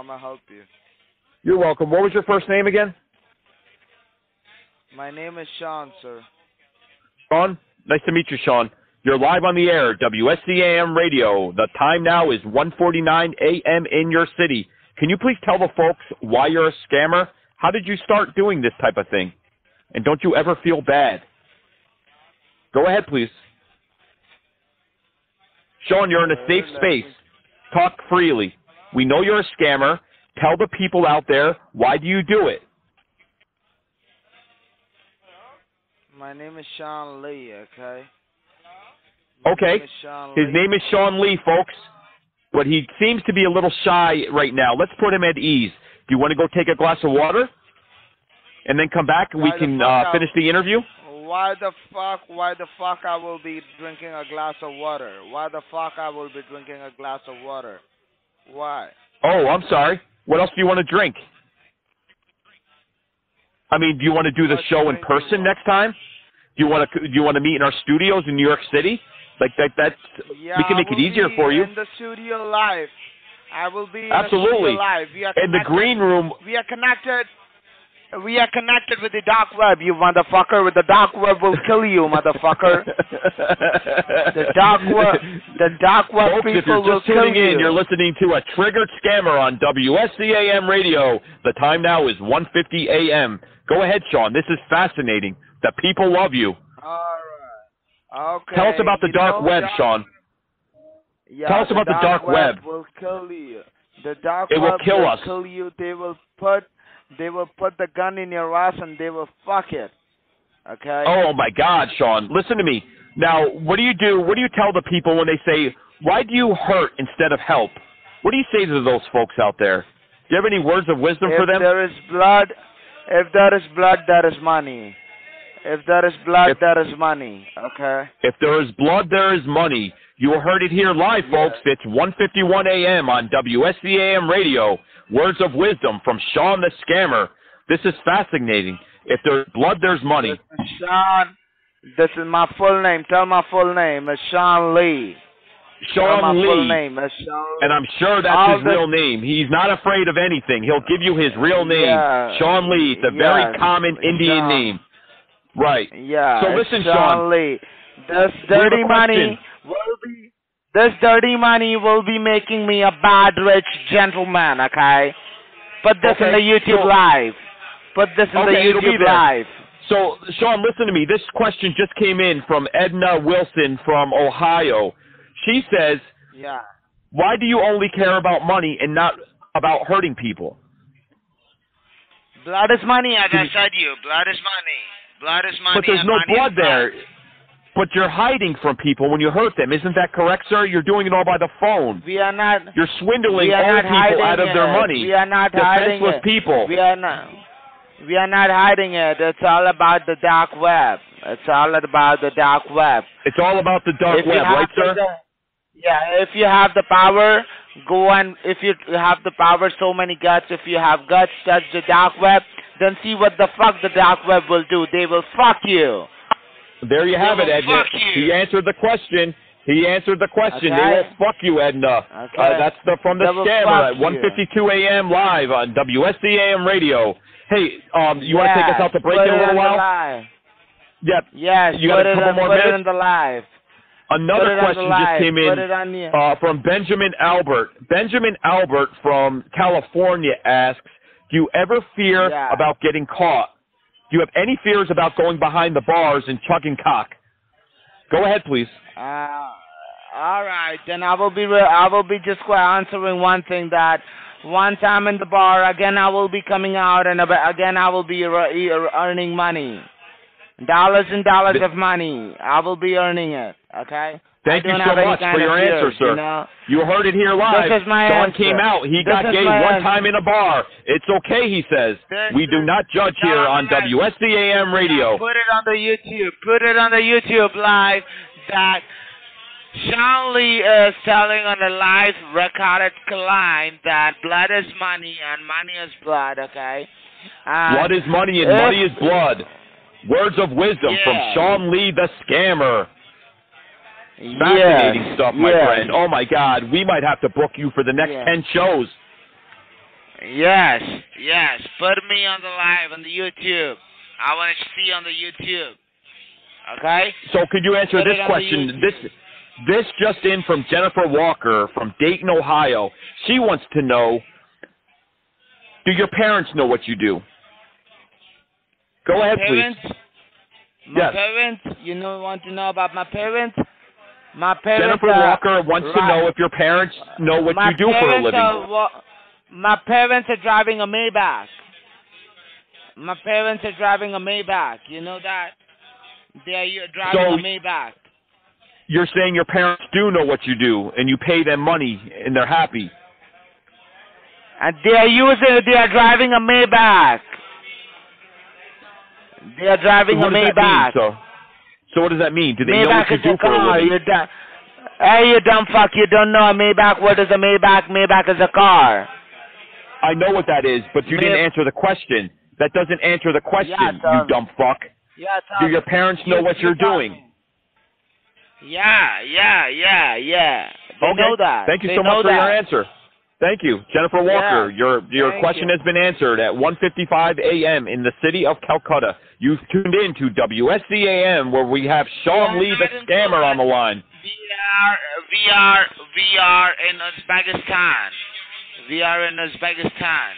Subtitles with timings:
[0.00, 0.62] How may I help you?
[1.42, 1.90] You're welcome.
[1.90, 2.94] What was your first name again?
[4.96, 6.22] My name is Sean, sir.
[7.30, 7.58] Sean?
[7.86, 8.70] Nice to meet you, Sean.
[9.02, 11.52] You're live on the air, WSCAM radio.
[11.52, 13.84] The time now is 1:49 a.m.
[13.92, 14.70] in your city.
[14.96, 17.28] Can you please tell the folks why you're a scammer?
[17.56, 19.30] How did you start doing this type of thing?
[19.94, 21.20] And don't you ever feel bad?
[22.72, 23.28] Go ahead, please.
[25.88, 27.04] Sean, you're in a safe space.
[27.74, 28.54] Talk freely.
[28.94, 30.00] We know you're a scammer.
[30.40, 32.62] Tell the people out there why do you do it?
[36.16, 38.04] My name is Sean Lee, okay?
[39.46, 39.78] Okay.
[39.78, 41.74] Name His name is Sean Lee, folks.
[42.52, 44.74] But he seems to be a little shy right now.
[44.74, 45.70] Let's put him at ease.
[46.08, 47.48] Do you want to go take a glass of water?
[48.66, 50.80] And then come back and we Why the can uh, finish the interview?
[51.08, 52.20] Why the fuck?
[52.26, 55.20] Why the fuck I will be drinking a glass of water?
[55.30, 57.80] Why the fuck I will be drinking a glass of water?
[58.52, 58.90] Why?
[59.22, 60.00] Oh, I'm sorry.
[60.26, 61.16] What else do you want to drink?
[63.70, 65.64] I mean, do you want to do the show in drink do you person next
[65.64, 65.94] time?
[66.56, 68.60] Do you want to do you want to meet in our studios in New York
[68.72, 69.00] City?
[69.40, 69.94] Like that that's
[70.38, 71.64] Yeah, we can make it easier for you.
[71.64, 72.88] In the studio live.
[73.52, 74.50] I will be in Absolutely.
[74.50, 75.08] the studio live.
[75.14, 76.32] We are In the green room.
[76.44, 77.26] We are connected.
[78.24, 80.64] We are connected with the dark web, you motherfucker.
[80.64, 82.84] With the dark web will kill you, motherfucker.
[84.34, 85.16] The dark web,
[85.58, 87.50] the dark web Folks, if you're will just kill tuning you.
[87.50, 91.20] in, you're listening to a triggered scammer on WSCAM radio.
[91.44, 93.40] The time now is 1:50 a.m.
[93.68, 94.32] Go ahead, Sean.
[94.32, 95.36] This is fascinating.
[95.62, 96.54] The people love you.
[96.82, 98.42] Alright.
[98.42, 98.56] Okay.
[98.56, 100.04] Tell us about the you dark know, web, dark- Sean.
[101.30, 102.56] Yeah, Tell us about the dark web.
[102.64, 103.62] will kill you.
[104.02, 105.20] The dark It will kill will us.
[105.24, 105.70] kill you.
[105.78, 106.64] They will put
[107.18, 109.90] they will put the gun in your ass and they will fuck it.
[110.70, 111.04] Okay?
[111.06, 112.28] Oh my God, Sean!
[112.30, 112.84] Listen to me.
[113.16, 114.20] Now, what do you do?
[114.20, 117.40] What do you tell the people when they say, "Why do you hurt instead of
[117.40, 117.70] help?"
[118.22, 119.82] What do you say to those folks out there?
[120.28, 121.56] Do you have any words of wisdom if for them?
[121.56, 122.52] If there is blood
[123.08, 124.94] if there is blood there is money.
[125.64, 127.48] If there is blood If- there is money.
[127.58, 128.08] Okay?
[128.22, 129.92] If there is blood, there is money.
[130.16, 131.48] You heard it here live, Yeah.
[131.48, 131.58] folks.
[131.64, 133.08] It's 1:51 a.m.
[133.10, 134.78] on WSCAM radio.
[135.10, 137.28] Words of wisdom from Sean the Scammer.
[137.68, 138.78] This is fascinating.
[139.06, 140.30] If there's blood, there's money.
[140.58, 141.36] This Sean
[141.96, 143.04] this is my full name.
[143.08, 144.08] Tell my full name.
[144.10, 145.16] It's Sean Lee.
[145.94, 146.68] Sean Lee.
[146.68, 146.94] name.
[146.96, 147.58] Sean Lee.
[147.62, 149.22] And I'm sure that's All his the- real name.
[149.22, 150.62] He's not afraid of anything.
[150.62, 151.86] He'll give you his real name.
[151.86, 152.36] Yeah.
[152.38, 152.92] Sean Lee.
[152.92, 153.32] It's a Yeah.
[153.32, 154.48] very common Indian Sean.
[154.48, 154.80] name.
[155.56, 155.88] Right.
[155.94, 156.42] Yeah.
[156.42, 157.30] So listen, Sean Sean.
[157.30, 157.60] Lee.
[158.08, 160.30] This We have a dirty money will be
[160.74, 165.14] this dirty money will be making me a bad rich gentleman, okay?
[165.82, 167.34] Put this in the YouTube so- live.
[167.94, 169.14] Put this in Okay, the it'll be YouTube there.
[169.14, 169.46] live.
[169.88, 171.04] So, Sean, listen to me.
[171.06, 174.94] This question just came in from Edna Wilson from Ohio.
[175.44, 175.98] She says,
[176.36, 176.60] Yeah.
[177.10, 179.14] Why do you only care about money and not
[179.56, 180.58] about hurting people?
[182.44, 183.94] Blood is money, as I said you.
[184.02, 184.80] Blood is money.
[185.20, 185.74] Blood is money.
[185.80, 186.92] But there's no blood is there.
[187.80, 189.72] But you're hiding from people when you hurt them.
[189.72, 190.66] Isn't that correct, sir?
[190.66, 192.02] You're doing it all by the phone.
[192.04, 192.76] We are not.
[192.76, 195.00] You're swindling old not people hiding out of their money.
[195.06, 196.22] We are not hiding it.
[196.22, 196.68] people.
[196.68, 197.30] We are not.
[198.06, 199.16] We are not hiding it.
[199.18, 200.98] It's all about the dark web.
[201.24, 203.04] It's all about the dark web.
[203.24, 204.94] It's all about the dark If web, right, sir?
[204.94, 205.06] the-
[205.72, 207.42] yeah, if you have the power,
[207.88, 210.44] go and if you have the power, so many guts.
[210.50, 212.42] If you have guts, touch the dark web.
[212.78, 214.86] Then see what the fuck the dark web will do.
[214.92, 216.04] They will fuck you.
[216.88, 217.84] There you have They it, will Edna.
[217.84, 218.22] fuck you.
[218.24, 219.34] He answered the question.
[219.66, 220.72] He answered the question.
[220.72, 220.82] Okay.
[220.82, 222.06] They won't fuck you, Edna.
[222.32, 222.42] Okay.
[222.42, 225.10] Uh, that's the from the They will scammer at 1:52 a.m.
[225.10, 227.14] live on WSCAM radio.
[227.50, 229.56] Hey, um, you want to take us out to break put in a little on
[229.56, 229.76] while?
[229.76, 230.24] live.
[231.02, 231.24] Yep.
[231.34, 232.78] Yes, You got put a it couple on, more put it minutes?
[232.78, 233.44] in the live.
[234.12, 236.06] Another question just came in it on the.
[236.08, 237.70] uh, from Benjamin Albert.
[237.88, 240.80] Benjamin Albert from California asks,
[241.30, 242.52] "Do you ever fear Yeah.
[242.52, 243.50] about getting caught?
[244.10, 247.10] Do you have any fears about going behind the bars and chugging cock?"
[248.10, 248.68] Go ahead, please.
[248.96, 249.00] Uh,
[250.16, 253.68] all right, then I will be re- I will be just qu- answering one thing
[253.70, 254.02] that
[254.44, 258.02] once I'm in the bar, again I will be coming out, and again I will
[258.02, 259.80] be re- e- earning money,
[260.66, 262.34] dollars and dollars of money.
[262.40, 263.54] I will be earning it.
[263.82, 264.20] Okay.
[264.44, 266.10] Thank you so much for your answer, sir.
[266.10, 266.46] You know?
[266.68, 267.68] You heard it here live.
[267.68, 268.38] This is my Sean answer.
[268.38, 268.86] came out.
[268.86, 269.82] He This got gay one answer.
[269.82, 270.64] time in a bar.
[270.86, 271.96] It's okay, he says.
[272.08, 274.72] This We do not judge here on no.
[274.72, 275.18] Radio.
[275.18, 276.30] Put it on the YouTube.
[276.42, 278.02] Put it on the YouTube live
[278.48, 278.80] that
[279.90, 285.72] Sean Lee is telling on the live recorded line that blood is money and money
[285.84, 286.88] is blood, okay?
[287.44, 289.46] And Blood is money and if- money is blood.
[290.08, 291.34] Words of wisdom from Yeah.
[291.34, 292.86] Sean Lee the scammer.
[294.20, 295.90] Fascinating stuff, my friend.
[295.92, 298.24] Oh my God, we might have to book you for the next Yeah.
[298.24, 298.86] ten shows.
[300.22, 300.82] Yes,
[301.18, 301.62] yes.
[301.78, 303.76] Put me on the live on the YouTube.
[304.22, 305.72] I want to see on the YouTube.
[306.78, 307.14] Okay?
[307.32, 308.80] So could you answer Put this it on the question?
[308.80, 308.94] This
[309.66, 312.90] this just in from Jennifer Walker from Dayton, Ohio.
[313.26, 314.20] She wants to know
[315.86, 317.22] Do your parents know what you do?
[319.06, 319.62] Go ahead, please.
[319.74, 319.80] parents?
[320.86, 321.12] My Yes.
[321.14, 321.62] parents?
[321.82, 323.56] You know want to know about my parents?
[324.34, 327.86] My parents Jennifer Walker wants to know if your parents know what my you do
[327.86, 328.38] for a living.
[328.40, 328.90] Are,
[329.50, 331.46] my parents are driving a Maybach.
[332.96, 334.78] My parents are driving a Maybach.
[334.88, 335.50] You know that?
[336.46, 337.92] They are u- driving So- a Maybach.
[338.86, 342.34] You're saying your parents do know what you do and you pay them money and
[342.34, 342.90] they're happy.
[344.60, 347.20] And they are using, they are driving a Maybach.
[349.58, 350.64] They are driving a what does that mean?
[350.64, 350.92] Maybach.
[350.94, 351.16] So,
[351.94, 352.56] so what does that mean?
[352.56, 353.72] Do they know Maybach what you do for a car.
[353.80, 353.92] living?
[353.92, 354.28] You dumb.
[354.98, 355.90] Hey, you dumb fuck!
[355.94, 357.00] You don't know a Maybach.
[357.00, 357.88] What is a Maybach?
[357.88, 359.08] Maybach is a car.
[360.02, 362.30] I know what that is, but you May- didn't answer the question.
[362.58, 364.78] That doesn't answer the question, Yeah, you dumb fuck.
[365.16, 367.24] Yeah, Do your parents know what you're tell doing?
[368.62, 370.70] Yeah, yeah, yeah, yeah.
[371.00, 371.20] They okay.
[371.20, 371.66] know that.
[371.66, 372.34] Thank you They so know much for that.
[372.36, 372.86] your answer.
[373.40, 374.70] Thank you, Jennifer Walker.
[374.70, 374.76] Yeah.
[374.76, 375.76] Your your Thank question you.
[375.76, 377.88] has been answered at 1:55 a.m.
[377.88, 379.16] in the city of Calcutta.
[379.38, 384.02] You've tuned in to WSCAM, where we have Sean Lee, the scammer, on the line.
[384.22, 384.30] We
[384.84, 384.98] are,
[385.32, 388.10] we are, we are in Uzbekistan.
[388.90, 390.32] We are in Uzbekistan.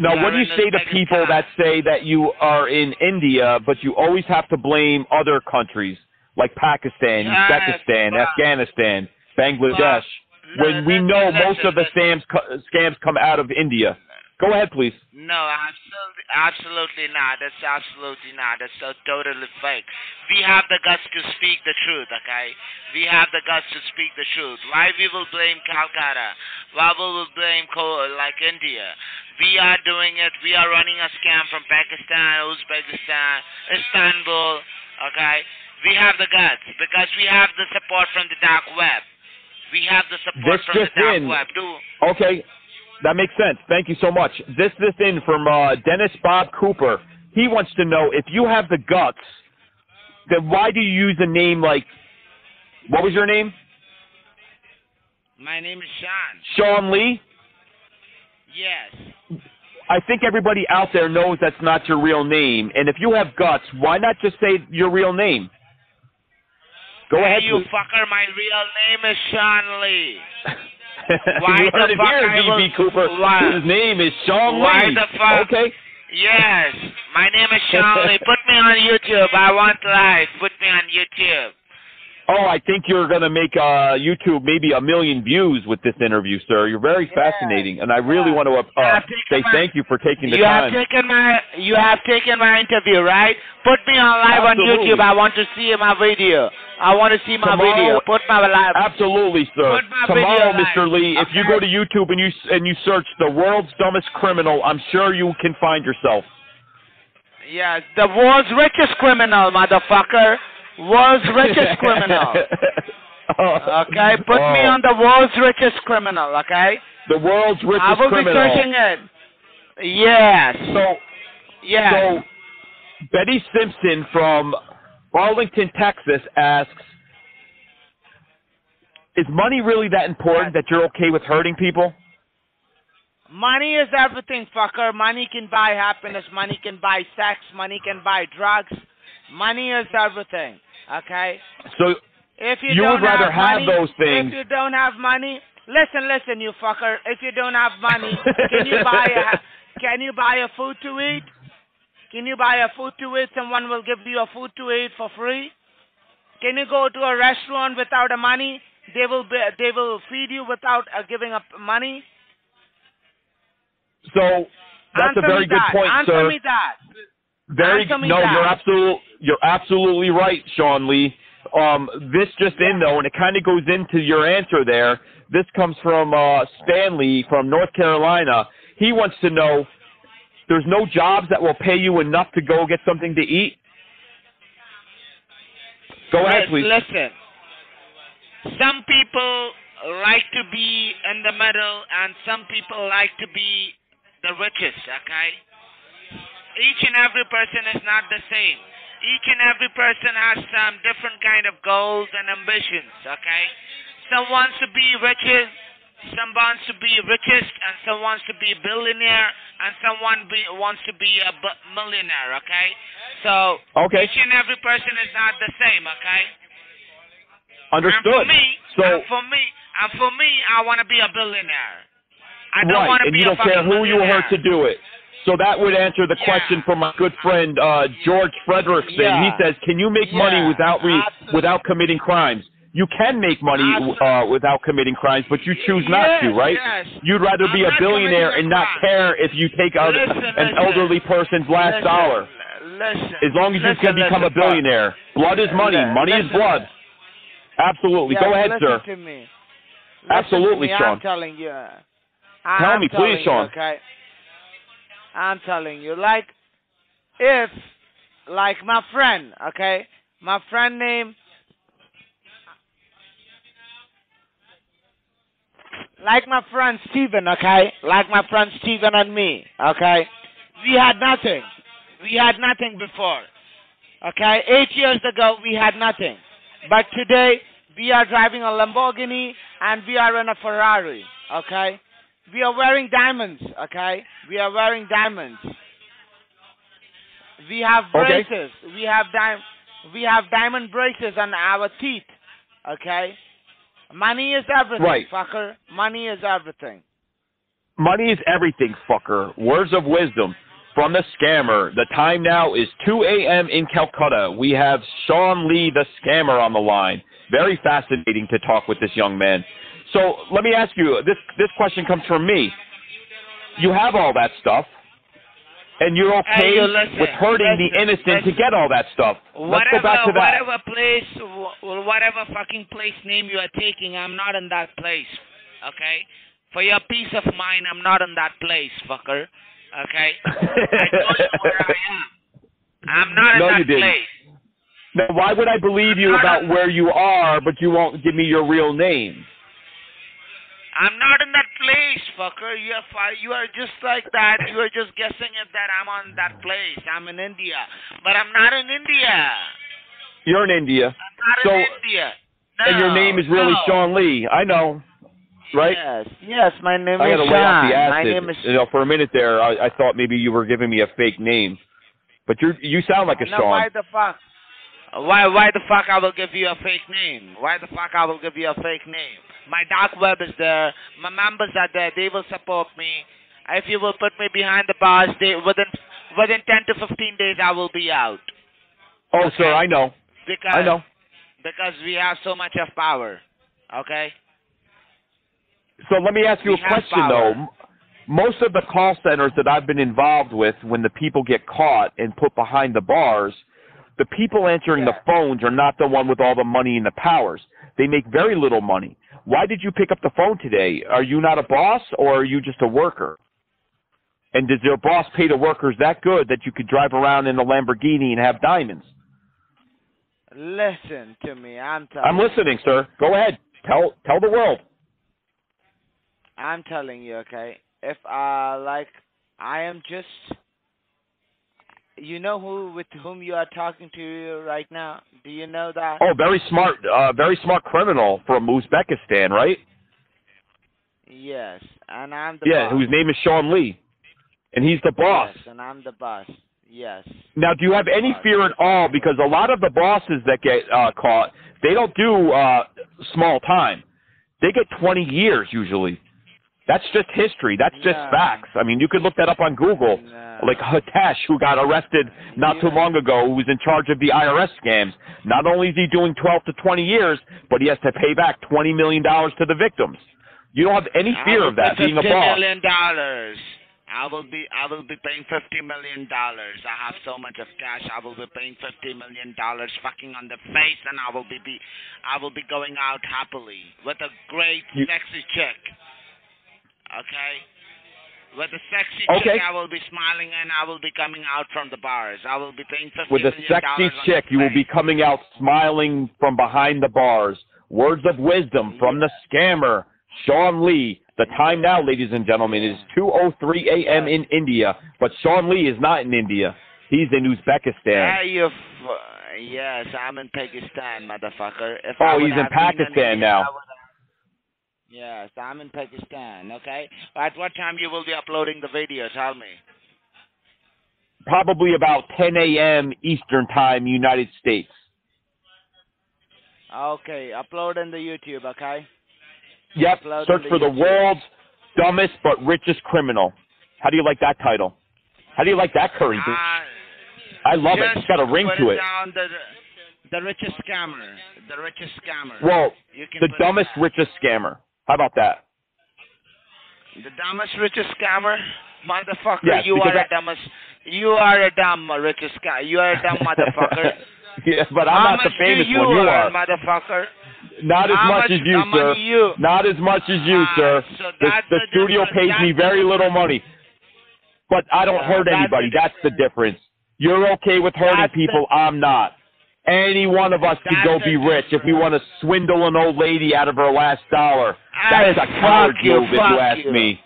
[0.00, 3.82] Now, what do you say to people that say that you are in India, but
[3.82, 5.98] you always have to blame other countries
[6.38, 10.02] like Pakistan, Uzbekistan, Afghanistan, Bangladesh,
[10.58, 12.22] when we know listen, most of the scams
[12.72, 13.96] scams come out of India?
[14.42, 14.96] Go ahead, please.
[15.14, 17.38] No, absolutely, absolutely not.
[17.38, 18.58] That's absolutely not.
[18.58, 19.86] That's so totally fake.
[20.34, 22.50] We have the guts to speak the truth, okay?
[22.90, 24.58] We have the guts to speak the truth.
[24.74, 26.34] Why we will blame Calcutta?
[26.74, 28.98] Why we will blame Co- like India?
[29.38, 30.34] We are doing it.
[30.42, 33.46] We are running a scam from Pakistan, Uzbekistan,
[33.78, 34.58] Istanbul,
[35.06, 35.46] okay?
[35.86, 39.06] We have the guts because we have the support from the dark web.
[39.72, 42.08] We have the support This from the just dark in.
[42.10, 42.44] Okay,
[43.02, 43.58] that makes sense.
[43.68, 44.30] Thank you so much.
[44.56, 47.00] This this in from uh, Dennis Bob Cooper.
[47.32, 49.18] He wants to know if you have the guts,
[50.28, 51.86] then why do you use a name like
[52.88, 53.52] what was your name?
[55.38, 56.56] my name is Sean.
[56.56, 57.20] Sean Lee.
[58.54, 59.40] Yes.
[59.90, 62.70] I think everybody out there knows that's not your real name.
[62.74, 65.50] And if you have guts, why not just say your real name?
[67.12, 67.68] Go hey, ahead, you please.
[67.68, 68.08] fucker.
[68.08, 70.16] My real name is Sean Lee.
[71.44, 73.06] Why you the heard fuck here, I BB will- Cooper.
[73.20, 74.94] why- His name is Sean Why Lee.
[74.94, 75.72] the fuck- Okay.
[76.14, 76.74] Yes,
[77.14, 78.18] my name is Sean Lee.
[78.24, 79.28] Put me on YouTube.
[79.34, 80.28] I want life.
[80.40, 81.50] Put me on YouTube.
[82.28, 85.94] Oh, I think you're going to make uh, YouTube maybe a million views with this
[86.00, 86.68] interview, sir.
[86.68, 87.30] You're very Yeah.
[87.30, 88.36] fascinating, and I really Yeah.
[88.36, 90.72] want to uh, say my- thank you for taking the You time.
[90.72, 93.36] have taken my you have taken my interview, right?
[93.64, 95.00] Put me on live on YouTube.
[95.00, 96.48] I want to see my video.
[96.80, 98.00] I want to see my Tomorrow- video.
[98.06, 98.72] Put my live.
[98.76, 99.80] Absolutely, sir.
[100.06, 100.76] Tomorrow, video Mr.
[100.88, 104.12] live, Lee, if you go to YouTube and you and you search the world's dumbest
[104.14, 106.24] criminal, I'm sure you can find yourself.
[107.50, 110.38] Yeah, the world's richest criminal, motherfucker.
[110.90, 112.34] World's richest criminal.
[113.38, 113.84] Oh.
[113.88, 116.34] Okay, put me Oh, on the world's richest criminal.
[116.36, 116.78] Okay.
[117.08, 117.96] the world's richest criminal.
[117.96, 118.42] I will criminal.
[118.44, 118.98] be searching it.
[119.96, 120.56] Yes.
[120.74, 120.96] So,
[121.64, 121.92] yes.
[121.94, 122.22] so
[123.12, 124.54] Betty Simpson from
[125.14, 126.72] Arlington, Texas asks,
[129.16, 131.92] "Is money really that important that you're okay with hurting people?"
[133.30, 134.92] money is everything, fucker.
[134.94, 136.24] Money can buy happiness.
[136.34, 137.40] Money can buy sex.
[137.54, 138.72] Money can buy drugs.
[139.32, 140.60] Money is everything.
[140.90, 141.40] Okay.
[141.78, 141.94] So
[142.38, 144.28] If you, You don't would rather have money, those things.
[144.28, 146.96] If you don't have money, listen, listen, you fucker.
[147.06, 148.12] If you don't have money,
[148.50, 149.38] can you buy a
[149.80, 151.22] can you buy a food to eat?
[152.10, 153.30] Can you buy a food to eat?
[153.34, 155.50] Someone will give you a food to eat for free.
[156.40, 158.60] Can you go to a restaurant without a money?
[158.94, 162.02] They will be, they will feed you without uh, giving up money.
[164.14, 164.46] So
[164.96, 165.72] that's Answer a very me good that.
[165.72, 166.28] point, Answer sir.
[166.28, 166.74] me that.
[167.48, 168.32] Very Answer no, that.
[168.32, 171.14] you're absolute you're absolutely right, Sean Lee.
[171.56, 175.00] Um, this just in though, and it kind of goes into your answer there.
[175.30, 178.48] This comes from uh, Stanley from North Carolina.
[178.76, 179.64] He wants to know:
[180.48, 183.56] there's no jobs that will pay you enough to go get something to eat.
[186.10, 186.66] Go ahead, please.
[186.66, 187.10] Listen.
[188.58, 189.50] Some people
[190.02, 193.70] like to be in the middle, and some people like to be
[194.22, 194.82] the richest.
[194.82, 195.28] Okay.
[196.58, 198.58] Each and every person is not the same.
[199.02, 203.44] Each and every person has some different kind of goals and ambitions, okay?
[204.14, 205.50] Some wants to be riches,
[206.14, 209.30] some wants to be richest, and some wants to be a billionaire,
[209.62, 212.68] and someone be, wants to be a b- millionaire, okay?
[213.26, 213.58] So
[213.90, 214.06] Okay.
[214.06, 216.22] each and every person is not the same, okay?
[217.72, 218.06] Understood.
[218.06, 218.44] And for me,
[218.76, 219.42] So and for me,
[219.82, 221.78] and for me, I want to be a billionaire.
[222.54, 224.28] I don't right, want to and be you a don't care fucking who you hurt
[224.30, 224.76] to do it.
[225.24, 226.24] So that would answer the Yeah.
[226.24, 228.98] question from my good friend uh, George Frederickson.
[228.98, 229.24] Yeah.
[229.36, 231.02] He says, "Can you make money without re-
[231.32, 233.62] without committing crimes?" You can make money
[234.00, 236.56] uh, without committing crimes, but you choose not Yes, to, right?
[236.56, 236.86] yes.
[237.02, 240.46] You'd rather be I'm a billionaire and not care if you take out Listen, an
[240.48, 240.56] listen.
[240.58, 242.28] elderly person's last Listen, dollar.
[243.22, 244.96] As long as you can become a billionaire.
[245.14, 245.84] Blood is money.
[245.92, 246.66] Money is blood.
[247.58, 248.16] Absolutely.
[248.16, 248.80] Go ahead, sir.
[248.96, 249.26] Me.
[250.10, 250.74] Absolutely, me.
[250.78, 250.88] Sean.
[250.88, 251.48] I'm telling you.
[251.48, 251.70] Tell
[252.44, 253.46] I'm me, telling please, you, Sean.
[253.46, 253.76] Okay.
[255.14, 256.26] I'm telling you, like,
[257.18, 257.50] if,
[258.28, 259.86] like my friend, okay,
[260.20, 261.14] my friend name,
[266.04, 270.06] like my friend Steven, okay, like my friend Steven and me, okay,
[270.64, 271.42] we had nothing.
[272.02, 273.22] We had nothing before.
[274.08, 276.16] Okay, eight years ago we had nothing.
[276.68, 277.40] But today
[277.76, 281.04] we are driving a Lamborghini and we are in a Ferrari.
[281.32, 281.80] Okay,
[282.32, 283.42] we are wearing diamonds.
[283.64, 285.38] Okay, we are wearing diamonds.
[287.48, 288.22] We have Okay.
[288.22, 288.50] braces.
[288.74, 289.42] We have di-
[289.92, 292.06] We have diamond braces on our teeth.
[292.68, 293.18] Okay,
[293.92, 295.10] money is everything, Right.
[295.10, 295.56] fucker.
[295.72, 296.84] Money is everything.
[297.78, 299.36] Money is everything, fucker.
[299.36, 300.36] Words of wisdom
[300.74, 301.74] from the scammer.
[301.74, 303.48] The time now is 2 a.m.
[303.48, 304.30] in Calcutta.
[304.30, 307.02] We have Sean Lee, the scammer, on the line.
[307.30, 309.44] Very fascinating to talk with this young man.
[309.92, 311.16] So let me ask you this.
[311.38, 312.52] This question comes from me.
[313.58, 314.64] You have all that stuff,
[315.80, 318.86] and you're okay Hey, you listen, with hurting the listen, innocent to get all that
[318.94, 319.18] stuff.
[319.34, 320.42] Let's whatever, go back to that.
[320.42, 321.04] whatever place,
[321.62, 325.06] whatever fucking place name you are taking, I'm not in that place.
[325.68, 326.06] Okay.
[326.52, 329.26] For your peace of mind, I'm not in that place, fucker.
[329.86, 330.12] Okay.
[330.24, 332.04] I told you where I am.
[332.88, 333.82] I'm not in No, that you didn't.
[333.82, 334.08] place.
[334.94, 338.24] Now, why would I believe you about where you are, but you won't give me
[338.24, 339.24] your real name?
[340.74, 342.56] I'm not in that place, fucker.
[342.56, 344.38] You are fi- you are just like that.
[344.50, 346.80] You are just guessing if that I'm on that place.
[346.90, 347.56] I'm in India,
[348.02, 349.30] but I'm not in India.
[350.24, 352.12] You're in India, I'm not So- in India.
[352.58, 353.58] and your name is really no.
[353.66, 354.26] Sean Lee.
[354.28, 354.80] I know,
[355.52, 355.76] right?
[355.76, 356.52] Yes, yes.
[356.62, 357.90] My name I is Sean.
[357.90, 358.36] My name is.
[358.44, 360.86] You know, for a minute there, I, I thought maybe you were giving me a
[360.96, 361.58] fake name,
[362.26, 363.50] but you you sound like a Now, Sean.
[363.50, 364.16] why the fuck?
[364.94, 367.36] Why why the fuck I will give you a fake name?
[367.40, 369.20] Why the fuck I will give you a fake name?
[369.50, 370.72] My dark web is there.
[371.00, 371.92] My members are there.
[371.96, 373.04] They will support me.
[373.50, 375.66] If you will put me behind the bars, they within
[376.16, 378.20] within ten to fifteen days I will be out.
[379.12, 379.36] oh, okay.
[379.38, 379.92] sir, I know,
[380.26, 380.82] Because I know.
[381.42, 383.18] because we have so much of power.
[383.74, 384.12] Okay?
[385.90, 387.34] So let me ask you We a question power.
[387.34, 387.48] though.
[388.06, 391.92] Most of the call centers that I've been involved with, when the people get caught
[391.98, 393.32] and put behind the bars,
[393.98, 396.90] the people answering the phones are not the one with all the money and the
[396.96, 397.40] powers.
[397.78, 398.96] They make very little money.
[399.24, 400.84] Why did you pick up the phone today?
[400.88, 403.18] Are you not a boss or are you just a worker?
[404.34, 407.38] And does your boss pay the workers that good that you could drive around in
[407.38, 408.84] a Lamborghini and have diamonds?
[410.34, 411.58] Listen to me.
[411.58, 412.88] I'm telling I'm listening, sir.
[412.98, 413.38] Go ahead.
[413.66, 414.60] Tell tell the world.
[416.38, 417.58] I'm telling you, okay.
[417.82, 418.88] If I like
[419.38, 420.06] I am just
[421.96, 425.02] you know who with whom you are talking to right now?
[425.24, 425.98] Do you know that?
[426.00, 429.58] Oh, very smart, uh, very smart criminal from Uzbekistan, right?
[431.06, 431.62] Yes.
[431.88, 432.72] And I'm the Yeah, boss.
[432.72, 433.78] whose name is Sean Lee,
[434.54, 435.30] and he's the boss.
[435.36, 436.26] Yes, and I'm the boss.
[436.68, 437.06] Yes.
[437.36, 438.88] Now, do you have any fear at all?
[438.88, 441.32] Because a lot of the bosses that get uh, caught,
[441.62, 442.64] they don't do uh,
[443.12, 443.82] small time.
[444.40, 446.00] They get 20 years usually.
[446.72, 447.58] That's just history.
[447.58, 448.48] That's just facts.
[448.54, 450.00] I mean, you could look that up on Google.
[450.00, 450.38] No.
[450.46, 454.08] Like Hitesh, who got arrested not too long ago, who was in charge of the
[454.08, 454.94] IRS scams.
[455.26, 457.18] Not only is he doing 12 to 20 years,
[457.50, 459.98] but he has to pay back 20 million dollars to the victims.
[460.54, 462.38] You don't have any fear of that being a 50 boss.
[462.38, 463.36] million dollars.
[463.92, 466.56] I will be I will be paying fifty million dollars.
[466.64, 467.84] I have so much of cash.
[467.92, 471.36] I will be paying fifty million dollars, fucking on the face, and I will be,
[471.44, 471.60] be
[472.00, 475.60] I will be going out happily with a great You- sexy chick.
[477.00, 477.32] Okay.
[478.36, 479.36] With a sexy Okay.
[479.36, 482.18] chick, I will be smiling and I will be coming out from the bars.
[482.26, 486.08] I will be paying fifty With a sexy chick, you will be coming out smiling
[486.18, 487.38] from behind the bars.
[487.68, 489.84] Words of wisdom from the scammer,
[490.24, 491.00] Sean Lee.
[491.18, 494.08] The time now, ladies and gentlemen, is 2:03 a.m.
[494.08, 496.56] in India, but Sean Lee is not in India.
[496.88, 498.46] He's in Uzbekistan.
[498.46, 498.52] F-
[499.40, 501.78] yes, I'm in Pakistan, motherfucker.
[501.84, 503.46] If Oh, he's in Pakistan India, now.
[504.92, 506.52] I would have- Yes, I'm in Pakistan.
[506.52, 506.88] Okay.
[507.16, 509.08] At what time you will be uploading the video?
[509.08, 509.46] Tell me.
[511.26, 512.92] Probably about 10 a.m.
[513.02, 514.68] Eastern Time, United States.
[516.74, 518.44] Okay, upload in the YouTube.
[518.44, 518.86] Okay.
[519.76, 520.02] Yep.
[520.02, 521.20] Upload Search on for the world's
[521.76, 523.32] dumbest but richest criminal.
[523.80, 524.76] How do you like that title?
[525.36, 526.18] How do you like that curry?
[526.20, 526.62] Ah,
[527.46, 527.90] I love it.
[527.96, 528.80] It's got a ring to it.
[529.14, 529.28] The,
[530.10, 531.14] the richest scammer.
[531.48, 532.42] The richest scammer.
[532.42, 532.72] Well,
[533.20, 534.58] the dumbest, richest scammer.
[534.86, 535.44] How about that?
[536.96, 538.36] The dumbest, richest scammer,
[538.88, 539.38] motherfucker.
[539.44, 540.40] Yes, you are I- a dumbest.
[540.84, 542.60] You are a dumb richest guy.
[542.60, 543.92] You are a dumb motherfucker.
[544.46, 545.90] yeah, but I'm How not the famous you one.
[545.90, 546.30] You are.
[546.30, 547.04] motherfucker?
[547.62, 548.92] Not as much much as you, sir.
[548.94, 549.32] you?
[549.38, 550.84] Not as much as you, Ah, sir.
[550.98, 553.42] so The, the the studio pays me very little money.
[554.50, 555.70] But I don't Yeah, hurt that's anybody.
[555.72, 556.58] That's the difference.
[556.98, 558.46] You're okay with hurting That's the- people.
[558.50, 559.12] I'm not.
[559.66, 562.96] Any one of us could go be rich if we want to swindle an old
[562.96, 564.56] lady out of her last dollar.
[564.90, 566.72] That's a fuck coward you, move, if you ask you.
[566.72, 567.00] me.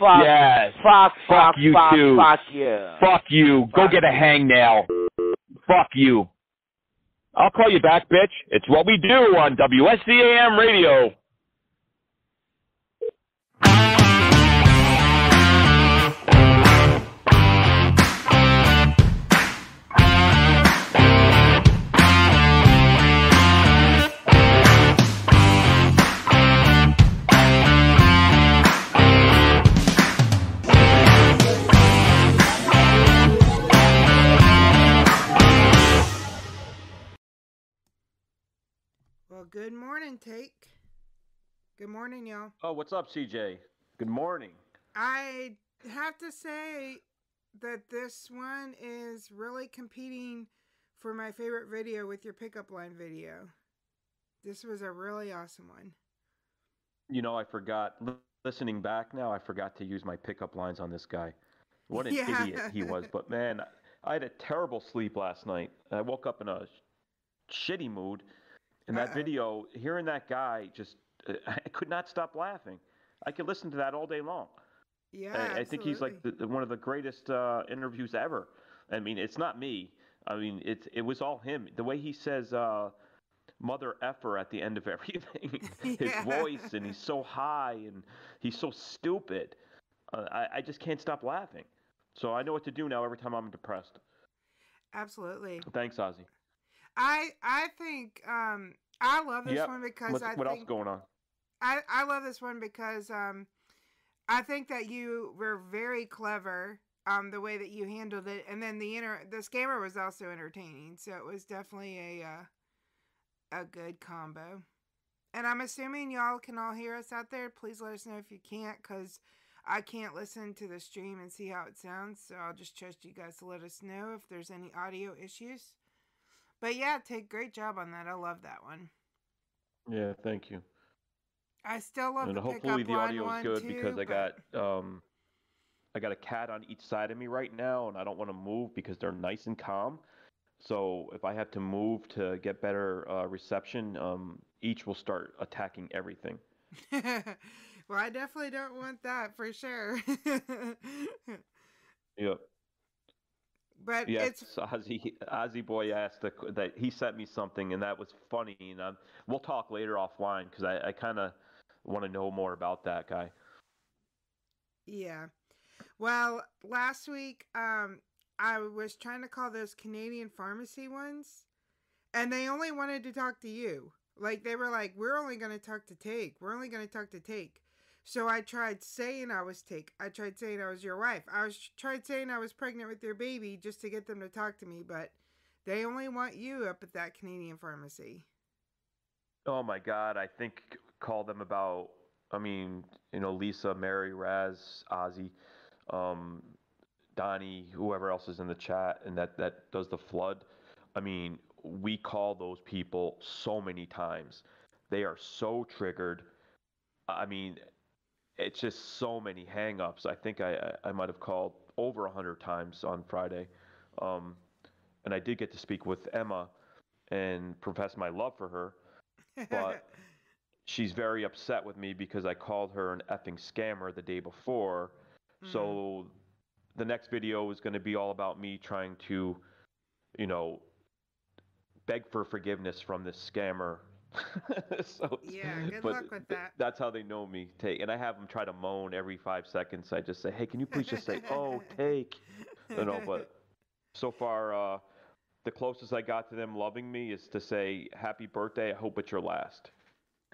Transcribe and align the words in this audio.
Fuck. 0.00 0.22
Yes. 0.24 0.72
Fuck. 0.82 1.12
Fuck 1.28 1.54
Fuck. 1.54 1.54
you 1.58 1.72
fuck, 1.72 1.94
too. 1.94 2.16
Fuck 2.16 2.40
you. 2.52 2.86
Fuck 3.00 3.22
you. 3.28 3.68
Go 3.74 3.88
get 3.88 4.02
a 4.02 4.08
hangnail. 4.08 4.86
Fuck 5.66 5.88
you. 5.94 6.28
I'll 7.36 7.50
call 7.50 7.70
you 7.70 7.80
back, 7.80 8.08
bitch. 8.08 8.30
It's 8.48 8.68
what 8.68 8.86
we 8.86 8.96
do 8.98 9.36
on 9.36 9.56
WSCAM 9.56 10.58
radio. 10.58 11.12
Good 39.54 39.72
morning, 39.72 40.18
Take. 40.18 40.66
Good 41.78 41.88
morning, 41.88 42.26
y'all. 42.26 42.50
Oh, 42.64 42.72
what's 42.72 42.92
up, 42.92 43.08
CJ? 43.08 43.58
Good 43.98 44.08
morning. 44.08 44.50
I 44.96 45.52
have 45.88 46.18
to 46.18 46.32
say 46.32 46.96
that 47.62 47.88
this 47.88 48.28
one 48.32 48.74
is 48.82 49.30
really 49.32 49.68
competing 49.68 50.48
for 50.98 51.14
my 51.14 51.30
favorite 51.30 51.68
video 51.70 52.04
with 52.08 52.24
your 52.24 52.34
pickup 52.34 52.72
line 52.72 52.94
video. 52.98 53.48
This 54.44 54.64
was 54.64 54.82
a 54.82 54.90
really 54.90 55.32
awesome 55.32 55.68
one. 55.68 55.92
You 57.08 57.22
know, 57.22 57.38
I 57.38 57.44
forgot. 57.44 57.94
Listening 58.44 58.80
back 58.82 59.14
now, 59.14 59.32
I 59.32 59.38
forgot 59.38 59.76
to 59.76 59.84
use 59.84 60.04
my 60.04 60.16
pickup 60.16 60.56
lines 60.56 60.80
on 60.80 60.90
this 60.90 61.06
guy. 61.06 61.32
What 61.86 62.08
an 62.08 62.14
Yeah. 62.16 62.42
idiot 62.42 62.60
he 62.72 62.82
was. 62.82 63.04
But 63.12 63.30
man, 63.30 63.60
I 64.02 64.14
had 64.14 64.24
a 64.24 64.30
terrible 64.30 64.80
sleep 64.80 65.16
last 65.16 65.46
night. 65.46 65.70
I 65.92 66.00
woke 66.00 66.26
up 66.26 66.40
in 66.40 66.48
a 66.48 66.66
shitty 67.52 67.88
mood. 67.88 68.24
And 68.88 68.96
that 68.96 69.08
Uh-oh. 69.10 69.14
video, 69.14 69.66
hearing 69.74 70.04
that 70.06 70.28
guy, 70.28 70.68
just 70.74 70.96
uh, 71.28 71.34
I 71.46 71.68
could 71.72 71.88
not 71.88 72.08
stop 72.08 72.34
laughing. 72.34 72.78
I 73.26 73.32
could 73.32 73.46
listen 73.46 73.70
to 73.70 73.76
that 73.78 73.94
all 73.94 74.06
day 74.06 74.20
long. 74.20 74.48
Yeah, 75.12 75.52
I, 75.56 75.60
I 75.60 75.64
think 75.64 75.82
he's 75.82 76.00
like 76.00 76.22
the, 76.22 76.32
the- 76.32 76.46
one 76.48 76.62
of 76.62 76.68
the 76.68 76.76
greatest 76.76 77.30
uh, 77.30 77.62
interviews 77.70 78.14
ever. 78.14 78.48
I 78.90 79.00
mean, 79.00 79.18
it's 79.18 79.38
not 79.38 79.58
me. 79.58 79.92
I 80.26 80.36
mean, 80.36 80.60
it's 80.64 80.86
it 80.92 81.02
was 81.02 81.20
all 81.22 81.38
him. 81.38 81.68
The 81.76 81.84
way 81.84 81.98
he 81.98 82.12
says 82.12 82.52
uh, 82.52 82.90
"mother 83.60 83.96
effer" 84.02 84.36
at 84.38 84.50
the 84.50 84.60
end 84.60 84.76
of 84.76 84.86
everything, 84.96 85.60
his 85.98 86.10
Yeah. 86.10 86.24
voice, 86.24 86.72
and 86.74 86.84
he's 86.84 86.98
so 86.98 87.22
high 87.22 87.74
and 87.86 88.02
he's 88.40 88.58
so 88.58 88.70
stupid. 88.70 89.56
Uh, 90.12 90.24
I 90.30 90.46
I 90.56 90.60
just 90.60 90.80
can't 90.80 91.00
stop 91.00 91.22
laughing. 91.22 91.64
So 92.16 92.32
I 92.34 92.42
know 92.42 92.52
what 92.52 92.64
to 92.64 92.70
do 92.72 92.88
now 92.88 93.04
every 93.04 93.18
time 93.18 93.34
I'm 93.34 93.50
depressed. 93.50 93.98
absolutely. 94.94 95.60
Thanks, 95.72 95.96
Ozzy. 95.96 96.26
I 96.96 97.30
I 97.42 97.68
think 97.78 98.22
um 98.28 98.74
I 99.00 99.22
love 99.22 99.44
this 99.44 99.56
Yep. 99.56 99.68
one 99.68 99.82
because 99.82 100.12
What's, 100.12 100.24
I 100.24 100.34
what 100.34 100.46
think 100.46 100.60
else 100.60 100.68
going 100.68 100.88
on? 100.88 101.00
I, 101.60 101.78
I 101.88 102.04
love 102.04 102.22
this 102.24 102.42
one 102.42 102.60
because 102.60 103.10
um, 103.10 103.46
I 104.28 104.42
think 104.42 104.68
that 104.68 104.88
you 104.90 105.34
were 105.38 105.58
very 105.70 106.06
clever 106.06 106.78
um, 107.06 107.30
the 107.30 107.40
way 107.40 107.58
that 107.58 107.70
you 107.70 107.84
handled 107.86 108.28
it, 108.28 108.44
and 108.48 108.62
then 108.62 108.78
the 108.78 108.96
inter- 108.96 109.24
the 109.30 109.38
scammer 109.38 109.80
was 109.80 109.96
also 109.96 110.30
entertaining, 110.30 110.96
so 110.98 111.12
it 111.12 111.24
was 111.24 111.44
definitely 111.44 111.98
a 111.98 112.26
uh, 112.26 113.60
a 113.60 113.64
good 113.64 114.00
combo. 114.00 114.62
And 115.32 115.46
I'm 115.46 115.60
assuming 115.60 116.10
y'all 116.10 116.38
can 116.38 116.58
all 116.58 116.72
hear 116.72 116.94
us 116.94 117.12
out 117.12 117.30
there. 117.30 117.50
Please 117.50 117.80
let 117.80 117.94
us 117.94 118.06
know 118.06 118.18
if 118.18 118.30
you 118.30 118.38
can't, 118.38 118.82
cause 118.82 119.20
I 119.66 119.80
can't 119.80 120.14
listen 120.14 120.54
to 120.54 120.68
the 120.68 120.78
stream 120.78 121.18
and 121.20 121.32
see 121.32 121.48
how 121.48 121.64
it 121.66 121.76
sounds. 121.76 122.20
So 122.28 122.36
I'll 122.36 122.54
just 122.54 122.78
trust 122.78 123.04
you 123.04 123.12
guys 123.12 123.36
to 123.38 123.46
let 123.46 123.62
us 123.62 123.82
know 123.82 124.14
if 124.14 124.28
there's 124.28 124.50
any 124.50 124.70
audio 124.76 125.14
issues. 125.22 125.72
But 126.64 126.76
yeah, 126.76 126.98
take 127.06 127.28
great 127.28 127.52
job 127.52 127.76
on 127.76 127.90
that. 127.90 128.06
I 128.06 128.14
love 128.14 128.38
that 128.44 128.64
one. 128.64 128.88
Yeah, 129.86 130.14
thank 130.22 130.50
you. 130.50 130.62
I 131.62 131.78
still 131.78 132.14
love 132.14 132.28
and 132.28 132.38
the 132.38 132.40
hopefully 132.40 132.82
the 132.84 132.94
audio 132.94 133.30
is 133.36 133.42
good 133.42 133.60
too, 133.60 133.68
because 133.68 133.98
I 133.98 134.06
but- 134.06 134.38
got 134.54 134.78
um 134.78 135.02
I 135.94 136.00
got 136.00 136.10
a 136.10 136.16
cat 136.16 136.48
on 136.48 136.64
each 136.66 136.80
side 136.80 137.10
of 137.10 137.18
me 137.18 137.26
right 137.26 137.54
now 137.54 137.88
and 137.88 137.98
I 137.98 138.02
don't 138.02 138.16
want 138.16 138.30
to 138.30 138.34
move 138.34 138.74
because 138.74 138.96
they're 138.96 139.12
nice 139.12 139.46
and 139.46 139.58
calm. 139.58 139.98
So 140.58 141.10
if 141.12 141.22
I 141.22 141.34
have 141.34 141.50
to 141.50 141.60
move 141.60 142.08
to 142.08 142.38
get 142.38 142.62
better 142.62 143.06
uh, 143.10 143.26
reception, 143.26 143.98
um, 143.98 144.38
each 144.62 144.86
will 144.86 144.94
start 144.94 145.34
attacking 145.40 145.90
everything. 145.92 146.38
well, 146.92 147.12
I 147.90 148.08
definitely 148.08 148.52
don't 148.52 148.76
want 148.76 149.02
that 149.02 149.36
for 149.36 149.52
sure. 149.52 150.00
Yep. 152.16 152.38
But 153.84 154.08
Yes, 154.08 154.42
it's 154.42 154.56
Ozzy, 154.56 155.14
Ozzy 155.32 155.64
boy 155.64 155.92
asked 155.92 156.20
the, 156.22 156.32
that 156.52 156.72
he 156.76 156.90
sent 156.90 157.16
me 157.16 157.26
something 157.26 157.72
and 157.72 157.82
that 157.82 157.98
was 157.98 158.14
funny. 158.30 158.56
And 158.60 158.80
um, 158.80 158.96
we'll 159.26 159.40
talk 159.40 159.70
later 159.70 159.94
offline 159.94 160.50
because 160.50 160.64
I, 160.64 160.88
I 160.88 160.92
kind 160.92 161.18
of 161.18 161.32
want 161.84 162.04
to 162.04 162.10
know 162.10 162.30
more 162.30 162.52
about 162.52 162.84
that 162.84 163.08
guy. 163.08 163.30
yeah. 164.86 165.26
Well, 165.98 166.42
last 166.62 167.08
week 167.08 167.46
um 167.54 168.00
I 168.38 168.58
was 168.60 168.96
trying 168.96 169.22
to 169.22 169.28
call 169.28 169.50
those 169.50 169.74
Canadian 169.74 170.28
pharmacy 170.28 170.88
ones 170.88 171.46
and 172.14 172.32
they 172.32 172.48
only 172.48 172.72
wanted 172.72 173.02
to 173.04 173.12
talk 173.12 173.40
to 173.40 173.48
you. 173.48 173.92
Like 174.18 174.44
they 174.44 174.56
were 174.56 174.70
like, 174.70 174.94
"We're 174.96 175.18
only 175.18 175.36
going 175.36 175.52
to 175.52 175.58
talk 175.58 175.86
to 175.86 175.96
Take. 175.96 176.36
We're 176.40 176.54
only 176.54 176.68
going 176.68 176.86
to 176.86 176.92
talk 176.92 177.10
to 177.10 177.20
Take." 177.20 177.63
So 178.04 178.28
I 178.28 178.42
tried 178.42 178.82
saying 178.84 179.30
I 179.30 179.42
was 179.42 179.62
Take. 179.62 179.92
I 179.98 180.10
tried 180.10 180.38
saying 180.38 180.60
I 180.60 180.68
was 180.68 180.84
your 180.84 180.98
wife. 180.98 181.22
I 181.32 181.44
was 181.44 181.58
tried 181.76 182.06
saying 182.06 182.30
I 182.30 182.38
was 182.38 182.52
pregnant 182.52 182.90
with 182.90 183.02
your 183.02 183.14
baby 183.14 183.58
just 183.60 183.80
to 183.80 183.90
get 183.90 184.06
them 184.06 184.20
to 184.20 184.28
talk 184.28 184.58
to 184.58 184.66
me, 184.66 184.84
but 184.86 185.10
they 185.66 185.86
only 185.86 186.08
want 186.08 186.36
you 186.36 186.66
up 186.66 186.82
at 186.82 186.92
that 186.92 187.18
Canadian 187.18 187.56
pharmacy. 187.56 188.22
Oh 189.46 189.62
my 189.62 189.78
God! 189.78 190.16
I 190.16 190.26
think 190.26 190.62
call 191.00 191.24
them 191.24 191.40
about. 191.40 191.88
I 192.30 192.38
mean, 192.38 192.84
you 193.12 193.20
know, 193.20 193.32
Lisa, 193.32 193.74
Mary, 193.74 194.12
Raz, 194.12 194.84
Ozzy, 194.90 195.30
um, 195.90 196.42
Donnie, 197.16 197.68
whoever 197.72 198.10
else 198.10 198.28
is 198.28 198.40
in 198.40 198.48
the 198.48 198.54
chat, 198.54 199.00
and 199.06 199.16
that 199.16 199.36
that 199.38 199.70
does 199.72 199.88
the 199.88 199.98
flood. 199.98 200.44
I 200.94 201.00
mean, 201.00 201.38
we 201.62 201.96
call 201.96 202.34
those 202.34 202.58
people 202.60 203.16
so 203.20 203.60
many 203.60 203.86
times. 203.86 204.42
They 204.90 205.04
are 205.04 205.16
so 205.18 205.66
triggered. 205.76 206.22
I 207.08 207.26
mean, 207.26 207.58
it's 208.38 208.60
just 208.60 208.98
so 208.98 209.20
many 209.20 209.46
hangups. 209.46 210.06
I 210.06 210.14
think 210.14 210.40
I 210.40 210.74
I, 210.84 210.92
might 210.92 211.08
have 211.08 211.20
called 211.20 211.52
over 211.76 212.06
a 212.06 212.10
hundred 212.10 212.40
times 212.40 212.84
on 212.84 213.04
Friday, 213.08 213.48
um, 214.00 214.36
and 215.04 215.14
I 215.14 215.20
did 215.20 215.38
get 215.38 215.52
to 215.52 215.58
speak 215.58 215.86
with 215.86 216.08
Emma 216.14 216.48
and 217.10 217.60
profess 217.60 217.96
my 217.96 218.08
love 218.08 218.32
for 218.36 218.48
her 218.48 218.74
But- 219.50 219.84
she's 220.66 220.92
very 220.92 221.24
upset 221.24 221.64
with 221.64 221.76
me 221.76 221.92
because 221.92 222.24
I 222.24 222.34
called 222.34 222.72
her 222.72 222.92
an 222.92 223.02
effing 223.10 223.38
scammer 223.38 223.94
the 223.94 224.02
day 224.02 224.20
before. 224.20 224.92
Mm. 225.44 225.52
So 225.52 226.06
the 226.76 226.84
next 226.84 227.10
video 227.10 227.50
is 227.50 227.60
going 227.60 227.74
to 227.74 227.80
be 227.80 227.96
all 227.96 228.10
about 228.10 228.40
me 228.40 228.58
trying 228.62 228.96
to, 229.08 229.36
you 230.18 230.26
know, 230.26 230.60
beg 231.86 232.04
for 232.10 232.24
forgiveness 232.24 232.80
from 232.80 233.04
this 233.04 233.30
scammer. 233.34 233.78
so, 234.84 235.20
Yeah, 235.22 235.60
good 235.68 235.82
but 235.82 235.92
luck 235.92 236.10
with 236.10 236.28
that. 236.28 236.52
That's 236.58 236.78
how 236.78 236.90
they 236.90 237.02
know 237.02 237.26
me. 237.26 237.48
Take, 237.58 237.80
and 237.80 237.90
I 237.90 237.96
have 237.96 238.16
them 238.16 238.26
try 238.26 238.44
to 238.44 238.52
moan 238.52 238.94
every 238.94 239.16
five 239.16 239.46
seconds. 239.46 239.92
I 239.92 240.00
just 240.00 240.22
say, 240.22 240.30
"Hey, 240.30 240.46
can 240.46 240.60
you 240.60 240.66
please 240.66 240.86
just 240.86 241.06
say, 241.06 241.20
oh, 241.30 241.62
take." 241.76 242.16
You 242.70 242.84
know, 242.84 243.00
but 243.06 243.30
so 243.94 244.10
far, 244.10 244.54
uh, 244.54 244.78
the 245.44 245.50
closest 245.50 245.92
I 245.92 246.02
got 246.02 246.28
to 246.30 246.36
them 246.36 246.56
loving 246.56 246.90
me 246.90 247.12
is 247.12 247.28
to 247.28 247.40
say, 247.40 247.88
"Happy 247.94 248.26
birthday! 248.26 248.72
I 248.72 248.76
hope 248.76 248.98
it's 248.98 249.10
your 249.10 249.20
last." 249.20 249.70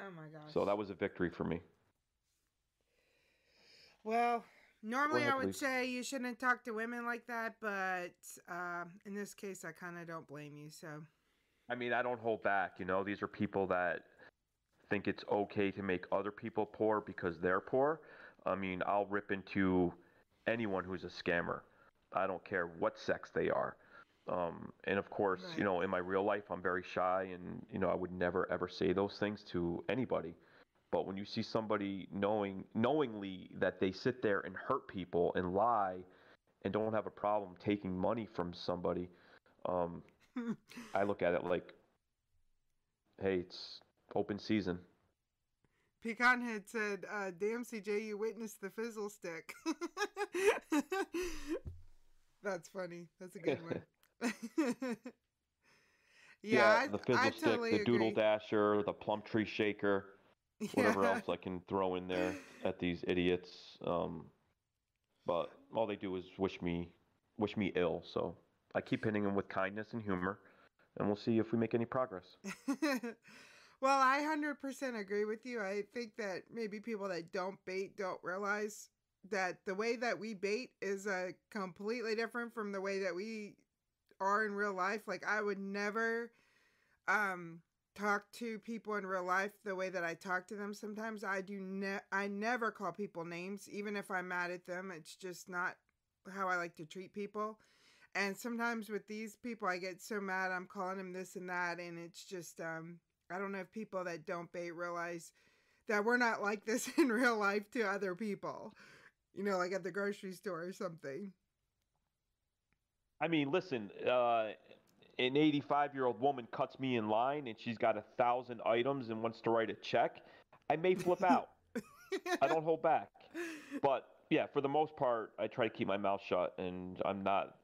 oh 0.01 0.11
my 0.17 0.29
gosh. 0.29 0.53
So 0.53 0.65
that 0.65 0.77
was 0.77 0.91
a 0.91 0.95
victory 0.95 1.31
for 1.31 1.45
me. 1.45 1.61
Well, 4.03 4.45
normally 4.83 5.25
I 5.25 5.37
would 5.37 5.55
say 5.55 5.87
you 5.87 6.03
shouldn't 6.03 6.39
talk 6.39 6.65
to 6.65 6.73
women 6.73 7.05
like 7.05 7.27
that, 7.27 7.55
but 7.61 8.15
uh, 8.49 8.85
in 9.05 9.15
this 9.15 9.35
case, 9.35 9.65
I 9.65 9.73
kind 9.73 9.99
of 9.99 10.07
don't 10.07 10.27
blame 10.27 10.57
you. 10.57 10.71
So, 10.71 11.03
I 11.71 11.75
mean, 11.75 11.93
I 11.93 12.03
don't 12.03 12.21
hold 12.21 12.43
back. 12.43 12.73
You 12.79 12.85
know, 12.85 13.05
these 13.05 13.23
are 13.23 13.29
people 13.29 13.67
that 13.69 14.01
think 14.91 15.07
it's 15.07 15.25
okay 15.31 15.71
to 15.71 15.83
make 15.83 16.05
other 16.11 16.33
people 16.33 16.67
poor 16.67 17.01
because 17.01 17.39
they're 17.39 17.61
poor. 17.61 18.01
I 18.45 18.57
mean, 18.57 18.83
I'll 18.87 19.07
rip 19.07 19.31
into 19.31 19.93
anyone 20.49 20.83
who's 20.83 21.05
a 21.05 21.09
scammer. 21.09 21.61
I 22.13 22.27
don't 22.27 22.45
care 22.45 22.67
what 22.67 22.99
sex 22.99 23.31
they 23.33 23.51
are. 23.51 23.77
Um, 24.29 24.73
and 24.85 24.99
of 24.99 25.09
course, 25.11 25.43
Right. 25.45 25.59
you 25.59 25.65
know, 25.65 25.81
in 25.83 25.91
my 25.91 25.99
real 25.99 26.25
life, 26.25 26.51
I'm 26.51 26.63
very 26.63 26.83
shy, 26.83 27.23
and 27.35 27.65
you 27.73 27.79
know, 27.79 27.89
I 27.89 27.95
would 27.95 28.13
never 28.13 28.51
ever 28.51 28.69
say 28.69 28.93
those 28.93 29.19
things 29.19 29.45
to 29.45 29.85
anybody. 29.89 30.35
But 30.91 31.07
when 31.07 31.17
you 31.17 31.25
see 31.25 31.43
somebody 31.43 32.09
knowing 32.13 32.65
knowingly 32.75 33.49
that 33.55 33.79
they 33.79 33.93
sit 33.93 34.23
there 34.23 34.41
and 34.41 34.57
hurt 34.57 34.89
people 34.89 35.33
and 35.37 35.55
lie, 35.55 35.99
and 36.63 36.73
don't 36.73 36.93
have 36.93 37.07
a 37.07 37.11
problem 37.11 37.55
taking 37.61 37.97
money 37.97 38.27
from 38.27 38.53
somebody, 38.53 39.09
um, 39.67 40.03
I 40.95 41.03
look 41.05 41.23
at 41.23 41.35
it 41.35 41.45
like, 41.45 41.73
hey, 43.21 43.37
it's 43.37 43.81
open 44.15 44.39
season. 44.39 44.79
Pecan 46.03 46.41
had 46.41 46.69
said, 46.69 47.05
uh, 47.13 47.31
"Damn, 47.39 47.65
CJ, 47.65 48.07
you 48.07 48.17
witnessed 48.17 48.61
the 48.61 48.71
fizzle 48.71 49.11
stick." 49.11 49.53
That's 52.43 52.69
funny. 52.69 53.07
That's 53.21 53.37
a 53.37 53.39
good 53.39 53.59
one. 53.63 53.83
yeah, 56.43 56.83
I, 56.85 56.89
the 56.89 56.99
fizzle 56.99 57.21
I 57.21 57.31
stick, 57.31 57.43
totally 57.43 57.71
the 57.73 57.85
doodle 57.85 58.09
agree. 58.09 58.23
dasher, 58.23 58.83
the 58.87 58.93
plum 58.93 59.23
tree 59.23 59.45
shaker, 59.45 60.07
whatever 60.73 61.03
Yeah. 61.03 61.09
else 61.11 61.29
I 61.29 61.37
can 61.37 61.61
throw 61.69 61.97
in 61.97 62.09
there 62.09 62.35
at 62.65 62.79
these 62.79 63.05
idiots. 63.07 63.77
Um, 63.87 64.25
but 65.27 65.51
all 65.75 65.87
they 65.87 65.97
do 65.97 66.17
is 66.17 66.25
wish 66.39 66.63
me, 66.63 66.89
wish 67.37 67.57
me 67.59 67.73
ill. 67.77 68.03
So 68.13 68.37
I 68.75 68.81
keep 68.81 69.05
hitting 69.05 69.25
them 69.25 69.35
with 69.35 69.49
kindness 69.49 69.89
and 69.93 70.03
humor, 70.03 70.39
and 70.99 71.07
we'll 71.07 71.17
see 71.17 71.39
if 71.39 71.53
we 71.53 71.59
make 71.59 71.75
any 71.75 71.85
progress. 71.85 72.25
well, 73.81 74.01
I 74.01 74.21
100% 74.21 75.01
agree 75.01 75.25
with 75.25 75.45
you. 75.45 75.61
I 75.61 75.83
think 75.93 76.17
that 76.19 76.45
maybe 76.53 76.81
people 76.81 77.09
that 77.09 77.33
don't 77.33 77.59
bait 77.67 77.97
don't 77.97 78.21
realize 78.23 78.91
that 79.31 79.59
the 79.67 79.75
way 79.75 79.97
that 79.97 80.19
we 80.19 80.35
bait 80.35 80.71
is 80.81 81.07
uh, 81.07 81.31
completely 81.51 82.15
different 82.15 82.55
from 82.55 82.73
the 82.73 82.81
way 82.81 83.01
that 83.01 83.15
we 83.15 83.55
are 84.21 84.47
in 84.47 84.53
real 84.53 84.73
life. 84.73 85.03
Like, 85.07 85.27
I 85.27 85.43
would 85.43 85.59
never 85.59 86.31
um, 87.09 87.61
talk 87.95 88.31
to 88.33 88.59
people 88.61 88.95
in 88.97 89.07
real 89.07 89.25
life 89.25 89.53
the 89.65 89.75
way 89.75 89.89
that 89.91 90.05
I 90.05 90.15
talk 90.15 90.47
to 90.49 90.57
them 90.57 90.73
sometimes. 90.73 91.25
I 91.25 91.41
do 91.41 91.61
ne- 91.61 92.01
I 92.13 92.29
never 92.29 92.71
call 92.71 92.93
people 92.93 93.25
names, 93.25 93.69
even 93.69 93.97
if 93.97 94.11
I'm 94.11 94.29
mad 94.29 94.51
at 94.51 94.67
them. 94.67 94.93
It's 94.95 95.17
just 95.17 95.49
not 95.49 95.77
how 96.33 96.49
I 96.49 96.57
like 96.57 96.77
to 96.77 96.87
treat 96.87 97.13
people. 97.13 97.59
And 98.15 98.37
sometimes 98.37 98.89
with 98.89 99.07
these 99.07 99.37
people, 99.43 99.69
I 99.69 99.79
get 99.79 100.03
so 100.03 100.21
mad. 100.21 100.51
I'm 100.51 100.67
calling 100.67 100.99
them 100.99 101.13
this 101.13 101.37
and 101.37 101.49
that, 101.49 101.79
and 101.79 101.99
it's 101.99 102.25
just 102.25 102.61
um, 102.61 102.99
I 103.31 103.39
don't 103.39 103.53
know 103.53 103.61
if 103.61 103.71
people 103.71 104.03
that 104.05 104.27
don't 104.27 104.51
bait 104.53 104.73
realize 104.73 105.33
that 105.89 106.05
we're 106.05 106.17
not 106.17 106.43
like 106.43 106.65
this 106.65 106.89
in 106.99 107.09
real 107.09 107.37
life 107.37 107.71
to 107.73 107.83
other 107.83 108.15
people. 108.15 108.75
You 109.37 109.45
know, 109.45 109.59
like 109.59 109.73
at 109.73 109.85
the 109.85 109.93
grocery 109.93 110.33
store 110.33 110.65
or 110.65 110.73
something. 110.73 111.33
I 113.21 113.29
mean, 113.29 113.51
listen, 113.51 113.91
uh, 114.09 114.49
an 115.19 115.37
85 115.37 115.95
year 115.95 116.07
old 116.07 116.21
woman 116.21 116.49
cuts 116.53 116.81
me 116.81 116.97
in 116.97 117.09
line 117.09 117.47
and 117.47 117.57
she's 117.59 117.79
got 117.79 117.97
a 117.97 118.05
thousand 118.17 118.61
items 118.65 119.11
and 119.11 119.23
wants 119.23 119.41
to 119.43 119.51
write 119.51 119.71
a 119.71 119.75
check. 119.75 120.23
I 120.71 120.77
may 120.77 120.95
flip 120.95 121.23
out. 121.23 121.49
I 122.41 122.47
don't 122.47 122.65
hold 122.65 122.83
back. 122.83 123.09
But 123.81 124.09
yeah, 124.31 124.47
for 124.53 124.61
the 124.61 124.69
most 124.69 124.97
part, 124.97 125.31
I 125.39 125.47
try 125.47 125.69
to 125.69 125.73
keep 125.73 125.87
my 125.87 125.97
mouth 125.97 126.21
shut 126.29 126.53
and 126.59 127.01
I'm 127.05 127.23
not 127.23 127.55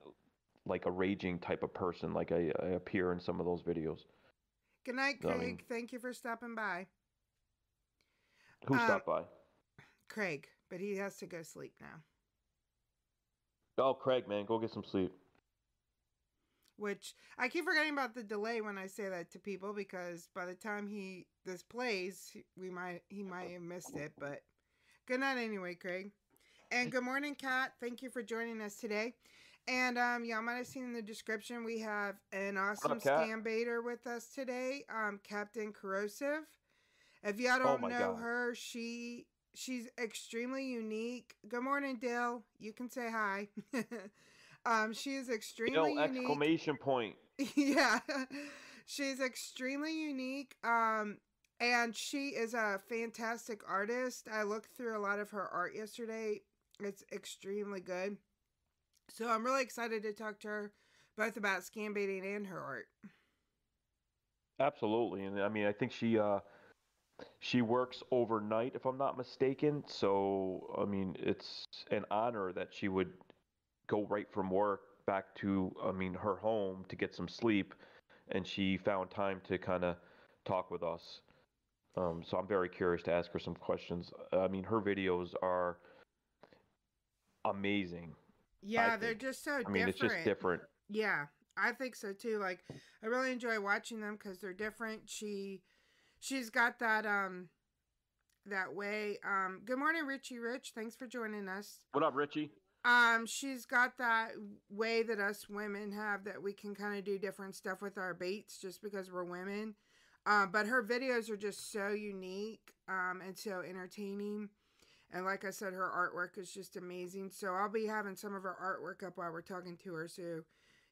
like 0.67 0.87
a 0.87 0.91
raging 0.91 1.39
type 1.39 1.63
of 1.63 1.73
person 1.73 2.13
like 2.13 2.33
I, 2.33 2.53
I 2.63 2.67
appear 2.71 3.13
in 3.13 3.21
some 3.21 3.41
of 3.41 3.47
those 3.47 3.63
videos. 3.63 4.01
Good 4.85 4.97
night, 4.97 5.17
I 5.21 5.27
Craig. 5.27 5.39
mean- 5.41 5.61
Thank 5.69 5.93
you 5.93 5.99
for 5.99 6.13
stopping 6.13 6.55
by. 6.55 6.87
Who 8.67 8.75
Um, 8.75 8.81
stopped 8.81 9.07
by? 9.07 9.25
Craig, 10.09 10.49
but 10.69 10.81
he 10.81 10.97
has 10.97 11.17
to 11.19 11.27
go 11.27 11.43
sleep 11.43 11.75
now. 11.81 12.03
Oh, 13.79 13.95
Craig, 13.95 14.27
man, 14.29 14.47
go 14.47 14.59
get 14.59 14.71
some 14.71 14.85
sleep. 14.85 15.13
Which 16.79 17.15
I 17.39 17.49
keep 17.49 17.65
forgetting 17.65 17.93
about 17.93 18.15
the 18.15 18.23
delay 18.23 18.61
when 18.61 18.77
I 18.77 18.87
say 18.87 19.09
that 19.09 19.31
to 19.31 19.39
people 19.39 19.73
because 19.73 20.29
by 20.35 20.45
the 20.45 20.55
time 20.55 20.87
he 20.89 21.27
this 21.45 21.63
plays, 21.63 22.37
we 22.59 22.69
might 22.71 23.03
he 23.09 23.23
might 23.23 23.51
have 23.53 23.63
missed 23.63 23.97
it. 23.97 24.13
But 24.19 24.43
good 25.07 25.21
night 25.21 25.39
anyway, 25.39 25.75
Craig. 25.75 26.11
And 26.71 26.91
good 26.93 27.03
morning, 27.05 27.35
Kat. 27.35 27.73
Thank 27.81 28.03
you 28.03 28.11
for 28.11 28.23
joining 28.23 28.61
us 28.61 28.77
today. 28.77 29.15
And 29.69 29.99
um, 29.99 30.25
y'all 30.25 30.43
might 30.43 30.55
have 30.57 30.67
seen 30.67 30.85
in 30.85 30.93
the 30.93 31.03
description 31.03 31.65
we 31.65 31.81
have 31.81 32.17
an 32.33 32.57
awesome 32.57 33.01
scam 33.01 33.43
baiter 33.43 33.83
with 33.83 34.07
us 34.07 34.27
today, 34.29 34.85
um, 34.89 35.19
Captain 35.29 35.73
Kerosive. 35.73 36.43
If 37.25 37.41
y'all 37.41 37.59
Oh 37.59 37.65
don't 37.65 37.81
my 37.81 37.89
know 37.91 38.15
God. 38.15 38.21
her, 38.21 38.55
she 38.55 39.27
she's 39.55 39.89
extremely 40.01 40.67
unique. 40.67 41.35
Good 41.49 41.63
morning, 41.63 41.99
Dill. 42.01 42.43
You 42.59 42.73
can 42.73 42.89
say 42.91 43.11
hi. 43.11 43.49
um, 44.67 44.93
she 44.93 45.17
is 45.17 45.29
extremely 45.29 45.95
unique 45.95 45.99
exclamation 46.01 46.77
point. 46.77 47.17
yeah 47.57 47.99
she's 48.87 49.21
extremely 49.21 49.93
unique 49.93 50.55
um 50.65 51.19
and 51.61 51.95
she 51.95 52.29
is 52.29 52.55
a 52.55 52.79
fantastic 52.89 53.61
artist 53.69 54.27
i 54.33 54.43
looked 54.43 54.71
through 54.77 54.97
a 54.97 55.01
lot 55.01 55.19
of 55.19 55.31
her 55.31 55.47
art 55.49 55.75
yesterday 55.75 56.41
it's 56.81 57.05
extremely 57.13 57.81
good 57.81 58.17
so 59.09 59.29
i'm 59.29 59.45
really 59.45 59.63
excited 59.63 60.03
to 60.03 60.13
talk 60.13 60.39
to 60.39 60.49
her 60.49 60.73
both 61.17 61.37
about 61.37 61.63
scam 61.63 61.95
baiting 61.95 62.25
and 62.25 62.47
her 62.47 62.61
art 62.61 62.87
Absolutely, 64.59 65.25
and 65.25 65.41
I 65.41 65.49
mean, 65.49 65.67
I 65.67 65.73
think 65.73 65.93
she 65.93 66.19
uh, 66.19 66.39
she 67.41 67.61
works 67.61 68.03
overnight, 68.11 68.73
if 68.75 68.87
I'm 68.87 68.97
not 68.97 69.19
mistaken. 69.19 69.85
So, 69.87 70.75
I 70.81 70.85
mean, 70.87 71.15
it's 71.19 71.65
an 71.91 72.05
honor 72.11 72.53
that 72.53 72.69
she 72.73 72.89
would 72.89 73.13
go 73.87 74.07
right 74.07 74.27
from 74.33 74.51
work 74.51 74.81
back 75.07 75.35
to, 75.37 75.75
I 75.85 75.93
mean, 75.93 76.15
her 76.15 76.37
home 76.37 76.85
to 76.89 76.97
get 76.97 77.15
some 77.15 77.29
sleep, 77.29 77.75
and 78.31 78.47
she 78.47 78.79
found 78.79 79.11
time 79.11 79.41
to 79.47 79.59
kind 79.59 79.85
of 79.85 79.97
talk 80.47 80.71
with 80.71 80.83
us. 80.83 81.21
Um, 81.97 82.23
so 82.27 82.39
I'm 82.39 82.47
very 82.47 82.69
curious 82.69 83.03
to 83.05 83.13
ask 83.13 83.31
her 83.33 83.39
some 83.39 83.55
questions. 83.55 84.11
I 84.33 84.49
mean, 84.49 84.65
her 84.65 84.81
videos 84.81 85.35
are 85.43 85.79
amazing. 87.45 88.15
Yeah 88.63 88.97
they're 88.97 89.15
just 89.15 89.45
so 89.45 89.53
I 89.53 89.59
different 89.59 89.75
mean, 89.75 89.89
it's 89.89 89.99
just 89.99 90.25
different. 90.25 90.63
Yeah, 90.89 91.27
I 91.57 91.73
think 91.73 91.97
so 91.97 92.13
too. 92.13 92.39
Like 92.39 92.65
I 93.03 93.07
really 93.07 93.33
enjoy 93.33 93.61
watching 93.61 94.01
them 94.01 94.19
because 94.21 94.41
they're 94.41 94.53
different. 94.53 95.03
She 95.07 95.63
she's 96.21 96.51
got 96.51 96.79
that 96.81 97.07
um 97.07 97.49
that 98.47 98.75
way. 98.75 99.19
Um 99.25 99.63
good 99.65 99.79
morning, 99.79 100.07
Richie 100.07 100.39
Rich. 100.39 100.73
Thanks 100.75 100.97
for 100.97 101.07
joining 101.07 101.49
us. 101.49 101.81
What 101.93 102.05
up, 102.05 102.15
Richie? 102.15 102.53
Um, 102.87 103.27
she's 103.27 103.67
got 103.67 103.99
that 103.99 104.31
way 104.71 105.03
that 105.03 105.19
us 105.19 105.49
women 105.49 105.91
have 105.91 106.23
that 106.25 106.41
we 106.41 106.53
can 106.53 106.73
kind 106.73 106.97
of 106.97 107.05
do 107.05 107.19
different 107.19 107.57
stuff 107.57 107.83
with 107.83 107.99
our 107.99 108.15
baits 108.15 108.61
just 108.61 108.81
because 108.81 109.11
we're 109.11 109.25
women. 109.25 109.75
Um, 110.25 110.51
but 110.53 110.67
her 110.69 110.85
videos 110.85 111.29
are 111.29 111.37
just 111.37 111.73
so 111.73 111.89
unique 111.89 112.73
um, 112.89 113.23
and 113.27 113.37
so 113.37 113.61
entertaining. 113.69 114.51
And 115.13 115.25
like 115.25 115.45
I 115.45 115.51
said, 115.51 115.73
her 115.73 115.89
artwork 115.89 116.39
is 116.41 116.53
just 116.53 116.77
amazing. 116.77 117.31
So 117.31 117.49
I'll 117.53 117.69
be 117.71 117.87
having 117.87 118.17
some 118.17 118.35
of 118.35 118.43
her 118.43 118.57
artwork 118.61 119.07
up 119.07 119.17
while 119.17 119.33
we're 119.33 119.41
talking 119.43 119.77
to 119.85 119.95
her 119.95 120.09
so 120.09 120.43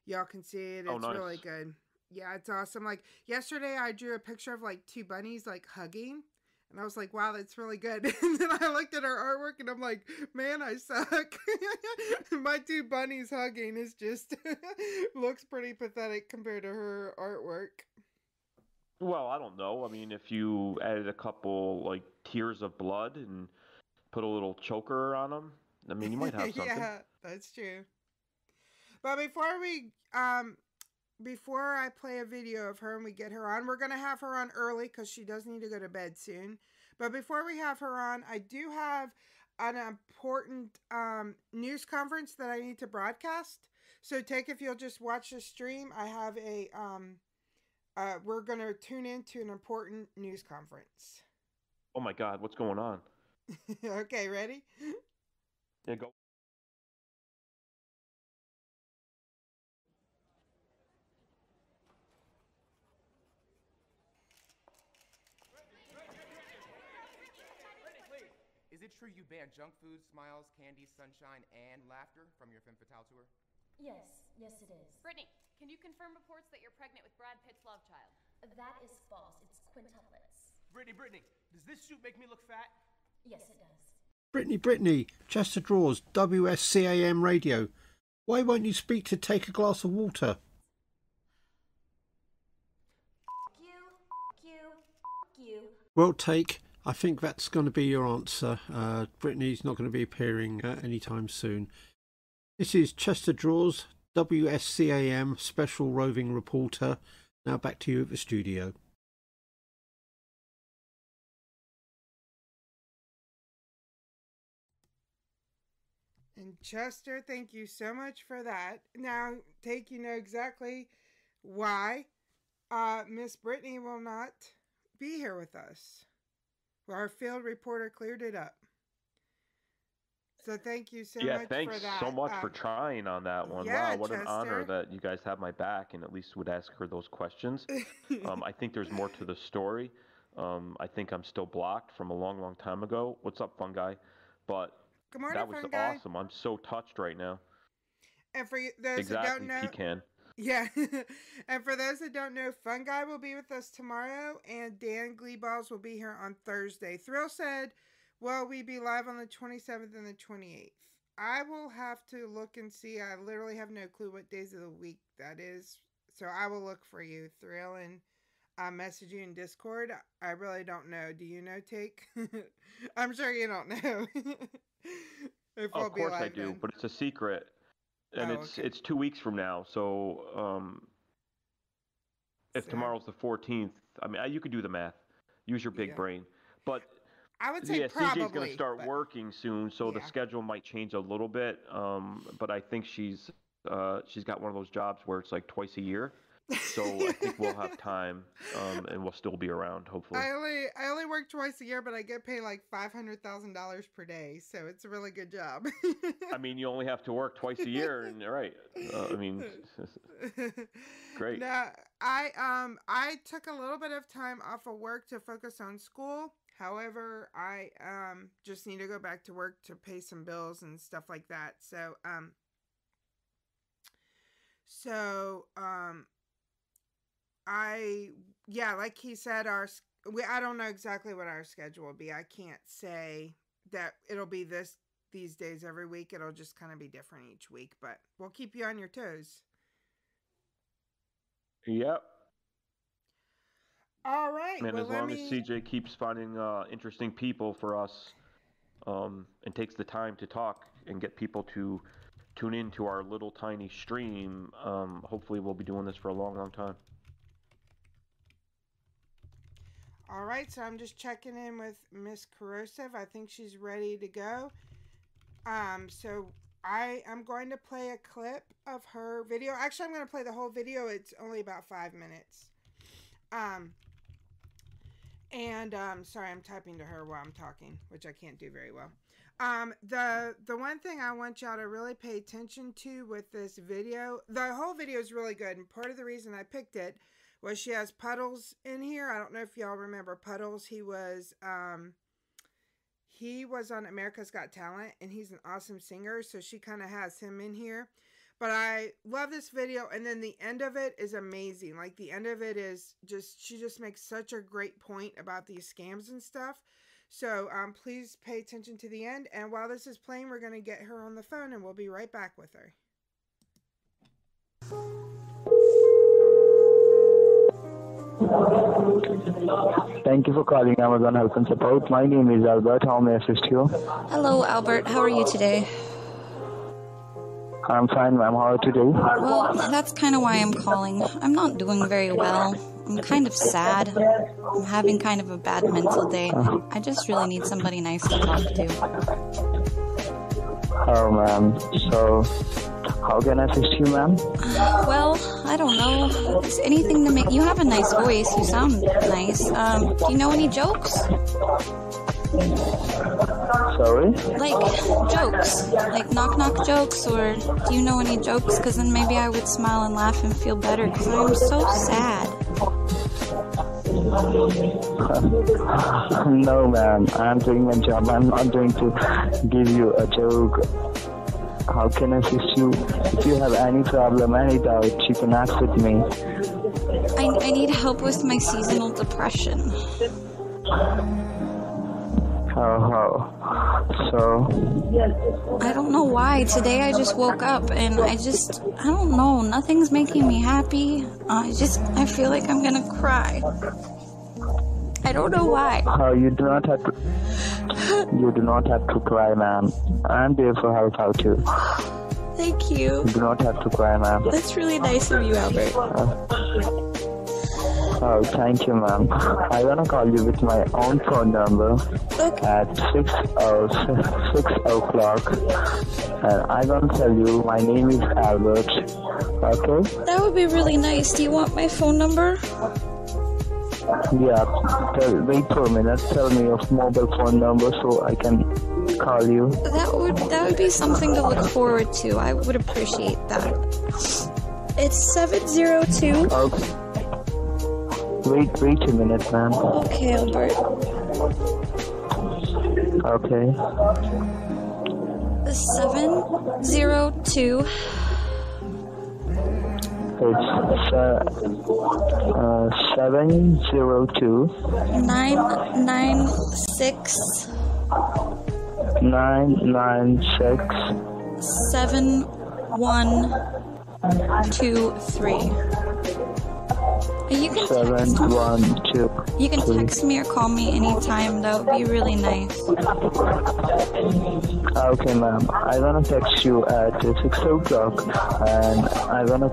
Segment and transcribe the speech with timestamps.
[0.05, 0.85] y'all can see it.
[0.87, 1.17] Oh, it's Oh, nice.
[1.19, 1.73] really good.
[2.11, 2.85] Yeah, it's awesome.
[2.85, 6.23] Like yesterday, I drew a picture of like two bunnies like hugging.
[6.71, 8.05] And I was like, wow, that's really good.
[8.21, 10.01] And then I looked at her artwork and I'm like,
[10.33, 11.35] man, I suck.
[12.31, 14.35] My two bunnies hugging is just
[15.15, 17.83] looks pretty pathetic compared to her artwork.
[18.99, 19.85] Well, I don't know.
[19.85, 23.47] I mean, if you added a couple like tears of blood and
[24.15, 25.51] put a little choker on them,
[25.89, 26.65] I mean, you might have something.
[26.65, 27.83] yeah, that's true.
[29.03, 30.55] But before we um
[31.21, 34.21] before I play a video of her and we get her on, we're gonna have
[34.21, 36.57] her on early because she does need to go to bed soon.
[36.97, 39.09] But before we have her on, I do have
[39.59, 43.59] an important um, news conference that I need to broadcast.
[44.01, 45.89] So take if you'll just watch the stream.
[45.95, 47.17] I have a um,
[47.97, 51.23] uh, we're gonna tune into an important news conference.
[51.93, 53.01] Oh my God, what's going on?
[53.85, 54.63] okay, ready?
[55.87, 56.09] Yeah, go.
[68.73, 72.75] Is it true you banned junk food, smiles, candy, sunshine, and laughter from your Femme
[72.75, 73.23] Fatale tour?
[73.79, 74.99] Yes, yes it is.
[74.99, 78.11] Britney, can you confirm reports that you're pregnant with Brad Pitt's love child?
[78.59, 79.39] That is false.
[79.47, 80.53] It's quintuplets.
[80.75, 81.23] Britney, Britney,
[81.55, 82.67] does this suit make me look fat?
[83.25, 84.45] Yes, it does.
[84.45, 87.69] Britney, Britney, Chester Draws, WSCAM Radio.
[88.25, 90.37] Why won't you speak to Take a Glass of Water?
[95.95, 98.59] Well, Take, I think that's going to be your answer.
[98.71, 101.69] Uh, Britney's not going to be appearing uh, anytime soon.
[102.59, 106.97] This is Chester Draws, WSCAM Special Roving Reporter.
[107.45, 108.73] Now back to you at the studio.
[116.45, 118.77] And Chester, thank you so much for that.
[118.95, 120.87] Now, take you know exactly
[121.41, 122.05] why
[122.69, 124.33] uh, Miss Britney will not
[124.99, 126.05] be here with us.
[126.87, 128.53] Well, our field reporter cleared it up.
[130.45, 131.99] So thank you so yeah, much thanks for that.
[131.99, 133.65] so much for Um, trying on that one.
[133.65, 136.47] yeah, wow, what an honor that you guys have my back and at least would
[136.49, 137.65] ask her those questions.
[138.25, 139.91] um, I think there's more to the story.
[140.37, 143.17] Um, I think I'm still blocked from a long, long time ago.
[143.23, 143.95] What's up, fun guy?
[144.45, 144.77] But
[145.11, 145.95] Good morning, that was fun guy.
[145.95, 146.15] awesome.
[146.15, 147.39] I'm so touched right now.
[148.33, 150.01] And for you, those exactly, who don't know, pecan.
[150.37, 150.67] Yeah.
[151.47, 155.15] and for those that don't know, Fun Guy will be with us tomorrow, and Dan
[155.15, 156.97] Gleeballs will be here on Thursday.
[156.97, 157.71] Thrill said,
[158.19, 160.71] Well, we be live on the 27th and the 28th.
[161.17, 162.99] I will have to look and see.
[162.99, 165.77] I literally have no clue what days of the week that is.
[166.13, 168.01] So I will look for you, Thrill, and
[168.57, 169.91] uh, message you in Discord.
[170.21, 171.11] I really don't know.
[171.17, 172.01] Do you know, Take?
[172.97, 174.05] I'm sure you don't know.
[175.73, 176.57] Oh, of course I do, then.
[176.61, 177.47] but it's a secret,
[178.13, 178.67] and Oh, it's okay.
[178.67, 179.63] it's two weeks from now.
[179.65, 180.81] So um,
[182.53, 183.71] if So- tomorrow's the 14th,
[184.03, 184.95] I mean, you could do the math.
[185.45, 185.95] Use your big Yeah.
[185.95, 186.25] brain.
[186.65, 186.83] But
[187.39, 188.23] I would say yeah, probably.
[188.23, 191.59] CJ's going to start but- working soon, so the schedule might change a little bit.
[191.69, 193.31] Um, but I think she's
[193.69, 196.13] uh, she's got one of those jobs where it's like twice a year.
[196.51, 198.23] So I think we'll have time,
[198.55, 200.19] um, and we'll still be around, hopefully.
[200.19, 203.23] I only I only work twice a year, but I get paid like five hundred
[203.23, 205.65] thousand dollars per day, so it's a really good job.
[206.31, 208.53] I mean, you only have to work twice a year, and right.
[208.93, 209.43] Uh, I mean,
[211.17, 211.39] great.
[211.39, 211.65] No,
[212.01, 215.79] I um I took a little bit of time off of work to focus on
[215.79, 216.33] school.
[216.59, 220.79] However, I um just need to go back to work to pay some bills and
[220.79, 221.55] stuff like that.
[221.59, 222.33] So um
[224.65, 226.05] so um
[227.47, 228.09] I
[228.47, 229.67] yeah, like he said, our
[230.11, 232.11] we I don't know exactly what our schedule will be.
[232.11, 233.35] I can't say
[233.71, 234.77] that it'll be this
[235.11, 236.13] these days every week.
[236.13, 239.41] It'll just kind of be different each week, but we'll keep you on your toes.
[241.65, 242.03] Yep.
[244.05, 244.61] All right.
[244.61, 245.13] And well, as long me...
[245.25, 248.11] as CJ keeps finding uh, interesting people for us,
[248.87, 251.81] um, and takes the time to talk and get people to
[252.35, 256.13] tune in to our little tiny stream, um, hopefully we'll be doing this for a
[256.13, 256.75] long, long time.
[260.07, 262.93] All right, so I'm just checking in with Miss Kerosive.
[262.93, 264.51] I think she's ready to go.
[265.47, 266.27] Um, so
[266.63, 269.53] I am going to play a clip of her video.
[269.57, 270.87] Actually, I'm going to play the whole video.
[270.87, 272.49] It's only about five minutes.
[273.31, 273.73] Um,
[275.31, 278.71] and um, sorry, I'm typing to her while I'm talking, which I can't do very
[278.71, 278.91] well.
[279.39, 283.57] Um, the the one thing I want y'all to really pay attention to with this
[283.57, 286.95] video, the whole video is really good, and part of the reason I picked it
[287.45, 289.11] was she has Puddles in here.
[289.11, 290.65] I don't know if y'all remember Puddles.
[290.65, 291.93] He was um
[293.07, 296.89] he was on America's Got Talent and he's an awesome singer, so she kind of
[296.89, 297.87] has him in here.
[298.39, 301.77] But I love this video and then the end of it is amazing.
[301.77, 305.45] Like the end of it is just she just makes such a great point about
[305.45, 306.57] these scams and stuff.
[307.09, 310.51] So um please pay attention to the end and while this is playing we're going
[310.53, 312.73] to get her on the phone and we'll be right back with her.
[320.03, 321.89] Thank you for calling Amazon Help and Support.
[321.89, 322.83] My name is Albert.
[322.85, 323.67] How may I assist you?
[324.09, 324.87] Hello, Albert.
[324.87, 325.67] How are you today?
[327.67, 328.33] I'm fine, ma'am.
[328.33, 328.79] How are you today?
[328.81, 331.03] Well, that's kind of why I'm calling.
[331.21, 332.55] I'm not doing very well.
[332.87, 333.89] I'm kind of sad.
[333.97, 336.31] I'm having kind of a bad mental day.
[336.71, 338.67] I just really need somebody nice to talk to.
[340.87, 341.59] Oh, ma'am.
[341.89, 342.23] So,
[343.07, 344.15] how can I assist you, ma'am?
[344.87, 346.41] Well, I don't know.
[346.41, 348.29] Is anything to make you have a nice voice.
[348.37, 349.49] You sound nice.
[349.51, 350.93] Um, do you know any jokes?
[353.77, 354.11] Sorry?
[354.41, 354.57] Like
[355.11, 357.35] jokes, like knock knock jokes, or
[357.67, 358.57] do you know any jokes?
[358.57, 360.87] Because then maybe I would smile and laugh and feel better.
[360.87, 362.27] Because I'm so sad.
[366.27, 367.07] no, ma'am.
[367.15, 368.09] I'm doing my job.
[368.09, 370.59] I'm not going to give you a joke.
[371.67, 372.71] How can I assist you?
[372.73, 375.95] If you have any problem, any doubt, you can ask with me.
[377.17, 379.71] I, I need help with my seasonal depression.
[382.57, 384.09] Oh, oh.
[384.11, 386.45] So, I don't know why.
[386.45, 389.41] Today I just woke up and I just, I don't know.
[389.41, 391.05] Nothing's making me happy.
[391.27, 393.41] I just, I feel like I'm gonna cry.
[395.05, 395.83] I don't know why.
[395.85, 396.91] oh, you do not have to.
[398.19, 399.71] You do not have to cry, ma'am.
[400.09, 401.35] I'm there for help out you.
[402.35, 403.03] Thank you.
[403.05, 404.23] You do not have to cry, ma'am.
[404.31, 405.73] That's really nice of you, Albert.
[405.75, 406.27] Uh,
[408.01, 409.07] oh, thank you, ma'am.
[409.11, 411.73] I wanna call you with my own phone number
[412.43, 413.67] at six oh
[414.33, 415.23] six o'clock,
[416.23, 418.67] and I gonna tell you my name is Albert.
[418.69, 419.95] Okay?
[420.05, 421.13] That would be really nice.
[421.13, 422.37] Do you want my phone number?
[424.19, 424.45] Yeah.
[424.99, 425.99] Tell, wait for a minute.
[426.11, 428.43] Tell me your mobile phone number so I can
[428.97, 429.49] call you.
[429.49, 432.17] That would that would be something to look forward to.
[432.17, 433.53] I would appreciate that.
[434.77, 436.27] It's seven zero two.
[436.31, 436.73] Okay.
[438.29, 439.53] Wait, wait a minute, ma'am.
[439.53, 440.51] Okay, Albert.
[443.05, 443.53] Okay.
[445.53, 447.65] Seven zero two
[450.17, 451.23] It's uh,
[452.35, 454.49] uh, seven zero two
[455.01, 455.35] nine
[455.85, 456.27] nine
[456.77, 457.49] six
[459.01, 460.63] nine nine six
[461.71, 462.21] seven
[462.79, 463.29] one
[464.51, 465.51] two three.
[467.29, 468.27] You can seven text me.
[468.27, 468.63] one
[468.93, 469.09] two.
[469.39, 469.77] You can three.
[469.77, 471.41] text me or call me anytime.
[471.41, 472.61] That would be really nice.
[474.77, 475.49] Ah, okay, ma'am.
[475.53, 477.95] I gonna text you at six o'clock,
[478.47, 479.49] and I gonna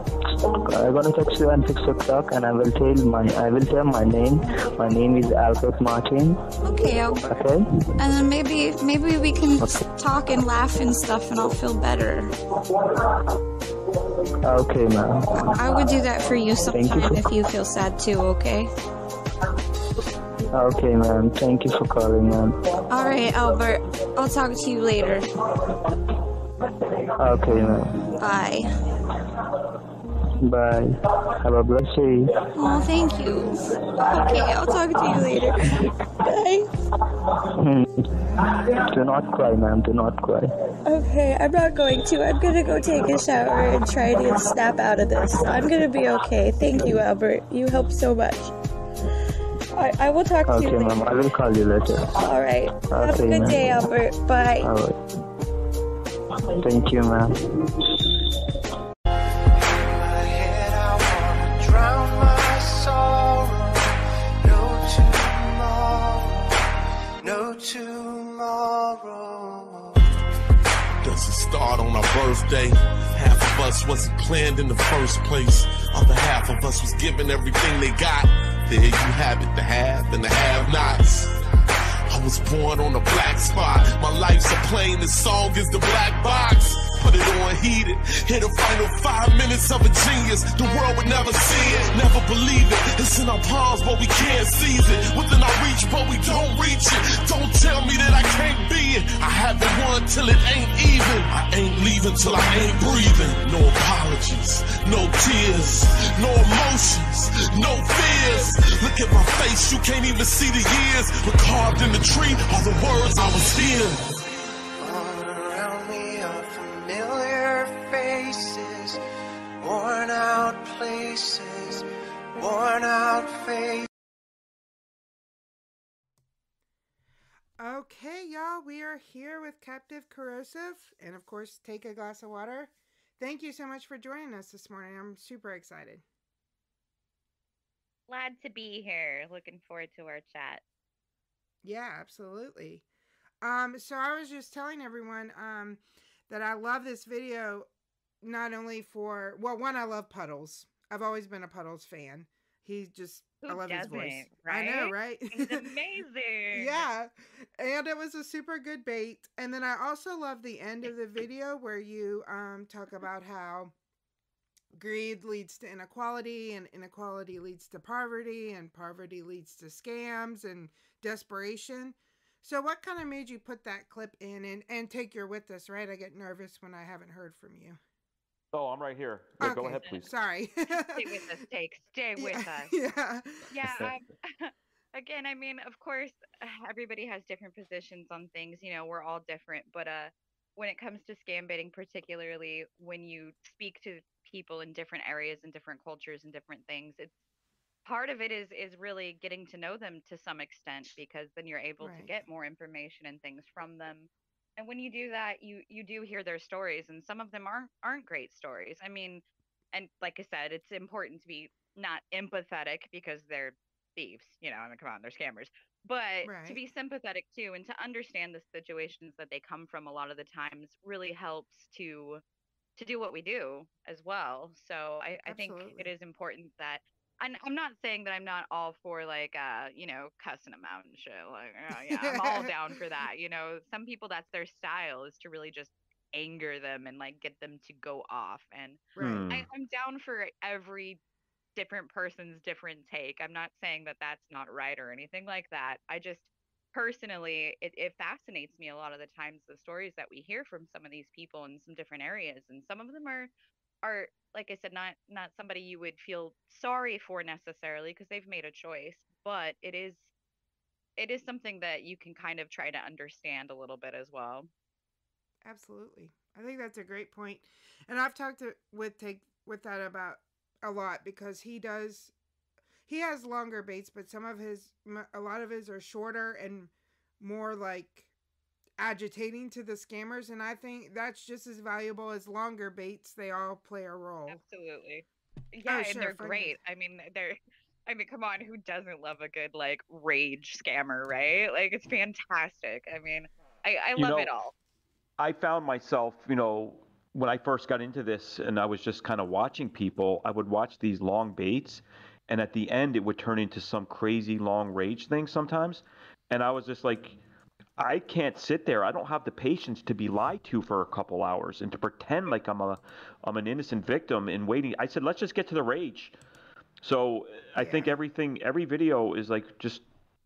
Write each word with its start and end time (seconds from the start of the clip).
I 0.76 0.90
gonna 0.90 1.12
text 1.12 1.40
you 1.40 1.50
at 1.50 1.66
six 1.66 1.80
o'clock, 1.82 2.32
and 2.32 2.44
I 2.44 2.52
will 2.52 2.70
tell 2.72 2.94
my 3.06 3.24
I 3.36 3.48
will 3.50 3.64
tell 3.64 3.84
my 3.84 4.04
name. 4.04 4.40
My 4.76 4.88
name 4.88 5.16
is 5.16 5.30
Albert 5.32 5.80
Martin. 5.80 6.36
Okay. 6.72 7.04
Okay. 7.06 7.54
And 7.54 8.12
then 8.12 8.28
maybe 8.28 8.74
maybe 8.82 9.16
we 9.16 9.32
can 9.32 9.62
s 9.62 9.82
talk 9.96 10.28
and 10.30 10.44
laugh 10.44 10.80
and 10.80 10.94
stuff, 10.94 11.30
and 11.30 11.40
I'll 11.40 11.50
feel 11.50 11.74
better. 11.74 12.28
Okay, 14.44 14.86
ma'am. 14.88 15.22
I 15.58 15.70
would 15.70 15.86
do 15.88 16.00
that 16.02 16.22
for 16.22 16.34
you 16.34 16.50
you 16.50 16.56
sometime 16.56 17.00
for- 17.02 17.14
if 17.14 17.30
you 17.32 17.44
feel 17.44 17.64
sad 17.64 17.98
too. 17.98 18.18
Okay. 18.20 18.68
Okay, 20.52 20.94
ma'am. 20.94 21.30
Thank 21.30 21.64
you 21.64 21.70
for 21.70 21.84
calling, 21.86 22.28
ma'am. 22.28 22.52
All 22.90 23.04
right, 23.04 23.32
Albert. 23.34 23.80
I'll 24.18 24.28
talk 24.28 24.52
to 24.52 24.70
you 24.70 24.80
later. 24.82 25.16
Okay, 27.20 27.54
ma'am. 27.62 28.18
Bye. 28.20 29.88
Bye. 30.42 30.88
Have 31.44 31.54
a 31.54 31.62
blessed 31.62 31.94
day. 31.94 32.26
Oh, 32.56 32.80
thank 32.84 33.12
you. 33.20 33.38
Okay, 33.54 34.40
I'll 34.40 34.66
talk 34.66 34.90
to 34.90 35.08
you 35.08 35.20
later. 35.22 35.52
Bye. 36.18 36.66
Hmm. 37.62 37.84
Do 38.94 39.04
not 39.04 39.30
cry, 39.32 39.52
ma'am. 39.54 39.82
Do 39.82 39.92
not 39.92 40.20
cry. 40.20 40.42
Okay, 40.86 41.36
I'm 41.38 41.52
not 41.52 41.74
going 41.74 42.02
to. 42.06 42.24
I'm 42.26 42.40
gonna 42.40 42.64
go 42.64 42.80
take 42.80 43.04
a 43.08 43.18
shower 43.18 43.60
and 43.68 43.86
try 43.86 44.14
to 44.14 44.36
snap 44.40 44.80
out 44.80 44.98
of 44.98 45.08
this. 45.10 45.32
I'm 45.46 45.68
gonna 45.68 45.88
be 45.88 46.08
okay. 46.08 46.50
Thank 46.50 46.86
you, 46.86 46.98
Albert. 46.98 47.44
You 47.52 47.68
helped 47.68 47.92
so 47.92 48.14
much. 48.14 48.36
I, 49.76 49.92
I 50.00 50.10
will 50.10 50.24
talk 50.24 50.46
to 50.46 50.52
Okay, 50.54 50.66
you 50.70 50.78
later. 50.78 50.84
ma'am. 50.96 51.02
I 51.08 51.14
will 51.14 51.30
call 51.30 51.56
you 51.56 51.64
later. 51.64 51.96
All 52.16 52.40
right. 52.42 52.68
Have 52.90 52.92
a 52.92 53.12
Okay, 53.14 53.28
good 53.38 53.48
day, 53.48 53.68
Albert. 53.70 54.12
Bye. 54.26 54.60
All 54.64 54.74
right. 54.74 56.62
Thank 56.68 56.90
you, 56.92 57.02
ma'am. 57.02 57.32
Does 71.02 71.26
it 71.26 71.32
start 71.32 71.80
on 71.80 71.96
our 71.96 72.02
birthday? 72.12 72.68
Half 72.68 73.40
of 73.40 73.60
us 73.64 73.86
wasn't 73.88 74.18
planned 74.18 74.58
in 74.58 74.68
the 74.68 74.74
first 74.74 75.18
place. 75.24 75.66
Other 75.94 76.12
half 76.12 76.50
of 76.50 76.62
us 76.62 76.82
was 76.82 76.92
given 76.94 77.30
everything 77.30 77.80
they 77.80 77.92
got. 77.92 78.26
There 78.68 78.84
you 78.84 78.90
have 78.90 79.40
it, 79.40 79.56
the 79.56 79.62
have 79.62 80.12
and 80.12 80.22
the 80.22 80.28
have-nots. 80.28 81.26
I 81.26 82.20
was 82.22 82.38
born 82.50 82.80
on 82.80 82.94
a 82.94 83.00
black 83.00 83.38
spot. 83.38 83.80
My 84.02 84.10
life's 84.10 84.52
a 84.52 84.56
plane, 84.66 85.00
the 85.00 85.08
song 85.08 85.56
is 85.56 85.70
the 85.70 85.78
black 85.78 86.22
box. 86.22 86.76
Put 87.02 87.14
it 87.18 87.26
on 87.42 87.56
heated. 87.58 87.98
Hit 88.30 88.46
the 88.46 88.50
final 88.54 88.86
five 89.02 89.34
minutes 89.34 89.70
of 89.74 89.82
a 89.82 89.90
genius. 89.90 90.46
The 90.54 90.70
world 90.78 90.96
would 90.96 91.10
never 91.10 91.32
see 91.32 91.68
it, 91.74 91.82
never 91.98 92.22
believe 92.30 92.70
it. 92.70 92.80
It's 93.02 93.18
in 93.18 93.28
our 93.28 93.42
palms, 93.42 93.82
but 93.82 93.98
we 93.98 94.06
can't 94.06 94.46
seize 94.46 94.86
it. 94.86 95.00
Within 95.18 95.42
our 95.42 95.56
reach, 95.66 95.82
but 95.90 96.06
we 96.06 96.16
don't 96.22 96.54
reach 96.62 96.86
it. 96.86 97.02
Don't 97.26 97.50
tell 97.58 97.82
me 97.86 97.98
that 97.98 98.14
I 98.14 98.22
can't 98.38 98.70
be 98.70 99.02
it. 99.02 99.04
I 99.18 99.30
haven't 99.30 99.74
won 99.82 100.06
till 100.06 100.28
it 100.30 100.38
ain't 100.54 100.70
even. 100.78 101.20
I 101.26 101.42
ain't 101.58 101.76
leaving 101.82 102.14
till 102.14 102.36
I 102.38 102.46
ain't 102.62 102.78
breathing. 102.78 103.32
No 103.50 103.60
apologies, 103.66 104.62
no 104.86 105.02
tears, 105.26 105.82
no 106.22 106.30
emotions, 106.30 107.18
no 107.58 107.72
fears. 107.82 108.46
Look 108.78 108.96
at 109.02 109.10
my 109.10 109.26
face, 109.42 109.72
you 109.72 109.78
can't 109.82 110.06
even 110.06 110.24
see 110.24 110.50
the 110.54 110.62
years. 110.62 111.06
But 111.26 111.34
carved 111.42 111.82
in 111.82 111.90
the 111.90 112.02
tree 112.02 112.34
are 112.54 112.62
the 112.62 112.74
words 112.78 113.18
I 113.18 113.26
was 113.26 113.46
hearing. 113.58 114.11
Worn 119.72 120.10
out 120.10 120.66
places, 120.76 121.82
worn 122.42 122.84
out 122.84 123.26
faces. 123.46 123.88
Okay, 127.58 128.26
y'all, 128.28 128.60
we 128.66 128.82
are 128.82 129.00
here 129.14 129.40
with 129.40 129.62
Captain 129.62 130.02
Kerosive, 130.14 130.76
and 131.00 131.14
of 131.14 131.24
course, 131.24 131.58
take 131.64 131.86
a 131.86 131.94
glass 131.94 132.22
of 132.22 132.28
water. 132.28 132.68
Thank 133.18 133.42
you 133.42 133.50
so 133.50 133.66
much 133.66 133.86
for 133.86 133.96
joining 133.96 134.34
us 134.34 134.50
this 134.50 134.68
morning. 134.68 134.92
I'm 135.00 135.16
super 135.16 135.54
excited. 135.54 136.00
glad 138.06 138.32
to 138.42 138.50
be 138.50 138.82
here. 138.82 139.24
Looking 139.30 139.58
forward 139.66 139.88
to 139.96 140.02
our 140.02 140.20
chat. 140.34 140.60
Yeah, 141.64 141.88
absolutely. 141.98 142.82
Um, 143.40 143.76
so 143.78 143.96
I 143.96 144.18
was 144.20 144.28
just 144.28 144.52
telling 144.52 144.82
everyone 144.82 145.32
um, 145.40 145.78
that 146.30 146.42
I 146.42 146.52
love 146.52 146.84
this 146.84 147.06
video 147.06 147.64
not 148.22 148.52
only 148.54 148.82
for 148.82 149.36
well, 149.40 149.56
one 149.58 149.76
I 149.76 149.84
love 149.84 150.08
Puddles. 150.08 150.66
I've 150.90 151.02
always 151.02 151.26
been 151.26 151.42
a 151.42 151.48
Puddles 151.48 151.84
fan. 151.84 152.26
He 152.64 152.86
just 152.94 153.22
Who 153.42 153.48
I 153.48 153.54
love 153.54 153.70
his 153.70 153.86
voice. 153.86 154.12
doesn't, 154.12 154.28
I 154.48 154.62
know, 154.62 154.88
right? 154.88 154.90
right? 154.90 155.18
He's 155.20 155.46
amazing. 155.50 156.64
yeah. 156.66 157.06
And 157.58 157.86
it 157.86 157.96
was 157.96 158.14
a 158.14 158.24
super 158.24 158.58
good 158.58 158.84
bait. 158.84 159.18
And 159.38 159.52
then 159.52 159.62
I 159.64 159.76
also 159.82 160.16
love 160.18 160.42
the 160.42 160.60
end 160.60 160.84
of 160.84 160.96
the 160.96 161.06
video 161.12 161.56
where 161.56 161.78
you 161.78 162.22
um 162.28 162.66
talk 162.70 162.92
about 162.92 163.22
how 163.24 163.72
greed 164.78 165.24
leads 165.24 165.58
to 165.58 165.70
inequality 165.70 166.54
and 166.54 166.66
inequality 166.72 167.38
leads 167.40 167.68
to 167.68 167.78
poverty 167.78 168.52
and 168.52 168.72
poverty 168.72 169.22
leads 169.22 169.54
to 169.56 169.66
scams 169.66 170.44
and 170.44 170.68
desperation. 171.02 171.94
So 172.42 172.60
what 172.60 172.82
kind 172.82 173.00
of 173.00 173.06
made 173.06 173.30
you 173.30 173.38
put 173.38 173.64
that 173.64 173.88
clip 173.88 174.16
in 174.20 174.44
and, 174.44 174.64
and 174.68 174.90
take 174.90 175.14
your 175.14 175.26
with 175.26 175.50
us, 175.50 175.68
right? 175.68 175.88
I 175.88 175.96
get 175.96 176.16
nervous 176.16 176.58
when 176.60 176.74
I 176.74 176.82
haven't 176.84 177.10
heard 177.10 177.34
from 177.36 177.56
you. 177.56 177.78
Oh, 178.52 178.66
I'm 178.66 178.80
right 178.80 178.96
here. 178.96 179.22
Yeah, 179.40 179.54
Go 179.54 179.66
ahead, 179.66 179.82
please. 179.88 180.08
Sorry. 180.10 180.50
Stay 180.58 181.04
with 181.06 181.30
us, 181.32 181.38
take. 181.50 181.80
Stay 181.92 182.14
with 182.18 182.36
us. 182.36 182.68
yeah. 182.72 183.20
Yeah. 183.54 183.70
Um, 183.80 184.50
again, 184.94 185.24
I 185.24 185.34
mean, 185.34 185.58
of 185.66 185.78
course, 185.80 186.12
everybody 186.68 187.06
has 187.06 187.22
different 187.28 187.54
positions 187.56 188.08
on 188.10 188.28
things. 188.34 188.58
You 188.60 188.74
know, 188.74 188.84
we're 188.84 189.02
all 189.02 189.20
different. 189.26 189.64
But 189.72 189.88
uh, 189.88 190.08
when 190.54 190.68
it 190.68 190.78
comes 190.78 191.00
to 191.06 191.14
scam 191.14 191.48
baiting, 191.48 191.70
particularly 191.70 192.64
when 192.78 193.08
you 193.08 193.30
speak 193.42 193.80
to 193.84 194.00
people 194.30 194.60
in 194.60 194.74
different 194.74 195.04
areas 195.08 195.40
and 195.44 195.52
different 195.52 195.80
cultures 195.82 196.24
and 196.24 196.32
different 196.32 196.60
things, 196.68 196.94
it's 196.98 197.14
part 197.86 198.10
of 198.10 198.20
it 198.20 198.30
is 198.30 198.48
is 198.52 198.78
really 198.78 199.18
getting 199.22 199.46
to 199.46 199.56
know 199.56 199.76
them 199.76 200.00
to 200.08 200.16
some 200.16 200.40
extent 200.40 200.88
because 200.96 201.28
then 201.36 201.46
you're 201.46 201.58
able 201.58 201.88
to 201.88 202.02
get 202.06 202.28
more 202.28 202.44
information 202.44 203.06
and 203.06 203.20
things 203.22 203.42
from 203.52 203.76
them 203.78 203.96
and 204.56 204.66
when 204.66 204.78
you 204.78 204.90
do 204.90 205.10
that 205.10 205.42
you 205.42 205.62
you 205.68 205.84
do 205.84 206.02
hear 206.02 206.22
their 206.22 206.38
stories 206.38 206.88
and 206.88 207.04
some 207.04 207.20
of 207.20 207.30
them 207.30 207.46
aren't 207.46 207.70
aren't 207.82 208.06
great 208.06 208.32
stories. 208.32 208.78
I 208.82 208.88
mean 208.88 209.22
and 209.72 209.88
like 210.00 210.20
i 210.20 210.22
said 210.22 210.52
it's 210.52 210.70
important 210.70 211.22
to 211.22 211.28
be 211.28 211.50
not 211.76 212.02
empathetic 212.12 212.80
because 212.92 213.24
they're 213.26 213.52
thieves 213.96 214.24
you 214.40 214.50
know 214.50 214.56
i 214.56 214.68
mean 214.68 214.76
come 214.78 214.88
on 214.88 215.02
they're 215.02 215.10
scammers 215.10 215.48
but 215.84 216.26
to 216.46 216.54
be 216.54 216.66
sympathetic 216.66 217.26
too 217.34 217.52
and 217.54 217.66
to 217.66 217.82
understand 217.82 218.34
the 218.34 218.40
situations 218.40 219.14
that 219.18 219.28
they 219.30 219.40
come 219.40 219.66
from 219.66 219.86
a 219.86 219.92
lot 219.92 220.10
of 220.10 220.16
the 220.16 220.24
times 220.24 220.78
really 220.84 221.12
helps 221.12 221.68
to 221.76 222.20
to 222.78 222.84
do 222.84 222.98
what 222.98 223.12
we 223.12 223.22
do 223.22 223.66
as 223.86 224.02
well. 224.02 224.52
So 224.54 225.00
i, 225.02 225.18
I 225.26 225.32
think 225.34 225.52
it 225.78 225.86
is 225.86 226.02
important 226.02 226.52
that 226.58 226.80
and 227.22 227.36
I'm 227.46 227.54
not 227.54 227.72
saying 227.82 228.04
that 228.04 228.12
I'm 228.12 228.24
not 228.24 228.44
all 228.50 228.74
for 228.82 229.04
like 229.04 229.34
uh 229.36 229.68
you 229.74 229.86
know 229.86 230.08
cussing 230.22 230.50
them 230.50 230.62
out 230.70 230.84
and 230.84 230.94
shit 230.96 231.12
like 231.30 231.54
uh, 231.70 231.82
yeah 231.88 231.98
I'm 232.02 232.20
all 232.20 232.42
down 232.48 232.74
for 232.74 232.88
that 232.88 233.14
you 233.18 233.28
know? 233.28 233.58
Some 233.70 233.86
people 233.86 234.08
that's 234.08 234.28
their 234.32 234.46
style 234.46 235.04
is 235.04 235.14
to 235.22 235.30
really 235.30 235.50
just 235.50 235.70
anger 236.14 236.60
them 236.60 236.86
and 236.86 236.98
like 236.98 237.20
get 237.20 237.34
them 237.40 237.58
to 237.66 237.72
go 237.72 238.02
off 238.10 238.42
and. 238.52 238.72
I, 239.32 239.46
I'm 239.54 239.66
down 239.72 239.98
for 240.04 240.26
every 240.42 240.98
different 241.56 241.88
person's 241.88 242.40
different 242.44 242.80
take. 242.90 243.18
I'm 243.22 243.32
not 243.32 243.50
saying 243.62 243.84
that 243.84 243.96
that's 244.00 244.24
not 244.30 244.52
right 244.52 244.78
or 244.78 244.92
anything 244.92 245.24
like 245.24 245.46
that. 245.50 245.76
I 245.88 245.98
just 245.98 246.20
personally 246.72 247.54
it, 247.60 247.72
it 247.76 247.92
fascinates 247.98 248.58
me 248.58 248.70
a 248.70 248.76
lot 248.76 248.92
of 248.92 248.98
the 248.98 249.08
times 249.16 249.40
the 249.48 249.56
stories 249.56 249.92
that 249.96 250.06
we 250.10 250.24
hear 250.26 250.44
from 250.44 250.66
some 250.72 250.84
of 250.84 250.90
these 250.90 251.04
people 251.14 251.44
in 251.44 251.60
some 251.64 251.74
different 251.74 252.02
areas 252.02 252.42
and 252.48 252.62
some 252.66 252.80
of 252.80 252.86
them 252.92 253.06
are 253.06 253.28
are 253.82 254.08
like 254.34 254.50
I 254.50 254.56
said, 254.62 254.72
not 254.72 254.94
not 255.08 255.30
somebody 255.36 255.60
you 255.60 255.78
would 255.80 255.98
feel 256.04 256.34
sorry 256.48 256.98
for 257.06 257.22
necessarily 257.22 257.90
because 257.92 258.08
they've 258.08 258.26
made 258.26 258.44
a 258.44 258.50
choice, 258.50 258.96
but 259.24 259.54
it 259.62 259.74
is 259.74 259.94
it 260.96 261.10
is 261.10 261.22
something 261.24 261.60
that 261.60 261.82
you 261.82 261.96
can 261.96 262.14
kind 262.14 262.40
of 262.40 262.50
try 262.50 262.70
to 262.70 262.78
understand 262.78 263.50
a 263.50 263.54
little 263.54 263.76
bit 263.76 263.94
as 263.94 264.08
well. 264.12 264.46
Absolutely. 265.46 266.12
I 266.38 266.42
think 266.42 266.58
that's 266.58 266.78
a 266.78 266.84
great 266.84 267.12
point. 267.12 267.40
And 267.88 268.00
I've 268.00 268.14
talked 268.14 268.38
to, 268.40 268.54
with 268.72 268.98
take 268.98 269.20
with 269.46 269.62
that 269.64 269.80
about 269.80 270.16
a 270.62 270.70
lot 270.70 271.00
because 271.04 271.40
he 271.40 271.58
does 271.58 272.12
he 272.86 273.00
has 273.00 273.24
longer 273.24 273.62
baits, 273.62 273.90
but 273.90 274.10
some 274.10 274.24
of 274.24 274.38
his 274.38 274.72
a 275.14 275.20
lot 275.20 275.42
of 275.42 275.50
his 275.50 275.68
are 275.68 275.80
shorter 275.80 276.32
and 276.32 276.68
more 277.20 277.54
like 277.54 278.06
agitating 278.82 279.48
to 279.50 279.62
the 279.62 279.74
scammers 279.74 280.30
and 280.30 280.42
I 280.42 280.56
think 280.56 280.92
that's 280.94 281.24
just 281.24 281.46
as 281.46 281.60
valuable 281.60 282.10
as 282.10 282.26
longer 282.26 282.68
baits. 282.68 283.12
They 283.14 283.30
all 283.30 283.60
play 283.68 283.84
a 283.84 283.94
role. 283.94 284.28
Absolutely. 284.28 285.04
Oh, 285.38 285.42
yeah, 285.52 285.78
and 285.78 285.86
Oh, 285.86 285.92
sure, 285.92 286.00
they're 286.02 286.14
fun- 286.14 286.26
great. 286.28 286.56
I 286.66 286.74
mean, 286.74 287.00
they're 287.14 287.36
I 287.88 287.94
mean, 287.94 288.06
come 288.06 288.22
on, 288.22 288.40
who 288.40 288.56
doesn't 288.58 289.00
love 289.00 289.20
a 289.20 289.28
good 289.28 289.54
like 289.54 289.80
rage 289.88 290.58
scammer, 290.62 291.06
right? 291.06 291.52
Like 291.52 291.72
it's 291.72 291.86
fantastic. 291.86 292.84
I 292.92 292.98
mean, 292.98 293.26
I, 293.64 293.76
I 293.88 293.90
You 293.96 294.02
love 294.02 294.10
know, 294.10 294.18
it 294.18 294.28
all. 294.28 294.54
I 295.18 295.32
found 295.32 295.64
myself, 295.64 296.14
you 296.28 296.34
know, 296.36 296.74
when 297.12 297.28
I 297.30 297.38
first 297.38 297.68
got 297.68 297.80
into 297.80 298.02
this 298.02 298.40
and 298.40 298.58
I 298.58 298.66
was 298.66 298.80
just 298.80 299.04
kind 299.04 299.20
of 299.20 299.28
watching 299.28 299.68
people, 299.68 300.22
I 300.24 300.30
would 300.32 300.48
watch 300.48 300.78
these 300.80 301.00
long 301.00 301.32
baits 301.32 301.82
and 302.28 302.40
at 302.40 302.52
the 302.52 302.68
end 302.70 302.96
it 302.96 303.04
would 303.04 303.18
turn 303.18 303.38
into 303.38 303.60
some 303.60 303.86
crazy 303.86 304.38
long 304.38 304.70
rage 304.70 305.08
thing 305.08 305.26
sometimes. 305.26 305.82
And 306.30 306.42
I 306.42 306.50
was 306.50 306.64
just 306.66 306.82
like, 306.84 307.10
I 307.82 307.98
can't 307.98 308.38
sit 308.38 308.64
there. 308.66 308.84
I 308.84 308.92
don't 308.92 309.06
have 309.06 309.24
the 309.24 309.30
patience 309.30 309.82
to 309.82 309.94
be 309.94 310.08
lied 310.08 310.42
to 310.44 310.62
for 310.62 310.82
a 310.82 310.86
couple 310.86 311.22
hours 311.22 311.62
and 311.62 311.72
to 311.72 311.78
pretend 311.78 312.30
like 312.30 312.48
I'm 312.48 312.60
a 312.60 312.78
I'm 313.24 313.36
an 313.36 313.46
innocent 313.46 313.86
victim 313.86 314.28
and 314.28 314.46
waiting. 314.46 314.74
I 314.78 314.86
said, 314.86 315.02
let's 315.02 315.20
just 315.20 315.34
get 315.34 315.48
to 315.48 315.54
the 315.54 315.62
rage. 315.62 316.12
So 316.80 317.26
I 317.56 317.64
think 317.64 317.88
everything 317.88 318.40
every 318.42 318.64
video 318.64 319.14
is 319.14 319.30
like 319.30 319.58
just 319.58 319.82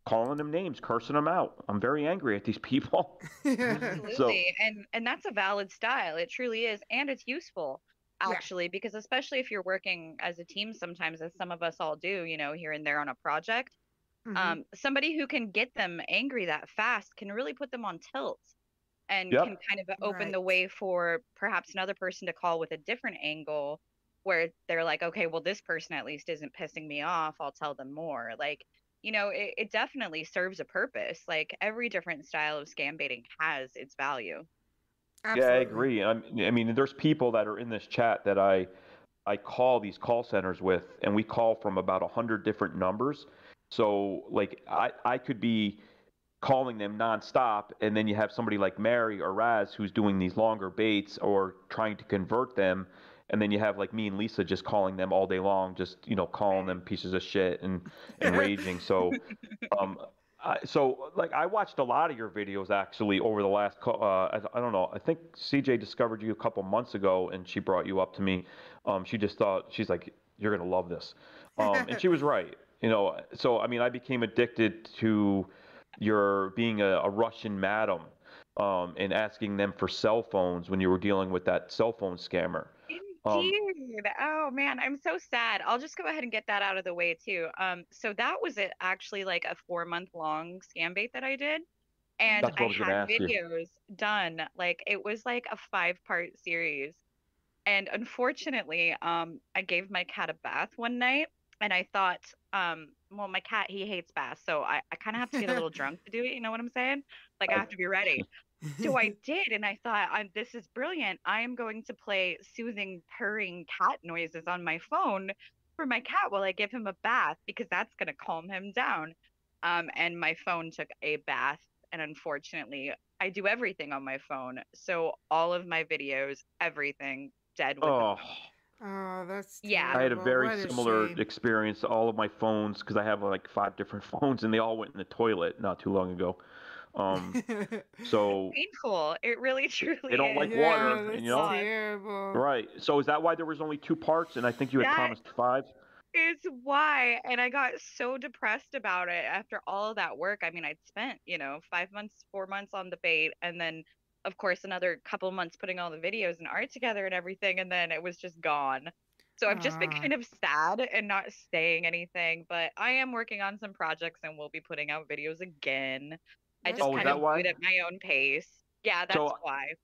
calling 0.07 0.39
them 0.39 0.51
names, 0.51 0.79
cursing 0.81 1.15
them 1.15 1.29
out. 1.29 1.65
I'm 1.69 1.81
very 1.81 2.07
angry 2.07 2.37
at 2.37 2.45
these 2.45 2.59
people. 2.59 3.21
Absolutely. 3.45 4.55
and 4.61 4.85
and 4.93 5.07
that's 5.07 5.27
a 5.27 5.33
valid 5.33 5.71
style. 5.71 6.17
It 6.17 6.31
truly 6.31 6.67
is. 6.67 6.81
And 6.91 7.11
it's 7.11 7.25
useful 7.27 7.81
actually 8.21 8.69
because 8.69 8.95
especially 8.95 9.39
if 9.39 9.51
you're 9.51 9.63
working 9.63 10.17
as 10.21 10.39
a 10.39 10.45
team 10.45 10.73
sometimes 10.73 11.21
as 11.21 11.35
some 11.37 11.51
of 11.51 11.63
us 11.63 11.77
all 11.81 11.97
do, 11.97 12.25
you 12.25 12.37
know, 12.37 12.53
here 12.53 12.73
and 12.73 12.87
there 12.87 13.01
on 13.01 13.09
a 13.09 13.15
project, 13.15 13.77
Mm-hmm. 14.27 14.53
um 14.53 14.65
somebody 14.75 15.17
who 15.17 15.27
can 15.27 15.51
get 15.51 15.75
them 15.75 16.01
angry 16.09 16.47
that 16.47 16.69
fast 16.71 17.17
can 17.17 17.33
really 17.33 17.55
put 17.55 17.71
them 17.71 17.85
on 17.85 17.99
tilt 17.99 18.41
and 19.09 19.31
Yep. 19.33 19.43
can 19.43 19.57
kind 19.69 19.81
of 19.81 19.89
open 20.03 20.33
the 20.33 20.41
way 20.41 20.69
for 20.69 21.23
perhaps 21.37 21.73
another 21.75 21.95
person 21.95 22.27
to 22.27 22.33
call 22.33 22.59
with 22.59 22.73
a 22.73 22.77
different 22.77 23.19
angle 23.23 23.81
where 24.25 24.51
they're 24.69 24.85
like, 24.85 25.03
okay, 25.03 25.27
well, 25.29 25.41
this 25.43 25.61
person 25.61 25.95
at 25.95 26.05
least 26.05 26.29
isn't 26.29 26.53
pissing 26.55 26.87
me 26.89 27.03
off. 27.03 27.37
I'll 27.41 27.53
tell 27.53 27.75
them 27.77 27.93
more. 27.93 28.33
Like, 28.39 28.65
you 29.03 29.13
know, 29.13 29.29
it, 29.29 29.55
it 29.59 29.71
definitely 29.71 30.25
serves 30.25 30.59
a 30.61 30.65
purpose. 30.65 31.23
Like 31.29 31.57
every 31.61 31.89
different 31.89 32.27
style 32.27 32.59
of 32.59 32.69
scam 32.69 32.99
baiting 32.99 33.25
has 33.41 33.71
its 33.77 33.95
value. 33.95 34.45
Yeah, 35.35 35.47
I 35.47 35.57
agree. 35.57 36.03
I'm, 36.03 36.23
I 36.39 36.51
mean, 36.51 36.75
there's 36.75 36.93
people 36.93 37.33
that 37.33 37.47
are 37.47 37.59
in 37.59 37.69
this 37.69 37.87
chat 37.87 38.25
that 38.25 38.39
I 38.39 38.69
I 39.27 39.37
call 39.37 39.81
these 39.81 39.99
call 39.99 40.23
centers 40.23 40.61
with, 40.63 40.85
and 41.03 41.15
we 41.15 41.25
call 41.25 41.57
from 41.57 41.79
about 41.79 42.03
a 42.03 42.09
hundred 42.09 42.45
different 42.45 42.77
numbers. 42.77 43.27
So, 43.69 44.25
like, 44.31 44.63
I 44.69 44.91
I 45.05 45.19
could 45.19 45.41
be 45.41 45.81
calling 46.41 46.79
them 46.79 46.97
nonstop, 46.99 47.71
and 47.81 47.97
then 47.97 48.07
you 48.07 48.15
have 48.15 48.31
somebody 48.31 48.59
like 48.59 48.79
Mary 48.79 49.21
or 49.21 49.33
Raz 49.33 49.75
who's 49.75 49.91
doing 49.91 50.19
these 50.19 50.37
longer 50.37 50.71
baits 50.71 51.19
or 51.19 51.57
trying 51.69 51.97
to 51.97 52.05
convert 52.05 52.55
them, 52.55 52.87
and 53.31 53.41
then 53.41 53.51
you 53.51 53.59
have 53.59 53.79
like 53.79 53.93
me 53.93 54.07
and 54.07 54.17
Lisa 54.17 54.45
just 54.45 54.65
calling 54.65 54.97
them 54.97 55.13
all 55.13 55.27
day 55.27 55.41
long, 55.41 55.75
just 55.75 55.97
you 56.07 56.15
know 56.15 56.27
calling 56.27 56.67
them 56.67 56.81
pieces 56.81 57.15
of 57.15 57.23
shit 57.23 57.63
and 57.63 57.81
and 58.21 58.37
raging. 58.37 58.79
So, 58.79 59.13
um, 59.81 59.99
I, 60.43 60.59
so 60.65 61.11
like 61.17 61.33
I 61.33 61.47
watched 61.47 61.79
a 61.79 61.85
lot 61.85 62.11
of 62.11 62.17
your 62.17 62.29
videos 62.29 62.71
actually 62.71 63.19
over 63.19 63.43
the 63.43 63.49
last 63.49 63.79
uh, 63.87 63.91
I, 63.91 64.41
I 64.55 64.61
don't 64.61 64.73
know 64.73 64.91
I 64.93 64.99
think 64.99 65.19
CJ 65.37 65.81
discovered 65.81 66.23
you 66.23 66.31
a 66.31 66.37
couple 66.37 66.63
months 66.63 66.95
ago 66.95 67.31
and 67.31 67.49
she 67.49 67.59
brought 67.59 67.87
you 67.87 68.01
up 68.01 68.15
to 68.17 68.23
me. 68.23 68.45
Um, 68.85 69.05
she 69.05 69.19
just 69.19 69.39
thought 69.39 69.67
she's 69.71 69.89
like 69.89 70.13
you're 70.39 70.57
gonna 70.57 70.69
love 70.69 70.89
this, 70.89 71.15
um, 71.59 71.75
and 71.89 72.01
she 72.01 72.09
was 72.09 72.23
right. 72.23 72.55
You 72.83 72.91
know, 72.91 73.21
so 73.35 73.59
I 73.61 73.67
mean 73.67 73.81
I 73.81 73.89
became 73.89 74.23
addicted 74.23 74.85
to 74.97 75.47
your 75.99 76.51
being 76.51 76.81
a, 76.81 76.99
a 76.99 77.11
Russian 77.11 77.59
madam 77.59 78.03
um, 78.57 78.95
and 78.97 79.13
asking 79.13 79.57
them 79.57 79.73
for 79.77 79.89
cell 79.89 80.23
phones 80.23 80.69
when 80.71 80.81
you 80.81 80.91
were 80.91 80.99
dealing 80.99 81.31
with 81.31 81.45
that 81.47 81.73
cell 81.73 81.93
phone 81.93 82.17
scammer. 82.17 82.69
Um, 83.25 83.51
Indeed. 83.53 84.05
oh 84.21 84.51
man, 84.53 84.79
I'm 84.79 84.97
so 84.97 85.19
sad. 85.19 85.63
I'll 85.67 85.79
just 85.79 85.97
go 85.97 86.05
ahead 86.05 86.23
and 86.23 86.31
get 86.33 86.45
that 86.47 86.63
out 86.63 86.77
of 86.77 86.85
the 86.85 86.95
way 86.95 87.15
too. 87.15 87.49
Um, 87.59 87.85
so 87.91 88.13
that 88.15 88.37
was 88.43 88.59
it 88.59 88.73
actually 88.81 89.25
like 89.25 89.45
a 89.45 89.57
four 89.67 89.85
month 89.85 90.11
long 90.15 90.61
scam 90.61 90.95
bait 90.95 91.13
that 91.15 91.25
I 91.25 91.37
did. 91.37 91.63
And 92.19 92.51
I 92.57 92.65
I 92.65 92.65
had 92.67 92.93
ask 92.93 93.19
you. 93.19 93.29
videos 93.29 93.69
done. 93.95 94.43
Like 94.57 94.83
it 94.87 95.05
was 95.05 95.25
like 95.27 95.47
a 95.51 95.57
five 95.71 96.03
part 96.05 96.39
series. 96.39 96.95
And 97.67 97.89
unfortunately, 97.93 98.95
um, 99.03 99.41
I 99.55 99.63
gave 99.63 99.91
my 99.91 100.05
cat 100.05 100.31
a 100.31 100.35
bath 100.35 100.71
one 100.77 100.99
night 100.99 101.27
and 101.61 101.73
I 101.73 101.89
thought, 101.93 102.21
um, 102.53 102.95
well, 103.11 103.29
my 103.29 103.41
cat 103.41 103.71
he 103.71 103.87
hates 103.87 104.11
baths, 104.13 104.43
so 104.45 104.63
I, 104.63 104.83
I 104.93 104.97
kinda 104.97 105.19
have 105.19 105.31
to 105.33 105.39
get 105.39 105.51
a 105.51 105.55
little 105.55 105.71
drunk 105.71 106.03
to 106.05 106.11
do 106.11 106.23
it, 106.25 106.33
you 106.33 106.41
know 106.41 106.51
what 106.51 106.61
I'm 106.61 106.71
saying? 106.71 107.03
Like 107.41 107.53
I 107.53 107.59
have 107.59 107.69
to 107.71 107.77
be 107.77 107.87
ready. 107.87 108.29
So 108.83 108.97
I 108.99 109.11
did, 109.25 109.49
and 109.49 109.65
I 109.65 109.79
thought, 109.83 110.09
i 110.13 110.31
this 110.35 110.55
is 110.55 110.69
brilliant. 110.69 111.21
I 111.25 111.41
am 111.43 111.55
going 111.55 111.85
to 111.85 111.95
play 111.95 112.39
soothing, 112.43 113.03
purring 113.19 113.67
cat 113.67 114.01
noises 114.03 114.45
on 114.47 114.65
my 114.65 114.79
phone 114.79 115.31
for 115.77 115.87
my 115.87 116.01
cat 116.01 116.31
while 116.31 116.43
I 116.43 116.53
give 116.53 116.71
him 116.71 116.87
a 116.87 116.95
bath 117.03 117.39
because 117.47 117.69
that's 117.71 117.95
going 117.95 118.09
to 118.09 118.15
calm 118.15 118.49
him 118.49 118.73
down. 118.73 119.15
Um, 119.63 119.91
and 119.95 120.19
my 120.21 120.35
phone 120.35 120.71
took 120.71 120.89
a 121.03 121.17
bath. 121.17 121.61
And 121.93 122.03
unfortunately, 122.03 122.93
I 123.21 123.31
do 123.31 123.47
everything 123.47 123.93
on 123.93 124.05
my 124.05 124.19
phone. 124.19 124.63
So 124.75 125.15
all 125.31 125.55
of 125.55 125.67
my 125.67 125.85
videos, 125.85 126.41
everything 126.61 127.33
dead 127.57 127.79
with 127.79 127.95
Oh, 127.95 128.19
Oh, 128.81 129.25
that's 129.27 129.61
Yeah. 129.63 129.93
I 129.97 130.03
had 130.03 130.13
a 130.13 130.17
very 130.17 130.49
What 130.49 130.59
similar 130.71 131.09
shame. 131.09 131.19
experience. 131.19 131.83
All 131.85 132.09
of 132.09 132.17
my 132.17 132.29
phones, 132.29 132.81
because 132.81 132.97
I 132.97 133.05
have 133.05 133.23
like 133.23 133.49
five 133.49 133.77
different 133.77 134.05
phones, 134.21 134.45
and 134.45 134.53
they 134.53 134.59
all 134.59 134.77
went 134.77 134.93
in 134.93 134.99
the 134.99 135.05
toilet 135.05 135.61
not 135.61 135.81
too 135.81 135.93
long 135.93 136.13
ago. 136.13 136.39
Um, 136.95 137.35
so 138.05 138.51
painful. 138.55 139.17
It 139.23 139.39
really 139.39 139.69
truly 139.69 139.99
they 140.11 140.17
don't 140.17 140.35
like 140.37 140.51
is. 140.51 140.57
water, 140.59 140.97
Yeah, 140.97 141.03
that's 141.11 141.23
you 141.23 141.29
know. 141.31 141.49
terrible. 141.51 142.33
Right. 142.33 142.69
So 142.79 142.99
is 142.99 143.07
that 143.07 143.23
why 143.23 143.35
there 143.35 143.47
was 143.47 143.61
only 143.61 143.77
two 143.79 143.97
parts, 143.97 144.37
and 144.37 144.47
I 144.47 144.53
think 144.53 144.73
you 144.73 144.81
had 144.81 144.89
That- 144.89 144.97
promised 144.97 145.29
five? 145.37 145.65
It's 146.19 146.47
why. 146.63 147.21
And 147.25 147.41
I 147.43 147.51
got 147.51 147.79
so 147.79 148.17
depressed 148.17 148.75
about 148.75 149.09
it 149.11 149.25
after 149.27 149.61
all 149.67 149.91
of 149.91 149.97
that 149.97 150.17
work. 150.17 150.41
I 150.43 150.51
mean, 150.51 150.65
I'd 150.65 150.79
spent, 150.87 151.21
you 151.27 151.37
know, 151.37 151.61
five 151.71 151.93
months, 151.93 152.25
four 152.33 152.47
months 152.47 152.73
on 152.73 152.89
the 152.89 152.97
bait, 153.03 153.33
and 153.43 153.61
then, 153.61 153.85
of 154.27 154.37
course, 154.37 154.65
another 154.65 155.01
couple 155.05 155.31
months 155.31 155.57
putting 155.57 155.79
all 155.79 155.91
the 155.91 155.97
videos 155.97 156.39
and 156.39 156.49
art 156.49 156.71
together 156.73 157.07
and 157.07 157.15
everything, 157.15 157.61
and 157.61 157.71
then 157.73 157.93
it 157.93 158.03
was 158.03 158.17
just 158.19 158.39
gone. 158.41 158.91
So 159.39 159.49
I've 159.49 159.61
just 159.61 159.79
been 159.79 159.91
kind 159.91 160.13
of 160.13 160.27
sad 160.45 160.81
and 160.81 161.07
not 161.07 161.27
saying 161.53 161.87
anything, 161.87 162.47
but 162.49 162.73
I 162.77 162.91
am 162.93 163.13
working 163.13 163.41
on 163.43 163.59
some 163.59 163.73
projects 163.73 164.21
and 164.23 164.37
we'll 164.39 164.49
be 164.49 164.61
putting 164.61 164.91
out 164.91 165.09
videos 165.09 165.41
again. 165.41 166.19
I 166.65 166.73
just 166.73 166.83
Oh, 166.83 166.95
kind 166.95 167.07
of 167.09 167.21
why? 167.21 167.43
do 167.43 167.49
it 167.49 167.51
at 167.51 167.61
my 167.61 167.79
own 167.87 167.99
pace. 167.99 168.49
Yeah, 168.83 169.01
that's 169.07 169.15
So- 169.15 169.37
why. 169.43 169.75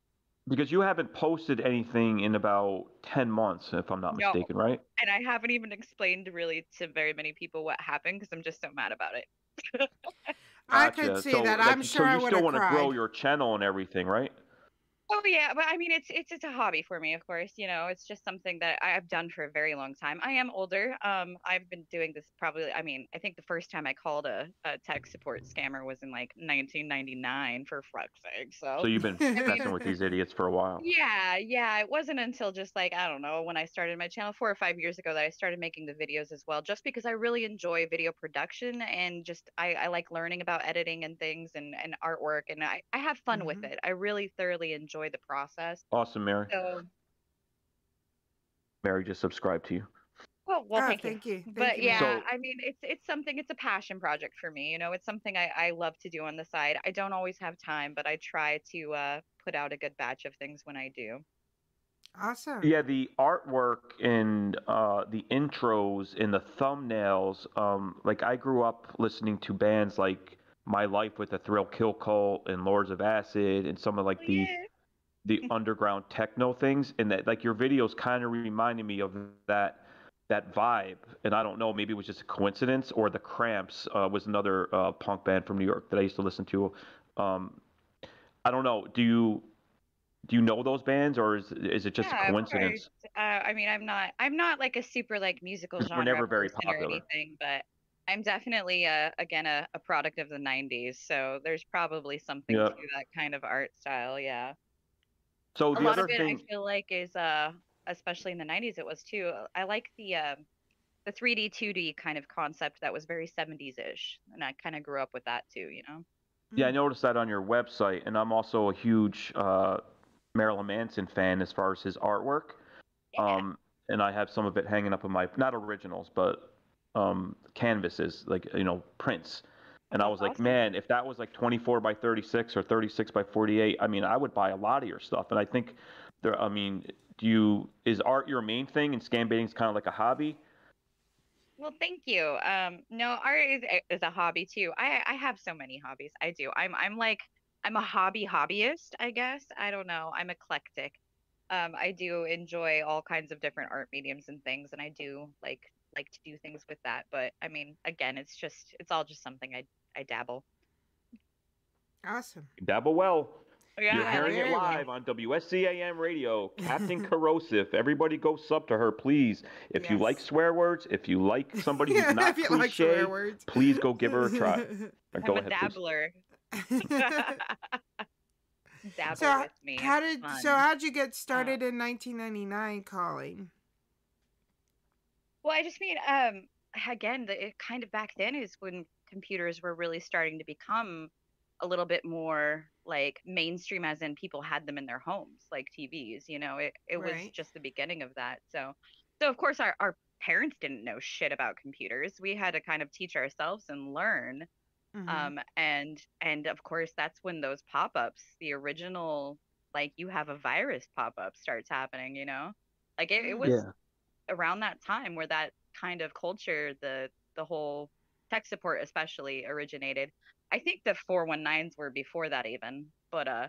Because 0.49 0.73
you 0.73 0.81
haven't 0.81 1.15
posted 1.15 1.61
anything 1.61 2.21
in 2.21 2.35
about 2.35 2.87
ten 3.05 3.31
months, 3.31 3.73
if 3.73 3.91
I'm 3.93 4.01
not 4.01 4.17
No. 4.17 4.33
mistaken, 4.33 4.57
right? 4.57 4.81
And 5.01 5.09
I 5.11 5.21
haven't 5.23 5.53
even 5.53 5.71
explained 5.71 6.29
really 6.33 6.67
to 6.79 6.89
very 6.89 7.13
many 7.13 7.33
people 7.33 7.63
what 7.63 7.81
happened 7.81 8.19
because 8.19 8.33
I'm 8.33 8.43
just 8.43 8.61
so 8.61 8.71
mad 8.73 8.91
about 8.91 9.13
it. 9.15 9.29
I 10.69 10.87
Gotcha. 10.87 11.03
could 11.03 11.23
see 11.23 11.33
so, 11.33 11.43
that. 11.43 11.61
I'm 11.61 11.83
sure 11.83 12.07
I 12.07 12.15
So 12.15 12.19
you 12.19 12.23
would 12.25 12.33
still 12.33 12.45
want 12.45 12.57
to 12.57 12.69
grow 12.71 12.93
your 12.93 13.09
channel 13.09 13.55
and 13.55 13.63
everything, 13.63 14.07
right? 14.07 14.33
Oh 15.15 15.21
yeah, 15.27 15.53
but 15.53 15.65
I 15.67 15.77
mean 15.77 15.91
it's 15.93 16.09
it's 16.11 16.33
it's 16.33 16.45
a 16.45 16.51
hobby 16.53 16.83
for 16.83 16.99
me, 16.99 17.13
of 17.15 17.25
course. 17.27 17.53
You 17.59 17.67
know, 17.67 17.89
it's 17.89 18.07
just 18.07 18.25
something 18.25 18.59
that 18.61 18.79
I've 18.83 19.09
done 19.09 19.29
for 19.31 19.45
a 19.45 19.51
very 19.51 19.75
long 19.75 19.95
time. 19.95 20.21
I 20.23 20.33
am 20.33 20.51
older. 20.51 20.97
Um, 21.03 21.37
I've 21.45 21.69
been 21.69 21.85
doing 21.91 22.13
this 22.15 22.25
probably. 22.39 22.73
I 22.73 22.83
mean, 22.83 23.07
I 23.15 23.19
think 23.19 23.37
the 23.37 23.43
first 23.43 23.71
time 23.71 23.87
I 23.87 23.93
called 23.95 24.25
a, 24.27 24.49
a 24.65 24.79
tech 24.79 25.07
support 25.07 25.43
scammer 25.45 25.85
was 25.85 25.99
in 26.03 26.11
like 26.11 26.31
1999, 26.37 27.67
for 27.69 27.83
fuck's 27.93 28.21
sake. 28.23 28.55
So. 28.55 28.85
So 28.85 28.87
you've 28.87 29.03
been 29.03 29.21
messing 29.47 29.73
with 29.73 29.83
these 29.83 30.01
idiots 30.03 30.33
for 30.33 30.47
a 30.47 30.53
while. 30.53 30.85
Yeah, 30.85 31.37
yeah. 31.37 31.79
It 31.81 31.91
wasn't 31.91 32.19
until 32.19 32.51
just 32.51 32.75
like, 32.75 32.93
I 32.95 33.07
don't 33.07 33.21
know, 33.23 33.43
when 33.43 33.57
I 33.59 33.67
started 33.67 33.99
my 33.99 34.09
channel 34.09 34.33
four 34.33 34.51
or 34.51 34.55
five 34.57 34.79
years 34.79 34.99
ago 34.99 35.13
that 35.15 35.23
I 35.23 35.29
started 35.31 35.61
making 35.61 35.87
the 35.87 35.93
videos 35.95 36.33
as 36.33 36.43
well, 36.47 36.63
just 36.63 36.83
because 36.83 37.05
I 37.05 37.11
really 37.11 37.45
enjoy 37.45 37.87
video 37.89 38.11
production 38.13 38.81
and 38.83 39.25
just 39.25 39.49
I, 39.59 39.75
I 39.75 39.87
like 39.89 40.11
learning 40.11 40.41
about 40.41 40.65
editing 40.65 41.05
and 41.05 41.19
things 41.19 41.53
and, 41.55 41.75
and 41.77 41.95
artwork 42.03 42.45
and 42.49 42.65
I, 42.65 42.83
I 42.93 42.99
have 42.99 43.19
fun 43.19 43.45
with 43.45 43.59
Mhm. 43.59 43.63
it. 43.63 43.79
I 43.85 43.91
really 43.91 44.33
thoroughly 44.39 44.73
enjoy 44.73 45.02
the 45.11 45.19
process. 45.19 45.85
Awesome, 45.93 46.25
Mary. 46.25 46.47
So, 46.51 46.83
Mary 48.85 49.05
just 49.05 49.21
subscribed 49.21 49.67
to 49.67 49.75
you. 49.75 49.87
well, 50.47 50.65
well, 50.69 50.83
Oh, 50.83 50.89
thank, 50.89 51.03
thank 51.03 51.25
you. 51.25 51.35
you. 51.35 51.43
Thank 51.45 51.57
But 51.57 51.79
you, 51.79 51.85
yeah, 51.85 51.99
So- 52.01 52.23
I 52.31 52.37
mean, 52.37 52.57
it's 52.61 52.81
it's 52.83 53.07
something. 53.07 53.39
It's 53.39 53.51
a 53.51 53.55
passion 53.55 54.01
project 54.01 54.35
for 54.41 54.51
me. 54.51 54.71
You 54.73 54.79
know, 54.79 54.93
it's 54.93 55.05
something 55.07 55.37
I, 55.37 55.51
I 55.57 55.71
love 55.71 55.97
to 56.01 56.09
do 56.09 56.25
on 56.25 56.37
the 56.37 56.45
side. 56.45 56.79
I 56.85 56.91
don't 56.91 57.13
always 57.13 57.39
have 57.39 57.57
time, 57.59 57.93
but 57.95 58.07
I 58.07 58.17
try 58.21 58.61
to 58.73 58.93
uh, 58.95 59.21
put 59.45 59.55
out 59.55 59.73
a 59.73 59.77
good 59.77 59.97
batch 59.97 60.25
of 60.25 60.35
things 60.37 60.63
when 60.65 60.77
I 60.77 60.91
do. 60.95 61.19
Awesome. 62.21 62.61
Yeah, 62.63 62.83
the 62.83 63.09
artwork 63.19 63.93
and 64.03 64.59
uh, 64.69 65.05
the 65.11 65.25
intros 65.31 66.21
and 66.21 66.35
the 66.35 66.41
thumbnails. 66.59 67.47
Um, 67.57 67.95
like 68.05 68.23
I 68.23 68.37
grew 68.37 68.63
up 68.65 68.95
listening 68.99 69.39
to 69.39 69.55
bands 69.55 69.97
like 69.97 70.37
My 70.67 70.85
Life 70.85 71.19
with 71.19 71.31
the 71.31 71.39
Thrill 71.39 71.65
Kill 71.65 71.95
Cult 71.95 72.49
and 72.49 72.65
Lords 72.65 72.91
of 72.91 73.01
Acid 73.01 73.67
and 73.67 73.79
some 73.79 73.99
of 73.99 74.05
like 74.05 74.19
the 74.27 74.47
the 75.25 75.45
underground 75.51 76.05
techno 76.11 76.53
things, 76.53 76.95
and 76.99 77.11
that 77.11 77.27
like 77.27 77.45
your 77.45 77.55
videos 77.55 77.97
kind 77.97 78.25
of 78.25 78.31
reminded 78.33 78.85
me 78.85 79.01
of 79.01 79.15
that 79.47 79.87
that 80.29 80.53
vibe. 80.55 80.99
And 81.25 81.35
I 81.35 81.43
don't 81.43 81.59
know, 81.59 81.73
maybe 81.73 81.93
it 81.93 81.97
was 81.97 82.07
just 82.07 82.23
a 82.23 82.25
coincidence, 82.25 82.93
or 82.93 83.11
the 83.11 83.19
Cramps 83.19 83.87
uh, 83.95 84.09
was 84.11 84.27
another 84.27 84.75
uh, 84.75 84.93
punk 84.93 85.25
band 85.25 85.47
from 85.47 85.59
New 85.59 85.67
York 85.67 85.91
that 85.91 85.99
I 85.99 86.03
used 86.03 86.17
to 86.17 86.23
listen 86.23 86.45
to. 86.47 86.75
Um, 87.17 87.61
I 88.45 88.51
don't 88.53 88.65
know. 88.65 88.87
Do 88.87 89.03
you 89.03 89.43
do 90.29 90.37
you 90.37 90.43
know 90.43 90.63
those 90.63 90.83
bands, 90.83 91.19
or 91.19 91.37
is 91.37 91.53
is 91.53 91.87
it 91.87 91.95
just 91.95 92.13
Yeah, 92.13 92.15
a 92.15 92.17
coincidence? 92.17 92.91
Uh, 93.17 93.19
I 93.21 93.53
mean, 93.53 93.69
I'm 93.69 93.85
not. 93.85 94.15
I'm 94.19 94.37
not 94.37 94.59
like 94.59 94.77
a 94.77 94.83
super 94.83 95.19
like 95.19 95.43
musical 95.43 95.81
'Cause 95.81 95.91
we're 95.95 96.03
genre 96.05 96.05
never 96.05 96.27
very 96.27 96.49
person 96.49 96.71
or 96.71 96.77
anything, 96.77 97.37
but 97.39 97.65
I'm 98.09 98.23
definitely 98.23 98.87
uh 98.87 99.11
again 99.19 99.47
a, 99.47 99.69
a 99.75 99.79
product 99.79 100.19
of 100.19 100.29
the 100.31 100.39
'90s. 100.39 101.01
So 101.01 101.41
there's 101.45 101.65
probably 101.65 102.19
something 102.19 102.59
Yeah. 102.59 102.71
to 102.77 102.89
that 102.97 103.07
kind 103.15 103.35
of 103.35 103.45
art 103.45 103.77
style. 103.77 104.19
Yeah. 104.19 104.55
So 105.57 105.73
a 105.73 105.75
the 105.75 105.83
lot 105.83 105.93
other 105.99 106.05
of 106.05 106.11
it 106.11 106.19
thing, 106.19 106.41
I 106.43 106.53
feel 106.53 106.65
like 106.65 106.87
is 106.91 107.15
uh 107.17 107.53
especially 107.87 108.33
in 108.33 108.39
the 108.39 108.45
90s 108.45 108.79
it 108.79 108.87
was 108.87 109.03
too. 109.03 109.31
uh, 109.35 109.47
I 109.55 109.65
like 109.65 109.91
the 109.97 110.17
um 110.17 110.37
the 111.05 111.13
3D 111.13 111.53
2D 111.53 111.97
kind 111.97 112.17
of 112.17 112.29
concept 112.29 112.81
that 112.81 112.93
was 112.93 113.05
very 113.05 113.27
70s 113.27 113.79
ish, 113.79 114.21
and 114.33 114.43
I 114.45 114.55
kind 114.63 114.77
of 114.77 114.83
grew 114.83 115.03
up 115.03 115.11
with 115.13 115.25
that 115.25 115.45
too. 115.53 115.69
You 115.69 115.83
know. 115.89 116.05
yeah, 116.55 116.67
I 116.67 116.71
noticed 116.71 117.03
that 117.03 117.17
on 117.17 117.29
your 117.29 117.43
website, 117.43 118.03
and 118.07 118.17
I'm 118.17 118.33
also 118.33 118.71
a 118.71 118.75
huge 118.75 119.33
uh, 119.35 119.79
Marilyn 120.35 120.67
Manson 120.67 121.07
fan 121.07 121.43
as 121.43 121.53
far 121.53 121.73
as 121.73 121.83
his 121.83 121.97
artwork. 121.97 122.53
Um, 123.19 123.59
and 123.89 124.01
I 124.01 124.13
have 124.13 124.31
some 124.31 124.47
of 124.47 124.57
it 124.57 124.67
hanging 124.67 124.93
up 124.93 125.05
in 125.05 125.11
my 125.11 125.29
not 125.37 125.55
originals, 125.55 126.11
but 126.15 126.55
um, 126.95 127.37
canvases, 127.55 128.25
like 128.27 128.47
you 128.55 128.65
know, 128.65 128.83
prints. 128.99 129.43
And 129.93 130.03
I 130.03 130.09
was 130.09 130.21
like, 130.21 130.39
man, 130.39 130.75
if 130.75 130.89
that 130.89 131.05
was 131.05 131.19
like 131.19 131.33
24 131.33 131.81
by 131.81 131.95
36 131.95 132.57
or 132.57 132.63
36 132.63 133.11
by 133.11 133.23
48, 133.23 133.77
I 133.81 133.87
mean, 133.87 134.05
I 134.05 134.17
would 134.17 134.33
buy 134.33 134.51
a 134.51 134.57
lot 134.57 134.83
of 134.83 134.89
your 134.89 135.01
stuff. 135.01 135.27
And 135.31 135.39
I 135.39 135.45
think 135.45 135.75
there, 136.23 136.41
I 136.41 136.49
mean, 136.49 136.85
do 137.19 137.27
you 137.27 137.69
is 137.85 138.01
art 138.01 138.29
your 138.29 138.43
main 138.43 138.67
thing, 138.67 138.95
and 138.95 139.03
scam 139.03 139.29
baiting 139.29 139.45
is 139.45 139.53
kind 139.53 139.69
of 139.69 139.75
like 139.75 139.87
a 139.87 139.91
hobby? 139.91 140.37
Well, 141.59 141.73
thank 141.79 142.03
you. 142.07 142.39
Um, 142.45 142.81
no, 142.91 143.19
art 143.25 143.41
is, 143.51 143.63
is 143.91 144.03
a 144.03 144.11
hobby 144.11 144.47
too. 144.47 144.73
I 144.77 145.03
I 145.07 145.15
have 145.15 145.39
so 145.39 145.55
many 145.55 145.79
hobbies. 145.79 146.13
I 146.21 146.33
do. 146.33 146.51
I'm 146.57 146.75
I'm 146.75 146.97
like 146.97 147.21
I'm 147.65 147.77
a 147.77 147.81
hobby 147.81 148.27
hobbyist, 148.27 148.95
I 148.99 149.11
guess. 149.11 149.45
I 149.57 149.71
don't 149.71 149.87
know. 149.87 150.11
I'm 150.17 150.31
eclectic. 150.31 150.95
Um, 151.51 151.75
I 151.79 151.93
do 151.93 152.25
enjoy 152.25 152.83
all 152.85 153.03
kinds 153.03 153.31
of 153.31 153.41
different 153.41 153.71
art 153.71 153.89
mediums 153.93 154.29
and 154.29 154.43
things, 154.43 154.71
and 154.73 154.81
I 154.81 154.89
do 154.89 155.29
like 155.43 155.61
like 155.95 156.11
to 156.11 156.19
do 156.25 156.39
things 156.39 156.65
with 156.69 156.79
that. 156.85 157.05
But 157.13 157.33
I 157.43 157.49
mean, 157.49 157.77
again, 157.85 158.17
it's 158.17 158.35
just 158.37 158.75
it's 158.81 158.91
all 158.91 159.05
just 159.05 159.23
something 159.23 159.55
I 159.55 159.65
I 159.97 160.03
dabble. 160.05 160.45
Awesome. 162.07 162.47
Dabble 162.65 162.95
well. 162.95 163.31
Yeah, 163.81 163.97
You're 163.97 164.11
hearing 164.11 164.37
it 164.37 164.47
it. 164.49 164.53
live 164.53 164.89
on 164.91 165.03
WSCAM 165.05 165.97
Radio. 165.97 166.49
Captain 166.59 167.03
Kerosive. 167.07 167.73
Everybody 167.73 168.19
go 168.19 168.37
sub 168.37 168.69
to 168.69 168.77
her, 168.77 168.93
please. 168.93 169.43
If 169.71 169.89
you 169.89 169.97
like 169.99 170.21
swear 170.21 170.53
words, 170.53 170.87
if 170.91 171.09
you 171.09 171.23
like 171.23 171.57
somebody 171.57 171.95
who's 171.99 172.15
not 172.15 172.39
If 172.39 172.39
you 172.39 172.57
like 172.57 172.73
cliche, 172.73 172.85
swear 172.93 173.09
words. 173.09 173.45
please 173.47 173.79
go 173.79 173.95
give 173.95 174.13
her 174.13 174.27
a 174.27 174.31
try. 174.31 174.67
I'm 175.15 175.23
go 175.23 175.37
a 175.37 175.39
ahead, 175.39 175.53
please. 175.53 175.61
dabbler. 175.61 176.13
Dabble 178.97 179.17
So 179.17 179.41
with 179.43 179.51
me. 179.65 179.77
how 179.79 180.03
it's 180.03 180.21
did 180.21 180.25
so 180.43 180.51
how'd 180.55 180.83
you 180.83 180.93
get 180.93 181.15
started 181.15 181.63
in 181.63 181.79
1999 181.79 182.83
calling? 182.83 183.51
Well, 185.45 185.55
I 185.57 185.63
just 185.63 185.81
mean, 185.81 185.97
um, 186.07 186.49
again, 186.91 187.27
the, 187.27 187.47
it 187.47 187.59
kind 187.59 187.83
of 187.85 187.91
back 187.93 188.11
then 188.17 188.35
is 188.35 188.55
when 188.61 188.85
computers 189.13 189.63
were 189.63 189.75
really 189.75 190.01
starting 190.01 190.39
to 190.41 190.45
become 190.45 191.11
a 191.61 191.67
little 191.67 191.85
bit 191.87 192.05
more 192.05 192.67
like 192.87 193.21
mainstream, 193.25 193.85
as 193.85 194.03
in 194.03 194.17
people 194.17 194.43
had 194.43 194.67
them 194.67 194.79
in 194.79 194.87
their 194.87 194.99
homes, 194.99 195.47
like 195.53 195.69
TVs. 195.79 196.29
You 196.29 196.39
know, 196.41 196.59
it 196.59 196.75
it 196.89 196.99
was 196.99 197.19
Right. 197.19 197.31
just 197.31 197.55
the 197.55 197.61
beginning 197.61 198.03
of 198.03 198.15
that. 198.17 198.41
So, 198.49 198.75
so 199.21 199.29
of 199.31 199.37
course, 199.37 199.61
our 199.61 199.77
our 199.81 199.99
parents 200.21 200.57
didn't 200.61 200.85
know 200.85 200.99
shit 201.01 201.33
about 201.33 201.57
computers. 201.57 202.15
We 202.21 202.35
had 202.37 202.53
to 202.53 202.61
kind 202.61 202.83
of 202.83 202.91
teach 202.93 203.17
ourselves 203.17 203.67
and 203.69 203.95
learn. 203.95 204.47
Mhm. 204.95 205.09
Um, 205.09 205.39
and 205.57 206.01
and 206.21 206.47
of 206.47 206.63
course, 206.63 206.93
that's 206.97 207.19
when 207.23 207.41
those 207.41 207.63
pop-ups, 207.63 208.23
the 208.41 208.53
original, 208.55 209.39
like 209.75 209.95
you 209.97 210.09
have 210.09 210.29
a 210.29 210.37
virus 210.39 210.87
pop-up 210.97 211.37
starts 211.37 211.69
happening. 211.69 212.17
You 212.17 212.27
know, 212.27 212.53
like 212.99 213.11
it, 213.11 213.25
it 213.27 213.39
was 213.39 213.65
Yeah. 213.65 213.73
around 214.29 214.61
that 214.61 214.81
time 214.83 215.15
where 215.15 215.27
that 215.27 215.55
kind 215.81 216.03
of 216.03 216.15
culture, 216.15 216.75
the 216.81 217.11
the 217.37 217.45
whole 217.45 217.91
tech 218.33 218.47
support 218.47 218.83
especially 218.83 219.45
originated. 219.47 220.11
I 220.53 220.59
think 220.61 220.83
the 220.85 220.97
419s 221.09 221.77
were 221.77 221.91
before 221.91 222.29
that 222.29 222.47
even, 222.47 222.87
but 223.11 223.29
uh 223.29 223.49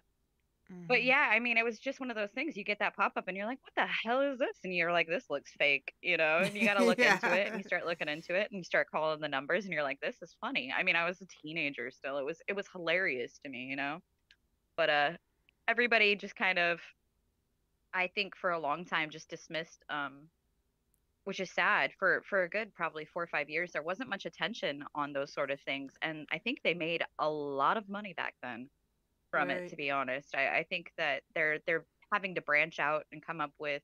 but 0.89 1.03
yeah, 1.03 1.29
I 1.31 1.39
mean 1.39 1.57
it 1.57 1.63
was 1.63 1.79
just 1.79 1.99
one 1.99 2.09
of 2.11 2.17
those 2.17 2.31
things. 2.31 2.57
You 2.57 2.63
get 2.65 2.79
that 2.79 2.95
pop 2.95 3.13
up 3.15 3.27
and 3.27 3.37
you're 3.37 3.45
like, 3.45 3.59
what 3.63 3.73
the 3.75 3.91
hell 4.03 4.21
is 4.21 4.39
this? 4.39 4.57
And 4.63 4.75
you're 4.75 4.91
like, 4.91 5.07
this 5.07 5.25
looks 5.29 5.51
fake, 5.57 5.93
you 6.01 6.17
know, 6.17 6.39
and 6.39 6.57
you 6.57 6.65
gotta 6.65 6.83
look 6.83 6.99
into 7.03 7.33
it 7.33 7.47
and 7.47 7.57
you 7.57 7.63
start 7.63 7.85
looking 7.85 8.09
into 8.09 8.35
it 8.35 8.49
and 8.51 8.59
you 8.59 8.63
start 8.63 8.87
calling 8.91 9.21
the 9.21 9.29
numbers 9.29 9.65
and 9.65 9.73
you're 9.73 9.83
like, 9.83 9.99
this 10.01 10.17
is 10.21 10.35
funny. 10.41 10.73
I 10.77 10.83
mean, 10.83 10.95
I 10.95 11.05
was 11.05 11.21
a 11.21 11.25
teenager 11.27 11.89
still. 11.91 12.17
It 12.17 12.25
was 12.25 12.41
it 12.47 12.55
was 12.55 12.67
hilarious 12.71 13.39
to 13.45 13.49
me, 13.49 13.67
you 13.69 13.75
know. 13.77 13.99
But 14.77 14.89
uh 14.89 15.11
everybody 15.67 16.15
just 16.15 16.35
kind 16.35 16.59
of 16.59 16.81
I 17.93 18.07
think 18.07 18.35
for 18.35 18.51
a 18.51 18.59
long 18.59 18.85
time 18.85 19.09
just 19.09 19.29
dismissed 19.29 19.83
um 19.89 20.29
which 21.25 21.39
is 21.39 21.51
sad 21.51 21.93
for 21.93 22.21
for 22.23 22.43
a 22.43 22.49
good 22.49 22.73
probably 22.73 23.05
four 23.05 23.23
or 23.23 23.27
five 23.27 23.49
years 23.49 23.71
there 23.71 23.83
wasn't 23.83 24.09
much 24.09 24.25
attention 24.25 24.83
on 24.95 25.13
those 25.13 25.33
sort 25.33 25.51
of 25.51 25.61
things 25.61 25.97
and 26.01 26.27
i 26.31 26.37
think 26.39 26.61
they 26.63 26.73
made 26.73 27.03
a 27.19 27.29
lot 27.29 27.77
of 27.77 27.89
money 27.89 28.13
back 28.13 28.35
then 28.41 28.69
from 29.31 29.49
it 29.49 29.67
to 29.67 29.75
be 29.75 29.91
honest. 29.91 30.35
I, 30.35 30.59
I 30.59 30.63
think 30.63 30.93
that 30.97 31.23
they're 31.35 31.59
they're 31.65 31.87
having 32.11 32.35
to 32.35 32.41
branch 32.41 32.79
out 32.79 33.05
and 33.11 33.25
come 33.25 33.41
up 33.41 33.53
with 33.59 33.83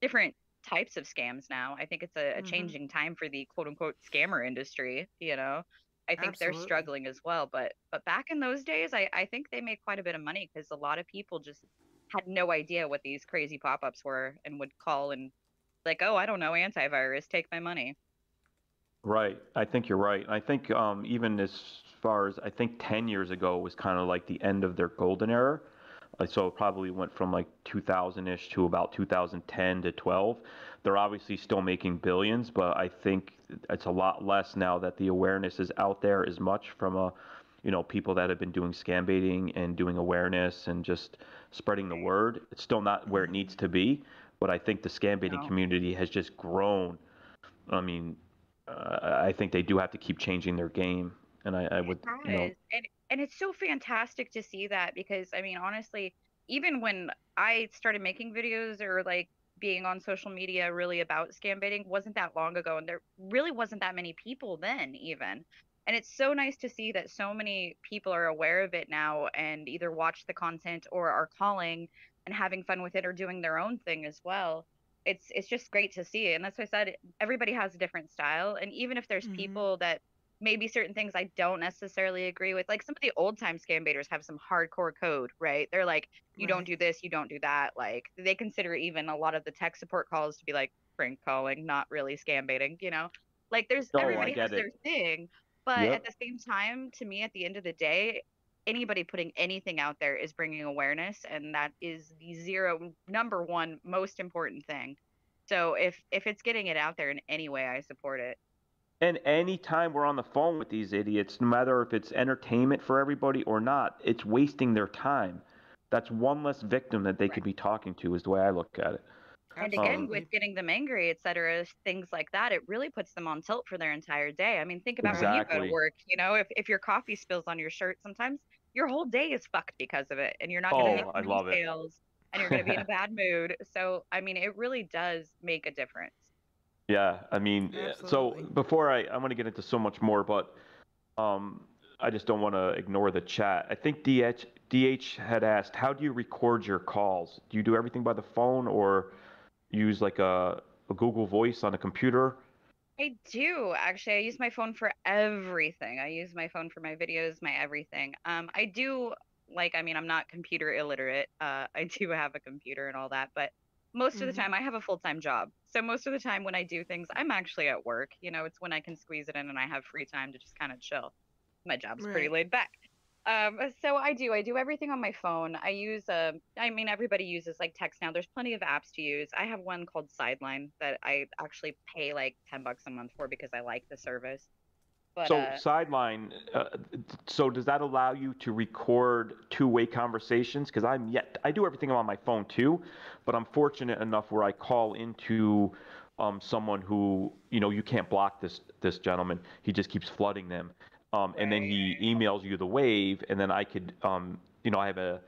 different 0.00 0.36
types 0.62 0.96
of 0.96 1.04
scams 1.04 1.50
now. 1.50 1.76
I 1.76 1.86
think 1.86 2.02
it's 2.02 2.16
a, 2.16 2.38
a 2.38 2.42
Mhm. 2.42 2.42
changing 2.42 2.88
time 2.88 3.16
for 3.16 3.28
the 3.28 3.46
quote 3.46 3.66
unquote 3.66 3.96
scammer 4.00 4.46
industry 4.46 5.08
you 5.20 5.36
know? 5.36 5.62
I 6.08 6.16
think 6.16 6.38
they're 6.38 6.52
struggling 6.52 7.06
as 7.06 7.20
well 7.24 7.48
but 7.50 7.74
but 7.92 8.04
back 8.04 8.26
in 8.30 8.40
those 8.40 8.64
days 8.64 8.92
i, 8.92 9.08
I 9.12 9.26
think 9.26 9.50
they 9.50 9.60
made 9.60 9.78
quite 9.84 10.00
a 10.00 10.02
bit 10.02 10.16
of 10.16 10.20
money 10.20 10.50
because 10.52 10.70
a 10.70 10.76
lot 10.76 10.98
of 10.98 11.06
people 11.06 11.38
just 11.38 11.64
had 12.10 12.26
no 12.26 12.50
idea 12.50 12.88
what 12.88 13.02
these 13.04 13.24
crazy 13.24 13.56
pop-ups 13.58 14.04
were 14.04 14.36
and 14.44 14.58
would 14.60 14.76
call 14.78 15.12
and 15.12 15.32
like 15.84 16.02
oh 16.02 16.16
i 16.16 16.26
don't 16.26 16.40
know 16.40 16.52
antivirus 16.52 17.28
take 17.28 17.46
my 17.52 17.58
money 17.60 17.96
Right. 19.04 19.38
I 19.56 19.64
think 19.64 19.88
you're 19.88 19.98
right. 19.98 20.24
I 20.28 20.38
think 20.38 20.70
um, 20.70 21.04
even 21.04 21.40
as 21.40 21.60
far 22.00 22.28
as 22.28 22.38
I 22.38 22.50
think 22.50 22.76
10 22.78 23.08
years 23.08 23.30
ago 23.30 23.58
was 23.58 23.74
kind 23.74 23.98
of 23.98 24.06
like 24.06 24.26
the 24.26 24.40
end 24.42 24.62
of 24.62 24.76
their 24.76 24.88
golden 24.88 25.30
era. 25.30 25.60
Uh, 26.20 26.26
so 26.26 26.46
it 26.46 26.54
probably 26.54 26.90
went 26.90 27.12
from 27.12 27.32
like 27.32 27.46
2000 27.64 28.28
ish 28.28 28.48
to 28.50 28.64
about 28.64 28.92
2010 28.92 29.82
to 29.82 29.92
12. 29.92 30.36
They're 30.84 30.96
obviously 30.96 31.36
still 31.36 31.62
making 31.62 31.98
billions, 31.98 32.50
but 32.50 32.76
I 32.76 32.88
think 32.88 33.32
it's 33.70 33.86
a 33.86 33.90
lot 33.90 34.24
less 34.24 34.54
now 34.56 34.78
that 34.78 34.96
the 34.96 35.08
awareness 35.08 35.58
is 35.58 35.72
out 35.78 36.00
there 36.00 36.28
as 36.28 36.38
much 36.38 36.70
from 36.78 36.96
a, 36.96 37.12
you 37.64 37.70
know, 37.70 37.82
people 37.82 38.14
that 38.14 38.30
have 38.30 38.38
been 38.38 38.52
doing 38.52 38.72
scam 38.72 39.04
baiting 39.04 39.52
and 39.56 39.76
doing 39.76 39.96
awareness 39.96 40.68
and 40.68 40.84
just 40.84 41.16
spreading 41.50 41.88
the 41.88 41.96
word. 41.96 42.42
It's 42.52 42.62
still 42.62 42.80
not 42.80 43.08
where 43.08 43.24
it 43.24 43.30
needs 43.30 43.56
to 43.56 43.68
be, 43.68 44.02
but 44.42 44.50
I 44.50 44.58
think 44.58 44.82
the 44.82 44.88
scam 44.88 45.20
baiting 45.20 45.38
No. 45.38 45.46
community 45.46 45.94
has 45.94 46.10
just 46.10 46.36
grown. 46.36 46.98
I 47.70 47.80
mean, 47.80 48.16
uh, 48.66 49.20
I 49.22 49.32
think 49.32 49.52
they 49.52 49.62
do 49.62 49.78
have 49.78 49.92
to 49.92 49.98
keep 49.98 50.18
changing 50.18 50.56
their 50.56 50.68
game, 50.68 51.12
and 51.44 51.54
I, 51.54 51.68
I 51.70 51.80
would, 51.80 52.00
you 52.24 52.32
know, 52.32 52.50
and 52.72 52.84
and 53.10 53.20
it's 53.20 53.38
so 53.38 53.52
fantastic 53.52 54.32
to 54.32 54.42
see 54.42 54.66
that 54.66 54.96
because 54.96 55.28
I 55.32 55.42
mean 55.42 55.58
honestly, 55.58 56.12
even 56.48 56.80
when 56.80 57.10
I 57.36 57.68
started 57.72 58.02
making 58.02 58.34
videos 58.34 58.80
or 58.80 59.04
like 59.04 59.28
being 59.60 59.86
on 59.86 60.00
social 60.00 60.32
media 60.32 60.74
really 60.74 61.02
about 61.02 61.30
scam 61.30 61.60
baiting 61.60 61.84
wasn't 61.86 62.16
that 62.16 62.34
long 62.34 62.56
ago 62.56 62.78
and 62.78 62.88
there 62.88 63.00
really 63.20 63.52
wasn't 63.52 63.80
that 63.82 63.94
many 63.94 64.12
people 64.12 64.56
then 64.56 64.96
even. 64.96 65.44
And 65.86 65.94
it's 65.94 66.12
so 66.16 66.32
nice 66.32 66.56
to 66.56 66.68
see 66.68 66.90
that 66.92 67.10
so 67.10 67.32
many 67.32 67.76
people 67.88 68.12
are 68.12 68.26
aware 68.26 68.64
of 68.64 68.74
it 68.74 68.88
now 68.88 69.28
and 69.36 69.68
either 69.68 69.92
watch 69.92 70.24
the 70.26 70.34
content 70.34 70.88
or 70.90 71.10
are 71.10 71.28
calling 71.38 71.88
and 72.26 72.34
having 72.34 72.64
fun 72.64 72.82
with 72.82 72.94
it 72.94 73.06
or 73.06 73.12
doing 73.12 73.40
their 73.42 73.58
own 73.58 73.78
thing 73.80 74.04
as 74.06 74.20
well. 74.24 74.66
It's 75.04 75.28
it's 75.34 75.48
just 75.48 75.70
great 75.70 75.92
to 75.94 76.04
see. 76.04 76.32
And 76.32 76.44
that's 76.44 76.58
why 76.58 76.62
I 76.64 76.66
said 76.66 76.96
everybody 77.20 77.52
has 77.52 77.74
a 77.74 77.78
different 77.78 78.10
style. 78.10 78.54
And 78.54 78.72
even 78.72 78.96
if 78.96 79.08
there's 79.08 79.26
Mhm. 79.26 79.36
people 79.36 79.76
that 79.78 80.02
maybe 80.40 80.66
certain 80.66 80.94
things 80.94 81.12
I 81.14 81.30
don't 81.36 81.60
necessarily 81.60 82.26
agree 82.26 82.52
with. 82.54 82.66
Like 82.68 82.82
some 82.82 82.94
of 82.96 83.00
the 83.00 83.12
old 83.16 83.38
time 83.38 83.58
scam 83.58 83.84
baiters 83.84 84.08
have 84.10 84.24
some 84.24 84.38
hardcore 84.38 84.92
code, 84.98 85.30
right? 85.40 85.68
They're 85.70 85.86
like, 85.86 86.08
you 86.34 86.48
don't 86.48 86.64
do 86.64 86.76
this, 86.76 87.02
you 87.02 87.10
don't 87.10 87.28
do 87.28 87.38
that. 87.42 87.74
Like 87.76 88.06
they 88.16 88.34
consider 88.34 88.74
even 88.74 89.08
a 89.08 89.16
lot 89.16 89.34
of 89.36 89.44
the 89.44 89.52
tech 89.52 89.76
support 89.76 90.08
calls 90.08 90.38
to 90.38 90.44
be 90.44 90.52
like 90.52 90.72
prank 90.96 91.20
calling, 91.24 91.64
not 91.64 91.86
really 91.90 92.16
scam 92.16 92.46
baiting, 92.48 92.76
you 92.80 92.90
know? 92.90 93.10
Like 93.50 93.68
there's 93.68 93.92
Oh, 93.94 94.00
everybody 94.00 94.32
has 94.32 94.50
get 94.50 94.52
their 94.56 94.70
thing. 94.82 95.28
But 95.64 95.90
Yep. 95.90 95.92
at 95.92 96.02
the 96.04 96.12
same 96.20 96.38
time, 96.38 96.90
to 96.94 97.04
me, 97.04 97.22
at 97.22 97.32
the 97.34 97.44
end 97.44 97.56
of 97.56 97.62
the 97.64 97.72
day, 97.72 98.24
anybody 98.66 99.04
putting 99.04 99.32
anything 99.36 99.80
out 99.80 99.96
there 100.00 100.16
is 100.16 100.32
bringing 100.32 100.62
awareness, 100.62 101.24
and 101.30 101.54
that 101.54 101.72
is 101.80 102.14
the 102.20 102.34
zero 102.34 102.92
number 103.08 103.42
one 103.42 103.80
most 103.84 104.20
important 104.20 104.64
thing. 104.66 104.96
So 105.48 105.74
if 105.74 106.00
if 106.10 106.26
it's 106.26 106.42
getting 106.42 106.68
it 106.68 106.76
out 106.76 106.96
there 106.96 107.10
in 107.10 107.20
any 107.28 107.48
way, 107.48 107.66
I 107.66 107.80
support 107.80 108.20
it. 108.20 108.38
and 109.00 109.18
anytime 109.24 109.92
we're 109.92 110.06
on 110.06 110.16
the 110.16 110.22
phone 110.22 110.58
with 110.58 110.70
these 110.70 110.92
idiots, 110.92 111.40
no 111.40 111.46
matter 111.48 111.82
if 111.82 111.92
it's 111.92 112.12
entertainment 112.12 112.82
for 112.82 113.00
everybody 113.00 113.42
or 113.44 113.60
not, 113.60 114.00
it's 114.04 114.24
wasting 114.24 114.74
their 114.74 114.86
time. 114.88 115.42
That's 115.90 116.10
one 116.10 116.42
less 116.42 116.62
victim 116.62 117.02
that 117.04 117.18
they 117.18 117.28
could 117.28 117.42
be 117.42 117.52
talking 117.52 117.94
to, 117.96 118.14
is 118.14 118.22
the 118.22 118.30
way 118.30 118.40
I 118.40 118.50
look 118.50 118.78
at 118.78 118.94
it. 118.94 119.02
And 119.56 119.72
again, 119.74 119.84
Absolutely. 119.84 120.20
with 120.20 120.30
getting 120.30 120.54
them 120.54 120.70
angry, 120.70 121.10
et 121.10 121.20
cetera, 121.22 121.64
things 121.84 122.08
like 122.12 122.30
that, 122.32 122.52
it 122.52 122.62
really 122.68 122.90
puts 122.90 123.12
them 123.14 123.26
on 123.28 123.42
tilt 123.42 123.66
for 123.68 123.78
their 123.78 123.92
entire 123.92 124.32
day. 124.32 124.58
I 124.58 124.64
mean, 124.64 124.80
think 124.80 124.98
about 124.98 125.20
when 125.20 125.34
you 125.34 125.44
go 125.44 125.60
to 125.64 125.70
work. 125.72 125.94
You 126.06 126.16
know, 126.16 126.34
if, 126.34 126.46
if 126.50 126.68
your 126.68 126.78
coffee 126.78 127.16
spills 127.16 127.44
on 127.46 127.58
your 127.58 127.70
shirt, 127.70 127.98
sometimes 128.02 128.40
your 128.74 128.88
whole 128.88 129.04
day 129.04 129.32
is 129.32 129.46
fucked 129.52 129.74
because 129.78 130.06
of 130.10 130.18
it, 130.18 130.36
and 130.40 130.50
you're 130.50 130.62
not 130.62 130.72
going 130.72 130.86
Oh, 130.86 130.96
to 130.96 131.04
make 131.04 131.14
I 131.14 131.18
any 131.18 131.28
love 131.28 131.46
sales, 131.50 132.00
and 132.32 132.40
you're 132.40 132.50
going 132.50 132.60
to 132.60 132.64
be 132.64 132.74
in 132.74 132.80
a 132.80 132.84
bad 132.86 133.10
mood. 133.14 133.56
So, 133.72 134.04
I 134.10 134.20
mean, 134.20 134.36
it 134.36 134.56
really 134.56 134.84
does 134.84 135.30
make 135.42 135.66
a 135.66 135.70
difference. 135.70 136.14
Yeah, 136.88 137.20
I 137.30 137.38
mean, 137.38 137.74
uh, 137.74 137.88
Absolutely. 137.88 138.42
so 138.44 138.48
before 138.54 138.90
I, 138.90 139.04
I 139.04 139.16
want 139.16 139.30
to 139.30 139.34
get 139.34 139.46
into 139.46 139.62
so 139.62 139.78
much 139.78 140.02
more, 140.02 140.24
but 140.24 140.54
um, 141.16 141.66
I 142.00 142.10
just 142.10 142.26
don't 142.26 142.40
want 142.40 142.54
to 142.54 142.70
ignore 142.70 143.10
the 143.10 143.20
chat. 143.20 143.66
I 143.70 143.74
think 143.74 144.02
DH, 144.04 144.46
DH 144.70 145.16
had 145.16 145.44
asked, 145.44 145.76
how 145.76 145.92
do 145.92 146.04
you 146.04 146.12
record 146.12 146.66
your 146.66 146.78
calls? 146.78 147.40
Do 147.50 147.56
you 147.56 147.62
do 147.62 147.76
everything 147.76 148.02
by 148.02 148.12
the 148.12 148.22
phone 148.22 148.66
or 148.66 149.12
use 149.72 150.00
like 150.00 150.18
a, 150.18 150.62
a 150.90 150.94
Google 150.94 151.26
Voice 151.26 151.64
on 151.64 151.74
a 151.74 151.78
computer? 151.78 152.36
I 153.00 153.16
do 153.30 153.74
actually. 153.76 154.16
I 154.16 154.18
use 154.20 154.38
my 154.38 154.50
phone 154.50 154.74
for 154.74 154.92
everything. 155.04 155.98
I 155.98 156.08
use 156.08 156.34
my 156.34 156.48
phone 156.48 156.70
for 156.70 156.80
my 156.80 156.94
videos, 156.96 157.36
my 157.42 157.52
everything. 157.52 158.14
Um, 158.24 158.50
I 158.54 158.66
do 158.66 159.14
like. 159.48 159.74
I 159.74 159.82
mean, 159.82 159.96
I'm 159.96 160.06
not 160.06 160.28
computer 160.28 160.72
illiterate. 160.72 161.28
Uh, 161.40 161.66
I 161.74 161.84
do 161.84 162.10
have 162.10 162.34
a 162.34 162.40
computer 162.40 162.88
and 162.88 162.96
all 162.96 163.08
that, 163.10 163.30
but 163.34 163.50
most 163.94 164.20
of 164.22 164.26
Mhm. 164.26 164.32
the 164.34 164.40
time 164.40 164.54
I 164.54 164.60
have 164.62 164.74
a 164.74 164.80
full 164.80 164.98
time 164.98 165.20
job. 165.20 165.50
So 165.68 165.82
most 165.82 166.06
of 166.06 166.12
the 166.12 166.20
time 166.20 166.44
when 166.44 166.54
I 166.54 166.62
do 166.64 166.84
things, 166.84 167.08
I'm 167.14 167.30
actually 167.30 167.68
at 167.68 167.84
work. 167.84 168.12
You 168.20 168.30
know, 168.30 168.44
it's 168.44 168.60
when 168.60 168.72
I 168.72 168.80
can 168.80 168.96
squeeze 168.96 169.28
it 169.28 169.36
in 169.36 169.48
and 169.50 169.58
I 169.58 169.66
have 169.66 169.84
free 169.84 170.06
time 170.06 170.32
to 170.32 170.38
just 170.38 170.58
kind 170.58 170.72
of 170.72 170.80
chill. 170.80 171.12
My 171.66 171.76
job's 171.76 172.06
pretty 172.06 172.28
laid 172.28 172.50
back. 172.50 172.70
Um, 173.24 173.58
so 173.80 173.96
I 173.96 174.14
do. 174.14 174.32
I 174.32 174.42
do 174.42 174.56
everything 174.56 174.90
on 174.90 175.00
my 175.00 175.12
phone. 175.12 175.56
I 175.62 175.70
use 175.70 176.08
um 176.08 176.40
I 176.58 176.70
mean 176.70 176.88
everybody 176.88 177.24
uses 177.24 177.56
like 177.60 177.76
TextNow. 177.76 178.12
There's 178.12 178.26
plenty 178.26 178.54
of 178.54 178.62
apps 178.62 178.90
to 178.94 179.02
use. 179.02 179.28
I 179.38 179.44
have 179.44 179.60
one 179.60 179.86
called 179.86 180.10
Sideline 180.10 180.70
that 180.80 180.98
I 181.04 181.26
actually 181.40 181.76
pay 181.94 182.14
like 182.14 182.36
10 182.50 182.64
bucks 182.64 182.82
a 182.86 182.90
month 182.90 183.12
for 183.16 183.28
because 183.28 183.50
I 183.54 183.60
like 183.60 183.84
the 183.90 183.96
service. 183.96 184.48
But 185.14 185.28
so 185.28 185.38
uh, 185.38 185.56
sideline. 185.56 186.32
Uh, 186.54 186.64
so 187.28 187.50
does 187.50 187.64
that 187.66 187.80
allow 187.80 188.12
you 188.12 188.34
to 188.40 188.52
record 188.52 189.34
two-way 189.50 189.86
conversations? 189.86 190.68
Because 190.68 190.84
I'm 190.84 191.08
yet 191.08 191.38
I 191.44 191.52
do 191.52 191.66
everything 191.66 191.90
on 191.90 192.06
my 192.06 192.16
phone 192.16 192.44
too, 192.46 192.80
but 193.24 193.34
I'm 193.34 193.44
fortunate 193.52 194.00
enough 194.00 194.32
where 194.32 194.42
I 194.42 194.52
call 194.52 194.94
into 194.94 195.72
um, 196.18 196.40
someone 196.40 196.80
who 196.80 197.32
you 197.50 197.60
know 197.60 197.70
you 197.70 197.82
can't 197.82 198.08
block 198.08 198.40
this 198.40 198.62
this 198.80 198.98
gentleman. 198.98 199.38
He 199.62 199.72
just 199.72 199.90
keeps 199.90 200.08
flooding 200.08 200.48
them, 200.48 200.72
um, 201.12 201.34
and 201.38 201.50
then 201.52 201.62
he 201.62 201.96
emails 202.02 202.42
you 202.42 202.56
the 202.56 202.66
wave, 202.66 203.22
and 203.28 203.38
then 203.38 203.50
I 203.50 203.64
could 203.64 203.92
um, 204.02 204.38
you 204.64 204.70
know 204.70 204.78
I 204.78 204.86
have 204.86 204.98
a 204.98 205.20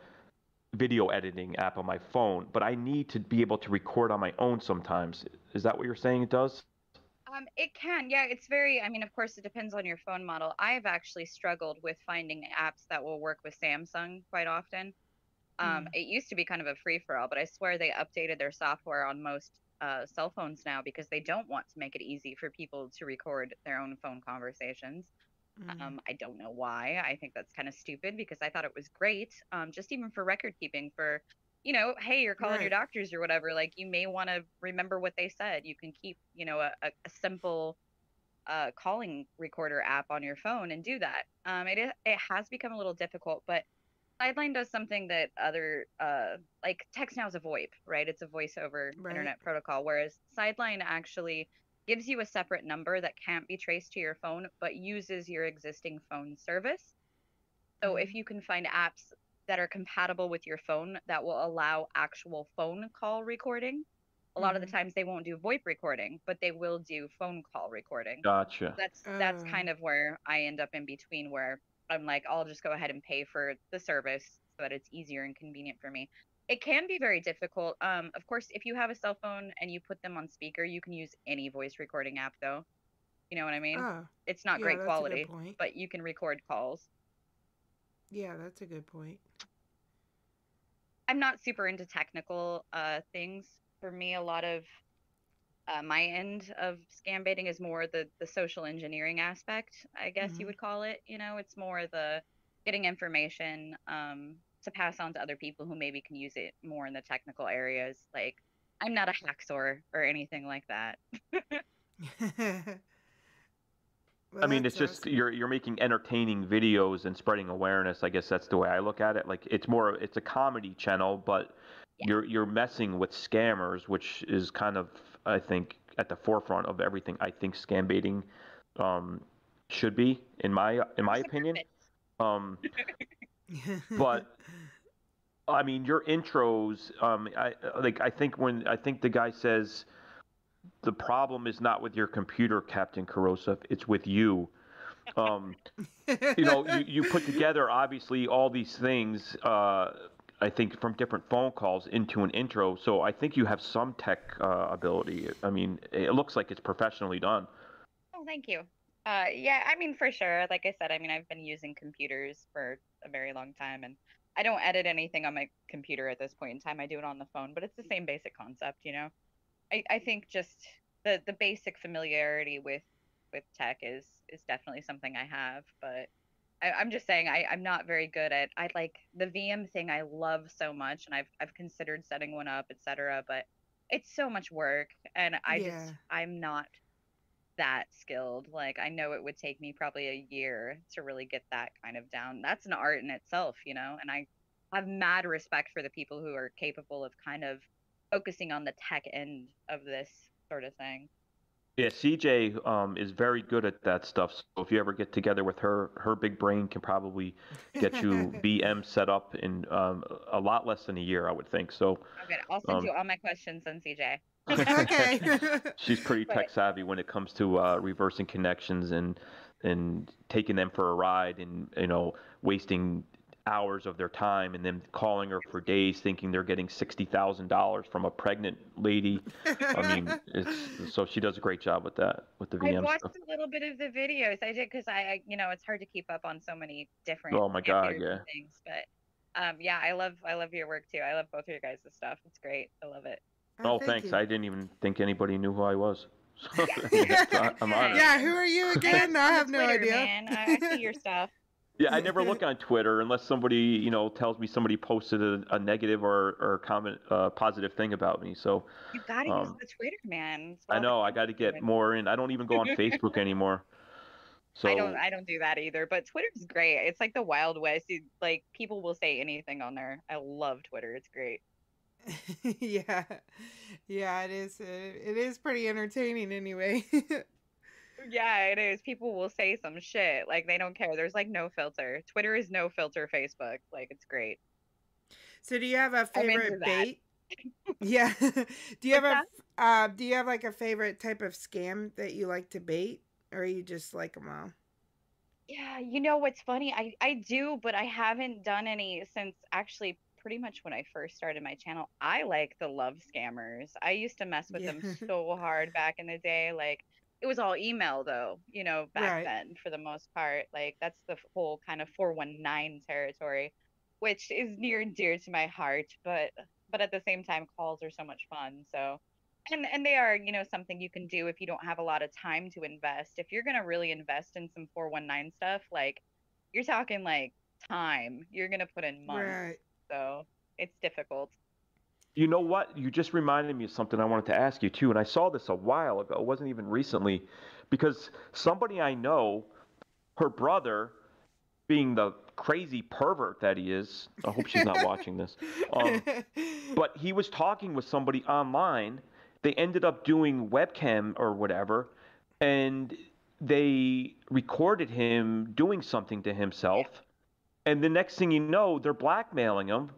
video 0.74 1.08
editing 1.08 1.54
app 1.56 1.78
on 1.78 1.86
my 1.86 1.98
phone, 2.12 2.46
but 2.52 2.62
I 2.62 2.74
need 2.74 3.08
to 3.10 3.20
be 3.20 3.40
able 3.40 3.58
to 3.58 3.70
record 3.70 4.10
on 4.10 4.20
my 4.20 4.32
own 4.38 4.60
sometimes. 4.60 5.24
Is 5.54 5.62
that 5.62 5.76
what 5.76 5.86
you're 5.86 5.94
saying 5.94 6.22
it 6.24 6.30
does? 6.30 6.62
Um, 7.34 7.46
it 7.56 7.74
can, 7.74 8.10
yeah. 8.10 8.24
It's 8.28 8.46
very. 8.46 8.80
I 8.80 8.88
mean, 8.88 9.02
of 9.02 9.12
course, 9.12 9.38
it 9.38 9.42
depends 9.42 9.74
on 9.74 9.84
your 9.84 9.96
phone 9.96 10.24
model. 10.24 10.52
I've 10.58 10.86
actually 10.86 11.26
struggled 11.26 11.78
with 11.82 11.96
finding 12.06 12.44
apps 12.58 12.86
that 12.90 13.02
will 13.02 13.18
work 13.20 13.38
with 13.44 13.58
Samsung 13.60 14.22
quite 14.30 14.46
often. 14.46 14.92
Um, 15.58 15.86
It 15.92 16.06
used 16.08 16.28
to 16.30 16.34
be 16.34 16.44
kind 16.44 16.60
of 16.60 16.66
a 16.66 16.74
free 16.74 16.98
for 16.98 17.16
all, 17.16 17.28
but 17.28 17.38
I 17.38 17.44
swear 17.44 17.78
they 17.78 17.90
updated 17.90 18.38
their 18.38 18.50
software 18.50 19.06
on 19.06 19.22
most 19.22 19.60
uh, 19.80 20.04
cell 20.06 20.32
phones 20.34 20.62
now 20.66 20.80
because 20.82 21.06
they 21.08 21.20
don't 21.20 21.48
want 21.48 21.66
to 21.72 21.78
make 21.78 21.94
it 21.94 22.02
easy 22.02 22.34
for 22.34 22.50
people 22.50 22.90
to 22.98 23.04
record 23.04 23.54
their 23.64 23.78
own 23.78 23.96
phone 24.02 24.20
conversations. 24.26 25.04
Mhm. 25.56 25.80
Um, 25.80 26.00
I 26.08 26.12
don't 26.14 26.36
know 26.38 26.50
why. 26.50 27.02
I 27.04 27.16
think 27.16 27.32
that's 27.34 27.52
kind 27.52 27.68
of 27.68 27.74
stupid 27.74 28.16
because 28.16 28.38
I 28.42 28.50
thought 28.50 28.64
it 28.64 28.72
was 28.74 28.88
great, 28.88 29.34
um, 29.52 29.72
just 29.72 29.92
even 29.92 30.10
for 30.10 30.24
record 30.24 30.54
keeping. 30.60 30.90
For, 30.94 31.22
you 31.64 31.72
know, 31.72 31.94
hey, 32.00 32.22
you're 32.22 32.34
calling 32.34 32.60
your 32.60 32.70
doctors 32.70 33.12
or 33.12 33.20
whatever. 33.20 33.54
Like, 33.54 33.74
you 33.76 33.86
may 33.86 34.06
want 34.06 34.28
to 34.28 34.44
remember 34.60 35.00
what 35.00 35.14
they 35.16 35.28
said. 35.28 35.64
You 35.66 35.74
can 35.76 35.92
keep, 35.92 36.18
you 36.34 36.44
know, 36.46 36.60
a, 36.60 36.72
a, 36.82 36.90
simple 37.08 37.78
uh, 38.46 38.70
calling 38.76 39.26
recorder 39.38 39.80
app 39.80 40.06
on 40.10 40.22
your 40.22 40.36
phone 40.36 40.70
and 40.70 40.84
do 40.84 40.98
that. 40.98 41.24
Um, 41.46 41.66
it 41.68 41.78
it 42.04 42.18
has 42.30 42.48
become 42.48 42.72
a 42.72 42.76
little 42.76 42.94
difficult, 42.94 43.42
but 43.46 43.64
Sideline 44.20 44.52
does 44.52 44.70
something 44.70 45.08
that 45.08 45.30
other 45.42 45.86
uh, 46.00 46.36
like 46.64 46.86
TextNow 46.96 47.28
is 47.28 47.34
a 47.34 47.40
VoIP, 47.40 47.70
right? 47.86 48.08
It's 48.08 48.22
a 48.22 48.26
voice 48.26 48.56
over 48.58 48.94
Right. 48.96 49.04
internet 49.10 49.40
protocol, 49.40 49.84
whereas 49.84 50.18
Sideline 50.34 50.82
actually 50.82 51.48
gives 51.86 52.08
you 52.08 52.20
a 52.20 52.26
separate 52.26 52.64
number 52.64 53.00
that 53.00 53.14
can't 53.24 53.48
be 53.48 53.56
traced 53.56 53.92
to 53.92 54.00
your 54.00 54.16
phone, 54.16 54.48
but 54.60 54.76
uses 54.76 55.28
your 55.28 55.44
existing 55.44 56.00
phone 56.10 56.36
service. 56.36 56.94
So 57.82 57.96
if 57.96 58.14
you 58.14 58.24
can 58.24 58.40
find 58.42 58.66
apps 58.66 59.12
that 59.46 59.58
are 59.58 59.68
compatible 59.68 60.28
with 60.28 60.46
your 60.46 60.58
phone 60.58 60.98
that 61.06 61.24
will 61.24 61.44
allow 61.44 61.88
actual 61.94 62.48
phone 62.56 62.90
call 62.98 63.24
recording, 63.24 63.84
a 64.36 64.40
lot 64.40 64.56
of 64.56 64.60
the 64.62 64.66
Mhm. 64.66 64.70
times 64.70 64.94
they 64.94 65.04
won't 65.04 65.24
do 65.24 65.36
VoIP 65.38 65.60
recording, 65.66 66.20
but 66.26 66.38
they 66.40 66.50
will 66.52 66.78
do 66.78 67.08
phone 67.18 67.42
call 67.52 67.70
recording. 67.70 68.24
Gotcha. 68.24 68.76
That's 68.76 69.04
that's 69.18 69.42
Oh. 69.42 69.44
kind 69.44 69.68
of 69.68 69.80
where 69.80 70.18
I 70.26 70.42
end 70.44 70.60
up 70.60 70.70
in 70.72 70.86
between 70.86 71.30
where 71.30 71.62
I'm 71.90 72.06
like, 72.06 72.24
I'll 72.28 72.44
just 72.46 72.62
go 72.62 72.72
ahead 72.72 72.90
and 72.90 73.02
pay 73.02 73.24
for 73.24 73.54
the 73.70 73.78
service 73.78 74.40
so 74.58 74.62
that 74.64 74.72
it's 74.72 74.88
easier 74.92 75.22
and 75.24 75.36
convenient 75.36 75.80
for 75.80 75.90
me. 75.90 76.10
It 76.48 76.62
can 76.62 76.86
be 76.86 76.98
very 76.98 77.20
difficult. 77.20 77.76
Um, 77.80 78.10
of 78.16 78.26
course, 78.26 78.46
if 78.50 78.64
you 78.66 78.74
have 78.74 78.90
a 78.90 78.94
cell 78.94 79.16
phone 79.22 79.52
and 79.60 79.70
you 79.70 79.80
put 79.80 80.00
them 80.02 80.16
on 80.16 80.28
speaker, 80.28 80.64
you 80.64 80.80
can 80.80 80.92
use 80.92 81.14
any 81.26 81.48
voice 81.48 81.78
recording 81.78 82.18
app, 82.18 82.34
though. 82.40 82.64
You 83.30 83.38
know 83.38 83.44
what 83.44 83.54
I 83.54 83.60
mean? 83.60 83.86
Oh, 83.86 84.06
it's 84.26 84.44
not 84.44 84.60
yeah, 84.60 84.62
great 84.62 84.80
that's 84.80 85.00
a 85.00 85.04
good 85.04 85.22
quality, 85.22 85.30
but 85.58 85.76
you 85.76 85.88
can 85.88 86.02
record 86.02 86.40
calls. 86.48 86.88
Yeah, 88.10 88.36
that's 88.36 88.60
a 88.62 88.66
good 88.66 88.86
point. 88.86 89.18
I'm 91.08 91.18
not 91.18 91.42
super 91.42 91.66
into 91.66 91.86
technical 91.86 92.66
uh, 92.72 93.00
things. 93.12 93.46
For 93.80 93.90
me, 93.90 94.14
a 94.14 94.22
lot 94.22 94.44
of 94.44 94.64
uh, 95.68 95.82
my 95.82 96.04
end 96.04 96.52
of 96.58 96.78
scam 96.90 97.24
baiting 97.24 97.46
is 97.46 97.60
more 97.60 97.86
the 97.86 98.08
the 98.20 98.26
social 98.26 98.64
engineering 98.64 99.20
aspect, 99.20 99.86
I 99.96 100.10
guess 100.10 100.38
you 100.38 100.46
Mhm. 100.46 100.46
would 100.46 100.58
call 100.58 100.82
it. 100.82 101.00
You 101.06 101.18
know, 101.18 101.36
it's 101.38 101.56
more 101.56 101.86
the 101.86 102.22
getting 102.64 102.84
information 102.84 103.76
um, 103.86 104.36
to 104.64 104.70
pass 104.70 105.00
on 105.00 105.12
to 105.14 105.22
other 105.22 105.36
people 105.36 105.66
who 105.66 105.74
maybe 105.74 106.00
can 106.00 106.16
use 106.16 106.32
it 106.36 106.54
more 106.62 106.86
in 106.86 106.92
the 106.92 107.02
technical 107.02 107.46
areas. 107.46 107.98
Like, 108.12 108.36
I'm 108.80 108.94
not 108.94 109.08
a 109.08 109.12
hacksaw 109.12 109.78
or 109.92 110.04
anything 110.04 110.46
like 110.46 110.64
that. 110.68 110.98
I 114.42 114.46
mean, 114.46 114.66
it's 114.66 114.76
just 114.76 115.06
you're 115.06 115.30
you're 115.30 115.48
making 115.48 115.80
entertaining 115.80 116.44
videos 116.44 117.04
and 117.04 117.16
spreading 117.16 117.48
awareness. 117.48 118.02
I 118.02 118.08
guess 118.08 118.28
that's 118.28 118.48
the 118.48 118.56
way 118.56 118.68
I 118.68 118.80
look 118.80 119.00
at 119.00 119.16
it. 119.16 119.28
Like 119.28 119.46
it's 119.50 119.68
more 119.68 119.94
it's 119.94 120.16
a 120.16 120.20
comedy 120.20 120.74
channel, 120.76 121.22
but 121.24 121.56
you're 122.00 122.24
you're 122.24 122.46
messing 122.46 122.98
with 122.98 123.12
scammers, 123.12 123.88
which 123.88 124.24
is 124.28 124.50
kind 124.50 124.76
of 124.76 124.88
I 125.24 125.38
think 125.38 125.76
at 125.98 126.08
the 126.08 126.16
forefront 126.16 126.66
of 126.66 126.80
everything. 126.80 127.16
I 127.20 127.30
think 127.30 127.54
scam 127.54 127.86
baiting 127.86 128.22
um, 128.78 129.20
should 129.68 129.94
be 129.94 130.20
in 130.40 130.52
my 130.52 130.80
in 130.98 131.04
my 131.04 131.18
opinion. 131.18 131.58
Um, 132.18 132.58
but 133.90 134.26
I 135.46 135.62
mean, 135.62 135.84
your 135.84 136.02
intros. 136.04 136.90
Um, 137.02 137.28
I 137.36 137.52
like. 137.80 138.00
I 138.00 138.10
think 138.10 138.38
when 138.38 138.66
I 138.66 138.76
think 138.76 139.02
the 139.02 139.08
guy 139.08 139.30
says 139.30 139.84
the 140.82 140.92
problem 140.92 141.46
is 141.46 141.60
not 141.60 141.82
with 141.82 141.94
your 141.94 142.06
computer, 142.06 142.60
Captain 142.60 143.04
Kerosive. 143.04 143.58
It's 143.70 143.86
with 143.86 144.06
you. 144.06 144.48
Um, 145.16 145.54
you 146.08 146.44
know, 146.44 146.66
you, 146.66 146.84
you 146.86 147.10
put 147.10 147.26
together 147.26 147.70
obviously 147.70 148.26
all 148.26 148.48
these 148.48 148.76
things. 148.76 149.36
Uh, 149.42 149.92
I 150.40 150.50
think 150.50 150.80
from 150.80 150.94
different 150.94 151.28
phone 151.30 151.52
calls 151.52 151.86
into 151.86 152.22
an 152.24 152.30
intro. 152.30 152.76
So 152.76 153.00
I 153.02 153.12
think 153.12 153.36
you 153.36 153.44
have 153.44 153.60
some 153.60 153.94
tech 153.98 154.20
uh, 154.40 154.68
ability. 154.70 155.30
I 155.42 155.50
mean, 155.50 155.78
it 155.92 156.12
looks 156.12 156.36
like 156.36 156.50
it's 156.50 156.60
professionally 156.60 157.20
done. 157.20 157.46
Oh, 158.14 158.24
thank 158.26 158.48
you. 158.48 158.62
Uh, 159.06 159.26
yeah, 159.34 159.62
I 159.66 159.76
mean, 159.76 159.94
for 159.94 160.10
sure. 160.10 160.46
Like 160.48 160.64
I 160.64 160.74
said, 160.78 160.90
I 160.90 160.98
mean, 160.98 161.10
I've 161.10 161.28
been 161.28 161.44
using 161.44 161.74
computers 161.74 162.46
for 162.52 162.78
a 163.04 163.08
very 163.08 163.32
long 163.34 163.52
time, 163.54 163.84
and 163.84 163.96
I 164.36 164.42
don't 164.42 164.60
edit 164.62 164.86
anything 164.86 165.26
on 165.26 165.34
my 165.34 165.50
computer 165.68 166.08
at 166.08 166.18
this 166.18 166.34
point 166.34 166.52
in 166.52 166.60
time. 166.60 166.80
I 166.80 166.86
do 166.86 166.98
it 166.98 167.04
on 167.04 167.18
the 167.18 167.26
phone, 167.32 167.52
but 167.54 167.62
it's 167.64 167.76
the 167.76 167.84
same 167.84 168.06
basic 168.06 168.36
concept, 168.36 168.78
you 168.84 168.92
know. 168.92 169.08
I, 169.72 169.84
I 169.90 169.98
think 169.98 170.28
just 170.30 170.66
the 171.04 171.22
the 171.26 171.34
basic 171.34 171.78
familiarity 171.78 172.60
with 172.60 172.82
with 173.32 173.44
tech 173.58 173.78
is 173.82 174.06
is 174.28 174.42
definitely 174.48 174.82
something 174.82 175.16
I 175.16 175.24
have, 175.24 175.64
but 175.82 176.08
I, 176.62 176.72
I'm 176.72 176.90
just 176.90 177.06
saying 177.06 177.28
I, 177.28 177.44
I'm 177.50 177.62
not 177.62 177.86
very 177.86 178.06
good 178.06 178.32
at 178.32 178.50
I 178.56 178.68
like 178.74 178.96
the 179.14 179.26
VM 179.26 179.70
thing 179.72 179.90
I 179.90 180.02
love 180.02 180.50
so 180.56 180.72
much 180.72 181.06
and 181.06 181.14
I've 181.14 181.28
I've 181.40 181.54
considered 181.54 182.06
setting 182.06 182.34
one 182.34 182.48
up, 182.48 182.66
etc. 182.70 183.24
But 183.28 183.44
it's 183.90 184.14
so 184.14 184.30
much 184.30 184.50
work 184.50 184.90
and 185.14 185.36
I 185.44 185.60
Yeah. 185.60 185.60
just 185.60 185.94
I'm 186.10 186.40
not 186.40 186.66
that 187.56 187.84
skilled. 187.92 188.48
Like 188.52 188.78
I 188.78 188.88
know 188.88 189.12
it 189.12 189.22
would 189.22 189.36
take 189.36 189.60
me 189.60 189.72
probably 189.72 190.08
a 190.08 190.26
year 190.30 190.78
to 190.94 191.02
really 191.02 191.24
get 191.24 191.44
that 191.50 191.72
kind 191.82 191.96
of 191.96 192.10
down. 192.10 192.42
That's 192.42 192.66
an 192.66 192.72
art 192.72 193.02
in 193.02 193.10
itself, 193.10 193.56
you 193.64 193.74
know, 193.74 193.96
and 194.00 194.10
I 194.10 194.26
have 194.72 194.86
mad 194.88 195.24
respect 195.24 195.70
for 195.72 195.82
the 195.82 195.90
people 195.90 196.20
who 196.20 196.34
are 196.34 196.50
capable 196.58 197.04
of 197.04 197.12
kind 197.24 197.44
of 197.44 197.60
focusing 198.10 198.52
on 198.52 198.64
the 198.64 198.72
tech 198.88 199.04
end 199.12 199.48
of 199.68 199.84
this 199.84 200.10
sort 200.48 200.64
of 200.64 200.74
thing. 200.76 201.08
Yeah, 201.76 201.88
CJ 201.90 202.64
um, 202.66 202.96
is 202.96 203.10
very 203.10 203.42
good 203.42 203.64
at 203.64 203.82
that 203.82 204.04
stuff. 204.06 204.32
So 204.32 204.62
if 204.62 204.70
you 204.70 204.78
ever 204.78 204.92
get 204.92 205.12
together 205.12 205.42
with 205.42 205.58
her, 205.58 205.90
her 205.96 206.14
big 206.14 206.38
brain 206.38 206.68
can 206.68 206.80
probably 206.80 207.34
get 207.80 208.00
you 208.00 208.32
VM 208.44 208.84
set 208.84 209.08
up 209.08 209.34
in 209.34 209.66
um, 209.72 210.04
a 210.30 210.38
lot 210.40 210.66
less 210.66 210.86
than 210.86 210.96
a 210.98 211.00
year, 211.00 211.28
I 211.28 211.32
would 211.32 211.48
think. 211.48 211.72
So 211.72 211.98
Okay, 212.22 212.36
I'll 212.48 212.60
send 212.60 212.78
Um, 212.78 212.84
you 212.84 212.92
all 212.92 213.04
my 213.04 213.16
questions 213.16 213.66
on 213.66 213.80
CJ. 213.80 214.20
she's 215.76 216.00
pretty 216.00 216.24
tech 216.24 216.50
savvy 216.50 216.82
when 216.82 216.98
it 216.98 217.06
comes 217.06 217.32
to 217.34 217.58
uh, 217.58 217.76
reversing 217.76 218.26
connections 218.26 218.90
and 218.90 219.18
and 219.62 220.10
taking 220.28 220.56
them 220.56 220.70
for 220.74 220.90
a 220.90 220.94
ride 220.94 221.38
and 221.38 221.68
you 221.76 221.86
know 221.86 222.12
wasting 222.42 223.02
hours 223.46 223.84
of 223.84 223.98
their 223.98 224.08
time 224.08 224.54
and 224.54 224.64
then 224.64 224.80
calling 224.92 225.28
her 225.28 225.40
for 225.50 225.60
days 225.60 226.00
thinking 226.00 226.30
they're 226.30 226.42
getting 226.42 226.68
sixty 226.68 227.04
thousand 227.04 227.48
dollars 227.48 227.86
from 227.90 228.04
a 228.04 228.10
pregnant 228.10 228.56
lady. 228.76 229.20
I 229.46 229.94
mean, 229.94 230.20
it's 230.28 230.94
so 230.94 231.04
she 231.04 231.20
does 231.20 231.36
a 231.36 231.40
great 231.40 231.60
job 231.60 231.84
with 231.84 231.96
that 231.96 232.24
with 232.38 232.50
the 232.50 232.58
VMs. 232.58 232.78
I 232.78 232.80
watched 232.80 233.00
stuff. 233.00 233.12
a 233.26 233.30
little 233.30 233.48
bit 233.48 233.62
of 233.62 233.78
the 233.78 233.88
videos. 233.98 234.42
I 234.42 234.52
did 234.52 234.70
because 234.70 234.88
I, 234.88 234.92
I, 234.92 235.22
you 235.26 235.36
know, 235.36 235.50
it's 235.50 235.64
hard 235.64 235.80
to 235.80 235.86
keep 235.86 236.10
up 236.10 236.22
on 236.24 236.40
so 236.40 236.54
many 236.54 236.88
different. 237.04 237.36
Oh 237.36 237.48
my 237.48 237.60
God, 237.60 237.94
yeah. 237.98 238.18
Things, 238.32 238.60
but 238.64 238.84
um, 239.36 239.56
yeah, 239.60 239.80
I 239.82 239.92
love, 239.92 240.14
I 240.26 240.34
love 240.34 240.54
your 240.54 240.68
work 240.68 240.84
too. 240.90 241.00
I 241.00 241.14
love 241.14 241.26
both 241.32 241.42
of 241.42 241.48
your 241.48 241.60
guys' 241.60 241.78
stuff. 241.90 242.18
It's 242.24 242.38
great. 242.38 242.70
I 242.82 242.86
love 242.86 243.04
it. 243.06 243.20
Oh, 243.62 243.78
thanks. 243.78 244.12
I 244.12 244.24
didn't 244.24 244.44
even 244.44 244.68
think 244.80 245.00
anybody 245.00 245.38
knew 245.38 245.52
who 245.52 245.62
I 245.62 245.74
was. 245.74 246.06
So, 246.56 246.66
I'm 247.62 247.72
honored. 247.72 247.96
Yeah, 247.96 248.18
who 248.20 248.34
are 248.34 248.44
you 248.44 248.72
again? 248.72 249.16
I 249.16 249.32
have 249.32 249.48
no 249.48 249.64
Twitter, 249.64 249.82
idea. 249.82 249.92
Man. 249.92 250.28
I, 250.28 250.58
I 250.60 250.74
see 250.74 250.82
your 250.82 250.92
stuff. 250.92 251.30
Yeah, 251.78 251.94
I 251.94 252.00
never 252.00 252.22
look 252.22 252.42
on 252.42 252.56
Twitter 252.56 253.00
unless 253.00 253.22
somebody, 253.22 253.56
you 253.56 253.90
know, 253.90 254.08
tells 254.08 254.38
me 254.38 254.46
somebody 254.46 254.76
posted 254.76 255.22
a, 255.22 255.42
a 255.52 255.58
negative 255.58 256.04
or 256.04 256.36
or 256.40 256.60
comment 256.64 256.98
uh, 257.10 257.30
positive 257.30 257.72
thing 257.74 257.92
about 257.92 258.20
me. 258.22 258.34
So 258.34 258.64
You 258.92 259.00
gotta 259.06 259.28
use 259.28 259.48
Um, 259.48 259.56
the 259.60 259.66
Twitter, 259.66 259.96
man. 260.04 260.56
I 260.68 260.78
know 260.80 261.00
I 261.00 261.10
got 261.12 261.26
to 261.26 261.32
get 261.32 261.62
more 261.62 261.94
in. 261.94 262.06
I 262.08 262.16
don't 262.16 262.30
even 262.32 262.46
go 262.46 262.58
on 262.58 262.66
Facebook 262.68 263.16
anymore. 263.16 263.64
So 264.54 264.68
I 264.68 264.74
don't 264.76 264.94
I 264.96 265.10
don't 265.10 265.26
do 265.26 265.38
that 265.40 265.58
either, 265.58 265.86
but 265.88 266.06
Twitter's 266.06 266.46
great. 266.46 266.76
It's 266.86 267.00
like 267.00 267.12
the 267.14 267.22
Wild 267.22 267.60
West. 267.60 267.86
You, 267.88 268.02
like 268.20 268.44
people 268.52 268.82
will 268.82 268.94
say 268.94 269.20
anything 269.20 269.60
on 269.62 269.74
there. 269.74 270.00
I 270.08 270.16
love 270.16 270.62
Twitter. 270.62 270.94
It's 270.94 271.08
great. 271.08 271.40
yeah, 272.60 273.04
yeah, 273.88 274.22
it 274.22 274.30
is. 274.30 274.60
It 274.60 275.16
is 275.16 275.38
pretty 275.38 275.68
entertaining 275.68 276.32
anyway. 276.32 276.84
Yeah, 278.08 278.46
it 278.46 278.58
is. 278.58 278.80
People 278.82 279.14
will 279.14 279.30
say 279.30 279.56
some 279.56 279.80
shit. 279.80 280.28
Like 280.28 280.46
they 280.46 280.58
don't 280.58 280.76
care. 280.76 280.96
There's 280.96 281.14
like 281.14 281.28
no 281.28 281.48
filter. 281.48 282.02
Twitter 282.10 282.34
is 282.34 282.50
no 282.50 282.68
filter 282.68 283.08
Facebook. 283.12 283.58
Like 283.72 283.88
it's 283.90 284.04
great. 284.04 284.38
so, 285.42 285.58
do 285.58 285.66
you 285.66 285.76
have 285.76 285.94
a 285.94 286.06
favorite 286.06 286.60
bait? 286.60 287.00
Yeah. 287.80 288.12
do 288.20 288.88
you 288.88 288.94
have 288.94 289.04
a 289.04 289.62
uh, 289.62 289.88
Do 289.88 290.04
you 290.04 290.14
have 290.14 290.26
like 290.26 290.44
a 290.44 290.52
favorite 290.52 291.00
type 291.00 291.22
of 291.22 291.32
scam 291.32 291.94
that 291.96 292.14
you 292.14 292.26
like 292.26 292.50
to 292.50 292.60
bait, 292.60 293.00
or 293.32 293.44
you 293.44 293.62
just 293.62 293.94
like 293.94 294.14
them 294.14 294.28
all? 294.28 294.52
Yeah, 295.48 295.78
you 295.78 296.00
know 296.00 296.18
what's 296.18 296.40
funny? 296.42 296.72
I 296.72 296.94
I 297.00 297.22
do, 297.26 297.58
but 297.62 297.74
I 297.74 297.84
haven't 297.84 298.44
done 298.44 298.66
any 298.66 299.04
since 299.14 299.34
actually 299.52 299.98
pretty 300.24 300.38
much 300.38 300.60
when 300.64 300.74
I 300.74 300.84
first 300.92 301.16
started 301.16 301.44
my 301.44 301.56
channel. 301.56 301.90
I 302.00 302.24
like 302.24 302.56
the 302.60 302.68
love 302.68 302.96
scammers. 303.14 303.72
I 303.82 303.92
used 303.92 304.18
to 304.18 304.26
mess 304.26 304.50
with 304.52 304.64
them 304.64 304.82
so 305.08 305.36
hard 305.36 305.72
back 305.74 305.96
in 305.98 306.08
the 306.08 306.18
day. 306.18 306.52
Like 306.52 306.80
it 307.22 307.26
was 307.28 307.38
all 307.38 307.56
email 307.56 308.04
though, 308.04 308.40
you 308.50 308.64
know, 308.64 308.88
back 308.94 309.14
Right. 309.14 309.24
then 309.24 309.54
for 309.62 309.70
the 309.70 309.78
most 309.78 310.08
part. 310.14 310.46
Like 310.54 310.76
that's 310.82 311.00
the 311.08 311.18
whole 311.34 311.60
kind 311.66 311.82
of 311.82 311.90
419 311.90 312.82
territory, 312.88 313.54
which 314.00 314.30
is 314.32 314.50
near 314.58 314.80
and 314.80 314.96
dear 314.96 315.18
to 315.18 315.30
my 315.32 315.46
heart, 315.48 315.86
but 316.04 316.32
but 316.70 316.80
at 316.82 316.92
the 316.92 317.02
same 317.06 317.24
time 317.24 317.46
calls 317.56 317.82
are 317.82 317.90
so 317.90 318.04
much 318.04 318.26
fun. 318.30 318.64
So 318.74 319.00
and 319.52 319.66
and 319.72 319.84
they 319.86 319.96
are, 319.96 320.16
you 320.16 320.32
know, 320.32 320.44
something 320.44 320.80
you 320.80 320.90
can 320.90 321.06
do 321.08 321.28
if 321.28 321.40
you 321.40 321.46
don't 321.46 321.64
have 321.64 321.78
a 321.78 321.82
lot 321.84 322.02
of 322.02 322.10
time 322.20 322.50
to 322.52 322.62
invest. 322.62 323.14
If 323.18 323.32
you're 323.32 323.44
gonna 323.44 323.64
really 323.66 323.92
invest 323.92 324.36
in 324.36 324.48
some 324.50 324.68
419 324.74 325.32
stuff, 325.32 325.62
like 325.72 326.02
you're 326.52 326.64
talking 326.64 327.02
like 327.04 327.34
time, 327.68 328.26
you're 328.30 328.48
gonna 328.48 328.66
put 328.74 328.84
in 328.84 329.06
months. 329.06 329.38
Right. 329.38 329.58
So 329.90 330.26
it's 330.58 330.72
difficult. 330.82 331.30
You 332.14 332.28
know 332.28 332.40
what? 332.40 332.76
You 332.78 332.90
just 332.90 333.12
reminded 333.12 333.56
me 333.56 333.64
of 333.64 333.70
something 333.70 333.98
I 333.98 334.04
wanted 334.04 334.26
to 334.26 334.36
ask 334.36 334.62
you 334.62 334.70
too, 334.70 334.90
and 334.90 334.98
I 334.98 335.02
saw 335.02 335.30
this 335.30 335.48
a 335.48 335.54
while 335.54 336.00
ago. 336.00 336.14
It 336.14 336.24
wasn't 336.24 336.48
even 336.48 336.68
recently, 336.68 337.22
because 337.70 338.10
somebody 338.32 338.80
I 338.80 338.94
know, 338.94 339.44
her 340.18 340.28
brother, 340.28 340.92
being 341.66 341.94
the 341.94 342.12
crazy 342.36 342.82
pervert 342.82 343.40
that 343.40 343.56
he 343.56 343.72
is. 343.72 344.08
I 344.24 344.30
hope 344.30 344.46
she's 344.46 344.64
not 344.64 344.84
watching 344.84 345.16
this. 345.16 345.36
Um, 345.72 346.02
but 346.76 346.96
he 346.96 347.12
was 347.12 347.28
talking 347.28 347.74
with 347.74 347.84
somebody 347.88 348.22
online. 348.28 349.00
They 349.42 349.52
ended 349.54 349.84
up 349.84 350.04
doing 350.04 350.48
webcam 350.50 351.14
or 351.16 351.32
whatever, 351.32 351.88
and 352.40 352.96
they 353.40 354.14
recorded 354.30 354.88
him 354.88 355.52
doing 355.56 355.82
something 355.82 356.22
to 356.22 356.32
himself. 356.32 356.86
And 357.66 357.82
the 357.82 357.88
next 357.88 358.16
thing 358.16 358.30
you 358.30 358.40
know, 358.40 358.78
they're 358.78 358.92
blackmailing 358.92 359.68
him 359.68 359.90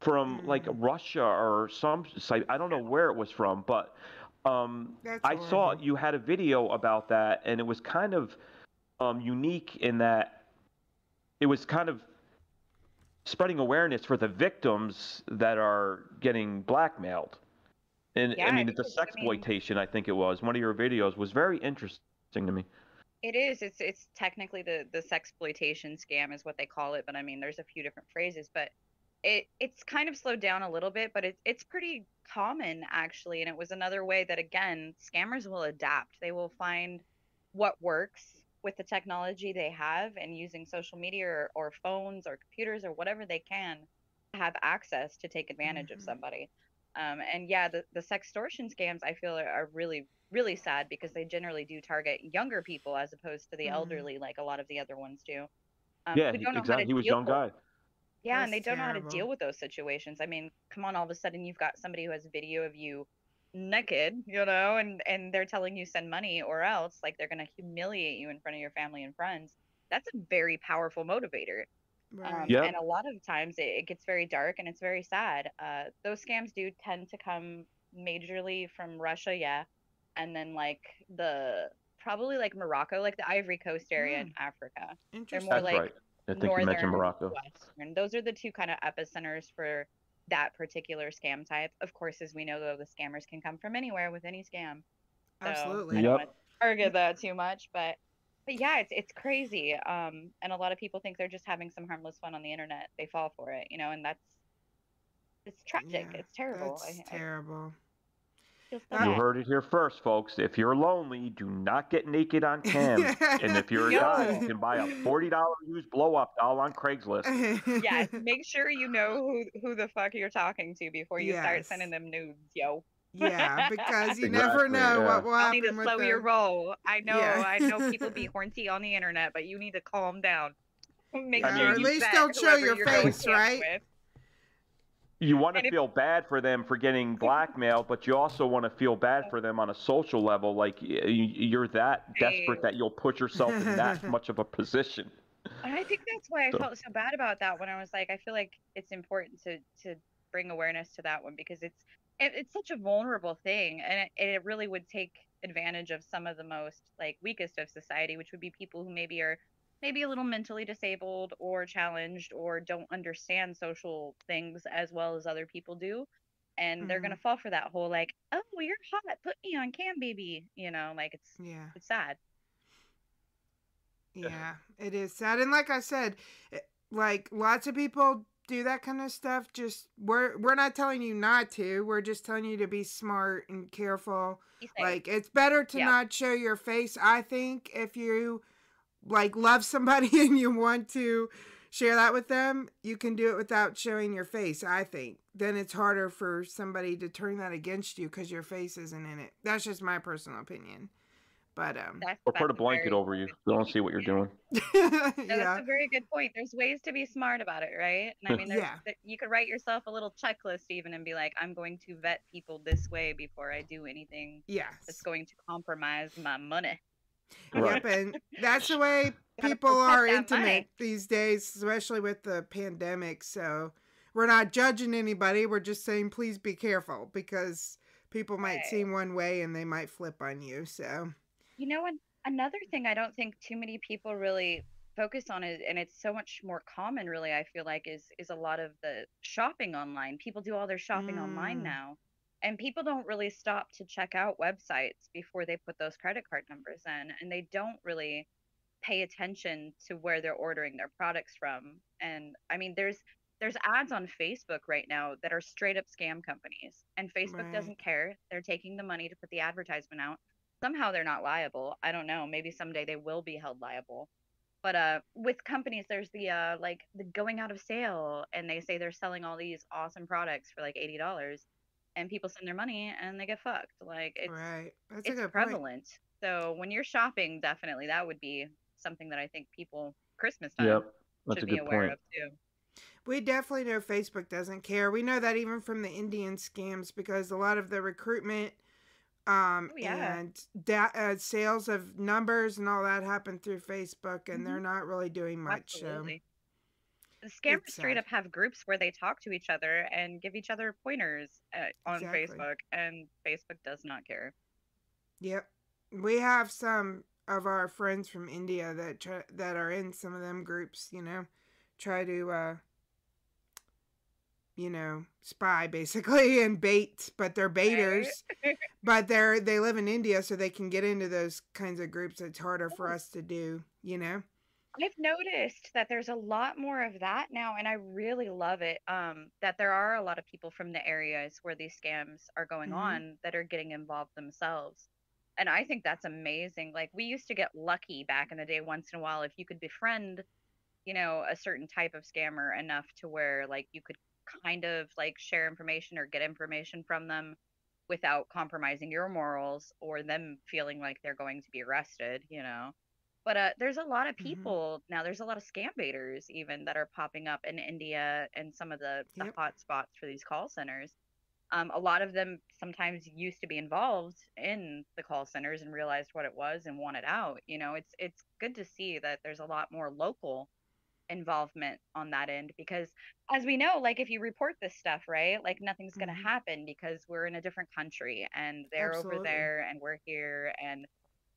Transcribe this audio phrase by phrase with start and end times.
[0.00, 2.44] from like Russia or some site.
[2.48, 3.94] I don't know where it was from, but
[4.44, 4.94] um,
[5.24, 8.36] I saw you had a video about that, and it was kind of
[9.00, 10.44] um, unique in that
[11.40, 12.02] it was kind of
[13.24, 17.38] spreading awareness for the victims that are getting blackmailed.
[18.16, 18.98] And Yeah, I mean, the is.
[18.98, 19.26] I mean-
[19.78, 22.00] I think it was one of your videos was very interesting
[22.34, 22.64] to me.
[23.24, 23.62] It is.
[23.62, 27.40] It's it's technically the the sexploitation scam is what they call it, but I mean
[27.40, 28.68] there's a few different phrases, but
[29.22, 33.40] it it's kind of slowed down a little bit, but it's it's pretty common actually,
[33.40, 36.20] and it was another way that again scammers will adapt.
[36.20, 37.00] They will find
[37.52, 42.36] what works with the technology they have and using social media or, or phones or
[42.36, 43.78] computers or whatever they can
[44.34, 46.04] have access to take advantage of mm-hmm.
[46.04, 46.50] somebody.
[46.96, 51.12] Um, and yeah, the, the sextortion scams I feel are, are really, really sad because
[51.12, 53.72] they generally do target younger people as opposed to the Mhm.
[53.72, 55.48] elderly, like a lot of the other ones do.
[56.06, 56.86] Um, yeah, he, don't exactly.
[56.86, 57.50] He was a young with- guy.
[58.22, 60.18] Yeah, and they don't know how to deal with those situations.
[60.22, 62.74] I mean, come on, all of a sudden you've got somebody who has video of
[62.74, 63.06] you
[63.52, 67.46] naked, you know, and and they're telling you send money or else, like they're gonna
[67.56, 69.52] humiliate you in front of your family and friends.
[69.90, 71.64] That's a very powerful motivator.
[72.22, 72.64] Um, Yep.
[72.64, 75.50] And a lot of times it, it gets very dark and it's very sad.
[75.58, 77.64] Uh, those scams do tend to come
[77.96, 79.64] majorly from Russia, yeah,
[80.16, 80.80] and then like
[81.16, 81.68] the
[82.00, 84.96] probably like Morocco, like the Ivory Coast area in Africa.
[85.12, 85.48] They're Interesting.
[85.48, 85.94] more That's like right.
[86.28, 87.32] I think you mentioned Morocco.
[87.32, 87.94] western.
[87.94, 89.86] Those are the two kind of epicenters for
[90.28, 91.70] that particular scam type.
[91.80, 94.82] Of course, as we know, though, the scammers can come from anywhere with any scam.
[95.42, 95.98] So Absolutely.
[95.98, 96.18] I don't Yep.
[96.18, 97.96] want to target that too much, but
[98.46, 99.74] but yeah, it's it's crazy.
[99.74, 102.52] Um, and a lot of people think they're just having some harmless fun on the
[102.52, 102.90] internet.
[102.98, 104.20] They fall for it, you know, and that's
[105.46, 106.08] it's tragic.
[106.12, 106.80] Yeah, it's terrible.
[106.84, 107.74] That's I, I terrible.
[108.70, 110.34] feel You heard it here first, folks.
[110.38, 113.02] If you're lonely, do not get naked on cam.
[113.20, 116.60] and if you're a guy, you can buy a forty dollar used blow up doll
[116.60, 117.82] on Craigslist.
[117.82, 121.66] yeah, make sure you know who who the fuck you're talking to before you start
[121.66, 122.84] sending them nudes, yo.
[123.16, 125.06] Yeah, because you never know yeah.
[125.06, 125.54] what will happen.
[125.54, 126.74] You need to happen with slow your roll.
[126.86, 127.44] I know, Yeah.
[127.46, 130.54] I know people be horny on the internet, but you need to calm down.
[131.14, 133.60] Make I sure mean- At you least don't show your face, right?
[133.60, 133.82] with.
[135.20, 138.64] You want to if- feel bad for them for getting blackmailed, but you also want
[138.64, 140.54] to feel bad for them on a social level.
[140.54, 144.44] Like y- y- you're that desperate that you'll put yourself in that much of a
[144.44, 145.10] position.
[145.62, 147.90] And I think that's why I So- felt so bad about that when I was
[147.92, 149.94] like, I feel like it's important to to
[150.32, 151.84] bring awareness to that one because it's
[152.20, 155.12] it, it's such a vulnerable thing, and it, it really would take
[155.42, 158.90] advantage of some of the most like weakest of society, which would be people who
[158.90, 159.38] maybe are
[159.82, 165.26] maybe a little mentally disabled or challenged or don't understand social things as well as
[165.26, 166.06] other people do.
[166.56, 167.20] And they're gonna mm-hmm.
[167.20, 170.46] fall for that whole like, oh, you're hot, put me on cam, baby.
[170.56, 171.66] You know, like it's Yeah.
[171.74, 172.16] it's sad.
[174.14, 175.40] Yeah, it is sad.
[175.40, 176.16] And like I said,
[176.52, 179.52] it- like lots of people do that kind of stuff.
[179.52, 181.84] Just we're we're not telling you not to.
[181.84, 184.40] We're just telling you to be smart and careful.
[184.80, 185.84] Like it's better to Yeah.
[185.86, 186.96] not show your face.
[187.00, 188.42] I think if you
[189.06, 191.28] like love somebody and you want to
[191.70, 194.62] share that with them, you can do it without showing your face.
[194.62, 198.78] I think then it's harder for somebody to turn that against you because your face
[198.78, 199.32] isn't in it.
[199.42, 200.88] That's just my personal opinion.
[201.56, 203.28] But um, That's, Or put a blanket very- over you.
[203.46, 204.28] They don't see what you're doing.
[204.74, 204.90] No,
[205.36, 206.32] yeah, that's a very good point.
[206.34, 208.12] There's ways to be smart about it, right?
[208.24, 208.92] And I mean, there's, Yeah.
[209.04, 212.22] you could write yourself a little checklist even and be like, I'm going to vet
[212.32, 214.72] people this way before I do anything yes.
[214.86, 216.80] that's going to compromise my money.
[217.54, 220.68] Yep, and that's the way people are intimate money.
[220.78, 223.22] these days, especially with the pandemic.
[223.24, 223.72] So
[224.12, 225.46] we're not judging anybody.
[225.46, 227.78] We're just saying please be careful because
[228.10, 228.66] people might Right.
[228.66, 230.64] seem one way and they might flip on you.
[230.66, 231.12] So
[231.56, 235.60] You know, and another thing I don't think too many people really focus on it,
[235.66, 237.32] and it's so much more common, really.
[237.32, 240.18] I feel like is is a lot of the shopping online.
[240.18, 241.62] People do all their shopping online Mm.
[241.62, 241.98] now,
[242.42, 246.44] and people don't really stop to check out websites before they put those credit card
[246.48, 248.28] numbers in, and they don't really
[248.82, 251.80] pay attention to where they're ordering their products from.
[252.00, 252.98] And I mean, there's
[253.40, 257.52] there's ads on Facebook right now that are straight up scam companies, and Facebook Right.
[257.52, 258.18] doesn't care.
[258.30, 260.18] They're taking the money to put the advertisement out
[260.62, 261.78] somehow they're not liable.
[261.82, 262.26] I don't know.
[262.26, 264.08] Maybe someday they will be held liable.
[264.62, 268.60] But uh, with companies, there's the uh, like the going out of sale, and they
[268.60, 271.46] say they're selling all these awesome products for like eighty dollars,
[271.96, 273.72] and people send their money and they get fucked.
[273.84, 275.32] Like it's right, that's a it's good point.
[275.32, 275.88] prevalent.
[276.22, 278.46] So when you're shopping, definitely that would be
[278.78, 280.94] something that I think people Christmas time Yep,
[281.26, 281.92] that's should be aware point.
[281.92, 282.30] of too.
[283.06, 284.90] We definitely know Facebook doesn't care.
[284.90, 288.54] We know that even from the Indian scams because a lot of the recruitment
[289.26, 290.18] um Oh, yeah.
[290.18, 294.86] and da- uh, sales of numbers and all that happen through Facebook and they're not
[294.86, 295.72] really doing much.
[295.80, 296.22] So Absolutely.
[297.22, 298.00] The scammers it's straight sad.
[298.04, 301.68] up have groups where they talk to each other and give each other pointers uh,
[301.88, 302.36] on Exactly.
[302.36, 304.34] Facebook, and Facebook does not care.
[305.20, 305.46] Yep.
[306.02, 310.20] We have some of our friends from India that try, that are in some of
[310.20, 311.24] them groups, you know,
[311.78, 312.56] try to uh
[314.56, 318.24] you know, spy basically and bait, but they're baiters.
[318.82, 322.20] but they're they live in India, so they can get into those kinds of groups.
[322.20, 324.22] It's harder for us to do, you know.
[324.82, 328.80] I've noticed that there's a lot more of that now, and I really love it.
[328.88, 332.44] Um, that there are a lot of people from the areas where these scams are
[332.46, 333.04] going Mhm.
[333.12, 334.88] on that are getting involved themselves.
[335.38, 336.72] And I think that's amazing.
[336.72, 339.32] Like we used to get lucky back in the day once in a while if
[339.36, 340.24] you could befriend,
[340.86, 343.98] you know, a certain type of scammer enough to where like you could
[344.42, 347.36] kind of like share information or get information from them
[347.88, 352.72] without compromising your morals or them feeling like they're going to be arrested, you know.
[353.24, 354.54] But uh, there's a lot of Mhm.
[354.56, 355.02] people now.
[355.02, 358.72] There's a lot of scam baiters even that are popping up in India and some
[358.72, 359.36] of the, the Yep.
[359.36, 360.94] hot spots for these call centers.
[361.50, 365.72] Um, a lot of them sometimes used to be involved in the call centers and
[365.72, 367.40] realized what it was and wanted out.
[367.46, 370.48] You know, it's it's good to see that there's a lot more local
[371.10, 372.88] involvement on that end because
[373.34, 376.26] as we know like if you report this stuff right like nothing's going to mm-hmm.
[376.26, 380.86] happen because we're in a different country and they're over there and we're here and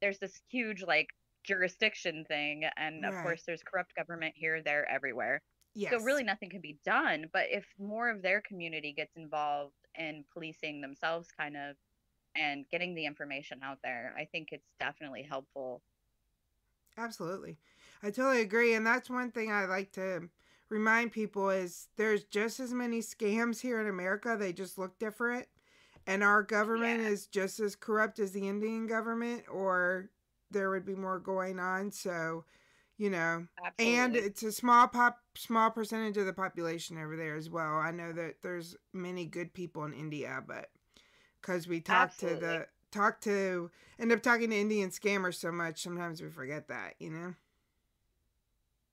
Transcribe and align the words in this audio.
there's 0.01 0.19
this 0.19 0.39
huge 0.49 0.83
like 0.83 1.09
jurisdiction 1.43 2.23
thing 2.27 2.63
and 2.77 3.05
of 3.05 3.13
course 3.23 3.43
there's 3.45 3.61
corrupt 3.63 3.95
government 3.95 4.33
here 4.35 4.61
there 4.61 4.89
everywhere. 4.89 5.41
Yes. 5.75 5.91
so 5.91 5.99
really 5.99 6.23
nothing 6.23 6.49
can 6.49 6.61
be 6.61 6.77
done 6.83 7.27
but 7.31 7.45
if 7.51 7.65
more 7.77 8.09
of 8.09 8.23
their 8.23 8.41
community 8.41 8.93
gets 8.93 9.15
involved 9.15 9.75
in 9.95 10.23
policing 10.33 10.81
themselves 10.81 11.27
kind 11.37 11.55
of 11.55 11.75
and 12.35 12.65
getting 12.71 12.95
the 12.95 13.05
information 13.05 13.59
out 13.63 13.77
there 13.83 14.15
i 14.17 14.25
think 14.25 14.47
it's 14.51 14.69
definitely 14.79 15.21
helpful. 15.29 15.81
Absolutely. 16.97 17.57
I 18.03 18.11
totally 18.11 18.41
agree. 18.41 18.73
And 18.73 18.85
that's 18.85 19.09
one 19.09 19.31
thing 19.31 19.51
I 19.51 19.65
like 19.65 19.91
to 19.93 20.29
remind 20.69 21.11
people 21.11 21.49
is 21.49 21.87
there's 21.97 22.23
just 22.25 22.59
as 22.59 22.73
many 22.73 22.99
scams 22.99 23.61
here 23.61 23.79
in 23.79 23.87
America. 23.87 24.35
They 24.37 24.53
just 24.53 24.77
look 24.77 24.97
different. 24.99 25.47
And 26.05 26.23
our 26.23 26.41
government 26.43 27.01
Yeah. 27.01 27.09
is 27.09 27.27
just 27.27 27.59
as 27.59 27.75
corrupt 27.75 28.19
as 28.19 28.31
the 28.31 28.47
Indian 28.47 28.87
government 28.87 29.43
or 29.51 30.09
there 30.51 30.69
would 30.69 30.85
be 30.85 30.95
more 30.95 31.19
going 31.19 31.59
on. 31.59 31.91
So, 31.91 32.45
you 32.97 33.09
know, 33.09 33.47
and 33.79 34.15
it's 34.15 34.43
a 34.43 34.51
small 34.51 34.87
pop 34.87 35.19
small 35.35 35.69
percentage 35.71 36.17
of 36.17 36.25
the 36.25 36.33
population 36.33 36.97
over 36.97 37.15
there 37.17 37.35
as 37.35 37.49
well. 37.49 37.75
I 37.77 37.91
know 37.91 38.11
that 38.13 38.41
there's 38.41 38.75
many 38.93 39.25
good 39.25 39.53
people 39.53 39.85
in 39.85 39.93
India, 39.93 40.41
but 40.47 40.69
because 41.41 41.67
we 41.67 41.81
talk 41.81 42.17
to 42.17 42.35
the 42.35 42.67
talk 42.91 43.21
to 43.21 43.71
end 43.99 44.11
up 44.11 44.21
talking 44.23 44.49
to 44.51 44.55
Indian 44.57 44.89
scammers 44.89 45.35
so 45.35 45.51
much, 45.51 45.81
sometimes 45.81 46.21
we 46.21 46.29
forget 46.29 46.67
that, 46.69 46.95
you 46.99 47.09
know. 47.11 47.35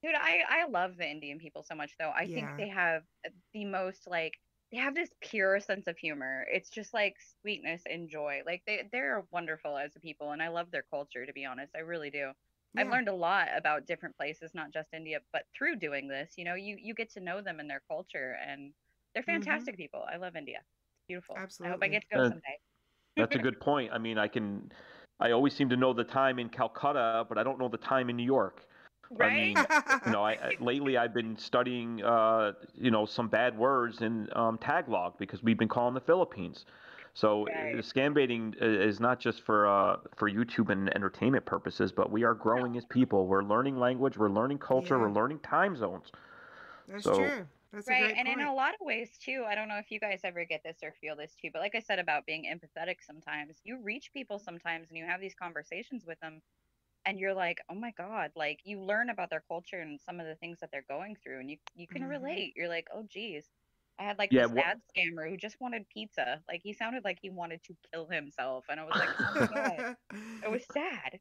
Dude, 0.05 0.13
I 0.15 0.43
I 0.47 0.65
love 0.67 0.97
the 0.97 1.09
Indian 1.09 1.39
people 1.39 1.63
so 1.63 1.73
much 1.73 1.95
though. 1.97 2.11
I 2.11 2.27
Yeah. 2.27 2.27
think 2.27 2.53
they 2.57 2.67
have 2.69 3.05
the 3.53 3.65
most 3.65 4.05
like 4.05 4.33
they 4.71 4.77
have 4.77 4.93
this 4.93 5.09
pure 5.19 5.59
sense 5.59 5.87
of 5.87 5.97
humor. 5.97 6.45
It's 6.51 6.69
just 6.69 6.93
like 6.93 7.15
sweetness 7.41 7.81
and 7.89 8.07
joy. 8.07 8.43
Like 8.45 8.61
they 8.67 8.87
they're 8.91 9.25
wonderful 9.31 9.77
as 9.77 9.95
a 9.95 9.99
people 9.99 10.31
and 10.31 10.43
I 10.43 10.49
love 10.49 10.69
their 10.69 10.83
culture 10.83 11.25
to 11.25 11.33
be 11.33 11.45
honest. 11.45 11.73
I 11.75 11.79
really 11.79 12.11
do. 12.11 12.33
I've 12.77 12.89
learned 12.89 13.09
a 13.09 13.15
lot 13.15 13.47
about 13.57 13.87
different 13.87 14.15
places, 14.17 14.53
not 14.53 14.71
just 14.71 14.89
India, 14.93 15.21
but 15.33 15.47
through 15.57 15.77
doing 15.77 16.07
this, 16.07 16.33
you 16.37 16.45
know, 16.45 16.53
you 16.55 16.77
you 16.79 16.93
get 16.93 17.09
to 17.13 17.19
know 17.19 17.41
them 17.41 17.59
and 17.59 17.67
their 17.69 17.81
culture 17.89 18.33
and 18.45 18.75
they're 19.15 19.23
Mhm. 19.27 19.69
fantastic 19.73 19.75
people. 19.77 20.03
I 20.07 20.17
love 20.17 20.35
India. 20.35 20.59
It's 20.59 21.05
beautiful. 21.07 21.43
Absolutely. 21.43 21.65
I 21.65 21.69
hope 21.69 21.79
I 21.81 21.87
get 21.87 22.01
to 22.03 22.07
go 22.13 22.21
Uh, 22.21 22.29
someday. 22.29 22.59
That's 23.17 23.35
a 23.35 23.39
good 23.39 23.59
point. 23.61 23.93
I 23.93 23.99
mean, 23.99 24.17
I 24.19 24.27
can, 24.29 24.71
I 25.19 25.31
always 25.31 25.55
seem 25.55 25.69
to 25.69 25.77
know 25.77 25.93
the 25.93 26.03
time 26.05 26.39
in 26.39 26.49
Calcutta, 26.49 27.25
but 27.29 27.37
I 27.37 27.43
don't 27.43 27.59
know 27.59 27.69
the 27.69 27.77
time 27.77 28.09
in 28.09 28.17
New 28.17 28.23
York. 28.25 28.67
I 29.19 29.29
mean, 29.29 29.57
you 30.05 30.11
know, 30.11 30.23
I, 30.23 30.31
I 30.33 30.51
lately 30.59 30.97
I've 30.97 31.13
been 31.13 31.37
studying, 31.37 32.03
uh, 32.03 32.53
you 32.75 32.91
know, 32.91 33.05
some 33.05 33.27
bad 33.27 33.57
words 33.57 34.01
in 34.01 34.29
um, 34.35 34.57
Tagalog 34.57 35.17
because 35.17 35.43
we've 35.43 35.57
been 35.57 35.67
calling 35.67 35.93
the 35.93 36.01
Philippines. 36.01 36.65
So 37.13 37.43
uh, 37.47 37.51
Right. 37.51 37.75
scam 37.77 38.13
baiting 38.13 38.53
is 38.59 38.99
not 38.99 39.19
just 39.19 39.41
for 39.43 39.67
uh, 39.67 39.97
for 40.17 40.29
YouTube 40.29 40.69
and 40.69 40.93
entertainment 40.95 41.45
purposes, 41.45 41.91
but 41.91 42.11
we 42.11 42.23
are 42.23 42.33
growing 42.33 42.75
as 42.77 42.83
people. 42.85 43.25
We're 43.27 43.43
learning 43.43 43.77
language, 43.77 44.17
we're 44.17 44.29
learning 44.29 44.57
culture, 44.59 44.95
Yeah. 44.97 45.03
we're 45.03 45.11
learning 45.11 45.39
time 45.39 45.77
zones. 45.77 46.11
That's 46.87 47.03
So- 47.03 47.15
true. 47.15 47.47
That's 47.71 47.87
a 47.89 47.91
right 47.91 48.03
great 48.03 48.17
and 48.17 48.27
point. 48.27 48.39
in 48.39 48.47
a 48.47 48.53
lot 48.53 48.73
of 48.73 48.79
ways 48.85 49.17
too 49.17 49.43
i 49.45 49.53
don't 49.53 49.67
know 49.67 49.77
if 49.77 49.91
you 49.91 49.99
guys 49.99 50.21
ever 50.23 50.45
get 50.45 50.63
this 50.63 50.77
or 50.81 50.93
feel 51.01 51.13
this 51.13 51.35
too 51.35 51.49
but 51.51 51.59
like 51.59 51.75
i 51.75 51.79
said 51.79 51.99
about 51.99 52.25
being 52.25 52.45
empathetic 52.45 52.97
sometimes 53.05 53.57
you 53.65 53.77
reach 53.81 54.13
people 54.13 54.39
sometimes 54.39 54.87
and 54.87 54.97
you 54.97 55.03
have 55.03 55.19
these 55.19 55.35
conversations 55.35 56.05
with 56.05 56.17
them 56.21 56.41
and 57.05 57.19
you're 57.19 57.33
like 57.33 57.59
oh 57.69 57.75
my 57.75 57.91
god 57.91 58.31
like 58.35 58.61
you 58.65 58.79
learn 58.81 59.09
about 59.09 59.29
their 59.29 59.43
culture 59.47 59.79
and 59.79 59.99
some 60.01 60.19
of 60.19 60.25
the 60.27 60.35
things 60.35 60.59
that 60.59 60.69
they're 60.71 60.85
going 60.89 61.15
through 61.15 61.39
and 61.39 61.49
you 61.51 61.57
you 61.75 61.87
can 61.87 62.03
Mhm. 62.03 62.09
relate 62.09 62.53
you're 62.55 62.69
like 62.69 62.87
oh 62.93 63.03
geez 63.03 63.49
i 63.99 64.03
had 64.03 64.17
like 64.17 64.31
Yeah, 64.31 64.45
this 64.45 64.47
wha- 64.47 64.63
dad 64.63 64.81
scammer 64.95 65.29
who 65.29 65.37
just 65.37 65.59
wanted 65.61 65.87
pizza 65.89 66.43
like 66.47 66.61
he 66.63 66.73
sounded 66.73 67.03
like 67.03 67.19
he 67.21 67.29
wanted 67.29 67.63
to 67.63 67.75
kill 67.93 68.07
himself 68.07 68.65
and 68.69 68.79
i 68.79 68.83
was 68.85 68.97
like 68.97 69.13
oh 69.55 69.85
it 70.43 70.49
was 70.49 70.65
sad 70.73 71.19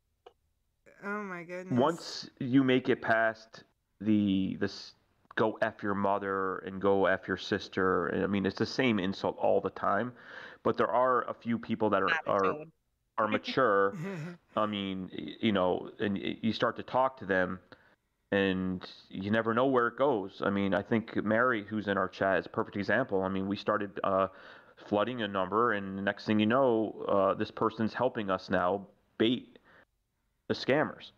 oh 1.05 1.23
my 1.23 1.45
goodness. 1.45 1.79
Once 1.79 2.31
you 2.39 2.63
make 2.65 2.89
it 2.89 3.03
past 3.03 3.65
the 4.01 4.57
this 4.57 4.95
go 5.37 5.55
f 5.63 5.83
your 5.83 5.95
mother 5.95 6.59
and 6.59 6.81
go 6.81 7.07
f 7.07 7.27
your 7.29 7.37
sister, 7.37 8.07
and 8.09 8.23
I 8.25 8.27
mean 8.27 8.47
it's 8.47 8.59
the 8.59 8.67
same 8.67 8.99
insult 8.99 9.37
all 9.39 9.61
the 9.61 9.71
time, 9.71 10.13
but 10.63 10.77
there 10.77 10.91
are 10.91 11.29
a 11.29 11.35
few 11.35 11.59
people 11.59 11.91
that 11.91 12.03
are 12.03 12.21
are, 12.27 12.51
Attitude. 12.51 12.57
are 12.61 12.84
mature. 13.29 13.95
I 14.57 14.67
mean, 14.67 15.11
you 15.41 15.53
know, 15.53 15.91
and 15.99 16.19
you 16.19 16.53
start 16.53 16.77
to 16.77 16.83
talk 16.83 17.19
to 17.19 17.27
them, 17.27 17.59
and 18.33 18.85
you 19.09 19.31
never 19.31 19.55
know 19.55 19.67
where 19.67 19.89
it 19.89 19.97
goes. 19.97 20.43
I 20.45 20.51
mean, 20.51 20.75
I 20.75 20.83
think 20.83 21.17
Mary, 21.25 21.65
who's 21.69 21.89
in 21.89 21.97
our 21.99 22.09
chat, 22.09 22.39
is 22.39 22.47
a 22.47 22.51
perfect 22.51 22.77
example. 22.77 23.23
I 23.23 23.29
mean, 23.29 23.49
we 23.49 23.57
started 23.57 23.99
uh, 24.05 24.29
flooding 24.89 25.23
a 25.23 25.29
number, 25.29 25.73
and 25.73 25.99
the 25.99 26.03
next 26.03 26.27
thing 26.27 26.41
you 26.41 26.47
know, 26.47 27.05
uh, 27.09 27.35
this 27.35 27.51
person's 27.51 27.95
helping 27.95 28.31
us 28.31 28.51
now 28.51 28.87
bait 29.19 29.59
the 30.49 30.55
scammers 30.55 31.13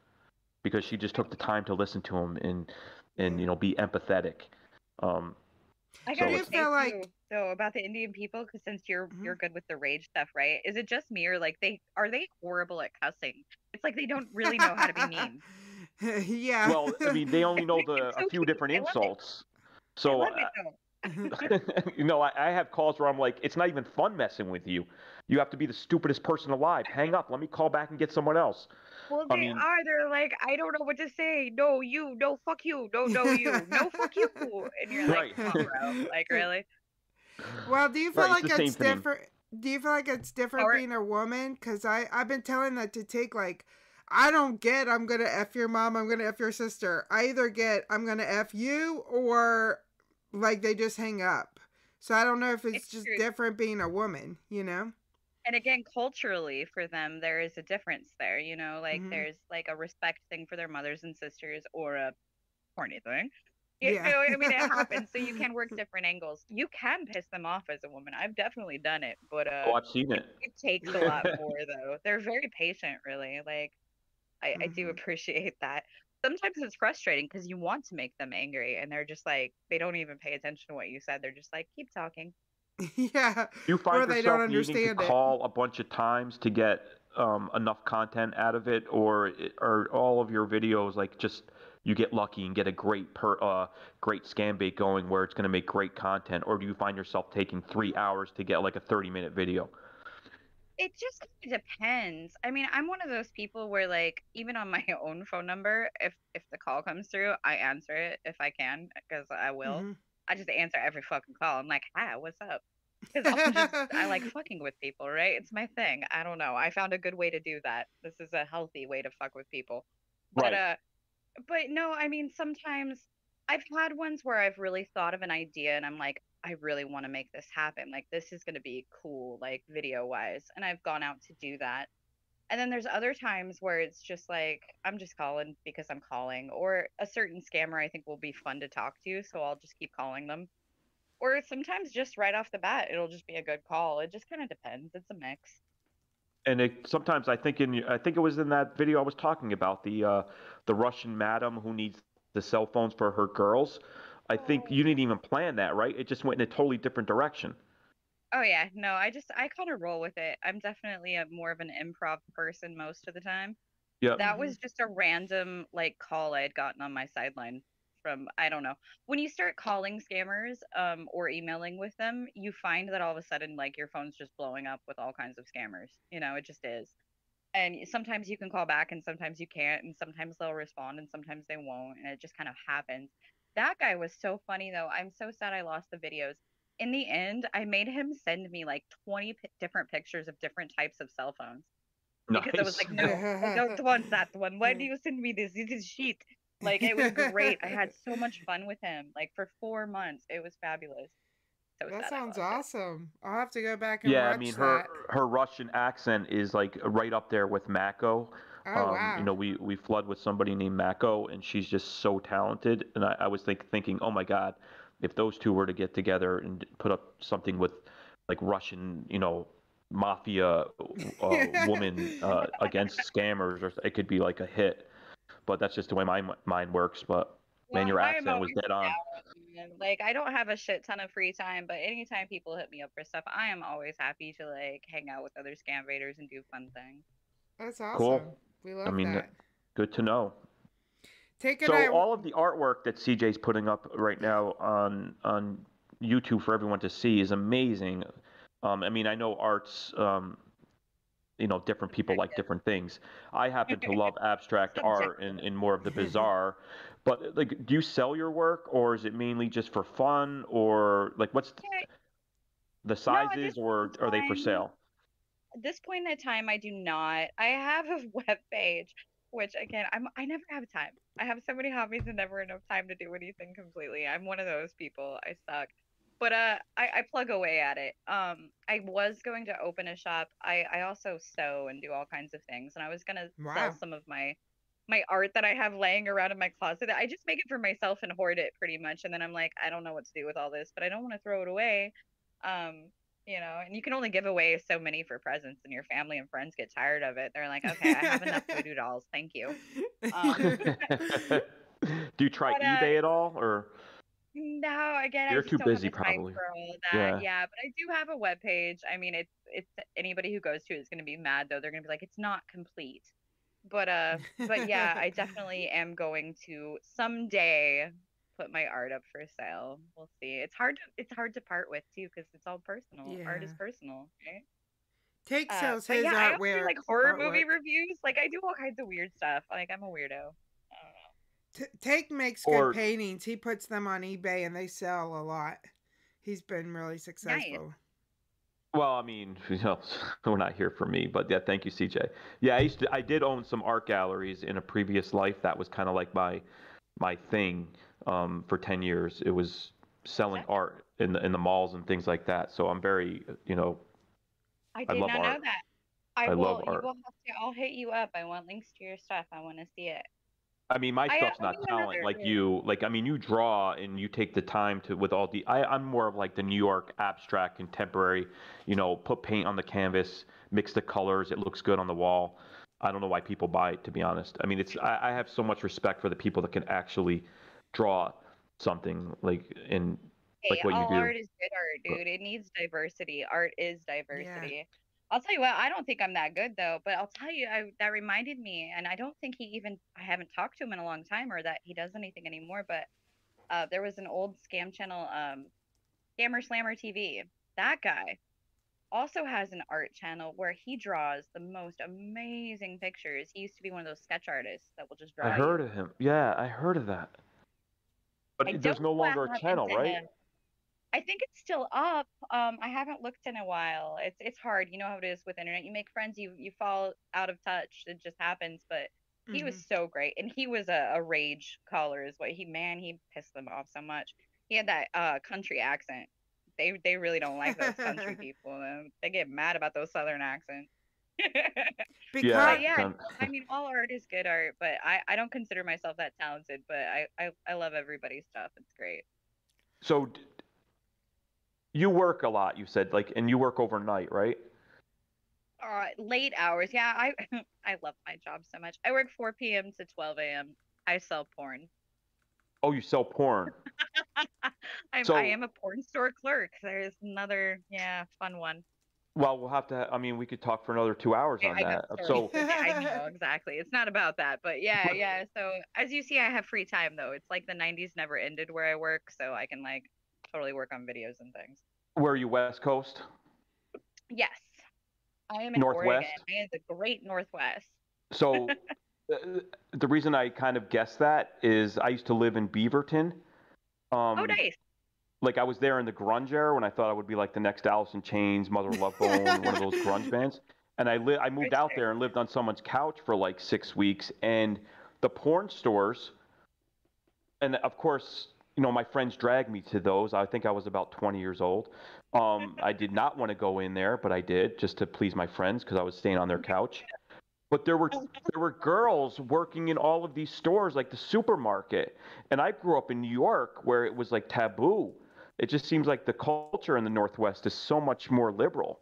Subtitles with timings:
[0.62, 2.70] because she just took the time to listen to them and
[3.18, 4.34] and you know be empathetic.
[5.02, 5.34] Um,
[6.06, 8.82] I So gotta it's- say feel too, like- though about the Indian people, because since
[8.86, 9.24] you're Mhm.
[9.24, 10.60] you're good with the rage stuff, right?
[10.64, 13.44] Is it just me or like they are they horrible at cussing?
[13.72, 15.42] It's like they don't really know how to be mean.
[16.26, 16.68] yeah.
[16.68, 18.46] well, I mean, they only know the so a few cute.
[18.48, 18.88] different I love it.
[18.98, 19.44] insults.
[19.72, 20.74] I So love uh, it though.
[21.06, 21.88] Mm-hmm.
[21.96, 24.66] you know, I, I have calls where I'm like, it's not even fun messing with
[24.66, 24.84] you.
[25.28, 26.86] You have to be the stupidest person alive.
[26.86, 27.30] Hang up.
[27.30, 28.68] Let me call back and get someone else.
[29.10, 29.84] Well, I they mean- are.
[29.84, 31.50] They're like, I don't know what to say.
[31.54, 32.14] No, you.
[32.16, 32.88] No, fuck you.
[32.92, 33.50] No, no, you.
[33.68, 34.28] No, fuck you.
[34.82, 35.36] And you're like, Right.
[35.36, 36.06] come bro.
[36.10, 36.64] Like, really?
[37.70, 38.94] Well, do you feel Right, like the same it's thing.
[38.96, 39.20] different?
[39.60, 41.54] Do you feel like it's different Or- being a woman?
[41.54, 43.64] Because I I've been telling that to take like,
[44.08, 47.06] I don't get I'm gonna f your mom, I'm gonna f your sister.
[47.10, 49.80] I either get I'm gonna f you or
[50.32, 51.60] like they just hang up.
[51.98, 53.16] So I don't know if it's, It's just true.
[53.16, 54.38] different being a woman.
[54.48, 54.92] You know?
[55.44, 58.38] And again, culturally, for them, there is a difference there.
[58.38, 59.10] You know, like Mhm.
[59.10, 62.12] there's like a respect thing for their mothers and sisters, or a
[62.76, 63.30] horny thing.
[63.80, 64.06] You Yeah.
[64.06, 65.12] know, I mean, it happens.
[65.12, 66.46] So you can work different angles.
[66.48, 68.14] You can piss them off as a woman.
[68.14, 70.24] I've definitely done it, but uh, Oh, I've seen it.
[70.40, 71.98] it takes a lot more though.
[72.04, 73.40] They're very patient, really.
[73.46, 73.72] Like
[74.42, 74.90] I, I do Mhm.
[74.90, 75.84] appreciate that.
[76.24, 79.78] Sometimes it's frustrating because you want to make them angry and they're just like they
[79.78, 81.20] don't even pay attention to what you said.
[81.22, 82.32] They're just like keep talking.
[82.96, 83.46] yeah.
[83.66, 85.06] You find or they yourself don't needing to understand it.
[85.06, 86.82] call a bunch of times to get
[87.16, 91.44] um, enough content out of it, or or all of your videos like just
[91.84, 93.66] you get lucky and get a great per uh,
[94.00, 96.96] great scam bait going where it's going to make great content, or do you find
[96.96, 99.68] yourself taking three hours to get like a thirty minute video?
[100.78, 102.34] It just depends.
[102.44, 105.90] I mean, I'm one of those people where like even on my own phone number,
[106.00, 109.86] if if the call comes through, I answer it if I can because I will.
[109.86, 109.96] Mhm.
[110.28, 111.58] I just answer every fucking call.
[111.60, 112.62] I'm like, "Hi, what's up?"
[113.14, 113.30] Because
[113.94, 115.36] I like fucking with people, right?
[115.40, 116.04] It's my thing.
[116.10, 116.54] I don't know.
[116.56, 117.88] I found a good way to do that.
[118.02, 119.86] This is a healthy way to fuck with people.
[120.32, 120.76] But uh
[121.48, 123.00] but no, I mean sometimes
[123.48, 126.84] I've had ones where I've really thought of an idea and I'm like, I really
[126.84, 127.90] want to make this happen.
[127.90, 130.44] Like this is gonna be cool, like video wise.
[130.54, 131.86] And I've gone out to do that.
[132.48, 136.50] And then there's other times where it's just like I'm just calling because I'm calling,
[136.50, 139.76] or a certain scammer I think will be fun to talk to, so I'll just
[139.78, 140.46] keep calling them.
[141.18, 144.00] Or sometimes just right off the bat, it'll just be a good call.
[144.00, 144.94] It just kind of depends.
[144.94, 145.60] It's a mix.
[146.44, 149.14] And it, sometimes I think in I think it was in that video I was
[149.14, 150.22] talking about the uh,
[150.66, 152.00] the Russian madam who needs
[152.34, 153.80] the cell phones for her girls.
[154.28, 155.96] I think you didn't even plan that, right?
[155.96, 157.56] It just went in a totally different direction.
[158.32, 160.38] Oh yeah, no, I just I kind of roll with it.
[160.42, 163.56] I'm definitely a more of an improv person most of the time.
[164.00, 164.18] Yeah.
[164.18, 167.62] That was just a random like call I had gotten on my sideline
[168.02, 168.76] from I don't know.
[169.06, 173.18] When you start calling scammers um or emailing with them, you find that all of
[173.18, 175.90] a sudden like your phone's just blowing up with all kinds of scammers.
[176.10, 176.94] You know, it just is.
[177.54, 181.08] And sometimes you can call back and sometimes you can't and sometimes they'll respond and
[181.10, 183.10] sometimes they won't and it just kind of happens.
[183.56, 184.88] That guy was so funny though.
[184.88, 186.34] I'm so sad I lost the videos.
[186.78, 190.72] In the end, I made him send me like 20 pi different pictures of different
[190.78, 191.64] types of cell phones
[192.32, 194.58] because I was like, no, I don't want that one.
[194.58, 195.52] Why do you send me this?
[195.52, 196.18] This is shit.
[196.60, 197.58] Like it was great.
[197.62, 199.12] I had so much fun with him.
[199.16, 201.10] Like for four months, it was fabulous.
[201.82, 202.78] So That sounds lost it.
[202.78, 203.12] awesome.
[203.22, 206.54] I'll have to go back and Yeah, watch I mean her her Russian accent is
[206.54, 208.30] like right up there with Mako.
[208.66, 209.16] Oh, um, wow.
[209.18, 212.86] You know, we we flood with somebody named Mako, and she's just so talented.
[212.94, 214.54] And I, I was think, thinking, oh my God,
[215.02, 217.72] if those two were to get together and put up something with
[218.28, 219.46] like Russian, you know,
[219.90, 220.64] mafia
[221.22, 224.88] uh, woman uh, against scammers, or it could be like a hit.
[225.44, 227.04] But that's just the way my mind works.
[227.06, 227.38] But
[227.72, 228.90] man, Well, your I accent was dead on.
[229.80, 232.82] Like I don't have a shit ton of free time, but anytime people hit me
[232.82, 236.16] up for stuff, I am always happy to like hang out with other scam baiters
[236.18, 237.04] and do fun things.
[237.58, 237.98] That's awesome.
[237.98, 238.38] Cool.
[238.66, 239.30] We love I mean, that.
[239.76, 240.32] good to know.
[241.38, 241.90] Take So out.
[241.90, 245.64] all of the artwork that CJ's putting up right now on on
[246.02, 248.02] YouTube for everyone to see is amazing.
[248.64, 249.94] Um, I mean, I know arts.
[249.96, 250.36] Um,
[251.38, 252.98] you know, different people like different things.
[253.30, 256.56] I happen to love abstract art and, and more of the bizarre.
[257.04, 261.12] But like, do you sell your work, or is it mainly just for fun, or
[261.18, 261.62] like, what's the,
[262.86, 264.72] the sizes, or are they for sale?
[265.56, 267.30] At this point in time, I do not.
[267.38, 268.94] I have a web page,
[269.30, 270.92] which again, I'm I never have time.
[271.18, 274.06] I have so many hobbies and never enough time to do anything completely.
[274.06, 275.18] I'm one of those people.
[275.24, 275.70] I suck.
[276.20, 277.94] But uh, I, I plug away at it.
[278.08, 280.30] Um, I was going to open a shop.
[280.42, 283.54] I, I also sew and do all kinds of things, and I was gonna Wow.
[283.54, 284.36] sell some of my
[284.88, 286.90] my art that I have laying around in my closet.
[286.90, 289.52] I just make it for myself and hoard it pretty much, and then I'm like,
[289.62, 291.42] I don't know what to do with all this, but I don't want to throw
[291.42, 291.92] it away.
[292.44, 292.92] Um,
[293.26, 296.18] you know, and you can only give away so many for presents, and your family
[296.18, 297.32] and friends get tired of it.
[297.34, 299.54] They're like, okay, I have enough voodoo dolls, thank you.
[300.12, 300.34] Um,
[302.16, 303.66] do you try But, uh, eBay at all, or?
[304.38, 306.34] No, again, You're I too busy, probably.
[306.34, 306.98] for all of that.
[306.98, 307.20] Yeah.
[307.22, 307.46] Yeah.
[307.46, 308.80] but I do have a web page.
[308.92, 311.58] I mean, it's it's anybody who goes to it is going to be mad though.
[311.58, 313.04] They're going to be like, it's not complete.
[313.68, 317.90] But uh, but yeah, I definitely am going to someday
[318.36, 319.78] put my art up for sale.
[319.96, 320.36] We'll see.
[320.36, 323.16] It's hard to it's hard to part with too because it's all personal.
[323.26, 324.42] Art is personal, right?
[325.26, 327.98] Take Uh, sells but his yeah, I also do like horror movie reviews.
[328.04, 329.44] Like I do all kinds of weird stuff.
[329.50, 330.32] Like I'm a weirdo.
[331.54, 333.24] T- Take makes good paintings.
[333.24, 335.56] He puts them on eBay and they sell a lot.
[336.22, 337.72] He's been really successful.
[338.74, 339.78] Well, I mean, you know,
[340.26, 342.08] we're not here for me, but yeah, thank you, CJ.
[342.40, 345.36] Yeah, I used to, I did own some art galleries in a previous life.
[345.42, 346.40] That was kind of like my,
[347.00, 347.66] my thing.
[348.06, 349.72] Um, for ten years, it was
[350.04, 352.52] selling art in the in the malls and things like that.
[352.52, 353.78] So I'm very, you know,
[354.74, 355.62] I I did love not know that.
[356.16, 356.44] I, I will.
[356.44, 356.84] love You art.
[356.84, 357.32] will have to.
[357.40, 358.10] I'll hit you up.
[358.14, 359.26] I want links to your stuff.
[359.32, 360.02] I want to see it.
[360.68, 362.60] I mean, my stuff's I not talent like you.
[362.64, 365.46] Like, I mean, you draw and you take the time to with all the.
[365.46, 368.26] I, I'm more of like the New York abstract contemporary.
[368.66, 371.30] You know, put paint on the canvas, mix the colors.
[371.30, 372.38] It looks good on the wall.
[372.80, 373.84] I don't know why people buy it.
[373.84, 376.42] To be honest, I mean, it's I, I have so much respect for the people
[376.42, 377.24] that can actually
[377.76, 378.10] draw
[378.58, 379.98] something like in
[380.42, 380.94] Hey, like what all you do.
[380.94, 382.06] art is good art, dude.
[382.06, 383.24] It needs diversity.
[383.30, 384.66] Art is diversity.
[385.10, 387.46] I'll tell you what, I don't think I'm that good though, but I'll tell you,
[387.46, 390.72] I, that reminded me, and I don't think he even, I haven't talked to him
[390.72, 392.84] in a long time or that he does anything anymore, but
[393.50, 395.46] uh, there was an old scam channel, um,
[396.18, 397.22] Scammer Slammer TV.
[397.56, 398.18] That guy
[398.90, 403.30] also has an art channel where he draws the most amazing pictures.
[403.32, 405.26] He used to be one of those sketch artists that will just draw.
[405.26, 405.42] I you.
[405.42, 405.90] heard of him.
[405.98, 407.10] Yeah, I heard of that.
[408.38, 410.08] But I there's no longer a channel, right?
[410.92, 412.08] I think it's still up.
[412.30, 413.98] Um, I haven't looked in a while.
[414.00, 414.68] It's it's hard.
[414.70, 415.64] You know how it is with internet.
[415.64, 417.84] You make friends, you you fall out of touch.
[417.86, 418.64] It just happens.
[418.70, 418.90] But
[419.32, 419.60] he was Mm-hmm.
[419.60, 422.04] so great, and he was a, a rage caller.
[422.04, 424.14] Is what he man he pissed them off so much.
[424.48, 426.08] He had that uh country accent.
[426.58, 428.88] They they really don't like those country people.
[429.02, 430.72] They get mad about those southern accents.
[432.12, 435.64] Because But yeah, I mean, all art is good art, but I, I don't consider
[435.64, 436.62] myself that talented.
[436.66, 438.52] But I, I, I love everybody's stuff.
[438.56, 439.02] It's great.
[439.82, 440.20] So d-
[441.74, 444.38] you work a lot, you said, like, and you work overnight, right?
[445.62, 446.72] Uh, late hours.
[446.72, 447.14] Yeah, I
[447.66, 448.78] I love my job so much.
[448.84, 449.72] I work 4 p.m.
[449.78, 450.56] to 12 a.m.
[450.86, 451.68] I sell porn.
[452.62, 453.52] Oh, you sell porn.
[454.92, 456.52] I'm, So- I am a porn store clerk.
[456.62, 458.64] There's another yeah fun one.
[459.16, 459.88] Well, we'll have to.
[459.90, 461.86] I mean, we could talk for another two hours on I that.
[461.88, 462.06] sorry.
[462.06, 463.54] So, I know exactly.
[463.54, 465.24] It's not about that, but yeah, yeah.
[465.34, 467.12] So as you see, I have free time though.
[467.12, 469.84] It's like the '90s never ended where I work, so I can like
[470.30, 471.58] totally work on videos and things.
[471.94, 472.28] where are you?
[472.28, 473.02] West Coast?
[474.10, 474.38] Yes,
[475.30, 475.86] I am in Northwest?
[475.86, 476.08] Oregon.
[476.28, 477.66] I am the Great Northwest.
[478.12, 478.48] So,
[479.10, 479.40] uh,
[479.72, 483.12] the reason I kind of guessed that is I used to live in Beaverton.
[483.92, 484.54] Um, oh, nice.
[485.22, 487.32] Like I was there in the grunge era when I thought I would be like
[487.32, 490.40] the next Alice in Chains, Mother Love Bone, one of those grunge bands.
[490.78, 493.74] And I li- I moved out there and lived on someone's couch for like six
[493.74, 494.12] weeks.
[494.22, 494.58] And
[495.00, 496.12] the porn stores,
[497.40, 500.12] and of course, you know, my friends dragged me to those.
[500.14, 501.68] I think I was about 20 years old.
[502.12, 505.14] Um, I did not want to go in there, but I did just to please
[505.14, 506.84] my friends because I was staying on their couch.
[507.50, 511.96] But there were there were girls working in all of these stores, like the supermarket.
[512.30, 514.92] And I grew up in New York, where it was like taboo.
[515.38, 518.80] It just seems like the culture in the Northwest is so much more liberal.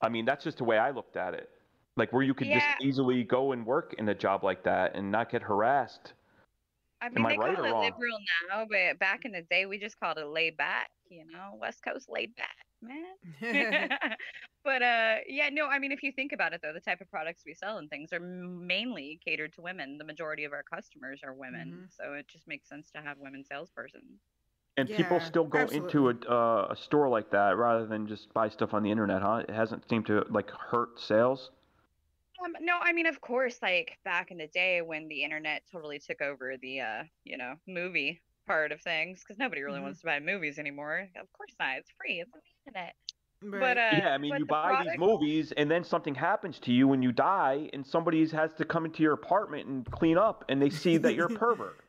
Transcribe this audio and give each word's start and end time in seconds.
I 0.00 0.08
mean, 0.08 0.24
that's 0.24 0.44
just 0.44 0.58
the 0.58 0.64
way 0.64 0.78
I 0.78 0.90
looked 0.90 1.16
at 1.16 1.34
it. 1.34 1.50
Like 1.96 2.12
where 2.12 2.22
you 2.22 2.34
could 2.34 2.50
Yeah. 2.50 2.60
just 2.60 2.76
easily 2.80 3.24
go 3.24 3.52
and 3.52 3.66
work 3.66 3.94
in 3.94 4.08
a 4.08 4.14
job 4.14 4.44
like 4.44 4.62
that 4.64 4.94
and 4.94 5.10
not 5.10 5.30
get 5.30 5.42
harassed. 5.42 6.14
I 7.00 7.10
mean, 7.10 7.26
Am 7.26 7.26
I 7.26 7.32
they 7.32 7.38
right 7.38 7.58
call 7.58 7.58
or 7.58 7.66
it 7.66 7.76
wrong? 7.76 7.96
liberal 7.96 8.18
now, 8.50 8.66
but 8.68 8.98
back 8.98 9.24
in 9.24 9.32
the 9.32 9.42
day, 9.42 9.66
we 9.66 9.78
just 9.78 9.98
called 10.00 10.18
it 10.18 10.26
laid 10.26 10.56
back. 10.56 10.90
You 11.08 11.24
know, 11.26 11.54
West 11.54 11.82
Coast 11.82 12.08
laid 12.08 12.34
back, 12.34 12.66
man. 12.82 13.14
but 14.64 14.82
uh, 14.82 15.18
yeah, 15.26 15.48
no. 15.50 15.66
I 15.68 15.78
mean, 15.78 15.92
if 15.92 16.02
you 16.02 16.12
think 16.12 16.32
about 16.32 16.52
it, 16.54 16.60
though, 16.62 16.72
the 16.72 16.80
type 16.80 17.00
of 17.00 17.08
products 17.10 17.44
we 17.46 17.54
sell 17.54 17.78
and 17.78 17.88
things 17.88 18.12
are 18.12 18.20
mainly 18.20 19.20
catered 19.24 19.52
to 19.54 19.62
women. 19.62 19.98
The 19.98 20.04
majority 20.04 20.44
of 20.44 20.52
our 20.52 20.64
customers 20.64 21.20
are 21.24 21.34
women, 21.34 21.84
Mm-hmm. 21.84 21.88
so 21.88 22.14
it 22.14 22.28
just 22.28 22.48
makes 22.48 22.68
sense 22.68 22.90
to 22.92 23.02
have 23.02 23.18
women 23.18 23.44
salespersons. 23.44 24.18
And 24.78 24.88
people 24.88 25.20
still 25.20 25.44
go 25.44 25.66
into 25.66 26.10
a 26.10 26.14
uh, 26.30 26.68
a 26.70 26.76
store 26.76 27.08
like 27.08 27.30
that 27.30 27.56
rather 27.56 27.86
than 27.86 28.06
just 28.06 28.32
buy 28.32 28.48
stuff 28.48 28.74
on 28.74 28.82
the 28.82 28.90
internet, 28.90 29.22
huh? 29.22 29.42
It 29.48 29.50
hasn't 29.50 29.88
seemed 29.88 30.06
to 30.06 30.24
like 30.30 30.50
hurt 30.50 31.00
sales. 31.00 31.50
Um, 32.44 32.52
no, 32.60 32.78
I 32.80 32.92
mean, 32.92 33.06
of 33.06 33.20
course, 33.20 33.58
like 33.60 33.98
back 34.04 34.30
in 34.30 34.38
the 34.38 34.46
day 34.46 34.80
when 34.80 35.08
the 35.08 35.24
internet 35.24 35.62
totally 35.72 35.98
took 35.98 36.22
over 36.22 36.54
the, 36.62 36.80
uh, 36.80 37.02
you 37.24 37.36
know, 37.36 37.54
movie 37.66 38.20
part 38.46 38.70
of 38.70 38.80
things, 38.80 39.22
because 39.22 39.38
nobody 39.38 39.60
really 39.62 39.80
Mhm. 39.80 39.82
wants 39.82 40.00
to 40.00 40.06
buy 40.06 40.20
movies 40.20 40.58
anymore. 40.58 41.08
Of 41.20 41.32
course 41.32 41.52
not. 41.58 41.78
It's 41.78 41.90
free. 42.00 42.20
It's 42.20 42.32
on 42.32 42.40
the 42.40 42.70
internet. 42.70 42.94
Right. 43.42 43.60
But 43.60 43.78
uh, 43.78 43.90
yeah, 44.04 44.14
I 44.14 44.18
mean, 44.18 44.32
you 44.34 44.38
the 44.40 44.44
buy 44.46 44.68
product- 44.68 44.90
these 44.90 44.98
movies, 45.00 45.52
and 45.52 45.70
then 45.70 45.82
something 45.84 46.14
happens 46.14 46.58
to 46.60 46.72
you 46.72 46.86
when 46.88 47.02
you 47.02 47.10
die, 47.12 47.68
and 47.72 47.84
somebody 47.86 48.26
has 48.28 48.54
to 48.54 48.64
come 48.64 48.84
into 48.84 49.02
your 49.02 49.12
apartment 49.14 49.66
and 49.66 49.88
clean 49.90 50.16
up, 50.16 50.44
and 50.48 50.62
they 50.62 50.70
see 50.70 50.96
that 50.98 51.14
you're 51.14 51.26
a 51.32 51.36
pervert. 51.36 51.80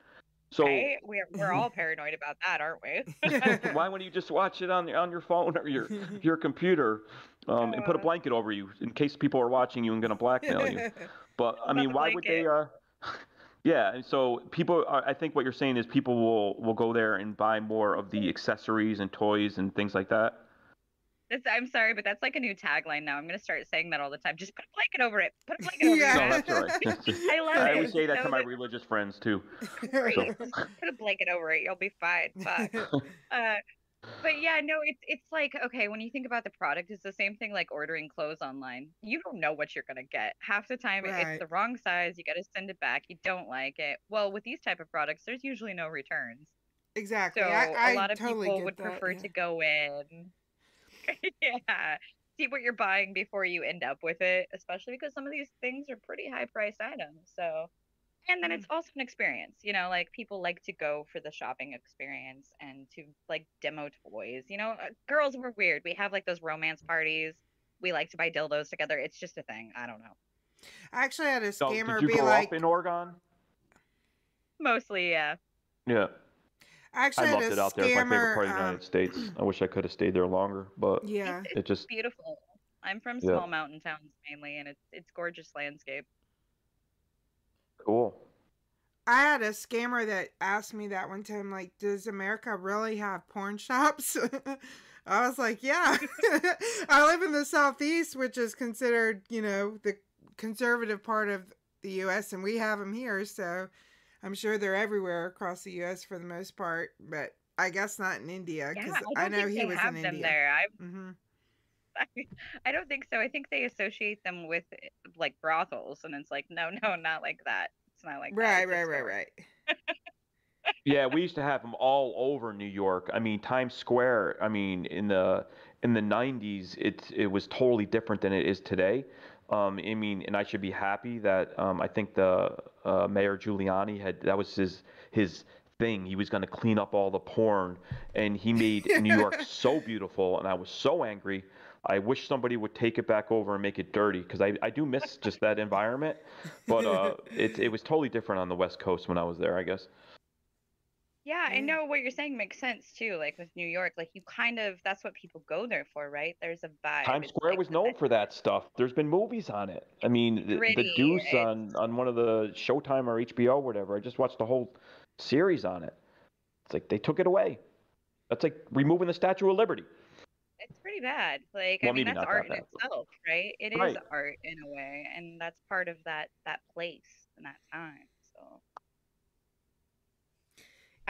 So? 0.51 0.65
We're 1.03 1.27
we're 1.31 1.51
all 1.51 1.69
paranoid 1.75 2.13
about 2.13 2.37
that, 2.43 2.61
aren't 2.61 2.81
we? 2.81 3.71
why 3.73 3.87
wouldn't 3.87 4.05
you 4.05 4.11
just 4.11 4.31
watch 4.31 4.61
it 4.61 4.71
on 4.71 4.85
the, 4.85 4.95
on 4.95 5.11
your 5.11 5.21
phone 5.21 5.55
or 5.57 5.67
your 5.67 5.87
your 6.21 6.37
computer, 6.37 7.01
um, 7.47 7.73
and 7.73 7.85
put 7.85 7.95
a 7.95 7.99
blanket 7.99 8.31
over 8.31 8.51
you 8.51 8.69
in 8.81 8.91
case 8.91 9.15
people 9.15 9.39
are 9.39 9.49
watching 9.49 9.83
you 9.83 9.93
and 9.93 10.01
going 10.01 10.09
to 10.09 10.15
blackmail 10.15 10.69
you? 10.69 10.91
But 11.37 11.57
I 11.65 11.73
mean, 11.73 11.93
why 11.93 12.13
would 12.13 12.23
they? 12.23 12.45
Uh, 12.45 12.65
yeah, 13.63 13.93
and 13.93 14.05
so 14.05 14.41
people. 14.51 14.85
Are, 14.87 15.07
I 15.07 15.13
think 15.13 15.35
what 15.35 15.43
you're 15.43 15.53
saying 15.53 15.77
is 15.77 15.85
people 15.85 16.15
will 16.15 16.59
will 16.61 16.73
go 16.73 16.93
there 16.93 17.17
and 17.17 17.37
buy 17.37 17.59
more 17.59 17.95
of 17.95 18.09
the 18.09 18.27
accessories 18.27 18.99
and 18.99 19.11
toys 19.11 19.57
and 19.57 19.73
things 19.75 19.93
like 19.93 20.09
that. 20.09 20.45
That's, 21.29 21.43
I'm 21.51 21.67
sorry, 21.67 21.93
but 21.93 22.03
that's 22.03 22.21
like 22.23 22.35
a 22.35 22.39
new 22.39 22.55
tagline 22.55 23.03
now. 23.03 23.17
I'm 23.17 23.27
gonna 23.27 23.37
start 23.39 23.67
saying 23.67 23.91
that 23.91 24.01
all 24.01 24.09
the 24.09 24.17
time. 24.17 24.35
Just 24.35 24.55
put 24.55 24.65
a 24.65 24.67
blanket 24.73 25.07
over 25.07 25.19
it. 25.19 25.33
Put 25.45 25.57
a 25.59 25.63
blanket 25.63 25.85
over 25.87 25.95
Yeah. 25.95 26.13
No, 26.15 26.25
it. 26.25 26.29
that's 26.29 26.49
all 26.49 26.61
right. 26.63 26.81
That's 26.83 27.05
just- 27.11 27.21
I 27.31 27.39
love 27.41 27.57
I 27.57 27.69
it. 27.69 27.75
always 27.75 27.93
say 27.93 28.05
that 28.07 28.17
So 28.17 28.23
to 28.23 28.29
my 28.29 28.37
that- 28.39 28.47
religious 28.47 28.83
friends 28.83 29.19
too. 29.19 29.41
Great. 29.91 30.15
So- 30.15 30.33
put 30.33 30.89
a 30.89 30.93
blanket 30.97 31.27
over 31.29 31.51
it. 31.51 31.61
You'll 31.61 31.75
be 31.75 31.91
fine. 31.99 32.29
Fuck. 32.43 32.73
uh, 33.31 33.55
but 34.23 34.41
yeah, 34.41 34.61
no, 34.63 34.75
it's 34.83 34.99
it's 35.07 35.25
like 35.31 35.51
okay, 35.65 35.87
when 35.89 35.99
you 36.01 36.09
think 36.09 36.25
about 36.25 36.45
the 36.45 36.49
product, 36.51 36.89
it's 36.89 37.03
the 37.03 37.11
same 37.13 37.35
thing 37.35 37.51
like 37.51 37.67
ordering 37.69 38.07
clothes 38.09 38.41
online. 38.41 38.87
You 39.03 39.21
don't 39.23 39.39
know 39.41 39.51
what 39.53 39.75
you're 39.75 39.83
gonna 39.87 40.03
get. 40.09 40.33
Half 40.39 40.67
the 40.69 40.77
time 40.77 41.03
Right. 41.03 41.27
it's 41.27 41.39
the 41.39 41.47
wrong 41.47 41.75
size. 41.75 42.15
You 42.17 42.23
got 42.23 42.33
to 42.41 42.43
send 42.55 42.69
it 42.69 42.79
back. 42.79 43.03
You 43.09 43.17
don't 43.23 43.49
like 43.49 43.77
it. 43.77 43.97
Well, 44.09 44.31
with 44.31 44.43
these 44.45 44.61
type 44.61 44.79
of 44.79 44.89
products, 44.89 45.23
there's 45.27 45.43
usually 45.43 45.73
no 45.73 45.87
returns. 45.89 46.47
Exactly. 46.95 47.43
So 47.43 47.49
I, 47.49 47.73
I 47.77 47.91
a 47.91 47.95
lot 47.95 48.09
of 48.09 48.17
totally 48.17 48.47
people 48.47 48.63
would 48.63 48.77
that, 48.77 48.83
prefer 48.83 49.11
yeah. 49.11 49.19
to 49.19 49.27
go 49.29 49.61
in. 49.61 50.31
yeah. 51.41 51.97
See 52.37 52.47
what 52.47 52.61
you're 52.61 52.73
buying 52.73 53.13
before 53.13 53.45
you 53.45 53.63
end 53.63 53.83
up 53.83 53.99
with 54.03 54.21
it, 54.21 54.47
especially 54.53 54.93
because 54.93 55.13
some 55.13 55.25
of 55.25 55.31
these 55.31 55.49
things 55.61 55.89
are 55.89 55.97
pretty 55.97 56.29
high 56.29 56.45
priced 56.45 56.79
items. 56.81 57.31
So, 57.35 57.69
and 58.29 58.41
then 58.43 58.51
it's 58.51 58.65
Mm. 58.65 58.75
also 58.75 58.89
an 58.95 59.01
experience, 59.01 59.55
you 59.61 59.73
know, 59.73 59.89
like 59.89 60.11
people 60.11 60.41
like 60.41 60.61
to 60.63 60.73
go 60.73 61.05
for 61.11 61.19
the 61.19 61.31
shopping 61.31 61.73
experience 61.73 62.53
and 62.61 62.87
to 62.95 63.03
like 63.27 63.45
demo 63.61 63.89
toys. 64.09 64.45
You 64.47 64.57
know, 64.57 64.69
uh, 64.71 64.89
girls 65.07 65.35
were 65.35 65.53
weird. 65.57 65.81
We 65.83 65.93
have 65.95 66.11
like 66.11 66.25
those 66.25 66.41
romance 66.41 66.81
parties. 66.81 67.33
We 67.81 67.91
like 67.93 68.09
to 68.11 68.17
buy 68.17 68.29
dildos 68.29 68.69
together. 68.69 68.97
It's 68.97 69.17
just 69.17 69.37
a 69.37 69.43
thing. 69.43 69.71
I 69.75 69.87
don't 69.87 69.99
know. 69.99 70.15
I 70.93 71.03
actually 71.05 71.27
had 71.29 71.43
a 71.43 71.51
So, 71.51 71.69
scammer 71.69 71.95
did 71.95 72.01
you 72.03 72.07
be 72.09 72.17
grow 72.17 72.25
like, 72.25 72.47
up 72.47 72.53
in 72.53 72.63
Oregon? 72.63 73.15
Mostly, 74.59 75.09
yeah. 75.11 75.35
Yeah. 75.87 76.07
I 76.93 77.05
actually 77.05 77.27
I 77.27 77.33
loved 77.33 77.45
it 77.45 77.59
out 77.59 77.75
there. 77.75 77.85
It's 77.85 77.95
my 77.95 78.01
favorite 78.03 78.33
part 78.35 78.47
of 78.47 78.53
the 78.53 78.59
um, 78.59 78.65
United 78.65 78.83
States. 78.83 79.17
I 79.37 79.43
wish 79.43 79.61
I 79.61 79.67
could 79.67 79.83
have 79.83 79.93
stayed 79.93 80.13
there 80.13 80.27
longer, 80.27 80.67
but 80.77 81.07
yeah. 81.07 81.43
it 81.55 81.65
just 81.65 81.87
Beautiful. 81.87 82.39
I'm 82.83 82.99
from 82.99 83.17
Yeah. 83.17 83.31
small 83.35 83.47
mountain 83.47 83.79
towns 83.79 84.11
mainly, 84.29 84.57
and 84.57 84.67
it's 84.67 84.81
it's 84.91 85.11
gorgeous 85.11 85.51
landscape. 85.55 86.05
cool. 87.85 88.15
I 89.07 89.21
had 89.21 89.41
a 89.41 89.49
scammer 89.49 90.05
that 90.05 90.29
asked 90.39 90.73
me 90.73 90.89
that 90.89 91.09
one 91.09 91.23
time, 91.23 91.49
like, 91.49 91.71
does 91.79 92.05
America 92.05 92.55
really 92.55 92.97
have 92.97 93.27
porn 93.27 93.57
shops? 93.57 94.15
I 95.07 95.27
was 95.27 95.39
like, 95.39 95.63
yeah. 95.63 95.97
I 96.89 97.05
live 97.05 97.23
in 97.23 97.31
the 97.31 97.43
Southeast, 97.45 98.15
which 98.15 98.37
is 98.37 98.53
considered, 98.53 99.23
you 99.29 99.41
know, 99.41 99.79
the 99.81 99.97
conservative 100.37 101.03
part 101.03 101.29
of 101.29 101.55
the 101.81 101.89
U.S. 101.91 102.33
and 102.33 102.43
we 102.43 102.57
have 102.57 102.77
them 102.77 102.93
here, 102.93 103.25
so 103.25 103.69
I'm 104.23 104.33
sure 104.33 104.57
they're 104.57 104.75
everywhere 104.75 105.25
across 105.27 105.63
the 105.63 105.71
U.S. 105.73 106.03
for 106.03 106.19
the 106.19 106.25
most 106.25 106.55
part. 106.57 106.91
But 106.99 107.31
I 107.57 107.69
guess 107.69 107.99
not 107.99 108.19
in 108.21 108.29
India 108.29 108.71
Yeah, 108.75 108.85
because 108.85 109.01
I, 109.15 109.25
I, 109.25 109.29
know 109.29 109.47
he 109.47 109.65
was 109.65 109.77
have 109.77 109.95
in 109.95 110.05
India. 110.05 110.21
there. 110.23 110.51
I, 110.51 110.83
hmm 110.83 111.09
I 112.65 112.71
don't 112.71 112.87
think 112.87 113.05
so. 113.11 113.19
I 113.19 113.27
think 113.27 113.49
they 113.49 113.65
associate 113.65 114.23
them 114.23 114.47
with 114.47 114.63
like 115.17 115.35
brothels, 115.41 116.01
and 116.03 116.13
it's 116.15 116.31
like, 116.31 116.45
no, 116.49 116.69
no, 116.83 116.95
not 116.95 117.21
like 117.21 117.39
that. 117.45 117.69
It's 117.95 118.03
not 118.03 118.19
like 118.19 118.35
that. 118.35 118.37
Right, 118.37 118.63
It's 118.63 118.71
right, 118.71 118.83
right, 118.83 119.05
right. 119.05 119.27
yeah, 120.85 121.05
we 121.07 121.21
used 121.21 121.35
to 121.35 121.41
have 121.41 121.61
them 121.61 121.75
all 121.79 122.13
over 122.17 122.53
New 122.53 122.65
York. 122.65 123.09
I 123.13 123.19
mean, 123.19 123.39
Times 123.39 123.73
Square. 123.73 124.37
I 124.41 124.47
mean, 124.47 124.85
in 124.85 125.07
the 125.07 125.45
in 125.83 125.93
the 125.93 126.01
'90s, 126.01 126.75
it 126.77 127.09
it 127.15 127.27
was 127.27 127.47
totally 127.47 127.85
different 127.85 128.21
than 128.21 128.33
it 128.33 128.45
is 128.45 128.59
today. 128.61 129.05
Um, 129.51 129.79
I 129.83 129.95
mean, 129.95 130.23
and 130.27 130.37
I 130.37 130.43
should 130.43 130.61
be 130.61 130.71
happy 130.71 131.17
that 131.19 131.57
um, 131.57 131.81
I 131.81 131.87
think 131.87 132.13
the 132.13 132.55
uh, 132.85 133.07
Mayor 133.07 133.37
Giuliani 133.37 133.99
had 133.99 134.21
that 134.21 134.37
was 134.37 134.53
his 134.55 134.83
his 135.11 135.43
thing. 135.79 136.05
He 136.05 136.15
was 136.15 136.29
going 136.29 136.41
to 136.41 136.47
clean 136.47 136.77
up 136.77 136.93
all 136.93 137.09
the 137.09 137.19
porn, 137.19 137.77
and 138.13 138.37
he 138.37 138.53
made 138.53 138.85
New 139.01 139.15
York 139.15 139.41
so 139.41 139.79
beautiful. 139.79 140.37
And 140.39 140.47
I 140.47 140.53
was 140.53 140.69
so 140.69 141.03
angry. 141.03 141.43
I 141.85 141.97
wish 141.97 142.27
somebody 142.27 142.57
would 142.57 142.75
take 142.75 142.97
it 142.97 143.07
back 143.07 143.31
over 143.31 143.55
and 143.55 143.61
make 143.61 143.79
it 143.79 143.93
dirty 143.93 144.19
because 144.19 144.41
I, 144.41 144.53
I 144.61 144.69
do 144.69 144.85
miss 144.85 145.17
just 145.17 145.39
that 145.39 145.57
environment. 145.59 146.17
But 146.67 146.85
uh, 146.85 147.13
it 147.35 147.57
it 147.57 147.69
was 147.69 147.81
totally 147.81 148.09
different 148.09 148.41
on 148.41 148.49
the 148.49 148.55
West 148.55 148.79
Coast 148.79 149.07
when 149.07 149.17
I 149.17 149.23
was 149.23 149.37
there. 149.37 149.57
I 149.57 149.63
guess. 149.63 149.87
Yeah, 151.29 151.47
I 151.47 151.59
know 151.59 151.85
what 151.85 151.99
you're 151.99 152.09
saying 152.09 152.35
makes 152.35 152.59
sense 152.59 152.91
too. 152.91 153.15
Like 153.19 153.37
with 153.37 153.49
New 153.55 153.67
York, 153.67 153.93
like 153.99 154.09
you 154.13 154.21
kind 154.23 154.57
of 154.57 154.79
that's 154.83 155.03
what 155.03 155.13
people 155.13 155.43
go 155.47 155.67
there 155.67 155.85
for, 155.93 156.09
right? 156.09 156.35
There's 156.41 156.63
a 156.63 156.69
vibe. 156.83 157.05
Times 157.05 157.25
It's 157.25 157.35
Square 157.35 157.51
like 157.51 157.59
was 157.59 157.69
known 157.69 157.93
for 157.93 158.09
that 158.09 158.33
stuff. 158.33 158.65
There's 158.77 158.93
been 158.93 159.07
movies 159.07 159.51
on 159.51 159.69
it. 159.69 159.85
I 160.03 160.07
mean, 160.07 160.37
the, 160.37 160.41
the 160.41 160.57
Gritty, 160.57 160.91
Deuce 160.95 161.31
on 161.35 161.75
on 161.75 161.95
one 161.95 162.07
of 162.07 162.15
the 162.15 162.51
Showtime 162.55 163.05
or 163.05 163.23
HBO 163.23 163.57
or 163.57 163.59
whatever. 163.61 163.95
I 163.95 163.99
just 163.99 164.17
watched 164.17 164.39
the 164.39 164.45
whole 164.47 164.75
series 165.19 165.65
on 165.65 165.83
it. 165.83 165.93
It's 166.65 166.73
like 166.73 166.89
they 166.89 166.97
took 166.97 167.19
it 167.19 167.27
away. 167.27 167.59
That's 168.31 168.41
like 168.41 168.55
removing 168.71 169.05
the 169.07 169.13
Statue 169.13 169.51
of 169.51 169.55
Liberty. 169.55 169.83
it's 170.59 170.73
pretty 170.81 170.99
bad. 170.99 171.41
Like 171.53 171.81
Well, 171.83 171.91
I 171.91 171.95
mean, 171.95 172.05
that's 172.05 172.15
not 172.15 172.25
that 172.25 172.27
art 172.27 172.45
in 172.47 172.53
bad, 172.53 172.63
itself, 172.73 173.07
right? 173.27 173.53
It 173.59 173.73
is 173.73 173.79
Right. 173.79 173.97
art 174.09 174.39
in 174.43 174.55
a 174.65 174.67
way, 174.67 175.07
and 175.15 175.39
that's 175.39 175.59
part 175.69 175.89
of 175.89 175.97
that 176.05 176.29
that 176.47 176.61
place 176.73 177.27
and 177.37 177.45
that 177.45 177.57
time. 177.71 178.07
So 178.33 178.61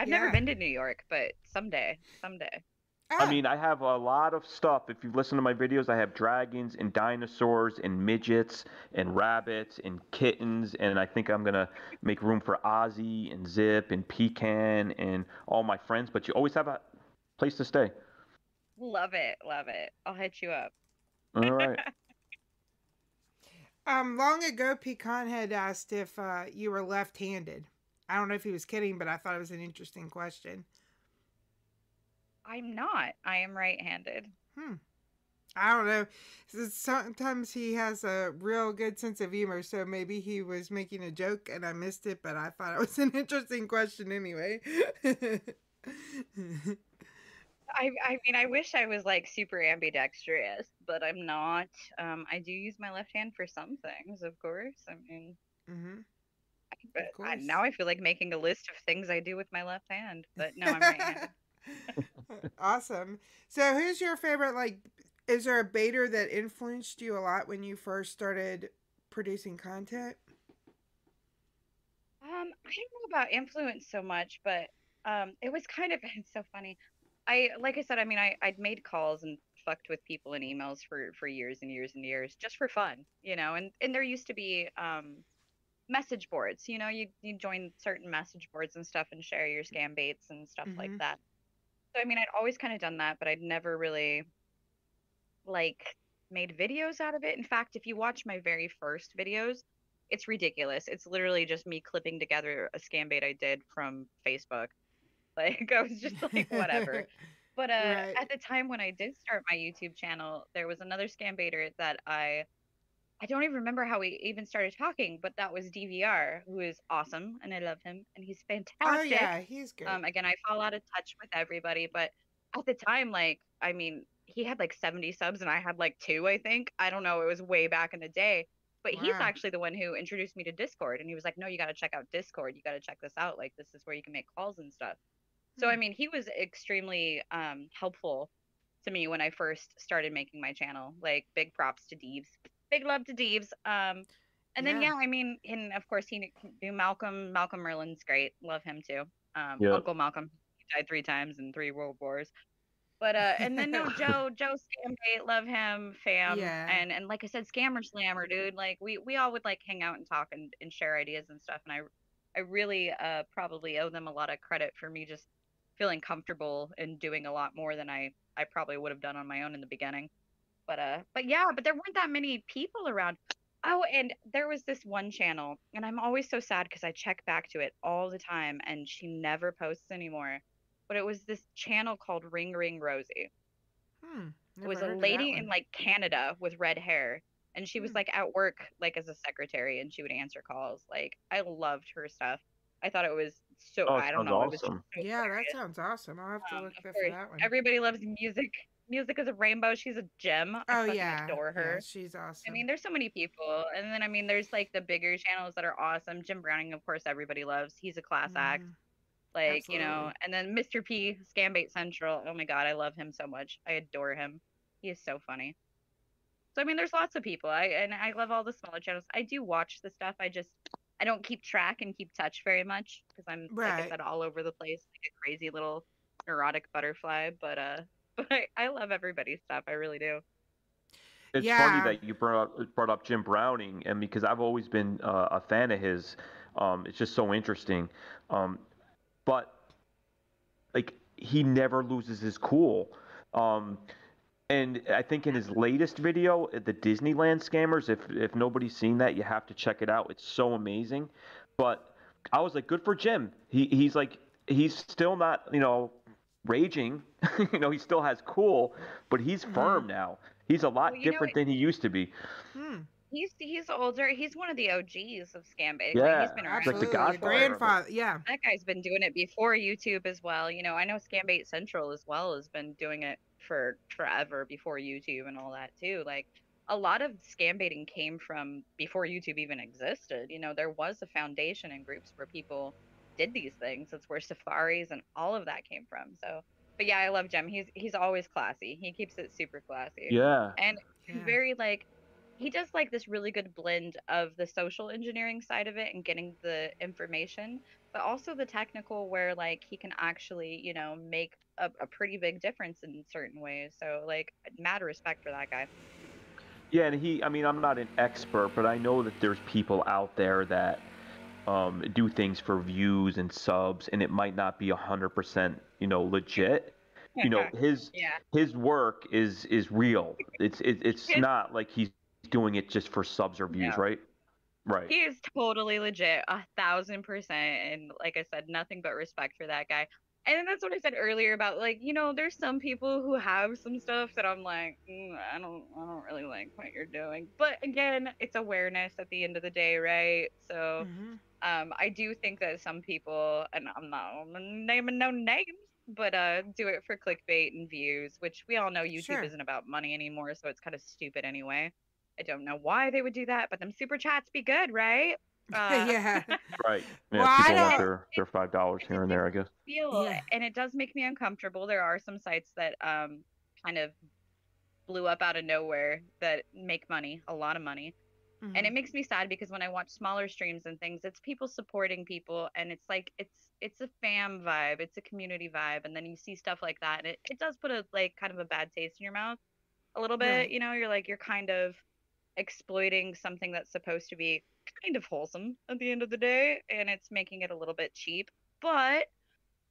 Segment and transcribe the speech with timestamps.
[0.00, 2.62] I've never been to New York, but someday, someday.
[3.10, 3.26] Ah.
[3.26, 4.84] I mean, I have a lot of stuff.
[4.88, 8.64] If you listen to my videos, I have dragons and dinosaurs and midgets
[8.94, 11.68] and rabbits and kittens, and I think I'm gonna
[12.02, 16.08] make room for Ozzy and Zip and Pecan and all my friends.
[16.10, 16.80] But you always have a
[17.38, 17.90] place to stay.
[18.78, 19.90] Love it, love it.
[20.06, 20.72] I'll hit you up.
[21.34, 21.78] All right.
[23.86, 27.64] Um, long ago, Pecan had asked if uh, you were left-handed.
[28.10, 30.64] I don't know if he was kidding, but I thought it was an interesting question.
[32.44, 33.14] I'm not.
[33.24, 34.26] I am right-handed.
[34.58, 34.74] Hmm.
[35.56, 36.06] I don't know.
[36.70, 41.10] Sometimes he has a real good sense of humor, so maybe he was making a
[41.10, 44.60] joke and I missed it, but I thought it was an interesting question anyway.
[47.72, 51.68] I I mean, I wish I was like super ambidextrous, but I'm not.
[51.98, 54.76] Um, I do use my left hand for some things, of course.
[54.88, 55.36] I mean,
[55.68, 56.00] hmm
[56.94, 59.62] but I, now I feel like making a list of things I do with my
[59.62, 60.26] left hand.
[60.36, 61.28] But no, I'm right-handed.
[62.58, 63.18] awesome.
[63.48, 64.54] So, who's your favorite?
[64.54, 64.78] Like,
[65.28, 68.70] is there a baiter that influenced you a lot when you first started
[69.10, 70.16] producing content?
[72.22, 72.30] Um,
[72.64, 74.68] I don't know about influence so much, but
[75.04, 76.78] um, it was kind of it's so funny.
[77.26, 80.42] I like I said, I mean, I I'd made calls and fucked with people in
[80.42, 83.54] emails for for years and years and years just for fun, you know.
[83.54, 85.16] And and there used to be um
[85.90, 89.64] message boards, you know, you you join certain message boards and stuff and share your
[89.64, 91.00] scam baits and stuff like Mhm.
[91.00, 91.20] that.
[91.96, 94.24] So I mean, I'd always kind of done that, but I'd never really
[95.44, 95.96] like
[96.30, 97.36] made videos out of it.
[97.36, 99.62] In fact, if you watch my very first videos,
[100.10, 100.88] it's ridiculous.
[100.88, 104.68] It's literally just me clipping together a scam bait I did from Facebook.
[105.36, 107.06] Like I was just like whatever.
[107.56, 108.20] But uh Right.
[108.20, 111.70] at the time when I did start my YouTube channel, there was another scam baiter
[111.78, 112.46] that I
[113.20, 116.80] I don't even remember how we even started talking, but that was DVR, who is
[116.88, 118.70] awesome and I love him and he's fantastic.
[118.84, 119.98] Oh yeah, he's good.
[119.98, 122.12] Um, again, I fall out of touch with everybody, but
[122.56, 125.98] at the time, like, I mean, he had like 70 subs and I had like
[125.98, 126.72] two, I think.
[126.78, 127.20] I don't know.
[127.22, 128.48] It was way back in the day.
[128.82, 131.00] But he's actually the one who introduced me to Discord.
[131.00, 132.56] And he was like, no, you got to check out Discord.
[132.56, 133.36] You got to check this out.
[133.36, 134.96] Like, this is where you can make calls and stuff.
[135.56, 135.78] So, I Hmm.
[135.78, 138.30] mean, he was extremely um, helpful
[138.84, 140.94] to me when I first started making my channel.
[141.00, 142.30] Like, big props to Deeves.
[142.70, 143.52] Big love to Deeves.
[143.64, 144.06] Um,
[144.56, 144.88] and then, Yeah.
[144.90, 146.32] yeah, I mean, and of course, he
[146.62, 147.32] knew Malcolm.
[147.32, 148.34] Malcolm Merlin's great.
[148.42, 149.04] Love him too.
[149.34, 149.74] Um, Yeah.
[149.74, 150.30] Uncle Malcolm.
[150.58, 152.32] He died three times in three world wars.
[153.00, 156.38] But uh, and then no Joe, Joe Scambate, love him, fam.
[156.38, 156.68] Yeah.
[156.70, 158.54] And and like I said, Scammer Slammer, dude.
[158.54, 161.40] Like we we all would like hang out and talk and, and share ideas and
[161.40, 161.62] stuff.
[161.64, 161.80] And I
[162.36, 165.28] I really uh probably owe them a lot of credit for me just
[165.78, 169.26] feeling comfortable and doing a lot more than I I probably would have done on
[169.26, 170.10] my own in the beginning.
[170.70, 173.18] But uh but yeah, but there weren't that many people around.
[173.64, 177.24] Oh, and there was this one channel, and I'm always so sad because I check
[177.26, 180.40] back to it all the time, and she never posts anymore.
[180.88, 183.32] But it was this channel called Ring Ring Rosie.
[184.04, 184.28] Hmm.
[184.62, 187.22] It was a heard of that lady in like Canada with red hair,
[187.56, 187.96] and she was Hmm.
[187.96, 190.86] like at work like as a secretary, and she would answer calls.
[190.90, 192.40] Like I loved her stuff.
[192.82, 193.86] I thought it was so.
[193.88, 194.42] Oh, I don't sounds know.
[194.44, 194.84] It was awesome.
[194.94, 196.20] so Yeah, that sounds awesome.
[196.20, 197.40] I'll have to Um, look for that one.
[197.42, 198.52] Everybody loves music.
[198.90, 199.74] Music is a rainbow.
[199.74, 200.56] She's a gem.
[200.56, 201.80] I oh yeah, adore yeah, her.
[201.80, 202.42] she's awesome.
[202.48, 205.54] I mean, there's so many people, and then I mean, there's like the bigger channels
[205.54, 206.22] that are awesome.
[206.24, 207.74] Jim Browning, of course, everybody loves.
[207.80, 208.64] He's a class act.
[208.64, 208.74] Mhm.
[209.34, 210.84] Like you know, and then Mr.
[210.84, 212.22] P, Scambait Central.
[212.26, 213.60] Oh my god, I love him so much.
[213.66, 214.40] I adore him.
[214.82, 215.56] He is so funny.
[216.54, 217.48] So I mean, there's lots of people.
[217.48, 219.04] I and I love all the smaller channels.
[219.14, 220.16] I do watch the stuff.
[220.18, 220.50] I just
[221.00, 223.88] I don't keep track and keep touch very much because I'm like I Right.
[223.88, 225.84] said all over the place, like a crazy little
[226.26, 227.30] neurotic butterfly.
[227.40, 227.80] But uh,
[228.28, 229.64] but I, I love everybody's stuff.
[229.68, 230.22] I really do.
[231.32, 231.56] It's Yeah.
[231.60, 235.28] funny that you brought up, brought up Jim Browning, and because I've always been uh,
[235.32, 236.16] a fan of his,
[236.56, 237.88] um, it's just so interesting.
[238.30, 238.58] Um,
[239.24, 239.54] but
[240.74, 242.92] like he never loses his cool.
[243.34, 243.78] Um,
[244.48, 248.98] and I think in his latest video, uh, the Disneyland scammers, if if nobody's seen
[248.98, 250.10] that, you have to check it out.
[250.10, 251.10] It's so amazing.
[251.56, 251.94] But
[252.32, 253.32] I was like, good for Jim.
[253.48, 254.18] He he's like
[254.48, 255.92] he's still not you know
[256.46, 257.02] raging.
[257.52, 258.74] you know he still has cool,
[259.10, 260.18] but he's firm now.
[260.48, 262.12] He's a lot Well, you know different than he used to be.
[262.54, 262.78] Hmm.
[263.12, 264.08] He's he's older.
[264.08, 265.98] He's one of the OGs of scam baiting.
[265.98, 266.58] Yeah, he's been around.
[266.58, 267.18] it's like the godfather.
[267.18, 267.90] Grandfather.
[267.90, 268.18] Yeah.
[268.28, 270.50] That guy's been doing it before YouTube as well.
[270.50, 274.78] You know, I know Scambait Central as well has been doing it for forever before
[274.78, 276.04] YouTube and all that too.
[276.06, 276.26] Like
[276.68, 280.30] a lot of scam baiting came from before YouTube even existed.
[280.30, 282.74] You know, there was a foundation and groups where people
[283.20, 283.88] did these things.
[283.90, 286.16] That's where safaris and all of that came from.
[286.20, 286.40] So,
[286.78, 287.48] but yeah, I love Jim.
[287.48, 288.78] He's he's always classy.
[288.80, 290.08] He keeps it super classy.
[290.10, 290.52] Yeah.
[290.58, 290.78] And
[291.08, 291.24] Yeah.
[291.24, 291.86] very like
[292.38, 296.02] he does like this really good blend of the social engineering side of it and
[296.02, 297.60] getting the information,
[297.92, 302.16] but also the technical where like he can actually, you know, make a, a pretty
[302.16, 303.74] big difference in certain ways.
[303.78, 305.66] So like mad respect for that guy.
[306.70, 309.82] Yeah, and he, I mean, I'm not an expert, but I know that there's people
[309.86, 310.78] out there that
[311.50, 316.02] um, do things for views and subs, and it might not be 100%, you know,
[316.02, 316.74] legit.
[317.22, 318.18] You know, his Yeah.
[318.32, 320.18] his work is is real.
[320.38, 323.72] It's it, it's His- not like he's doing it just for subs or views, No.
[323.78, 324.00] right?
[324.66, 324.66] Right.
[324.88, 327.72] He is totally legit, a thousand percent.
[327.72, 329.88] And like I said, nothing but respect for that guy.
[330.26, 333.58] And that's what I said earlier about like, you know, there's some people who have
[333.58, 337.28] some stuff that I'm like, mm, I don't, I don't really like what you're doing.
[337.38, 340.30] But again, it's awareness at the end of the day, right?
[340.48, 341.20] So, Mhm.
[341.42, 345.46] Um, I do think that some people, and I'm not naming no names,
[345.88, 349.24] but uh, do it for clickbait and views, which we all know YouTube Sure.
[349.24, 351.72] isn't about money anymore, so it's kind of stupid anyway.
[352.18, 355.16] I don't know why they would do that, but them super chats be good, right?
[355.52, 356.24] Uh, yeah.
[356.64, 356.84] Right.
[357.12, 359.48] Yeah, Well, I people want their their five dollars here and there, I guess.
[359.66, 360.20] feel Yeah.
[360.32, 363.24] and it does make me uncomfortable there are some sites that um
[363.64, 363.92] kind of
[364.86, 367.94] blew up out of nowhere that make money a lot of money
[368.42, 368.64] and Mm-hmm.
[368.64, 372.04] it makes me sad because when i watch smaller streams and things it's people supporting
[372.04, 376.06] people and it's like it's it's a fam vibe it's a community vibe and then
[376.06, 378.44] you see stuff like that and it, it does put a like kind of a
[378.44, 379.38] bad taste in your mouth
[379.96, 380.50] a little bit Right.
[380.50, 381.74] you know you're like you're kind of
[382.36, 384.42] exploiting something that's supposed to be
[384.82, 387.74] kind of wholesome at the end of the day and it's making it a little
[387.74, 388.30] bit cheap
[388.62, 389.04] but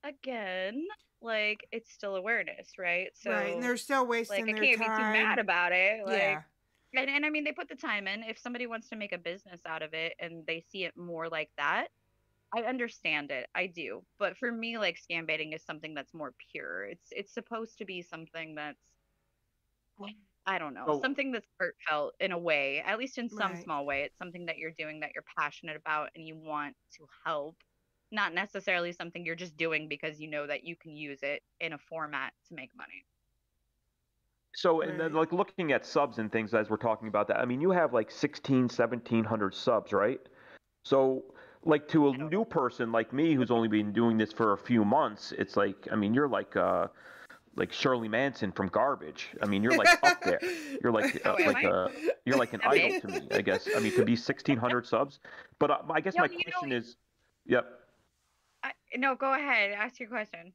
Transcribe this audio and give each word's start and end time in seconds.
again 0.03 0.85
like 1.21 1.65
it's 1.71 1.91
still 1.91 2.15
awareness 2.15 2.77
right 2.77 3.09
so 3.13 3.31
right. 3.31 3.53
And 3.53 3.63
they're 3.63 3.77
still 3.77 4.05
wasting 4.05 4.45
like 4.47 4.55
i 4.55 4.59
can't 4.59 4.79
time. 4.79 4.89
be 4.97 5.03
too 5.03 5.25
mad 5.25 5.39
about 5.39 5.71
it 5.71 6.05
like 6.05 6.17
yeah. 6.17 6.41
And, 6.95 7.09
and 7.09 7.25
I 7.25 7.29
mean, 7.29 7.43
they 7.43 7.51
put 7.53 7.69
the 7.69 7.75
time 7.75 8.07
in. 8.07 8.23
If 8.23 8.37
somebody 8.39 8.67
wants 8.67 8.89
to 8.89 8.95
make 8.95 9.11
a 9.13 9.17
business 9.17 9.61
out 9.65 9.81
of 9.83 9.93
it 9.93 10.15
and 10.19 10.45
they 10.47 10.61
see 10.61 10.85
it 10.85 10.97
more 10.97 11.29
like 11.29 11.51
that, 11.57 11.89
I 12.55 12.63
understand 12.63 13.31
it. 13.31 13.49
I 13.55 13.67
do. 13.67 14.05
But 14.19 14.37
for 14.37 14.51
me, 14.51 14.77
like 14.79 14.97
scam 14.97 15.27
baiting 15.27 15.53
is 15.53 15.65
something 15.65 15.93
that's 15.95 16.13
more 16.13 16.35
pure. 16.51 16.85
It's 16.85 17.09
it's 17.11 17.33
supposed 17.33 17.79
to 17.79 17.85
be 17.85 18.01
something 18.03 18.55
that's 18.55 18.93
I 20.45 20.57
don't 20.57 20.73
know, 20.73 20.89
Oh. 20.89 21.03
something 21.03 21.31
that's 21.31 21.47
heartfelt 21.59 22.15
in 22.19 22.31
a 22.31 22.37
way, 22.37 22.79
at 22.81 22.97
least 22.97 23.17
in 23.17 23.29
some 23.29 23.55
Right. 23.55 23.55
small 23.55 23.85
way. 23.85 24.03
It's 24.03 24.17
something 24.17 24.45
that 24.47 24.57
you're 24.57 24.71
doing 24.71 25.01
that 25.01 25.11
you're 25.13 25.25
passionate 25.37 25.75
about 25.75 26.11
and 26.15 26.27
you 26.27 26.35
want 26.37 26.75
to 26.97 27.07
help. 27.25 27.57
Not 28.11 28.33
necessarily 28.33 28.91
something 28.91 29.23
you're 29.25 29.35
just 29.35 29.55
doing 29.57 29.87
because 29.87 30.19
you 30.19 30.27
know 30.27 30.47
that 30.47 30.63
you 30.63 30.75
can 30.75 30.95
use 30.95 31.19
it 31.21 31.43
in 31.59 31.73
a 31.73 31.77
format 31.77 32.33
to 32.47 32.55
make 32.55 32.75
money. 32.75 33.05
So, 34.59 34.81
and 34.81 34.99
then 34.99 35.13
like 35.13 35.31
looking 35.31 35.71
at 35.71 35.85
subs 35.85 36.17
and 36.17 36.29
things 36.29 36.53
as 36.53 36.69
we're 36.69 36.75
talking 36.75 37.07
about 37.07 37.29
that, 37.29 37.37
I 37.39 37.45
mean, 37.45 37.61
you 37.61 37.71
have 37.71 37.93
like 37.93 38.11
16, 38.11 38.63
1700 38.63 39.55
subs, 39.55 39.93
right? 39.93 40.19
So, 40.83 41.23
like 41.63 41.87
to 41.89 42.09
a 42.09 42.17
new 42.17 42.43
person 42.43 42.91
like 42.91 43.13
me 43.13 43.35
who's 43.35 43.51
only 43.51 43.69
been 43.69 43.93
doing 43.93 44.17
this 44.17 44.33
for 44.33 44.51
a 44.51 44.57
few 44.57 44.83
months, 44.83 45.31
it's 45.37 45.55
like, 45.55 45.87
I 45.93 45.95
mean, 45.95 46.13
you're 46.13 46.27
like, 46.27 46.57
uh, 46.57 46.87
like 47.55 47.71
Shirley 47.71 48.09
Manson 48.09 48.51
from 48.51 48.67
Garbage. 48.67 49.29
I 49.41 49.45
mean, 49.45 49.63
you're 49.63 49.77
like 49.77 49.97
up 50.03 50.21
there. 50.23 50.41
You're 50.83 50.91
like, 50.91 51.21
uh, 51.25 51.35
Oh, 51.39 51.43
like 51.45 51.63
a, 51.63 51.89
you're 52.25 52.37
like 52.37 52.51
an 52.51 52.59
idol 52.65 52.99
to 52.99 53.07
me, 53.07 53.27
I 53.31 53.39
guess. 53.49 53.65
I 53.73 53.79
mean, 53.79 53.93
to 53.93 54.03
be 54.03 54.13
1600 54.13 54.85
subs. 54.85 55.19
But 55.57 55.71
uh, 55.71 55.77
I 55.89 56.01
guess 56.01 56.15
No, 56.15 56.23
my 56.23 56.25
you 56.31 56.37
know- 56.37 56.43
question 56.51 56.73
is, 56.73 56.97
yep. 57.45 57.65
I, 58.61 58.71
no, 58.97 59.15
go 59.15 59.33
ahead. 59.33 59.71
Ask 59.71 60.01
your 60.01 60.09
question. 60.09 60.51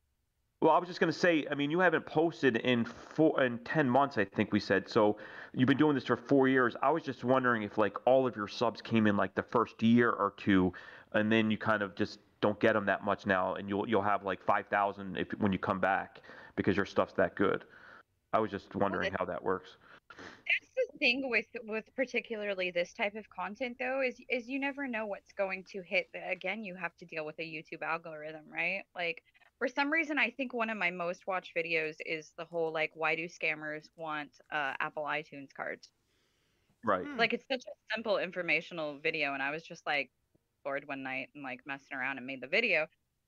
Well, 0.65 0.73
I 0.73 0.79
was 0.79 0.89
just 0.89 0.99
going 0.99 1.13
to 1.13 1.19
say, 1.19 1.47
I 1.51 1.55
mean, 1.55 1.71
you 1.71 1.79
haven't 1.81 2.07
posted 2.07 2.57
in 2.57 2.87
four 2.87 3.43
in 3.43 3.59
ten 3.59 3.87
months, 3.87 4.17
I 4.17 4.25
think 4.25 4.51
we 4.51 4.59
said. 4.59 4.89
So 4.89 5.19
you've 5.53 5.67
been 5.67 5.77
doing 5.77 5.95
this 5.95 6.07
for 6.07 6.17
four 6.17 6.49
years. 6.49 6.75
I 6.83 6.91
was 6.91 7.03
just 7.03 7.23
wondering 7.23 7.65
if 7.65 7.77
like 7.77 7.99
all 8.07 8.27
of 8.27 8.35
your 8.35 8.49
subs 8.49 8.81
came 8.81 9.07
in 9.07 9.15
like 9.15 9.35
the 9.35 9.43
first 9.43 9.83
year 9.83 10.09
or 10.09 10.33
two, 10.39 10.73
and 11.13 11.31
then 11.31 11.51
you 11.51 11.59
kind 11.59 11.83
of 11.83 11.95
just 11.95 12.19
don't 12.41 12.59
get 12.61 12.73
them 12.73 12.87
that 12.87 13.05
much 13.05 13.27
now, 13.27 13.57
and 13.57 13.69
you'll 13.69 13.87
you'll 13.87 14.01
have 14.01 14.25
like 14.25 14.43
five 14.43 14.67
thousand 14.69 15.19
if 15.19 15.29
when 15.33 15.53
you 15.53 15.59
come 15.59 15.81
back 15.81 16.23
because 16.57 16.77
your 16.77 16.87
stuff's 16.87 17.13
that 17.13 17.35
good. 17.35 17.65
I 18.33 18.39
was 18.39 18.51
just 18.51 18.75
wondering 18.75 19.13
how 19.19 19.27
that 19.27 19.45
works. 19.45 19.77
That's 20.09 20.73
the 20.93 20.99
thing 20.99 21.29
with 21.29 21.47
with 21.65 21.85
particularly 21.95 22.71
this 22.71 22.95
type 22.95 23.17
of 23.17 23.29
content 23.29 23.77
though 23.79 24.01
is 24.01 24.17
is 24.31 24.49
you 24.49 24.59
never 24.59 24.89
know 24.89 25.05
what's 25.05 25.33
going 25.33 25.65
to 25.73 25.83
hit. 25.83 26.09
Again, 26.27 26.65
you 26.65 26.75
have 26.75 26.97
to 26.97 27.05
deal 27.05 27.27
with 27.27 27.39
a 27.39 27.43
YouTube 27.43 27.83
algorithm, 27.83 28.45
right? 28.51 28.85
Like 28.97 29.23
for 29.59 29.69
some 29.69 29.91
reason, 29.93 30.19
I 30.19 30.31
think 30.31 30.53
one 30.53 30.71
of 30.71 30.77
my 30.79 30.91
most 30.91 31.27
watched 31.27 31.55
videos 31.55 31.97
is 32.05 32.33
the 32.37 32.45
whole 32.45 32.73
like, 32.73 32.93
why 32.95 33.17
do 33.17 33.27
scammers 33.27 33.89
want 33.97 34.41
uh, 34.51 34.75
Apple 34.81 35.05
iTunes 35.05 35.53
cards? 35.55 35.91
Right. 36.85 37.11
Hmm. 37.13 37.19
Like 37.19 37.33
it's 37.33 37.47
such 37.51 37.63
a 37.67 37.95
simple 37.95 38.19
informational 38.19 38.99
video, 38.99 39.35
and 39.35 39.43
I 39.43 39.51
was 39.51 39.63
just 39.65 39.87
like 39.87 40.13
bored 40.65 40.87
one 40.89 41.03
night 41.03 41.31
and 41.35 41.45
like 41.45 41.61
messing 41.67 41.97
around 41.97 42.19
and 42.19 42.27
made 42.27 42.41
the 42.43 42.47
video. 42.49 42.87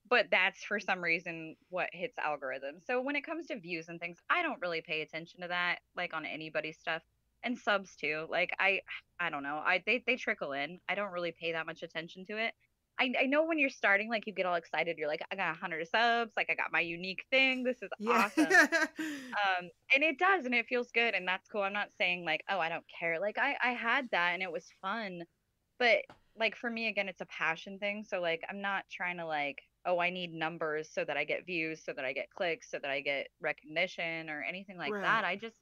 But 0.08 0.30
that's 0.30 0.62
for 0.64 0.78
some 0.80 1.02
reason 1.02 1.56
what 1.68 1.90
hits 1.92 2.16
algorithms. 2.18 2.84
So 2.84 3.02
when 3.02 3.16
it 3.16 3.22
comes 3.24 3.48
to 3.48 3.58
views 3.58 3.88
and 3.88 4.00
things, 4.00 4.18
I 4.30 4.42
don't 4.42 4.60
really 4.60 4.80
pay 4.82 5.02
attention 5.02 5.40
to 5.42 5.48
that, 5.48 5.80
like 5.96 6.14
on 6.14 6.24
anybody's 6.24 6.78
stuff 6.78 7.02
and 7.42 7.58
subs 7.58 7.96
too. 7.96 8.26
Like 8.30 8.50
I, 8.58 8.82
I 9.18 9.30
don't 9.30 9.42
know. 9.42 9.56
I 9.58 9.82
they 9.84 10.02
they 10.06 10.16
trickle 10.16 10.52
in. 10.52 10.80
I 10.88 10.94
don't 10.94 11.12
really 11.12 11.32
pay 11.32 11.52
that 11.52 11.66
much 11.66 11.82
attention 11.82 12.24
to 12.26 12.38
it. 12.38 12.54
I, 12.98 13.12
I 13.22 13.26
know 13.26 13.44
when 13.44 13.58
you're 13.58 13.70
starting, 13.70 14.08
like 14.08 14.26
you 14.26 14.32
get 14.32 14.46
all 14.46 14.54
excited. 14.54 14.96
You're 14.98 15.08
like, 15.08 15.22
I 15.30 15.36
got 15.36 15.48
100 15.50 15.88
subs. 15.88 16.32
Like 16.36 16.48
I 16.50 16.54
got 16.54 16.72
my 16.72 16.80
unique 16.80 17.24
thing. 17.30 17.62
This 17.64 17.82
is 17.82 17.90
Yeah. 17.98 18.24
awesome. 18.24 18.52
um, 18.98 19.70
and 19.94 20.02
it 20.02 20.18
does, 20.18 20.44
and 20.46 20.54
it 20.54 20.66
feels 20.66 20.90
good, 20.92 21.14
and 21.14 21.26
that's 21.28 21.48
cool. 21.48 21.62
I'm 21.62 21.72
not 21.72 21.92
saying 21.98 22.24
like, 22.24 22.42
oh, 22.48 22.58
I 22.58 22.68
don't 22.68 22.84
care. 22.98 23.20
Like 23.20 23.38
I, 23.38 23.56
I 23.62 23.72
had 23.72 24.08
that, 24.12 24.32
and 24.34 24.42
it 24.42 24.52
was 24.52 24.66
fun. 24.82 25.24
But 25.78 25.98
like 26.38 26.56
for 26.56 26.70
me, 26.70 26.88
again, 26.88 27.08
it's 27.08 27.20
a 27.20 27.26
passion 27.26 27.78
thing. 27.78 28.04
So 28.04 28.20
like, 28.20 28.42
I'm 28.48 28.60
not 28.62 28.84
trying 28.90 29.18
to 29.18 29.26
like, 29.26 29.58
oh, 29.84 29.98
I 30.00 30.10
need 30.10 30.32
numbers 30.32 30.90
so 30.92 31.04
that 31.04 31.16
I 31.16 31.24
get 31.24 31.46
views, 31.46 31.84
so 31.84 31.92
that 31.92 32.04
I 32.04 32.12
get 32.12 32.30
clicks, 32.30 32.70
so 32.70 32.78
that 32.78 32.90
I 32.90 33.00
get 33.00 33.28
recognition 33.40 34.30
or 34.30 34.42
anything 34.42 34.78
like 34.78 34.92
Right. 34.92 35.02
that. 35.02 35.24
I 35.24 35.36
just 35.36 35.56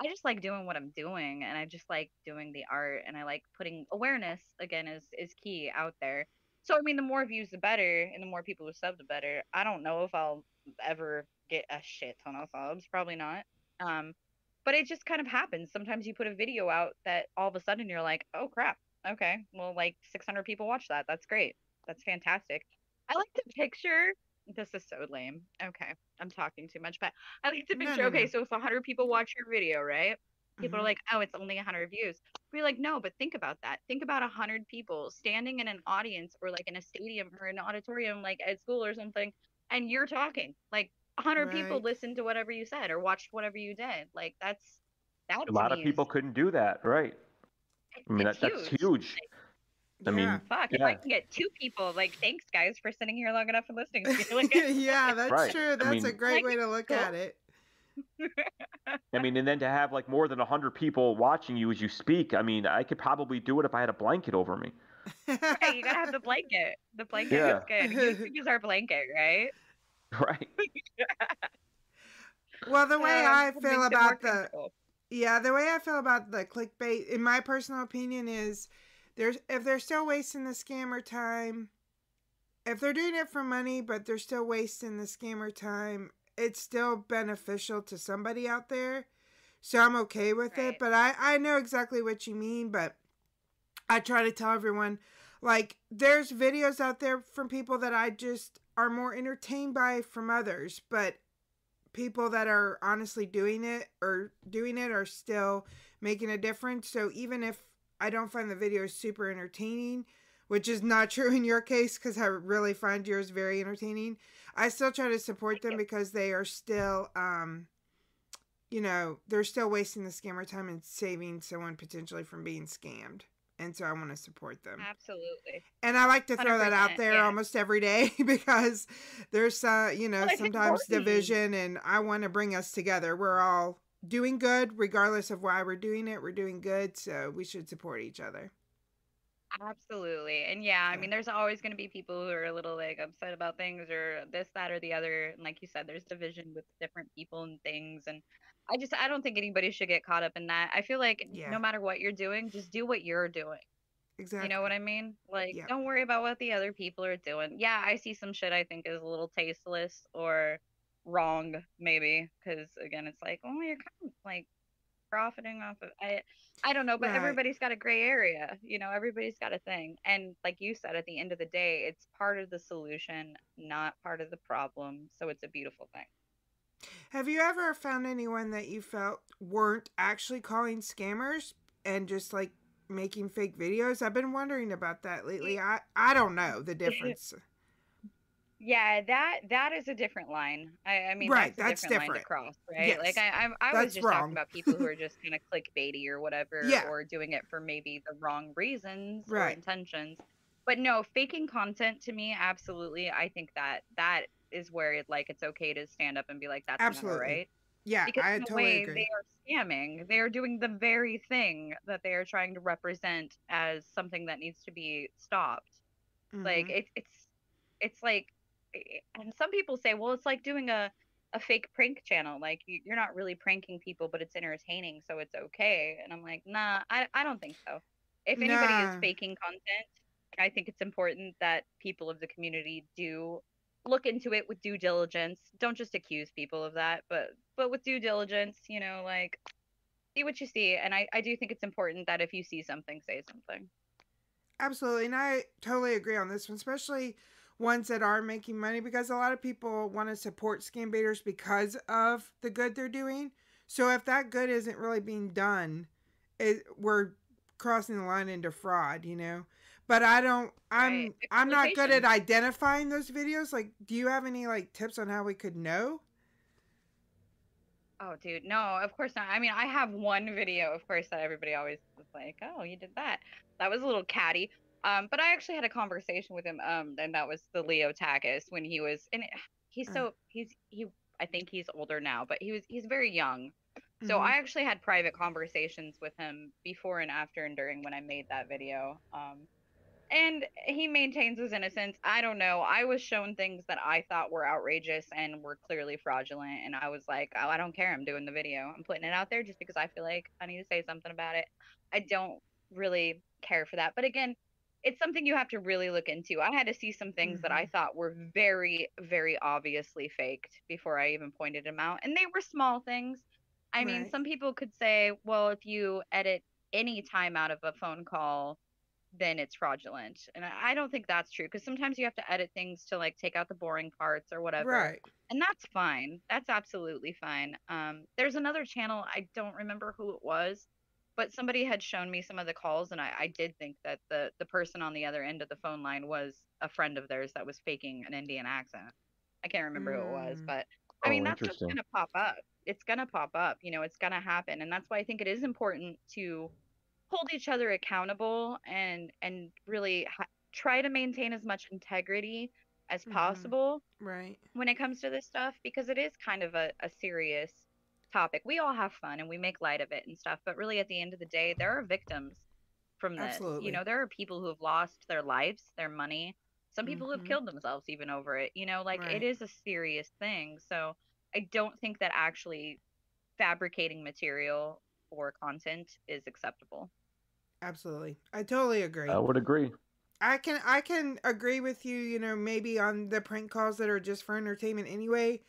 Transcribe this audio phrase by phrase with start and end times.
[0.00, 3.16] I just like doing what I'm doing and I just like doing the art and
[3.16, 6.26] I like putting awareness again is is key out there.
[6.64, 9.04] So I mean the more views the better and the more people who sub the
[9.04, 9.44] better.
[9.52, 10.44] I don't know if I'll
[10.82, 13.44] ever get a shit ton of subs, probably not.
[13.80, 14.14] Um
[14.64, 15.70] but it just kind of happens.
[15.72, 18.78] Sometimes you put a video out that all of a sudden you're like, "Oh crap.
[19.06, 19.46] Okay.
[19.52, 21.04] Well, like 600 people watch that.
[21.06, 21.56] That's great.
[21.86, 22.66] That's fantastic."
[23.08, 24.14] I like to picture
[24.46, 25.46] this is so lame.
[25.62, 25.94] Okay.
[26.20, 27.12] I'm talking too much, but
[27.42, 28.26] I like to No, picture no, okay, no.
[28.26, 30.18] so if 100 people watch your video, right?
[30.60, 30.80] People Mhm.
[30.80, 32.20] are like, oh, it's only 100 views.
[32.52, 33.80] We're like, no, but think about that.
[33.88, 37.58] Think about 100 people standing in an audience or like in a stadium or an
[37.58, 39.32] auditorium, like at school or something,
[39.70, 40.54] and you're talking.
[40.72, 41.82] Like 100 people Right.
[41.82, 44.08] listened to whatever you said or watched whatever you did.
[44.14, 44.80] Like that's
[45.28, 47.14] that A lot of people is couldn't do that, right?
[48.08, 48.80] I mean, it's that, that's huge.
[48.80, 49.20] huge.
[50.06, 50.40] I mean, Yeah.
[50.48, 50.70] fuck.
[50.74, 53.76] If I can get two people, like, thanks guys for sitting here long enough and
[53.76, 54.26] listening to me.
[54.32, 55.50] Like, yeah, that's Right.
[55.50, 55.76] true.
[55.80, 56.98] I That's a great Like, way to look cool.
[56.98, 57.36] at it.
[59.14, 61.88] I mean, and then to have like more than hundred people watching you as you
[61.88, 62.34] speak.
[62.34, 64.72] I mean, I could probably do it if I had a blanket over me.
[65.28, 66.76] right, you gotta have the blanket.
[66.94, 67.46] The blanket Yeah.
[67.46, 67.90] is good.
[67.90, 69.50] YouTube is our blanket, right?
[70.20, 70.48] Right.
[72.64, 74.50] Well, the way Um, I feel makes it more about the
[75.10, 78.68] yeah, the way I feel about the clickbait, in my personal opinion, is
[79.16, 81.70] there's if they're still wasting the scammer time,
[82.66, 86.96] if they're doing it for money, but they're still wasting the scammer time, it's still
[86.96, 89.06] beneficial to somebody out there.
[89.60, 90.68] So I'm okay with Right.
[90.68, 90.78] it.
[90.78, 92.70] But I I know exactly what you mean.
[92.70, 92.96] But
[93.88, 94.98] I try to tell everyone,
[95.42, 100.30] like, there's videos out there from people that I just are more entertained by from
[100.30, 101.16] others, but
[101.92, 105.66] people that are honestly doing it or doing it are still
[106.00, 106.88] making a difference.
[106.88, 107.62] So even if
[108.00, 110.06] I don't find the videos super entertaining,
[110.54, 114.18] which is not true in your case because I really find yours very entertaining,
[114.54, 117.66] I still try to support them because they are still, um,
[118.70, 123.22] you know, they're still wasting the scammer time and saving someone potentially from being scammed.
[123.58, 124.78] And so I want to support them.
[124.88, 125.64] Absolutely.
[125.82, 127.24] And I like to throw that out there yeah.
[127.24, 128.86] almost every day because
[129.32, 133.16] there's uh, you know, Well, sometimes division and I want to bring us together.
[133.16, 136.22] We're all doing good regardless of why we're doing it.
[136.22, 138.52] We're doing good, so we should support each other.
[139.60, 140.44] Absolutely.
[140.44, 142.98] And yeah, I mean, there's always going to be people who are a little like
[142.98, 145.26] upset about things or this, that, or the other.
[145.34, 148.04] And like you said, there's division with different people and things.
[148.06, 148.22] And
[148.68, 150.70] I just, I don't think anybody should get caught up in that.
[150.74, 151.50] I feel like Yeah.
[151.50, 153.60] no matter what you're doing, just do what you're doing.
[154.18, 154.48] Exactly.
[154.48, 155.16] You know what I mean?
[155.28, 155.66] Like, Yeah.
[155.68, 157.58] don't worry about what the other people are doing.
[157.58, 160.58] Yeah, I see some shit I think is a little tasteless or
[161.04, 162.30] wrong, maybe.
[162.44, 164.46] Because again, it's like, oh, you're kind of like
[165.14, 166.22] profiting off of I
[166.64, 167.14] I don't know, but Right.
[167.14, 168.58] everybody's got a gray area.
[168.62, 169.96] You know, everybody's got a thing.
[170.04, 173.36] And like you said, at the end of the day, it's part of the solution,
[173.58, 175.10] not part of the problem.
[175.18, 176.06] So it's a beautiful thing.
[177.10, 181.54] Have you ever found anyone that you felt weren't actually calling scammers
[181.84, 182.52] and just like
[182.88, 184.02] making fake videos?
[184.02, 185.58] I've been wondering about that lately.
[185.58, 187.32] I I don't know the difference.
[188.64, 190.70] Yeah, that that is a different line.
[190.86, 192.98] I, I mean, Right, that's that's different, line to cross, right?
[192.98, 194.20] Like I, I, I was just wrong.
[194.22, 196.88] talking about people who are just kind of clickbaity or whatever, Yeah.
[196.88, 199.56] or doing it for maybe the wrong reasons or Right.
[199.56, 200.16] intentions.
[200.66, 203.10] But no, faking content to me, absolutely.
[203.10, 206.48] I think that that is where it like it's okay to stand up and be
[206.48, 207.18] like, that's Absolutely.
[207.18, 207.48] not right.
[207.84, 208.94] Yeah, because I in totally way agree.
[208.94, 210.08] they are scamming.
[210.08, 214.38] They are doing the very thing that they are trying to represent as something that
[214.38, 215.70] needs to be stopped.
[216.32, 216.70] Like Mhm.
[216.70, 217.28] it's it's
[217.80, 218.33] it's like,
[218.74, 220.92] Eh, and some people say, well, it's like doing a
[221.32, 222.38] a fake prank channel.
[222.40, 225.98] Like you- you're not really pranking people, but it's entertaining, so it's okay.
[226.02, 227.80] And I'm like, nah, I I don't think so.
[228.26, 228.82] If anybody Nah.
[228.82, 229.88] is faking content,
[230.38, 233.42] I think it's important that people of the community do
[233.86, 235.50] look into it with due diligence.
[235.58, 239.40] Don't just accuse people of that, but but with due diligence, you know, like
[240.16, 240.76] see what you see.
[240.76, 243.70] And I, I do think it's important that if you see something, say something.
[244.60, 247.16] Absolutely, and I totally agree on this one, especially
[247.58, 251.22] ones that are making money because a lot of people want to support scam baiters
[251.22, 253.30] because of the good they're doing.
[253.66, 255.86] So if that good isn't really being done,
[256.38, 257.12] it, we're
[257.58, 259.44] crossing the line into fraud, you know.
[259.86, 260.50] But I don't.
[260.70, 261.14] I'm Right.
[261.30, 263.52] I'm not good at identifying those videos.
[263.52, 266.00] Like, do you have any like tips on how we could know?
[268.00, 269.26] Oh, dude, no, of course not.
[269.30, 272.76] I mean, I have one video, of course, that everybody always was like, "Oh, you
[272.76, 273.20] did that."
[273.58, 274.50] That was a little catty.
[274.84, 277.92] Um, but I actually had a conversation with him, um, and that was the Leo
[277.92, 279.24] Takis when he was, and
[279.70, 279.92] he's Mm.
[279.92, 280.86] so he's he.
[281.20, 283.52] I think he's older now, but he was he's very young.
[284.02, 284.20] So Mhm.
[284.20, 288.28] I actually had private conversations with him before and after and during when I made
[288.28, 289.00] that video.
[289.12, 289.48] Um,
[290.10, 291.96] and he maintains his innocence.
[292.04, 292.60] I don't know.
[292.60, 296.88] I was shown things that I thought were outrageous and were clearly fraudulent, and I
[296.90, 297.92] was like, oh, I don't care.
[297.92, 298.72] I'm doing the video.
[298.76, 301.10] I'm putting it out there just because I feel like I need to say something
[301.10, 301.46] about it.
[301.92, 302.40] I don't
[302.70, 303.94] really care for that.
[303.96, 304.36] But again,
[304.84, 306.40] it's something you have to really look into.
[306.40, 310.98] I had to see some things that I thought were very, very obviously faked before
[310.98, 312.00] I even pointed them out.
[312.02, 313.18] And they were small things.
[313.72, 317.72] I mean, some people could say, well, if you edit any time out of a
[317.72, 318.58] phone call,
[319.18, 320.28] then it's fraudulent.
[320.34, 322.98] And I I don't think that's true because sometimes you have to edit things to
[322.98, 324.70] like take out the boring parts or whatever.
[324.70, 325.00] Right.
[325.30, 326.20] And that's fine.
[326.28, 327.56] That's absolutely fine.
[327.68, 330.66] Um, there's another channel, I don't remember who it was,
[331.16, 334.00] but somebody had shown me some of the calls and I, I did think that
[334.10, 337.08] the the person on the other end of the phone line was a friend of
[337.08, 338.92] theirs that was faking an Indian accent.
[339.44, 340.46] I can't remember who it was, Mm.
[340.46, 340.66] but
[341.04, 342.38] I Oh, mean that's just gonna pop up.
[342.66, 343.58] It's gonna pop up.
[343.62, 346.50] You know, it's gonna happen, and that's why I think it is important to
[347.10, 352.52] hold each other accountable and and really ha- try to maintain as much integrity
[352.88, 353.06] as Mhm.
[353.06, 354.40] possible Right.
[354.54, 357.63] when it comes to this stuff because it is kind of a, a serious
[358.14, 358.42] topic.
[358.46, 360.88] We all have fun and we make light of it and stuff, but really at
[360.88, 362.38] the end of the day, there are victims
[362.98, 363.44] from this.
[363.44, 363.58] Absolutely.
[363.58, 366.36] You know, there are people who have lost their lives, their money.
[366.76, 367.14] Some people who Mhm.
[367.14, 368.52] have killed themselves even over it.
[368.56, 369.10] You know, like Right.
[369.10, 370.58] it is a serious thing.
[370.60, 370.96] So
[371.34, 372.80] I don't think that actually
[373.38, 376.92] fabricating material or content is acceptable.
[377.62, 378.18] Absolutely.
[378.32, 379.14] I totally agree.
[379.14, 379.72] I would agree.
[380.20, 383.90] I can I can agree with you, you know, maybe on the prank calls that
[383.90, 385.42] are just for entertainment anyway,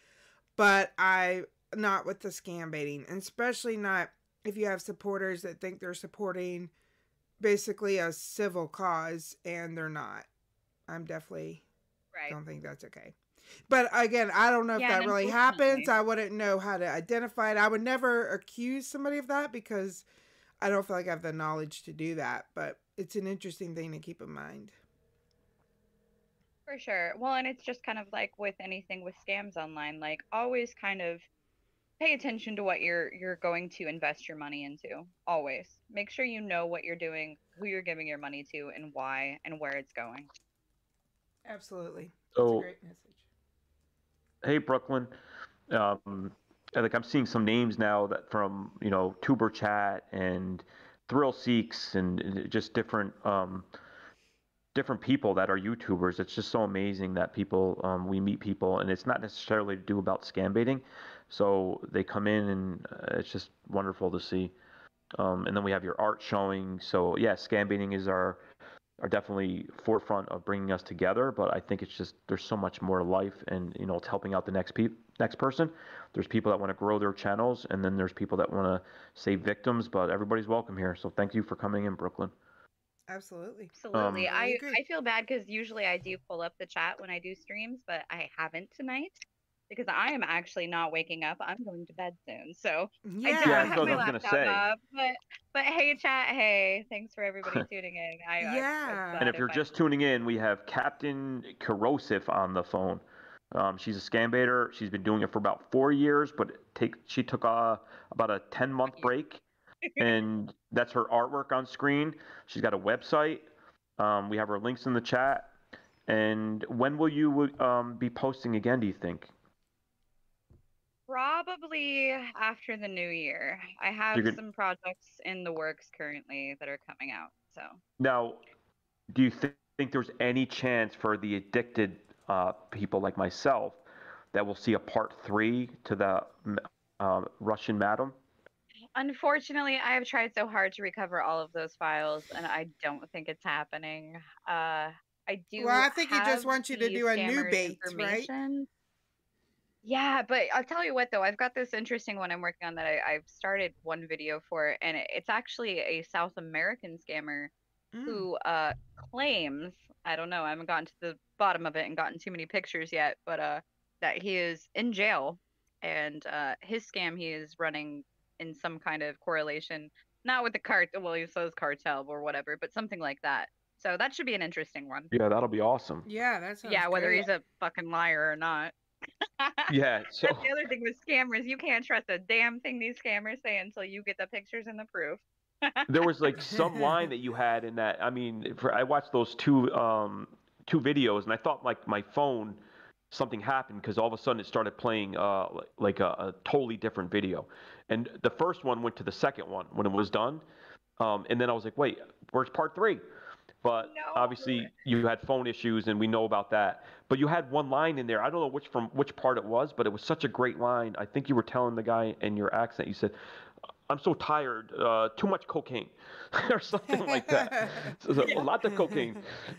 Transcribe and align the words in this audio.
but 0.57 0.93
I 0.99 1.45
not 1.77 2.05
with 2.05 2.21
the 2.21 2.29
scam 2.29 2.71
baiting, 2.71 3.05
and 3.07 3.19
especially 3.19 3.77
not 3.77 4.09
if 4.43 4.57
you 4.57 4.65
have 4.67 4.81
supporters 4.81 5.41
that 5.41 5.59
think 5.59 5.79
they're 5.79 5.93
supporting 5.93 6.69
basically 7.41 7.97
a 7.97 8.13
civil 8.13 8.67
cause 8.67 9.35
and 9.43 9.77
they're 9.77 9.89
not. 9.89 10.25
I'm 10.87 11.05
definitely 11.05 11.63
Right. 12.13 12.31
don't 12.31 12.45
think 12.45 12.63
that's 12.63 12.83
okay. 12.85 13.13
But 13.69 13.89
again, 13.93 14.31
I 14.33 14.49
don't 14.49 14.67
know 14.67 14.75
if 14.75 14.81
Yeah, 14.81 14.99
that 14.99 15.05
really 15.05 15.27
happens. 15.27 15.87
I 15.87 16.01
wouldn't 16.01 16.31
know 16.31 16.59
how 16.59 16.77
to 16.77 16.87
identify 16.87 17.51
it. 17.51 17.57
I 17.57 17.67
would 17.67 17.81
never 17.81 18.27
accuse 18.29 18.87
somebody 18.87 19.17
of 19.17 19.27
that 19.27 19.51
because 19.51 20.05
I 20.61 20.69
don't 20.69 20.85
feel 20.85 20.95
like 20.95 21.07
I 21.07 21.11
have 21.11 21.21
the 21.21 21.33
knowledge 21.33 21.83
to 21.83 21.93
do 21.93 22.15
that. 22.15 22.45
But 22.55 22.79
it's 22.97 23.15
an 23.15 23.27
interesting 23.27 23.75
thing 23.75 23.91
to 23.91 23.99
keep 23.99 24.21
in 24.21 24.31
mind. 24.31 24.71
For 26.65 26.79
sure. 26.79 27.13
Well, 27.19 27.35
and 27.35 27.45
it's 27.45 27.63
just 27.63 27.83
kind 27.83 27.99
of 27.99 28.07
like 28.11 28.31
with 28.39 28.55
anything 28.59 29.03
with 29.03 29.15
scams 29.27 29.55
online, 29.57 29.99
like 29.99 30.21
always 30.31 30.73
kind 30.73 31.01
of 31.01 31.21
pay 31.99 32.13
attention 32.13 32.55
to 32.55 32.63
what 32.63 32.81
you're 32.81 33.13
you're 33.13 33.37
going 33.37 33.69
to 33.69 33.87
invest 33.87 34.27
your 34.27 34.37
money 34.37 34.65
into. 34.65 35.05
Always. 35.27 35.67
Make 35.91 36.09
sure 36.09 36.25
you 36.25 36.41
know 36.41 36.65
what 36.65 36.83
you're 36.83 36.95
doing, 36.95 37.37
who 37.57 37.65
you're 37.65 37.81
giving 37.81 38.07
your 38.07 38.17
money 38.17 38.45
to 38.51 38.71
and 38.75 38.91
why 38.93 39.39
and 39.45 39.59
where 39.59 39.71
it's 39.73 39.93
going. 39.93 40.27
Absolutely. 41.47 42.11
So- 42.35 42.45
That's 42.45 42.57
a 42.57 42.61
great 42.61 42.83
message. 42.83 42.99
Hey, 44.43 44.57
Brooklyn. 44.59 45.07
Um, 45.71 46.31
and, 46.75 46.83
like 46.83 46.93
I'm 46.93 47.03
seeing 47.03 47.25
some 47.25 47.45
names 47.45 47.79
now 47.79 48.05
that 48.07 48.29
from 48.29 48.71
you 48.81 48.89
know 48.89 49.15
Tuber 49.21 49.49
Chat 49.49 50.03
and 50.11 50.63
Thrill 51.07 51.31
Seeks 51.31 51.95
and 51.95 52.47
just 52.49 52.73
different 52.73 53.13
um, 53.25 53.63
different 54.75 55.01
people 55.01 55.33
that 55.33 55.49
are 55.49 55.57
YouTubers. 55.57 56.19
It's 56.19 56.35
just 56.35 56.51
so 56.51 56.61
amazing 56.61 57.13
that 57.15 57.33
people 57.33 57.79
um, 57.83 58.07
we 58.07 58.19
meet 58.19 58.39
people, 58.39 58.79
and 58.79 58.89
it's 58.89 59.07
not 59.07 59.21
necessarily 59.21 59.75
to 59.75 59.81
do 59.81 59.97
about 59.99 60.21
scam 60.23 60.53
baiting. 60.53 60.81
So 61.29 61.81
they 61.91 62.03
come 62.03 62.27
in, 62.27 62.49
and 62.49 62.85
uh, 62.91 63.17
it's 63.19 63.31
just 63.31 63.49
wonderful 63.69 64.11
to 64.11 64.19
see. 64.19 64.51
Um, 65.17 65.45
and 65.47 65.55
then 65.55 65.63
we 65.63 65.71
have 65.71 65.83
your 65.83 65.95
art 65.99 66.21
showing. 66.21 66.79
So 66.79 67.17
yeah, 67.17 67.33
scam 67.33 67.67
baiting 67.67 67.93
is 67.93 68.07
our 68.07 68.37
are 69.01 69.09
definitely 69.09 69.67
forefront 69.83 70.27
of 70.29 70.45
bringing 70.45 70.71
us 70.71 70.81
together. 70.81 71.31
But 71.31 71.53
I 71.53 71.59
think 71.59 71.81
it's 71.81 71.95
just 71.95 72.15
there's 72.27 72.43
so 72.43 72.55
much 72.55 72.81
more 72.81 72.99
to 72.99 73.03
life, 73.03 73.33
and 73.47 73.75
you 73.79 73.85
know 73.85 73.95
it's 73.95 74.07
helping 74.07 74.33
out 74.33 74.45
the 74.45 74.51
next 74.51 74.73
peop 74.73 74.97
next 75.19 75.35
person. 75.35 75.69
There's 76.13 76.27
people 76.27 76.51
that 76.51 76.59
want 76.59 76.69
to 76.69 76.75
grow 76.75 76.99
their 76.99 77.13
channels, 77.13 77.65
and 77.69 77.83
then 77.83 77.97
there's 77.97 78.13
people 78.13 78.37
that 78.37 78.51
want 78.51 78.65
to 78.65 78.81
save 79.13 79.41
victims. 79.41 79.87
But 79.87 80.09
everybody's 80.09 80.47
welcome 80.47 80.77
here. 80.77 80.95
So 80.95 81.09
thank 81.09 81.33
you 81.33 81.43
for 81.43 81.55
coming 81.55 81.85
in, 81.85 81.95
Brooklyn. 81.95 82.29
Absolutely. 83.07 83.65
Absolutely. 83.65 84.27
Um, 84.27 84.35
I 84.35 84.45
agree. 84.47 84.71
I 84.71 84.83
feel 84.83 85.01
bad 85.01 85.27
cuz 85.27 85.47
usually 85.47 85.85
I 85.85 85.97
do 85.97 86.17
pull 86.27 86.41
up 86.41 86.57
the 86.57 86.65
chat 86.65 86.99
when 86.99 87.11
I 87.11 87.19
do 87.19 87.35
streams, 87.35 87.81
but 87.85 88.03
I 88.09 88.29
haven't 88.35 88.71
tonight 88.71 89.11
because 89.69 89.85
I 89.87 90.11
am 90.11 90.23
actually 90.23 90.67
not 90.67 90.91
waking 90.91 91.23
up. 91.23 91.37
I'm 91.39 91.63
going 91.63 91.85
to 91.85 91.93
bed 91.93 92.15
soon. 92.25 92.53
So 92.53 92.89
I 93.05 93.09
Yeah. 93.29 93.39
don't 93.39 93.49
Yeah, 93.49 93.65
have 93.65 93.69
my 93.69 93.75
I 93.75 93.95
was 93.95 94.05
gonna 94.05 94.11
laptop 94.13 94.31
say. 94.31 94.47
up, 94.47 94.79
but 94.93 95.15
but 95.53 95.63
hey 95.63 95.95
chat, 95.95 96.27
hey, 96.29 96.85
thanks 96.89 97.13
for 97.13 97.23
everybody 97.23 97.61
tuning 97.71 97.95
in. 97.95 98.17
I, 98.27 98.33
I- 98.33 98.37
I'm 98.47 98.53
Yeah. 98.55 99.19
And 99.19 99.29
if 99.29 99.37
you're 99.37 99.49
I- 99.49 99.53
just 99.53 99.75
tuning 99.75 100.01
in, 100.01 100.25
we 100.25 100.37
have 100.37 100.65
Captain 100.65 101.43
Kerosive 101.59 102.27
on 102.29 102.53
the 102.53 102.63
phone. 102.63 102.99
Um, 103.53 103.77
she's 103.77 103.95
a 103.95 104.01
scam 104.11 104.31
baiter. 104.31 104.71
She's 104.73 104.89
been 104.89 105.03
doing 105.03 105.21
it 105.21 105.31
for 105.31 105.39
about 105.39 105.71
four 105.71 105.91
years, 105.91 106.31
but 106.35 106.51
take 106.73 106.95
she 107.05 107.23
took 107.23 107.43
a, 107.43 107.79
about 108.11 108.29
a 108.31 108.41
10 108.51 108.73
month 108.81 108.99
break, 109.01 109.39
and 109.97 110.53
that's 110.71 110.91
her 110.91 111.05
artwork 111.05 111.51
on 111.51 111.65
screen. 111.65 112.13
She's 112.47 112.61
got 112.61 112.73
a 112.73 112.77
website. 112.77 113.39
Um, 113.97 114.29
we 114.29 114.35
have 114.37 114.47
her 114.49 114.59
links 114.59 114.87
in 114.87 114.93
the 114.93 114.99
chat. 115.01 115.49
And 116.07 116.63
when 116.67 116.97
will 116.97 117.07
you 117.09 117.49
um, 117.59 117.95
be 117.97 118.09
posting 118.09 118.57
again? 118.57 118.79
Do 118.79 118.87
you 118.87 118.93
think? 118.93 119.25
Probably 121.07 122.11
after 122.11 122.77
the 122.77 122.87
new 122.87 123.09
year. 123.09 123.59
I 123.81 123.91
have 123.91 124.17
You're 124.17 124.33
some 124.33 124.51
projects 124.51 125.19
in 125.23 125.43
the 125.43 125.51
works 125.51 125.89
currently 125.95 126.55
that 126.59 126.67
are 126.67 126.79
coming 126.87 127.11
out. 127.11 127.29
So 127.53 127.61
Now, 127.99 128.35
do 129.13 129.23
you 129.23 129.31
thi- 129.31 129.49
think 129.77 129.91
there's 129.91 130.11
any 130.19 130.45
chance 130.45 130.95
for 130.95 131.17
the 131.17 131.35
addicted 131.35 131.99
uh, 132.27 132.53
people 132.71 132.99
like 133.01 133.17
myself 133.17 133.73
that 134.33 134.45
we'll 134.45 134.55
see 134.55 134.73
a 134.73 134.79
part 134.79 135.13
three 135.23 135.69
to 135.83 135.95
the 135.95 136.23
uh, 136.99 137.21
Russian 137.39 137.77
Madam? 137.77 138.13
unfortunately, 138.95 139.77
I 139.77 139.93
have 139.93 140.05
tried 140.05 140.33
so 140.33 140.47
hard 140.47 140.73
to 140.73 140.81
recover 140.81 141.21
all 141.21 141.41
of 141.41 141.51
those 141.51 141.75
files, 141.75 142.23
and 142.33 142.45
I 142.45 142.67
don't 142.81 143.09
think 143.11 143.27
it's 143.27 143.43
happening. 143.43 144.15
Uh, 144.47 144.91
I 145.27 145.41
do. 145.51 145.65
Well, 145.65 145.81
I 145.81 145.89
think 145.89 146.11
he 146.11 146.19
just 146.19 146.45
wants 146.45 146.69
you 146.69 146.77
to 146.77 146.89
do 146.89 147.07
a 147.07 147.15
new 147.15 147.43
bait, 147.49 147.79
right? 147.95 148.29
Information. 149.85 150.01
Yeah, 150.01 150.21
but 150.27 150.43
I'll 150.53 150.63
tell 150.63 150.83
you 150.83 150.93
what 150.93 151.09
though, 151.11 151.23
I've 151.23 151.37
got 151.37 151.53
this 151.55 151.73
interesting 151.73 152.17
one 152.17 152.31
I'm 152.31 152.41
working 152.41 152.67
on 152.67 152.75
that 152.75 152.85
I, 152.85 153.15
I've 153.15 153.27
started 153.27 153.73
one 153.81 154.07
video 154.07 154.41
for, 154.49 154.77
and 154.81 154.97
it's 155.09 155.29
actually 155.29 155.79
a 155.79 156.01
South 156.03 156.33
American 156.37 156.97
scammer 156.97 157.47
Mm. 157.93 158.03
who 158.05 158.35
uh, 158.37 158.73
claims 159.11 159.73
I 160.05 160.15
don't 160.15 160.29
know, 160.29 160.43
I 160.43 160.49
haven't 160.51 160.67
gotten 160.67 160.85
to 160.85 160.93
the 161.01 161.19
bottom 161.39 161.65
of 161.65 161.75
it 161.75 161.85
and 161.87 161.97
gotten 161.97 162.19
too 162.19 162.31
many 162.31 162.45
pictures 162.45 162.91
yet, 162.91 163.17
but 163.25 163.39
uh, 163.39 163.61
that 164.01 164.21
he 164.21 164.37
is 164.37 164.69
in 164.75 164.93
jail, 164.93 165.39
and 165.81 166.25
uh, 166.27 166.55
his 166.61 166.85
scam 166.85 167.17
he 167.17 167.29
is 167.31 167.55
running 167.59 168.03
in 168.39 168.53
some 168.53 168.79
kind 168.79 169.01
of 169.03 169.19
correlation, 169.19 169.89
not 170.23 170.43
with 170.43 170.53
the 170.53 170.59
cartel, 170.59 171.01
well 171.01 171.13
he 171.13 171.25
says 171.27 171.53
cartel 171.55 172.05
or 172.07 172.21
whatever, 172.21 172.57
but 172.57 172.73
something 172.73 172.99
like 172.99 173.21
that. 173.23 173.49
So 173.77 173.97
that 173.97 174.13
should 174.13 174.25
be 174.25 174.35
an 174.35 174.41
interesting 174.41 174.89
one. 174.89 175.11
Yeah, 175.11 175.29
that'll 175.29 175.49
be 175.49 175.61
awesome. 175.61 176.03
Yeah, 176.05 176.39
that's 176.39 176.63
Yeah, 176.63 176.87
whether 176.89 177.11
he's 177.11 177.27
a 177.29 177.43
fucking 177.59 177.89
liar 177.89 178.31
or 178.31 178.35
not. 178.35 178.73
Yeah, 179.71 180.03
so 180.11 180.27
That's 180.27 180.41
the 180.41 180.51
other 180.51 180.67
thing 180.67 180.81
with 180.81 180.95
scammers. 181.07 181.45
You 181.45 181.57
can't 181.57 181.83
trust 181.83 182.09
a 182.09 182.17
damn 182.17 182.59
thing 182.59 182.79
these 182.79 182.95
scammers 183.03 183.41
say 183.43 183.57
until 183.57 183.83
you 183.83 184.03
get 184.03 184.17
the 184.17 184.27
pictures 184.27 184.65
and 184.67 184.79
the 184.79 184.85
proof. 184.85 185.19
there 185.89 186.03
was 186.03 186.21
like 186.21 186.41
some 186.41 186.79
line 186.79 187.09
that 187.09 187.17
you 187.17 187.33
had 187.33 187.63
in 187.63 187.75
that. 187.75 187.97
I 188.01 188.09
mean, 188.09 188.55
for, 188.57 188.73
I 188.73 188.83
watched 188.83 189.11
those 189.11 189.35
two 189.35 189.71
um, 189.73 190.27
two 190.67 190.79
videos, 190.79 191.23
and 191.23 191.33
I 191.33 191.37
thought 191.37 191.63
like 191.63 191.87
my 191.87 192.03
phone 192.13 192.55
something 193.11 193.39
happened 193.39 193.81
because 193.81 193.97
all 193.97 194.07
of 194.07 194.13
a 194.13 194.17
sudden 194.17 194.39
it 194.39 194.45
started 194.45 194.77
playing 194.77 195.15
uh, 195.15 195.47
like 195.79 195.99
a, 195.99 196.07
a 196.07 196.35
totally 196.43 196.77
different 196.77 197.11
video, 197.11 197.45
and 197.89 198.09
the 198.23 198.29
first 198.29 198.63
one 198.63 198.81
went 198.81 198.95
to 198.97 199.03
the 199.03 199.11
second 199.11 199.47
one 199.47 199.65
when 199.71 199.85
it 199.85 199.91
was 199.91 200.09
done, 200.09 200.41
um, 200.99 201.25
and 201.29 201.39
then 201.39 201.49
I 201.49 201.53
was 201.53 201.65
like, 201.65 201.77
wait, 201.77 201.97
where's 202.31 202.49
part 202.49 202.75
three? 202.75 202.99
But 203.65 203.91
obviously 204.15 204.67
you 204.85 205.07
had 205.07 205.19
phone 205.21 205.47
issues, 205.47 205.87
and 205.87 205.99
we 205.99 206.05
know 206.05 206.25
about 206.25 206.51
that. 206.51 206.85
But 207.09 207.17
you 207.17 207.25
had 207.27 207.49
one 207.49 207.71
line 207.71 207.97
in 207.97 208.05
there. 208.05 208.21
I 208.21 208.29
don't 208.29 208.39
know 208.39 208.47
which 208.47 208.67
from 208.67 208.89
which 208.89 209.15
part 209.15 209.39
it 209.39 209.43
was, 209.43 209.73
but 209.75 209.87
it 209.87 209.89
was 209.89 210.03
such 210.03 210.23
a 210.23 210.27
great 210.27 210.59
line. 210.59 210.95
I 210.99 211.05
think 211.05 211.29
you 211.29 211.35
were 211.35 211.41
telling 211.41 211.73
the 211.73 211.81
guy 211.81 212.15
in 212.21 212.37
your 212.37 212.53
accent. 212.53 212.87
You 212.87 212.93
said, 212.93 213.09
"I'm 213.89 213.97
so 213.97 214.13
tired. 214.13 214.71
Uh, 214.77 215.09
too 215.17 215.25
much 215.25 215.47
cocaine," 215.47 215.89
or 216.51 216.59
something 216.59 217.07
like 217.07 217.27
that. 217.29 217.69
So, 217.99 218.13
so, 218.13 218.23
a 218.37 218.43
lot 218.43 218.63
of 218.65 218.75
cocaine. 218.75 219.17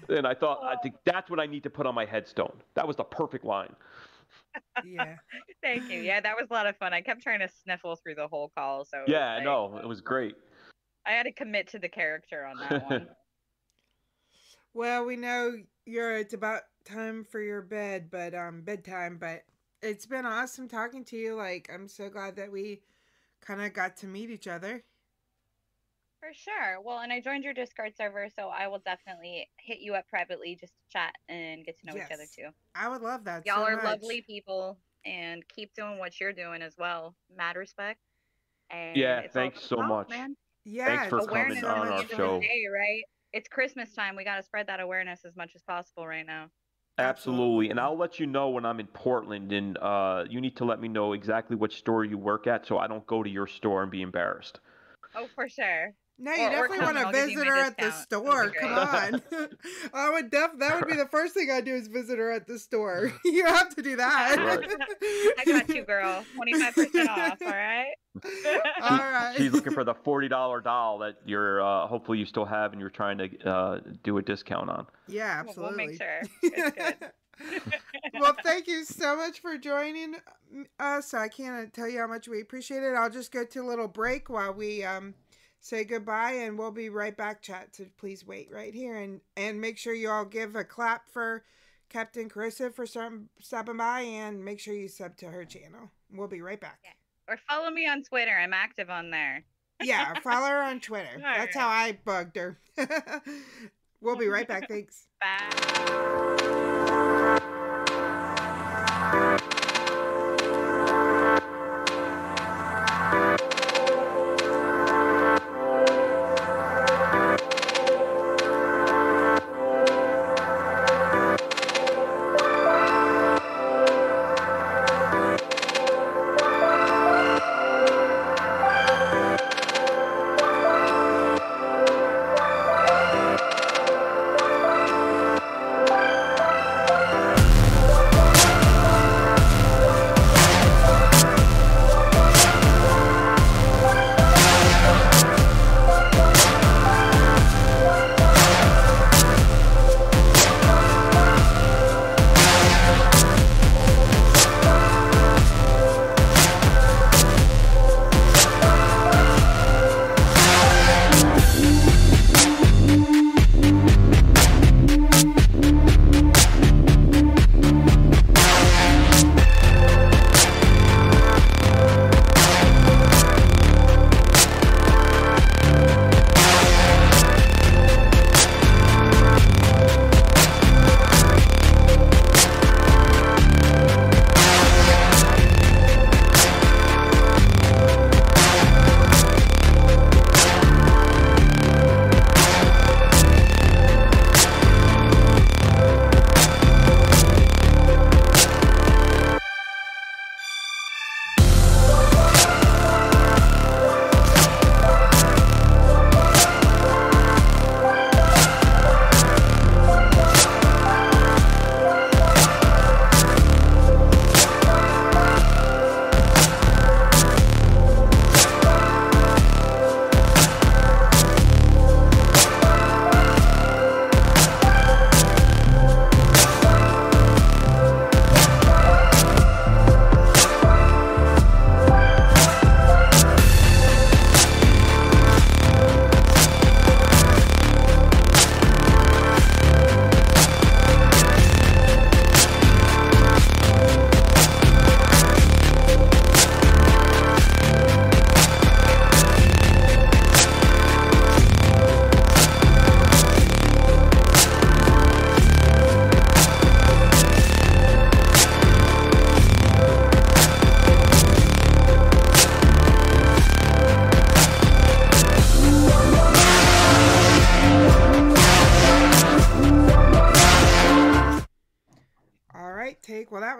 And 0.09 0.24
I 0.24 0.35
thought, 0.35 0.62
I 0.62 0.77
think 0.77 0.95
that's 1.05 1.28
what 1.28 1.41
I 1.41 1.47
need 1.47 1.65
to 1.65 1.70
put 1.70 1.85
on 1.85 1.95
my 1.97 2.05
headstone. 2.05 2.53
That 2.74 2.87
was 2.87 2.95
the 2.95 3.03
perfect 3.05 3.45
line. 3.45 3.74
Yeah. 4.85 5.16
Thank 5.65 5.91
you. 5.91 6.01
Yeah, 6.01 6.20
that 6.20 6.37
was 6.41 6.47
a 6.49 6.53
lot 6.55 6.69
of 6.69 6.77
fun. 6.77 6.93
I 6.93 7.01
kept 7.01 7.23
trying 7.23 7.41
to 7.41 7.49
sniffle 7.49 7.97
through 7.97 8.15
the 8.15 8.28
whole 8.28 8.53
call, 8.57 8.85
so 8.85 9.03
Yeah, 9.09 9.35
like- 9.35 9.45
no, 9.45 9.78
it 9.83 9.87
was 9.89 10.01
great. 10.01 10.37
I 11.05 11.11
had 11.11 11.24
to 11.24 11.33
commit 11.33 11.66
to 11.69 11.81
the 11.81 11.89
character 11.89 12.47
on 12.47 12.57
that 12.59 12.91
one. 12.91 13.09
Well, 14.77 15.07
we 15.07 15.16
know 15.16 15.57
you're 15.86 16.19
it's 16.19 16.35
about 16.35 16.61
time 16.85 17.24
for 17.24 17.40
your 17.40 17.62
bed, 17.62 18.11
but 18.11 18.35
um 18.35 18.61
bedtime, 18.61 19.16
but 19.19 19.43
it's 19.81 20.05
been 20.05 20.27
awesome 20.27 20.69
talking 20.69 21.03
to 21.07 21.16
you. 21.16 21.35
Like 21.35 21.70
I'm 21.73 21.89
so 21.89 22.11
glad 22.11 22.36
that 22.36 22.53
we 22.53 22.82
kind 23.40 23.62
of 23.62 23.73
got 23.73 23.97
to 23.98 24.07
meet 24.07 24.28
each 24.28 24.47
other. 24.47 24.85
For 26.20 26.28
sure. 26.35 26.82
Well, 26.85 26.98
and 26.98 27.11
I 27.11 27.20
joined 27.20 27.43
your 27.43 27.55
Discord 27.55 27.97
server, 27.97 28.28
so 28.36 28.48
I 28.48 28.69
will 28.69 28.81
definitely 28.81 29.48
hit 29.57 29.78
you 29.78 29.94
up 29.94 30.09
privately 30.09 30.59
just 30.61 30.74
to 30.74 30.93
chat 30.93 31.15
and 31.27 31.65
get 31.65 31.81
to 31.81 31.86
know 31.86 31.97
each 31.97 32.12
other 32.12 32.27
too. 32.31 32.48
I 32.74 32.90
would 32.90 33.01
love 33.01 33.24
that. 33.24 33.47
Y'all 33.47 33.65
so 33.65 33.73
are 33.73 33.77
much. 33.77 33.85
lovely 33.85 34.20
people, 34.20 34.77
and 35.07 35.43
keep 35.48 35.73
doing 35.73 35.98
what 35.98 36.20
you're 36.20 36.35
doing 36.35 36.61
as 36.61 36.74
well. 36.77 37.15
Mad 37.35 37.57
respect. 37.57 38.01
And 38.69 38.94
Yeah, 38.94 39.27
thanks 39.28 39.62
so 39.62 39.77
about, 39.77 39.89
much. 39.89 40.11
Man. 40.11 40.36
Yeah, 40.66 40.85
Thanks 40.85 41.09
for 41.09 41.20
awareness 41.20 41.61
coming 41.61 41.65
on 41.65 41.89
our 41.89 41.94
end 41.94 42.05
of 42.05 42.11
the 42.11 42.16
show. 42.16 42.40
day, 42.40 42.65
right? 42.70 43.05
It's 43.32 43.48
Christmas 43.48 43.93
time. 43.93 44.16
We 44.16 44.24
got 44.24 44.36
to 44.36 44.43
spread 44.43 44.66
that 44.69 44.81
awareness 44.81 45.24
as 45.24 45.36
much 45.36 45.53
as 45.55 45.62
possible 45.62 46.07
right 46.07 46.27
now. 46.27 46.48
Absolutely. 46.98 47.70
And 47.70 47.78
I'll 47.78 47.97
let 47.97 48.19
you 48.19 48.27
know 48.27 48.48
when 48.48 48.65
I'm 48.65 48.81
in 48.81 48.86
Portland, 48.86 49.53
and 49.53 49.77
uh, 49.78 50.24
you 50.28 50.40
need 50.40 50.57
to 50.57 50.65
let 50.65 50.81
me 50.81 50.89
know 50.89 51.12
exactly 51.12 51.55
which 51.55 51.77
store 51.77 52.05
you 52.05 52.16
work 52.16 52.47
at 52.47 52.66
so 52.66 52.78
I 52.78 52.86
don't 52.86 53.07
go 53.07 53.23
to 53.23 53.28
your 53.28 53.47
store 53.47 53.82
and 53.82 53.90
be 53.90 54.01
embarrassed. 54.01 54.61
Oh, 55.15 55.28
for 55.35 55.48
sure. 55.48 55.93
No, 56.18 56.32
you 56.32 56.43
Or- 56.44 56.47
or 56.47 56.51
definitely 56.51 56.76
come 56.78 56.84
want 56.86 56.97
to 56.98 57.06
I'll 57.06 57.12
give 57.12 57.28
you 57.30 57.36
visit 57.38 57.48
her 57.48 57.56
at 57.56 57.76
the 57.76 57.84
discount. 57.84 58.12
It'll 58.12 58.22
be 58.24 58.30
store. 58.30 58.52
Come 58.60 58.72
on. 58.72 59.48
I 59.94 60.10
would 60.10 60.30
def 60.30 60.51
that 60.60 60.80
would 60.80 60.88
be 60.88 60.97
the 60.97 61.06
first 61.09 61.34
thing 61.34 61.51
I'd 61.51 61.64
do 61.66 61.74
is 61.74 61.88
visit 61.88 62.18
her 62.18 62.32
at 62.32 62.47
the 62.47 62.59
store. 62.59 63.12
you 63.24 63.44
have 63.44 63.74
to 63.76 63.82
do 63.82 63.97
that. 63.97 64.36
I 65.38 65.44
got 65.44 65.68
you, 65.68 65.84
girl. 65.84 66.24
25% 66.38 67.09
off, 67.09 67.43
all 67.43 67.48
right? 67.48 67.93
All 68.82 68.97
right. 68.98 69.34
She's 69.36 69.52
looking 69.52 69.74
for 69.74 69.84
the 69.84 69.93
forty 69.93 70.28
dollar 70.28 70.62
doll 70.62 70.98
that 71.01 71.16
you're 71.26 71.60
uh, 71.62 71.86
hopefully 71.86 72.18
you 72.18 72.24
still 72.24 72.47
have 72.47 72.72
and 72.72 72.80
you're 72.80 72.88
trying 72.88 73.18
to 73.18 73.48
uh, 73.51 73.80
do 74.02 74.16
a 74.16 74.22
discount 74.22 74.70
on. 74.70 74.86
Yeah, 75.09 75.43
We'll- 75.43 75.48
absolutely. 75.51 75.76
We'll 75.76 75.86
make 75.88 75.98
sure. 75.98 76.22
It's 76.43 76.76
good. 76.98 77.12
well, 78.18 78.34
thank 78.43 78.66
you 78.66 78.84
so 78.84 79.14
much 79.16 79.40
for 79.40 79.59
joining 79.59 80.14
us. 80.80 81.12
I 81.12 81.28
can't 81.28 81.70
tell 81.74 81.86
you 81.86 81.98
how 81.98 82.06
much 82.06 82.26
we 82.28 82.40
appreciate 82.40 82.82
it. 82.82 82.94
I'll 82.94 83.10
just 83.10 83.30
go 83.30 83.44
to 83.44 83.59
a 83.60 83.66
little 83.66 83.88
break 83.88 84.30
while 84.30 84.55
we 84.55 84.82
um 84.82 85.12
say 85.61 85.85
goodbye, 85.85 86.33
and 86.33 86.59
we'll 86.59 86.70
be 86.70 86.89
right 86.89 87.16
back. 87.16 87.43
Chat. 87.43 87.77
So 87.77 87.85
please 87.99 88.27
wait 88.27 88.49
right 88.51 88.74
here, 88.74 88.97
and 88.97 89.20
and 89.37 89.61
make 89.61 89.78
sure 89.78 89.95
you 89.95 90.11
all 90.11 90.24
give 90.24 90.57
a 90.57 90.65
clap 90.65 91.11
for 91.11 91.45
Captain 91.89 92.28
Kerosive 92.28 92.74
for 92.74 92.87
starting, 92.87 93.28
stopping 93.41 93.77
by, 93.77 94.01
and 94.01 94.45
make 94.45 94.61
sure 94.61 94.74
you 94.74 94.89
sub 94.89 95.16
to 95.19 95.27
her 95.27 95.45
channel. 95.45 95.91
We'll 96.12 96.28
be 96.28 96.41
right 96.41 96.61
back. 96.61 96.81
Or 97.28 97.37
follow 97.49 97.70
me 97.70 97.89
on 97.89 98.03
Twitter. 98.03 98.37
I'm 98.37 98.53
active 98.53 98.91
on 98.91 99.11
there. 99.11 99.45
Yeah, 99.83 100.15
follow 100.20 100.47
her 100.47 100.62
on 100.62 100.81
Twitter. 100.81 101.19
That's 101.20 101.57
how 101.57 101.69
I 101.69 101.99
bugged 102.05 102.37
her. 102.37 102.59
we'll 104.01 104.16
be 104.16 104.28
right 104.28 104.47
back. 104.47 104.69
Thanks. 104.69 105.09
right, 105.23 106.35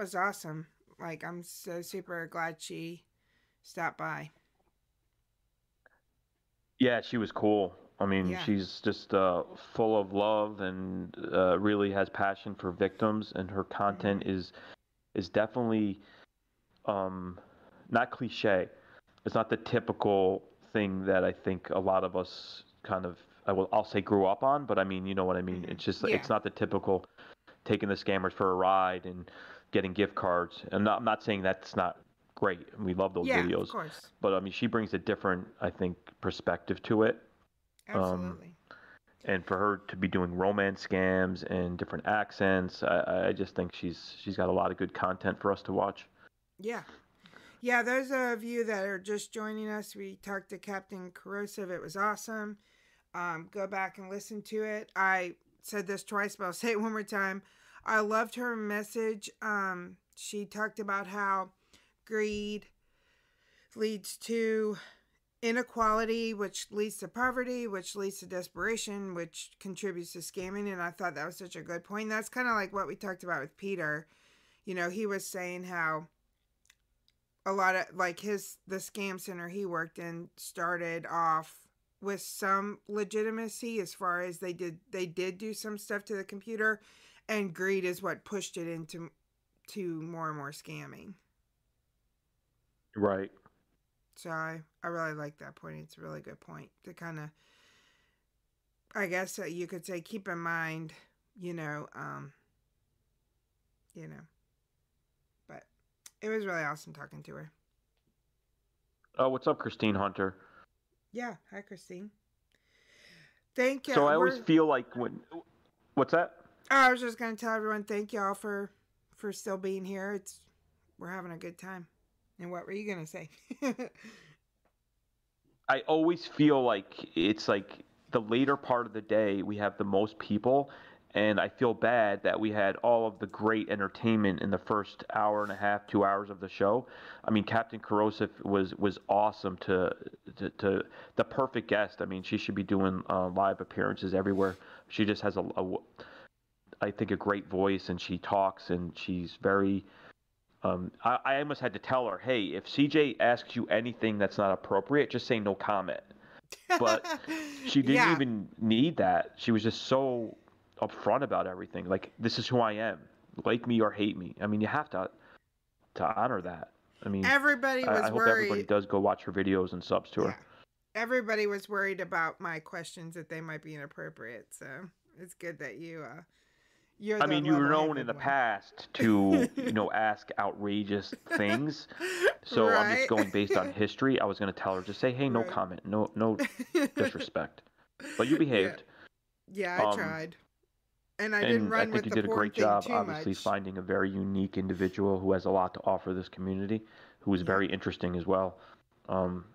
was 0.06 0.14
awesome. 0.14 0.64
Like, 1.00 1.24
I'm 1.24 1.42
so 1.42 1.82
super 1.82 2.28
glad 2.28 2.56
she 2.60 3.02
stopped 3.64 3.98
by. 3.98 4.30
Yeah, 6.78 7.00
she 7.00 7.16
was 7.16 7.32
cool. 7.32 7.74
I 7.98 8.06
mean, 8.06 8.28
Yeah. 8.28 8.38
she's 8.44 8.80
just 8.84 9.12
uh, 9.14 9.42
full 9.74 9.98
of 9.98 10.12
love 10.12 10.60
and 10.60 11.12
uh, 11.32 11.58
really 11.58 11.90
has 11.90 12.08
passion 12.08 12.54
for 12.54 12.70
victims, 12.70 13.32
and 13.34 13.50
her 13.50 13.64
content 13.64 14.20
Mm-hmm. 14.20 14.30
is 14.38 14.52
is 15.16 15.28
definitely 15.28 15.98
um, 16.84 17.40
not 17.90 18.10
cliche. 18.12 18.68
It's 19.24 19.34
not 19.34 19.50
the 19.50 19.56
typical 19.56 20.44
thing 20.72 21.04
that 21.06 21.24
I 21.24 21.32
think 21.32 21.70
a 21.70 21.80
lot 21.80 22.04
of 22.04 22.14
us 22.16 22.62
kind 22.84 23.04
of 23.06 23.18
I 23.46 23.52
will 23.52 23.68
I'll 23.72 23.84
say 23.84 24.00
grew 24.02 24.26
up 24.26 24.44
on, 24.44 24.66
but 24.66 24.78
I 24.78 24.84
mean, 24.84 25.04
you 25.04 25.14
know 25.16 25.24
what 25.24 25.36
I 25.36 25.42
mean. 25.42 25.64
It's 25.68 25.82
just 25.82 26.04
Yeah. 26.04 26.14
it's 26.14 26.28
not 26.28 26.44
the 26.44 26.50
typical 26.50 27.04
taking 27.64 27.88
the 27.88 27.96
scammers 27.96 28.32
for 28.32 28.52
a 28.52 28.54
ride 28.54 29.04
and 29.06 29.28
getting 29.72 29.93
gift 29.93 30.14
cards. 30.14 30.64
And 30.72 30.84
not, 30.84 30.98
I'm 30.98 31.05
not 31.05 31.22
saying 31.22 31.43
that's 31.43 31.76
not 31.76 31.98
great. 32.34 32.60
We 32.78 32.94
love 32.94 33.14
those 33.14 33.26
videos. 33.26 33.51
Yeah, 33.51 33.56
of 33.56 33.68
course. 33.68 34.01
but 34.20 34.34
I 34.34 34.40
mean, 34.40 34.52
she 34.52 34.66
brings 34.66 34.94
a 34.94 34.98
different, 34.98 35.47
I 35.60 35.70
think, 35.70 35.97
perspective 36.20 36.82
to 36.84 37.02
it. 37.02 37.22
Um, 37.93 38.01
Absolutely. 38.01 38.52
and 39.26 39.47
for 39.47 39.56
her 39.56 39.82
to 39.88 39.97
be 39.97 40.09
doing 40.09 40.34
romance 40.34 40.86
scams 40.86 41.44
and 41.44 41.78
different 41.78 42.06
accents, 42.06 42.82
I, 42.82 43.28
I 43.28 43.32
just 43.32 43.55
think 43.55 43.74
she's 43.74 44.16
she's 44.20 44.36
got 44.36 44.48
a 44.48 44.52
lot 44.52 44.70
of 44.70 44.76
good 44.76 44.93
content 44.93 45.40
for 45.40 45.52
us 45.52 45.62
to 45.62 45.72
watch. 45.72 46.06
Yeah. 46.59 46.82
Yeah, 47.62 47.82
those 47.82 48.10
of 48.10 48.44
you 48.44 48.64
that 48.64 48.84
are 48.84 48.98
just 48.98 49.32
joining 49.32 49.68
us, 49.68 49.97
we 49.97 50.18
talked 50.22 50.51
to 50.51 50.59
Captain 50.59 51.10
Kerosive. 51.10 51.70
It 51.70 51.80
was 51.80 51.97
awesome. 51.97 52.59
Um, 53.14 53.48
go 53.51 53.66
back 53.66 53.98
and 53.98 54.10
listen 54.10 54.43
to 54.43 54.62
it. 54.62 54.93
I 54.94 55.34
said 55.62 55.86
this 55.86 56.05
twice, 56.05 56.36
but 56.36 56.44
I'll 56.44 56.52
say 56.52 56.72
it 56.72 56.80
one 56.80 56.93
more 56.93 57.02
time. 57.02 57.43
I 57.86 58.00
loved 58.00 58.34
her 58.34 58.56
message. 58.56 59.30
Um, 59.40 59.96
she 60.16 60.44
talked 60.44 60.80
about 60.80 61.06
how 61.06 61.50
greed 62.04 62.66
leads 63.76 64.16
to 64.16 64.76
inequality, 65.40 66.34
which 66.34 66.66
leads 66.72 66.96
to 66.98 67.08
poverty, 67.08 67.68
which 67.68 67.94
leads 67.94 68.18
to 68.18 68.26
desperation, 68.26 69.14
which 69.14 69.52
contributes 69.60 70.12
to 70.12 70.18
scamming. 70.18 70.72
And 70.72 70.82
I 70.82 70.90
thought 70.90 71.14
that 71.14 71.26
was 71.26 71.36
such 71.36 71.54
a 71.54 71.62
good 71.62 71.84
point. 71.84 72.08
That's 72.08 72.28
kind 72.28 72.48
of 72.48 72.54
like 72.54 72.72
what 72.72 72.88
we 72.88 72.96
talked 72.96 73.22
about 73.22 73.40
with 73.40 73.56
Peter. 73.56 74.08
You 74.64 74.74
know, 74.74 74.90
he 74.90 75.06
was 75.06 75.24
saying 75.24 75.64
how 75.64 76.08
a 77.44 77.52
lot 77.52 77.76
of 77.76 77.86
like 77.94 78.18
his 78.18 78.56
the 78.66 78.76
scam 78.76 79.20
center 79.20 79.48
he 79.48 79.64
worked 79.64 80.00
in 80.00 80.28
started 80.36 81.06
off 81.06 81.54
with 82.02 82.20
some 82.20 82.80
legitimacy 82.88 83.78
as 83.78 83.94
far 83.94 84.22
as 84.22 84.38
they 84.38 84.52
did 84.52 84.78
they 84.90 85.06
did 85.06 85.38
do 85.38 85.54
some 85.54 85.78
stuff 85.78 86.04
to 86.04 86.16
the 86.16 86.24
computer 86.24 86.80
and 87.28 87.54
greed 87.54 87.84
is 87.84 88.02
what 88.02 88.24
pushed 88.24 88.56
it 88.56 88.68
into 88.68 89.10
to 89.68 90.00
more 90.02 90.28
and 90.28 90.36
more 90.36 90.52
scamming 90.52 91.14
Right. 92.94 93.30
so 94.14 94.30
i 94.30 94.60
i 94.82 94.86
really 94.86 95.12
like 95.14 95.36
that 95.38 95.54
point 95.54 95.78
it's 95.82 95.98
a 95.98 96.00
really 96.00 96.20
good 96.20 96.40
point 96.40 96.70
to 96.84 96.94
kind 96.94 97.18
of 97.18 97.28
i 98.94 99.06
guess 99.06 99.38
uh, 99.38 99.44
you 99.44 99.66
could 99.66 99.84
say 99.84 100.00
keep 100.00 100.28
in 100.28 100.38
mind 100.38 100.92
you 101.38 101.52
know 101.52 101.86
um 101.94 102.32
you 103.94 104.06
know 104.08 104.22
but 105.48 105.64
it 106.22 106.28
was 106.28 106.46
really 106.46 106.62
awesome 106.62 106.92
talking 106.92 107.22
to 107.22 107.34
her 107.34 107.50
Oh, 109.18 109.30
what's 109.30 109.46
up, 109.46 109.58
Christine 109.58 109.94
Hunter? 109.94 110.36
yeah 111.12 111.34
hi 111.50 111.60
christine 111.62 112.10
thank 113.54 113.88
you 113.88 113.94
so 113.94 114.06
I 114.06 114.14
always 114.14 114.38
feel 114.38 114.66
like 114.66 114.94
when, 114.96 115.20
what's 115.94 116.12
that? 116.12 116.34
I 116.70 116.90
was 116.90 117.01
just 117.01 117.18
gonna 117.18 117.36
tell 117.36 117.55
everyone 117.55 117.84
thank 117.84 118.12
y'all 118.12 118.34
for 118.34 118.70
for 119.16 119.32
still 119.32 119.56
being 119.56 119.84
here. 119.84 120.12
It's 120.12 120.40
we're 120.98 121.10
having 121.10 121.32
a 121.32 121.38
good 121.38 121.59
time. 121.59 121.86
And 122.38 122.51
what 122.51 122.66
were 122.66 122.72
you 122.72 122.93
gonna 122.93 123.06
say? 123.06 123.30
I 125.68 125.80
always 125.88 126.26
feel 126.26 126.62
like 126.62 126.94
it's 127.16 127.48
like 127.48 127.84
the 128.12 128.20
later 128.20 128.56
part 128.56 128.86
of 128.86 128.93
the 128.93 129.01
day 129.01 129.43
we 129.43 129.56
have 129.56 129.76
the 129.78 129.84
most 129.84 130.18
people 130.18 130.70
and 131.16 131.40
I 131.40 131.48
feel 131.48 131.72
bad 131.72 132.22
that 132.24 132.38
we 132.38 132.52
had 132.52 132.76
all 132.76 133.06
of 133.06 133.18
the 133.18 133.26
great 133.26 133.70
entertainment 133.70 134.43
in 134.43 134.51
the 134.51 134.59
first 134.59 135.02
hour 135.14 135.43
and 135.43 135.51
a 135.51 135.56
half, 135.56 135.86
two 135.86 136.05
hours 136.05 136.28
of 136.28 136.40
the 136.40 136.48
show. 136.48 136.86
I 137.24 137.30
mean, 137.30 137.43
Captain 137.43 137.80
Kerosive 137.80 138.28
was 138.44 138.74
was 138.74 138.98
awesome 139.09 139.56
to 139.59 139.94
to, 140.36 140.51
to 140.51 140.82
the 141.16 141.24
perfect 141.24 141.68
guest. 141.68 142.02
I 142.02 142.05
mean, 142.05 142.22
she 142.22 142.36
should 142.36 142.55
be 142.55 142.62
doing 142.62 143.02
uh, 143.09 143.30
live 143.30 143.62
appearances 143.62 144.14
everywhere. 144.14 144.56
She 144.88 145.06
just 145.06 145.22
has 145.22 145.38
a, 145.38 145.44
a, 145.56 145.76
I 146.80 146.90
think, 146.90 147.10
a 147.10 147.16
great 147.16 147.48
voice, 147.48 147.88
and 147.88 148.00
she 148.00 148.18
talks, 148.18 148.70
and 148.70 148.96
she's 148.96 149.38
very. 149.42 149.84
Um, 150.62 150.90
I, 151.04 151.18
I 151.24 151.36
almost 151.38 151.60
had 151.60 151.72
to 151.74 151.78
tell 151.78 152.08
her, 152.08 152.18
hey, 152.18 152.46
if 152.46 152.64
CJ 152.64 153.16
asks 153.20 153.54
you 153.54 153.66
anything 153.66 154.18
that's 154.18 154.38
not 154.38 154.52
appropriate, 154.52 155.10
just 155.10 155.26
say 155.26 155.38
no 155.38 155.54
comment. 155.54 156.00
But 156.78 157.06
she 157.66 157.82
didn't 157.82 157.96
Yeah. 157.96 158.12
even 158.12 158.48
need 158.60 158.96
that. 158.96 159.32
She 159.36 159.52
was 159.52 159.62
just 159.62 159.82
so 159.82 160.36
upfront 160.80 161.22
about 161.22 161.46
everything. 161.46 161.88
Like, 161.88 162.12
this 162.18 162.38
is 162.38 162.48
who 162.48 162.60
I 162.60 162.72
am. 162.72 162.98
Like 163.44 163.66
me 163.66 163.80
or 163.80 163.90
hate 163.90 164.16
me. 164.16 164.34
I 164.40 164.46
mean, 164.46 164.60
you 164.60 164.66
have 164.66 164.90
to 164.90 165.10
to 165.94 166.20
honor 166.20 166.40
that. 166.42 166.72
I 167.04 167.08
mean, 167.10 167.24
Everybody 167.24 167.84
I, 167.84 167.92
was 167.92 168.02
I 168.02 168.10
hope 168.10 168.22
everybody 168.26 168.62
does 168.62 168.86
go 168.86 168.98
watch 168.98 169.22
her 169.24 169.32
videos 169.32 169.72
and 169.72 169.82
subs 169.84 170.10
to 170.12 170.22
her. 170.22 170.38
Everybody 170.94 171.46
was 171.46 171.68
worried 171.68 172.00
about 172.00 172.40
my 172.40 172.58
questions 172.58 173.14
that 173.14 173.28
they 173.28 173.40
might 173.40 173.62
be 173.62 173.74
inappropriate. 173.74 174.46
So 174.50 174.66
it's 175.20 175.34
good 175.34 175.58
that 175.58 175.76
you 175.76 176.02
uh 176.02 176.22
you're 176.98 177.23
I 177.23 177.27
mean, 177.27 177.44
you 177.44 177.55
were 177.55 177.68
known 177.68 177.98
in 177.98 178.06
the 178.06 178.12
one. 178.12 178.23
past 178.23 178.89
to, 178.94 179.48
you 179.56 179.73
know, 179.73 179.90
ask 179.93 180.31
outrageous 180.39 181.14
things. 181.36 181.89
So 182.44 182.68
I'm 182.68 182.97
just 182.97 183.09
going 183.09 183.31
based 183.31 183.56
on 183.56 183.73
history. 183.73 184.20
I 184.20 184.24
was 184.24 184.39
going 184.39 184.52
to 184.52 184.59
tell 184.59 184.74
her, 184.77 184.82
just 184.82 185.01
say, 185.01 185.12
hey, 185.12 185.28
no 185.28 185.40
Right. 185.40 185.51
comment, 185.51 185.81
no, 185.85 186.10
no 186.14 186.39
disrespect. 186.94 187.62
But 188.16 188.28
you 188.28 188.39
behaved. 188.39 188.82
Yeah, 189.52 189.78
I 189.81 189.85
Um, 189.85 189.97
tried. 189.97 190.36
And 191.18 191.35
I 191.35 191.40
didn't 191.43 191.70
run 191.70 191.81
I 191.89 191.90
think 191.90 192.05
you 192.05 192.10
did 192.10 192.27
a 192.27 192.28
great 192.28 192.52
job, 192.52 192.85
obviously, 192.90 193.32
much. 193.32 193.39
finding 193.43 193.78
a 193.78 193.82
very 193.82 194.10
unique 194.10 194.59
individual 194.59 195.18
who 195.18 195.32
has 195.32 195.47
a 195.47 195.51
lot 195.51 195.73
to 195.74 195.81
offer 195.85 196.12
this 196.12 196.28
community, 196.28 196.82
who 197.20 197.32
is 197.32 197.40
very 197.43 197.66
interesting 197.66 198.16
as 198.16 198.27
well. 198.27 198.59
Um, 199.09 199.47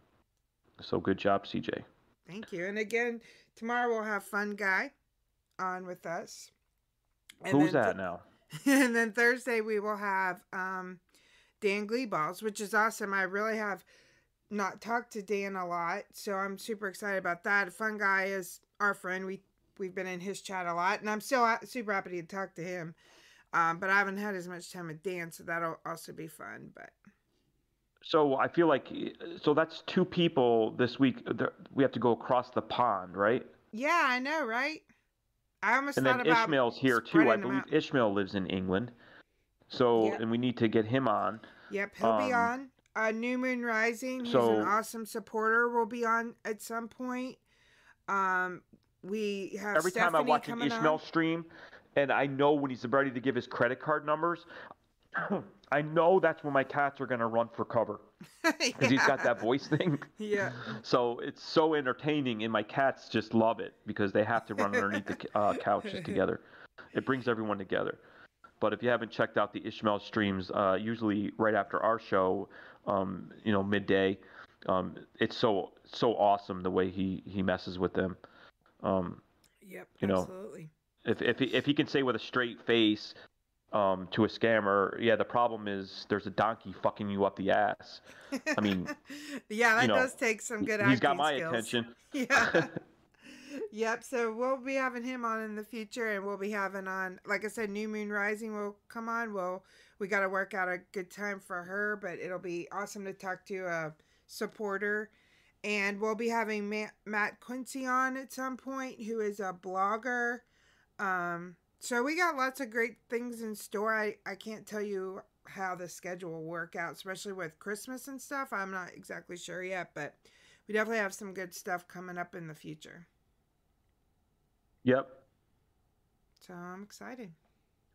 so 0.81 0.99
good 0.99 1.19
job, 1.19 1.45
CJ. 1.45 1.83
Thank 2.27 2.51
you. 2.51 2.65
And 2.65 2.79
again, 2.79 3.21
tomorrow 3.55 3.89
we'll 3.89 4.03
have 4.03 4.23
Fun 4.23 4.55
Guy 4.55 4.91
on 5.59 5.85
with 5.85 6.05
us. 6.07 6.51
And 7.45 7.61
Who's 7.61 7.73
that 7.73 7.83
th- 7.83 7.97
now? 7.97 8.21
and 8.65 8.95
then 8.95 9.11
Thursday 9.13 9.61
we 9.61 9.79
will 9.79 9.97
have 9.97 10.41
um, 10.53 10.99
Dan 11.61 11.87
Gleeballs, 11.87 12.43
which 12.43 12.59
is 12.59 12.73
awesome. 12.73 13.13
I 13.13 13.23
really 13.23 13.57
have 13.57 13.83
not 14.49 14.81
talked 14.81 15.13
to 15.13 15.21
Dan 15.21 15.55
a 15.55 15.65
lot, 15.65 16.03
so 16.13 16.33
I'm 16.33 16.57
super 16.57 16.87
excited 16.87 17.17
about 17.17 17.43
that. 17.45 17.71
Fun 17.71 17.97
Guy 17.97 18.25
is 18.25 18.59
our 18.79 18.93
friend. 18.93 19.25
We 19.25 19.41
we've 19.79 19.95
been 19.95 20.07
in 20.07 20.19
his 20.19 20.41
chat 20.41 20.67
a 20.67 20.73
lot, 20.73 20.99
and 21.01 21.09
I'm 21.09 21.21
still 21.21 21.47
super 21.63 21.93
happy 21.93 22.21
to 22.21 22.23
talk 22.23 22.55
to 22.55 22.63
him. 22.63 22.93
Um, 23.53 23.79
but 23.79 23.89
I 23.89 23.97
haven't 23.97 24.17
had 24.17 24.35
as 24.35 24.47
much 24.47 24.71
time 24.71 24.87
with 24.87 25.03
Dan, 25.03 25.31
so 25.31 25.43
that'll 25.43 25.77
also 25.85 26.13
be 26.13 26.27
fun. 26.27 26.71
But 26.75 26.91
So 28.03 28.35
I 28.35 28.47
feel 28.47 28.67
like, 28.67 28.87
so 29.41 29.53
that's 29.53 29.83
two 29.87 30.05
people 30.05 30.71
this 30.71 30.99
week. 30.99 31.25
We 31.73 31.83
have 31.83 31.91
to 31.93 31.99
go 31.99 32.11
across 32.11 32.49
the 32.49 32.61
pond, 32.61 33.15
right? 33.17 33.45
yeah, 33.73 34.03
I 34.05 34.19
know, 34.19 34.45
right? 34.45 34.81
I 35.63 35.75
almost 35.75 35.97
and 35.97 36.05
then 36.05 36.25
Ishmael's 36.25 36.77
here 36.77 36.99
too. 36.99 37.29
I 37.31 37.37
believe 37.37 37.59
out. 37.59 37.73
Ishmael 37.73 38.13
lives 38.13 38.35
in 38.35 38.47
England. 38.47 38.91
So, 39.67 40.05
Yep. 40.07 40.19
and 40.21 40.31
we 40.31 40.37
need 40.37 40.57
to 40.57 40.67
get 40.67 40.85
him 40.85 41.07
on. 41.07 41.39
Yep, 41.69 41.95
he'll 41.95 42.17
be 42.17 42.33
Um, 42.33 42.39
on. 42.41 42.69
Uh, 42.95 43.11
New 43.11 43.37
Moon 43.37 43.63
Rising. 43.63 44.25
He's 44.25 44.33
so- 44.33 44.59
an 44.59 44.67
awesome 44.67 45.05
supporter. 45.05 45.69
Will 45.69 45.85
be 45.85 46.03
on 46.05 46.35
at 46.43 46.61
some 46.61 46.87
point. 46.89 47.37
Um, 48.09 48.61
we 49.03 49.57
have 49.61 49.77
Every 49.77 49.91
time 49.91 50.15
I 50.15 50.19
watch 50.21 50.49
an 50.49 50.61
Ishmael 50.61 50.93
on. 50.93 50.99
stream, 50.99 51.45
and 51.95 52.11
I 52.11 52.25
know 52.25 52.51
when 52.53 52.69
he's 52.69 52.85
ready 52.85 53.11
to 53.11 53.19
give 53.21 53.35
his 53.35 53.47
credit 53.47 53.79
card 53.79 54.05
numbers, 54.05 54.45
I 55.71 55.81
know 55.81 56.19
that's 56.19 56.43
when 56.43 56.53
my 56.53 56.63
cats 56.63 56.99
are 56.99 57.05
going 57.05 57.21
to 57.21 57.27
run 57.27 57.49
for 57.55 57.63
cover 57.63 58.01
because 58.59 58.89
he's 58.89 59.05
got 59.05 59.23
that 59.23 59.39
voice 59.39 59.67
thing. 59.67 59.99
Yeah. 60.17 60.51
So 60.83 61.19
it's 61.19 61.43
so 61.43 61.73
entertaining, 61.73 62.43
and 62.43 62.53
my 62.53 62.61
cats 62.61 63.09
just 63.09 63.33
love 63.33 63.59
it 63.59 63.73
because 63.87 64.11
they 64.11 64.23
have 64.23 64.45
to 64.47 64.55
run 64.55 64.75
underneath 64.75 65.05
the 65.07 65.39
uh, 65.39 65.53
couches 65.55 66.01
together. 66.05 66.41
It 66.93 67.05
brings 67.05 67.27
everyone 67.27 67.57
together. 67.57 67.97
But 68.59 68.73
if 68.73 68.83
you 68.83 68.89
haven't 68.89 69.11
checked 69.11 69.37
out 69.37 69.51
the 69.51 69.65
Ishmael 69.65 69.99
streams, 69.99 70.51
uh, 70.51 70.77
usually 70.79 71.31
right 71.37 71.55
after 71.55 71.81
our 71.81 71.99
show, 71.99 72.47
um, 72.85 73.31
you 73.43 73.51
know, 73.51 73.63
midday, 73.63 74.19
um, 74.67 74.95
it's 75.19 75.35
so 75.35 75.71
so 75.85 76.15
awesome 76.17 76.61
the 76.61 76.69
way 76.69 76.89
he 76.89 77.23
he 77.25 77.41
messes 77.41 77.79
with 77.79 77.93
them. 77.93 78.15
Um, 78.83 79.21
Yep, 79.67 79.87
you 80.01 80.07
know, 80.07 80.21
absolutely. 80.21 80.69
if 81.05 81.21
if 81.21 81.39
he, 81.39 81.45
if 81.45 81.65
he 81.65 81.73
can 81.73 81.87
say 81.87 82.03
with 82.03 82.15
a 82.15 82.19
straight 82.19 82.61
face 82.61 83.15
um, 83.73 84.07
to 84.11 84.25
a 84.25 84.27
scammer, 84.27 84.97
yeah, 84.99 85.15
the 85.15 85.23
problem 85.25 85.67
is 85.67 86.05
there's 86.09 86.27
a 86.27 86.31
donkey 86.31 86.73
fucking 86.83 87.09
you 87.09 87.23
up 87.25 87.35
the 87.37 87.51
ass. 87.51 88.01
I 88.57 88.61
mean, 88.61 88.87
yeah, 89.49 89.75
that 89.75 89.83
you 89.83 89.87
know, 89.87 89.95
does 89.95 90.13
take 90.13 90.41
some 90.41 90.65
good 90.65 90.85
he's 90.87 90.99
got 90.99 91.15
my 91.17 91.35
skills. 91.35 91.51
attention. 91.51 91.95
Yeah. 92.13 92.67
Yep. 93.71 94.03
So 94.03 94.33
we'll 94.33 94.57
be 94.57 94.75
having 94.75 95.03
him 95.03 95.23
on 95.23 95.41
in 95.41 95.55
the 95.55 95.63
future, 95.63 96.09
and 96.09 96.25
we'll 96.25 96.37
be 96.37 96.51
having 96.51 96.87
on, 96.87 97.19
like 97.25 97.45
I 97.45 97.47
said, 97.47 97.69
New 97.69 97.87
Moon 97.87 98.09
Rising 98.09 98.53
will 98.53 98.75
come 98.89 99.07
on. 99.07 99.33
Well, 99.33 99.63
we 99.99 100.07
got 100.07 100.21
to 100.21 100.29
work 100.29 100.53
out 100.53 100.67
a 100.67 100.79
good 100.91 101.09
time 101.09 101.39
for 101.39 101.63
her, 101.63 101.97
but 102.01 102.19
it'll 102.19 102.39
be 102.39 102.67
awesome 102.71 103.05
to 103.05 103.13
talk 103.13 103.45
to 103.45 103.65
a 103.65 103.93
supporter. 104.27 105.09
And 105.63 106.01
we'll 106.01 106.15
be 106.15 106.27
having 106.27 106.67
Matt, 106.67 106.93
Matt 107.05 107.39
Quincy 107.39 107.85
on 107.85 108.17
at 108.17 108.33
some 108.33 108.57
point, 108.57 109.01
who 109.01 109.19
is 109.19 109.39
a 109.39 109.53
blogger. 109.53 110.39
Um, 110.99 111.55
so 111.81 112.03
we 112.03 112.15
got 112.15 112.37
lots 112.37 112.59
of 112.59 112.69
great 112.69 112.97
things 113.09 113.41
in 113.41 113.55
store. 113.55 113.91
I, 113.91 114.15
I 114.23 114.35
can't 114.35 114.67
tell 114.67 114.83
you 114.83 115.21
how 115.47 115.73
the 115.73 115.89
schedule 115.89 116.31
will 116.31 116.43
work 116.43 116.75
out, 116.75 116.93
especially 116.93 117.33
with 117.33 117.57
Christmas 117.57 118.07
and 118.07 118.21
stuff. 118.21 118.53
I'm 118.53 118.69
not 118.69 118.91
exactly 118.95 119.35
sure 119.35 119.63
yet, 119.63 119.89
but 119.95 120.13
we 120.67 120.73
definitely 120.75 120.99
have 120.99 121.13
some 121.13 121.33
good 121.33 121.55
stuff 121.55 121.87
coming 121.87 122.19
up 122.19 122.35
in 122.35 122.47
the 122.47 122.53
future. 122.53 123.07
Yep. 124.83 125.09
So 126.39 126.53
I'm 126.53 126.83
excited. 126.83 127.31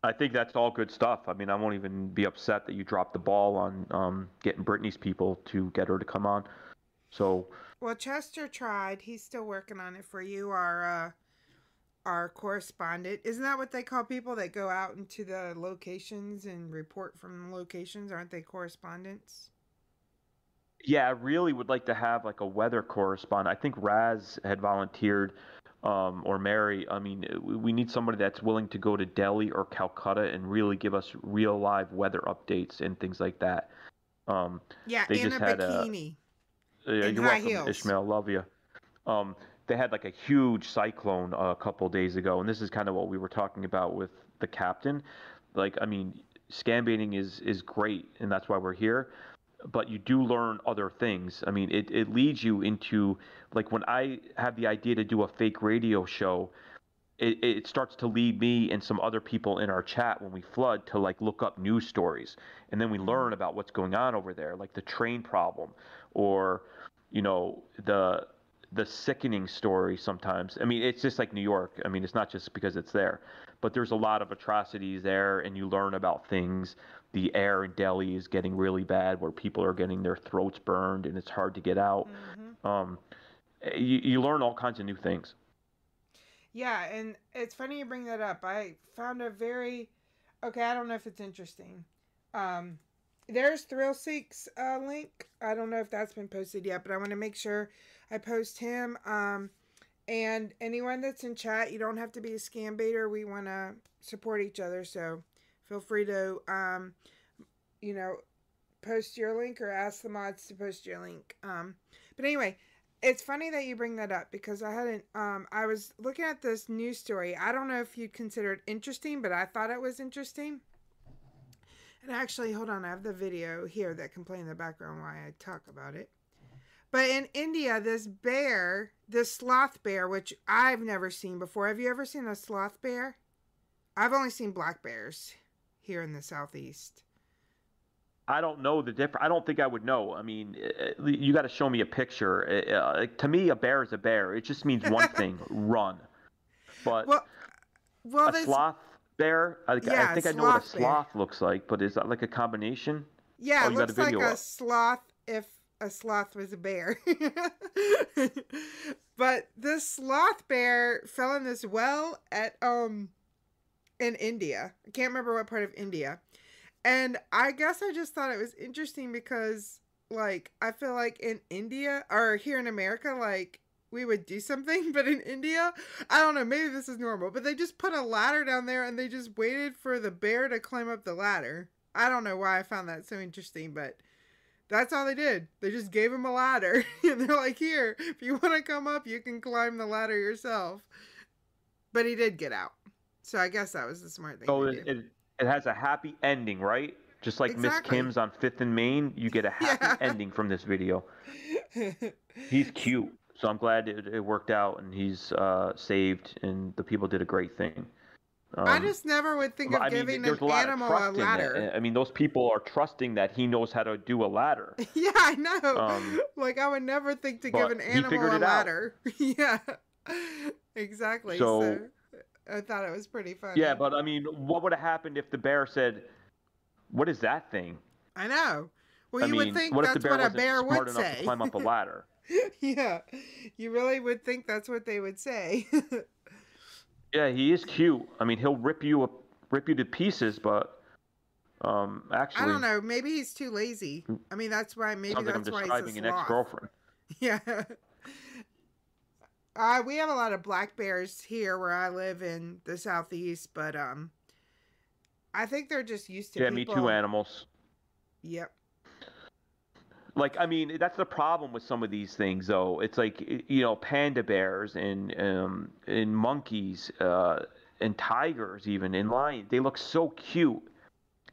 I 0.02 0.12
think 0.12 0.32
that's 0.32 0.56
all 0.56 0.72
good 0.72 0.90
stuff. 0.90 1.20
I 1.28 1.32
mean, 1.32 1.48
I 1.48 1.54
won't 1.54 1.76
even 1.76 2.08
be 2.08 2.24
upset 2.24 2.66
that 2.66 2.74
you 2.74 2.82
dropped 2.82 3.12
the 3.12 3.20
ball 3.20 3.56
on 3.56 3.86
um, 3.92 4.28
getting 4.42 4.64
Britney's 4.64 4.96
people 4.96 5.40
to 5.46 5.70
get 5.74 5.86
her 5.86 5.98
to 5.98 6.04
come 6.04 6.26
on. 6.26 6.42
So 7.10 7.46
Well, 7.80 7.94
Chester 7.94 8.48
tried. 8.48 9.02
He's 9.02 9.22
still 9.22 9.44
working 9.44 9.78
on 9.78 9.94
it 9.94 10.04
for 10.04 10.20
you, 10.20 10.50
our 10.50 11.06
uh, 11.06 11.10
our 12.06 12.30
correspondent. 12.30 13.20
Isn't 13.24 13.42
that 13.42 13.58
what 13.58 13.72
they 13.72 13.82
call 13.82 14.04
people 14.04 14.34
that 14.36 14.52
go 14.52 14.70
out 14.70 14.94
into 14.96 15.24
the 15.24 15.52
locations 15.56 16.46
and 16.46 16.72
report 16.72 17.18
from 17.18 17.50
the 17.50 17.56
locations? 17.56 18.10
Aren't 18.12 18.30
they 18.30 18.40
correspondents? 18.40 19.50
yeah, 20.84 21.08
I 21.08 21.10
really 21.10 21.52
would 21.52 21.68
like 21.68 21.84
to 21.86 21.94
have 21.94 22.24
like 22.24 22.40
a 22.40 22.46
weather 22.46 22.80
correspondent. 22.82 23.56
I 23.56 23.60
think 23.60 23.74
Raz 23.76 24.38
had 24.44 24.60
volunteered, 24.60 25.32
um, 25.82 26.22
or 26.24 26.38
Mary. 26.38 26.86
I 26.88 27.00
mean, 27.00 27.26
we 27.42 27.56
we 27.56 27.72
need 27.72 27.90
somebody 27.90 28.16
that's 28.18 28.40
willing 28.42 28.68
to 28.68 28.78
go 28.78 28.96
to 28.96 29.04
Delhi 29.04 29.50
or 29.50 29.64
Calcutta 29.64 30.22
and 30.32 30.48
really 30.48 30.76
give 30.76 30.94
us 30.94 31.10
real 31.22 31.58
live 31.58 31.92
weather 31.92 32.22
updates 32.28 32.80
and 32.80 32.98
things 33.00 33.18
like 33.18 33.38
that. 33.40 33.70
Um, 34.28 34.60
Yeah, 34.86 35.06
they 35.08 35.20
in 35.20 35.30
just 35.30 35.42
a 35.42 35.44
had 35.44 35.58
bikini. 35.58 36.14
A, 36.86 36.94
yeah, 36.94 37.06
you're 37.06 37.22
high 37.22 37.40
welcome, 37.40 37.48
heels. 37.48 37.68
Ishmael. 37.68 38.06
Love 38.06 38.28
you. 38.28 38.44
Um, 39.06 39.34
they 39.66 39.76
had 39.76 39.92
like 39.92 40.04
a 40.04 40.12
huge 40.26 40.68
cyclone 40.68 41.34
a 41.34 41.54
couple 41.56 41.88
days 41.88 42.16
ago, 42.16 42.40
and 42.40 42.48
this 42.48 42.60
is 42.60 42.70
kind 42.70 42.88
of 42.88 42.94
what 42.94 43.08
we 43.08 43.18
were 43.18 43.28
talking 43.28 43.64
about 43.64 43.94
with 43.94 44.10
the 44.40 44.46
captain. 44.46 45.02
Like, 45.54 45.76
I 45.80 45.86
mean, 45.86 46.20
scam 46.50 46.84
baiting 46.84 47.14
is 47.14 47.40
is 47.40 47.62
great, 47.62 48.06
and 48.20 48.30
that's 48.30 48.48
why 48.48 48.58
we're 48.58 48.74
here. 48.74 49.08
But 49.72 49.88
you 49.88 49.98
do 49.98 50.22
learn 50.22 50.58
other 50.66 50.90
things. 51.00 51.42
I 51.46 51.50
mean, 51.50 51.70
it, 51.70 51.90
it 51.90 52.12
leads 52.12 52.44
you 52.44 52.62
into 52.62 53.18
like 53.54 53.72
when 53.72 53.82
I 53.88 54.20
have 54.36 54.54
the 54.56 54.66
idea 54.66 54.94
to 54.94 55.04
do 55.04 55.22
a 55.22 55.28
fake 55.28 55.62
radio 55.62 56.04
show, 56.04 56.50
it, 57.18 57.42
it 57.42 57.66
starts 57.66 57.96
to 57.96 58.06
lead 58.06 58.38
me 58.40 58.70
and 58.70 58.82
some 58.82 59.00
other 59.00 59.20
people 59.20 59.58
in 59.60 59.70
our 59.70 59.82
chat 59.82 60.20
when 60.20 60.30
we 60.30 60.42
flood 60.42 60.86
to 60.88 60.98
like 60.98 61.20
look 61.20 61.42
up 61.42 61.58
news 61.58 61.86
stories 61.88 62.36
and 62.70 62.80
then 62.80 62.90
we 62.90 62.98
mm-hmm. 62.98 63.08
learn 63.08 63.32
about 63.32 63.54
what's 63.54 63.70
going 63.70 63.94
on 63.94 64.14
over 64.14 64.34
there 64.34 64.54
like 64.54 64.74
the 64.74 64.82
train 64.82 65.22
problem 65.22 65.70
or 66.12 66.62
you 67.10 67.22
know 67.22 67.62
the 67.86 68.26
the 68.72 68.84
sickening 68.84 69.46
story 69.46 69.96
sometimes 69.96 70.58
i 70.60 70.64
mean 70.64 70.82
it's 70.82 71.02
just 71.02 71.18
like 71.18 71.32
new 71.32 71.40
york 71.40 71.80
i 71.84 71.88
mean 71.88 72.02
it's 72.02 72.14
not 72.14 72.30
just 72.30 72.52
because 72.52 72.76
it's 72.76 72.92
there 72.92 73.20
but 73.60 73.72
there's 73.72 73.92
a 73.92 73.96
lot 73.96 74.22
of 74.22 74.32
atrocities 74.32 75.02
there 75.02 75.40
and 75.40 75.56
you 75.56 75.68
learn 75.68 75.94
about 75.94 76.26
things 76.28 76.76
the 77.12 77.34
air 77.34 77.64
in 77.64 77.72
delhi 77.72 78.16
is 78.16 78.26
getting 78.26 78.56
really 78.56 78.84
bad 78.84 79.20
where 79.20 79.30
people 79.30 79.62
are 79.62 79.72
getting 79.72 80.02
their 80.02 80.16
throats 80.16 80.58
burned 80.58 81.06
and 81.06 81.16
it's 81.16 81.30
hard 81.30 81.54
to 81.54 81.60
get 81.60 81.78
out 81.78 82.08
um, 82.64 82.98
you, 83.76 84.00
you 84.02 84.20
learn 84.20 84.42
all 84.42 84.54
kinds 84.54 84.80
of 84.80 84.86
new 84.86 84.96
things 84.96 85.34
Yeah, 86.56 86.86
and 86.86 87.16
it's 87.34 87.54
funny 87.54 87.80
you 87.80 87.84
bring 87.84 88.06
that 88.06 88.22
up. 88.22 88.42
I 88.42 88.76
found 88.96 89.20
a 89.20 89.28
very 89.28 89.90
okay. 90.42 90.62
I 90.62 90.72
don't 90.72 90.88
know 90.88 90.94
if 90.94 91.06
it's 91.06 91.20
interesting. 91.20 91.84
Um, 92.32 92.78
there's 93.28 93.62
Thrill 93.64 93.92
Seek's 93.92 94.48
uh, 94.58 94.78
link. 94.78 95.28
I 95.42 95.54
don't 95.54 95.68
know 95.68 95.80
if 95.80 95.90
that's 95.90 96.14
been 96.14 96.28
posted 96.28 96.64
yet, 96.64 96.82
but 96.82 96.92
I 96.92 96.96
want 96.96 97.10
to 97.10 97.16
make 97.16 97.36
sure 97.36 97.68
I 98.10 98.18
post 98.18 98.58
him. 98.58 98.96
Um, 99.04 99.50
and 100.08 100.52
anyone 100.60 101.00
that's 101.00 101.24
in 101.24 101.34
chat, 101.34 101.72
you 101.72 101.78
don't 101.78 101.96
have 101.96 102.12
to 102.12 102.20
be 102.20 102.32
a 102.32 102.36
scam 102.36 102.76
baiter. 102.76 103.08
We 103.08 103.24
want 103.24 103.46
to 103.46 103.74
support 104.00 104.40
each 104.40 104.60
other, 104.60 104.84
so 104.84 105.22
feel 105.68 105.80
free 105.80 106.04
to 106.04 106.40
um, 106.46 106.94
you 107.80 107.94
know, 107.94 108.16
post 108.82 109.16
your 109.16 109.36
link 109.36 109.60
or 109.60 109.70
ask 109.70 110.02
the 110.02 110.08
mods 110.08 110.46
to 110.46 110.54
post 110.54 110.86
your 110.86 111.00
link. 111.00 111.36
Um, 111.42 111.74
but 112.16 112.24
anyway, 112.24 112.56
it's 113.02 113.22
funny 113.22 113.50
that 113.50 113.64
you 113.64 113.76
bring 113.76 113.96
that 113.96 114.12
up 114.12 114.30
because 114.30 114.62
I 114.62 114.72
hadn't. 114.72 115.04
Um, 115.14 115.46
I 115.52 115.66
was 115.66 115.92
looking 115.98 116.24
at 116.24 116.42
this 116.42 116.68
news 116.68 116.98
story. 116.98 117.36
I 117.36 117.52
don't 117.52 117.68
know 117.68 117.80
if 117.80 117.96
you'd 117.98 118.12
consider 118.12 118.54
it 118.54 118.60
interesting, 118.66 119.22
but 119.22 119.32
I 119.32 119.44
thought 119.44 119.70
it 119.70 119.80
was 119.80 120.00
interesting. 120.00 120.60
And 122.02 122.14
actually, 122.14 122.52
hold 122.52 122.70
on, 122.70 122.84
I 122.84 122.88
have 122.88 123.02
the 123.02 123.12
video 123.12 123.66
here 123.66 123.92
that 123.94 124.12
can 124.12 124.24
play 124.24 124.38
in 124.38 124.46
the 124.46 124.54
background 124.54 125.00
while 125.00 125.10
I 125.10 125.34
talk 125.38 125.62
about 125.68 125.94
it. 125.94 126.08
But 126.96 127.10
in 127.10 127.28
India, 127.34 127.78
this 127.78 128.06
bear, 128.06 128.90
this 129.06 129.30
sloth 129.30 129.82
bear, 129.82 130.08
which 130.08 130.32
I've 130.48 130.80
never 130.80 131.10
seen 131.10 131.38
before. 131.38 131.68
Have 131.68 131.78
you 131.78 131.90
ever 131.90 132.06
seen 132.06 132.26
a 132.26 132.34
sloth 132.34 132.80
bear? 132.80 133.18
I've 133.98 134.14
only 134.14 134.30
seen 134.30 134.50
black 134.50 134.82
bears 134.82 135.34
here 135.82 136.02
in 136.02 136.14
the 136.14 136.22
southeast. 136.22 137.02
I 138.26 138.40
don't 138.40 138.62
know 138.62 138.80
the 138.80 138.92
difference. 138.92 139.22
I 139.22 139.28
don't 139.28 139.44
think 139.44 139.60
I 139.60 139.66
would 139.66 139.84
know. 139.84 140.14
I 140.14 140.22
mean, 140.22 140.56
uh, 140.98 141.04
you 141.04 141.34
got 141.34 141.42
to 141.42 141.50
show 141.50 141.68
me 141.68 141.82
a 141.82 141.86
picture. 141.86 142.64
Uh, 142.66 142.72
uh, 142.72 143.06
to 143.18 143.28
me, 143.28 143.50
a 143.50 143.54
bear 143.56 143.82
is 143.82 143.92
a 143.92 143.98
bear. 143.98 144.34
It 144.34 144.44
just 144.44 144.64
means 144.64 144.88
one 144.88 145.08
thing: 145.16 145.38
run. 145.50 145.98
But 146.82 147.06
Well, 147.06 147.26
well, 148.04 148.28
a 148.28 148.32
this, 148.32 148.46
sloth 148.46 148.76
bear. 149.18 149.58
I, 149.68 149.74
Yeah, 149.82 150.08
I 150.12 150.14
think 150.14 150.26
I 150.28 150.30
know 150.32 150.44
what 150.44 150.64
a 150.64 150.66
sloth 150.66 151.12
bear. 151.12 151.20
looks 151.20 151.42
like. 151.42 151.68
But 151.68 151.82
is 151.82 151.92
that 151.92 152.08
like 152.08 152.22
a 152.22 152.26
combination? 152.26 153.04
Yeah, 153.38 153.64
Oh, 153.64 153.66
it 153.66 153.72
you 153.72 153.76
got 153.76 153.82
a 153.82 153.86
looks 153.88 153.98
like 153.98 154.06
video 154.14 154.20
a 154.28 154.30
up. 154.30 154.38
sloth 154.38 155.00
if 155.26 155.44
a 155.80 155.90
sloth 155.90 156.34
was 156.34 156.52
a 156.52 156.56
bear. 156.56 156.98
but 159.16 159.48
this 159.56 159.88
sloth 159.88 160.46
bear 160.48 161.02
fell 161.06 161.34
in 161.36 161.44
this 161.44 161.64
well 161.64 162.20
at 162.32 162.56
um 162.62 163.10
in 163.98 164.14
India. 164.16 164.72
I 164.86 164.90
can't 164.90 165.08
remember 165.08 165.34
what 165.34 165.46
part 165.46 165.64
of 165.64 165.74
India. 165.74 166.20
And 166.84 167.16
I 167.32 167.52
guess 167.52 167.82
I 167.82 167.92
just 167.92 168.14
thought 168.14 168.30
it 168.30 168.38
was 168.38 168.54
interesting 168.54 169.12
because 169.12 169.80
like 170.10 170.50
I 170.62 170.72
feel 170.72 170.94
like 170.94 171.18
in 171.20 171.40
India 171.50 172.04
or 172.10 172.36
here 172.36 172.58
in 172.58 172.66
America 172.66 173.16
like 173.18 173.60
we 173.90 174.04
would 174.04 174.26
do 174.26 174.40
something, 174.40 174.92
but 174.92 175.08
in 175.08 175.20
India, 175.20 175.72
I 176.10 176.20
don't 176.20 176.34
know, 176.34 176.44
maybe 176.44 176.68
this 176.68 176.88
is 176.88 176.98
normal, 176.98 177.30
but 177.30 177.44
they 177.44 177.54
just 177.54 177.78
put 177.78 177.92
a 177.92 178.02
ladder 178.02 178.44
down 178.44 178.66
there 178.66 178.84
and 178.84 178.98
they 178.98 179.08
just 179.08 179.36
waited 179.36 179.76
for 179.76 179.98
the 179.98 180.10
bear 180.10 180.48
to 180.48 180.60
climb 180.60 180.88
up 180.88 181.04
the 181.04 181.14
ladder. 181.14 181.68
I 181.94 182.08
don't 182.08 182.24
know 182.24 182.36
why 182.36 182.58
I 182.58 182.62
found 182.62 182.88
that 182.88 183.06
so 183.06 183.18
interesting, 183.18 183.72
but 183.72 183.96
that's 184.68 184.92
all 184.92 185.06
they 185.06 185.14
did. 185.14 185.46
They 185.60 185.70
just 185.70 185.90
gave 185.90 186.12
him 186.12 186.24
a 186.24 186.32
ladder 186.32 186.84
and 187.02 187.20
they're 187.20 187.36
like, 187.36 187.58
"Here, 187.58 187.96
if 187.98 188.22
you 188.22 188.38
want 188.42 188.54
to 188.54 188.62
come 188.62 188.86
up, 188.86 189.06
you 189.06 189.20
can 189.20 189.40
climb 189.40 189.78
the 189.78 189.86
ladder 189.86 190.18
yourself." 190.18 190.82
But 191.92 192.06
he 192.06 192.14
did 192.14 192.36
get 192.36 192.52
out. 192.52 192.72
So 193.22 193.38
I 193.38 193.48
guess 193.48 193.72
that 193.72 193.86
was 193.86 194.02
the 194.02 194.10
smart 194.10 194.38
thing. 194.38 194.46
So 194.46 194.64
to 194.64 194.68
it, 194.68 194.86
it 194.86 195.04
it 195.40 195.46
has 195.46 195.66
a 195.66 195.74
happy 195.74 196.14
ending, 196.22 196.60
right? 196.60 196.96
Just 197.22 197.40
like 197.40 197.56
Miss 197.56 197.80
Kim's 197.80 198.16
on 198.16 198.30
Fifth 198.38 198.60
and 198.60 198.74
Main, 198.74 199.12
you 199.16 199.30
get 199.30 199.44
a 199.44 199.50
happy 199.58 200.04
ending 200.04 200.30
from 200.30 200.48
this 200.48 200.62
video. 200.62 201.04
He's 202.50 202.70
cute, 202.72 203.12
so 203.34 203.48
I'm 203.48 203.56
glad 203.56 203.88
it, 203.88 204.06
it 204.06 204.20
worked 204.20 204.50
out 204.50 204.80
and 204.80 204.92
he's 204.94 205.32
uh, 205.32 205.72
saved, 205.74 206.38
and 206.42 206.76
the 206.76 206.84
people 206.84 207.08
did 207.08 207.22
a 207.22 207.24
great 207.24 207.56
thing. 207.56 207.86
I 208.54 208.76
Um, 208.76 208.82
just 208.82 209.04
never 209.04 209.36
would 209.36 209.56
think 209.56 209.74
of 209.74 209.82
I 209.82 209.90
giving 209.90 210.22
there's 210.22 210.38
an 210.40 210.48
a 210.48 210.52
animal 210.54 210.88
a 210.88 211.10
ladder. 211.10 211.72
I 211.74 211.80
mean, 211.80 211.92
those 211.94 212.10
people 212.12 212.50
are 212.54 212.60
trusting 212.60 213.14
that 213.16 213.32
he 213.32 213.46
knows 213.46 213.72
how 213.72 213.82
to 213.82 213.98
do 213.98 214.24
a 214.24 214.26
ladder. 214.28 214.74
Yeah, 214.94 215.10
I 215.14 215.34
know. 215.34 215.76
Um, 215.76 216.20
like 216.36 216.58
I 216.58 216.68
would 216.68 216.82
never 216.82 217.14
think 217.14 217.42
to 217.42 217.50
give 217.50 217.70
an 217.70 217.80
animal 217.80 218.34
a 218.34 218.38
ladder. 218.38 218.94
yeah, 219.18 219.58
exactly. 220.74 221.38
So, 221.38 221.60
So- 221.60 221.80
I 222.48 222.60
thought 222.60 222.84
it 222.84 222.92
was 222.92 223.08
pretty 223.08 223.34
funny. 223.34 223.60
Yeah, 223.60 223.74
but 223.74 223.92
I 223.92 224.02
mean, 224.02 224.24
what 224.24 224.62
would 224.62 224.72
have 224.72 224.80
happened 224.80 225.18
if 225.18 225.28
the 225.30 225.38
bear 225.38 225.66
said, 225.66 226.04
"What 226.92 227.08
is 227.08 227.18
that 227.20 227.50
thing?" 227.50 227.76
I 228.14 228.28
know. 228.28 228.70
Well, 229.10 229.24
I 229.24 229.26
you 229.26 229.32
mean, 229.32 229.46
would 229.46 229.54
think 229.54 229.74
what 229.74 229.84
if 229.84 229.94
that's 229.94 230.02
the 230.04 230.08
bear 230.08 230.18
what 230.18 230.26
a 230.32 230.34
bear 230.34 230.62
would 230.62 230.90
say. 230.90 231.20
climb 231.24 231.42
up 231.42 231.54
a 231.54 231.58
ladder? 231.72 232.04
yeah, 232.60 233.00
you 233.56 233.72
really 233.72 233.98
would 233.98 234.24
think 234.24 234.46
that's 234.46 234.68
what 234.68 234.86
they 234.86 235.00
would 235.00 235.18
say. 235.18 235.66
Yeah, 237.16 237.28
he 237.30 237.50
is 237.52 237.64
cute. 237.64 238.06
I 238.20 238.24
mean, 238.24 238.36
he'll 238.38 238.56
rip 238.56 238.84
you 238.84 239.02
up, 239.02 239.10
rip 239.50 239.68
you 239.68 239.74
to 239.76 239.84
pieces, 239.86 240.38
but 240.38 240.82
um, 241.62 242.02
actually, 242.12 242.44
I 242.44 242.46
don't 242.46 242.60
know. 242.60 242.80
Maybe 242.82 243.10
he's 243.10 243.32
too 243.32 243.50
lazy. 243.50 244.04
I 244.30 244.34
mean, 244.34 244.50
that's 244.50 244.76
why. 244.76 244.94
Maybe 244.94 245.14
sounds 245.14 245.26
like 245.26 245.34
I'm 245.34 245.42
describing 245.42 245.96
an 245.96 246.04
sloth. 246.04 246.20
ex-girlfriend. 246.20 246.68
Yeah. 247.20 247.38
Uh, 249.54 249.80
we 249.86 249.96
have 249.96 250.10
a 250.10 250.14
lot 250.14 250.32
of 250.32 250.42
black 250.42 250.76
bears 250.76 251.22
here 251.22 251.58
where 251.58 251.72
I 251.72 251.88
live 251.88 252.20
in 252.20 252.58
the 252.64 252.76
southeast, 252.76 253.50
but 253.54 253.74
um, 253.74 254.10
I 255.32 255.46
think 255.46 255.68
they're 255.70 255.82
just 255.82 256.10
used 256.10 256.34
to 256.34 256.40
Yeah, 256.42 256.50
me 256.50 256.62
people. 256.66 256.74
too. 256.74 256.88
Animals. 256.90 257.46
Yep. 258.22 258.52
Like, 260.16 260.36
I 260.40 260.46
mean, 260.46 260.78
that's 260.80 260.96
the 260.96 261.04
problem 261.04 261.52
with 261.52 261.62
some 261.62 261.82
of 261.82 261.90
these 261.90 262.14
things, 262.16 262.46
though. 262.46 262.80
It's 262.80 262.96
like, 262.96 263.44
you 263.48 263.60
know, 263.60 263.76
panda 263.76 264.22
bears 264.22 264.74
and 264.74 265.14
um, 265.20 265.70
and 265.86 266.16
monkeys 266.16 266.90
uh, 267.00 267.40
and 267.82 267.96
tigers, 267.98 268.66
even 268.66 268.94
and 268.94 269.10
lions. 269.10 269.48
They 269.50 269.60
look 269.60 269.76
so 269.76 270.08
cute, 270.10 270.62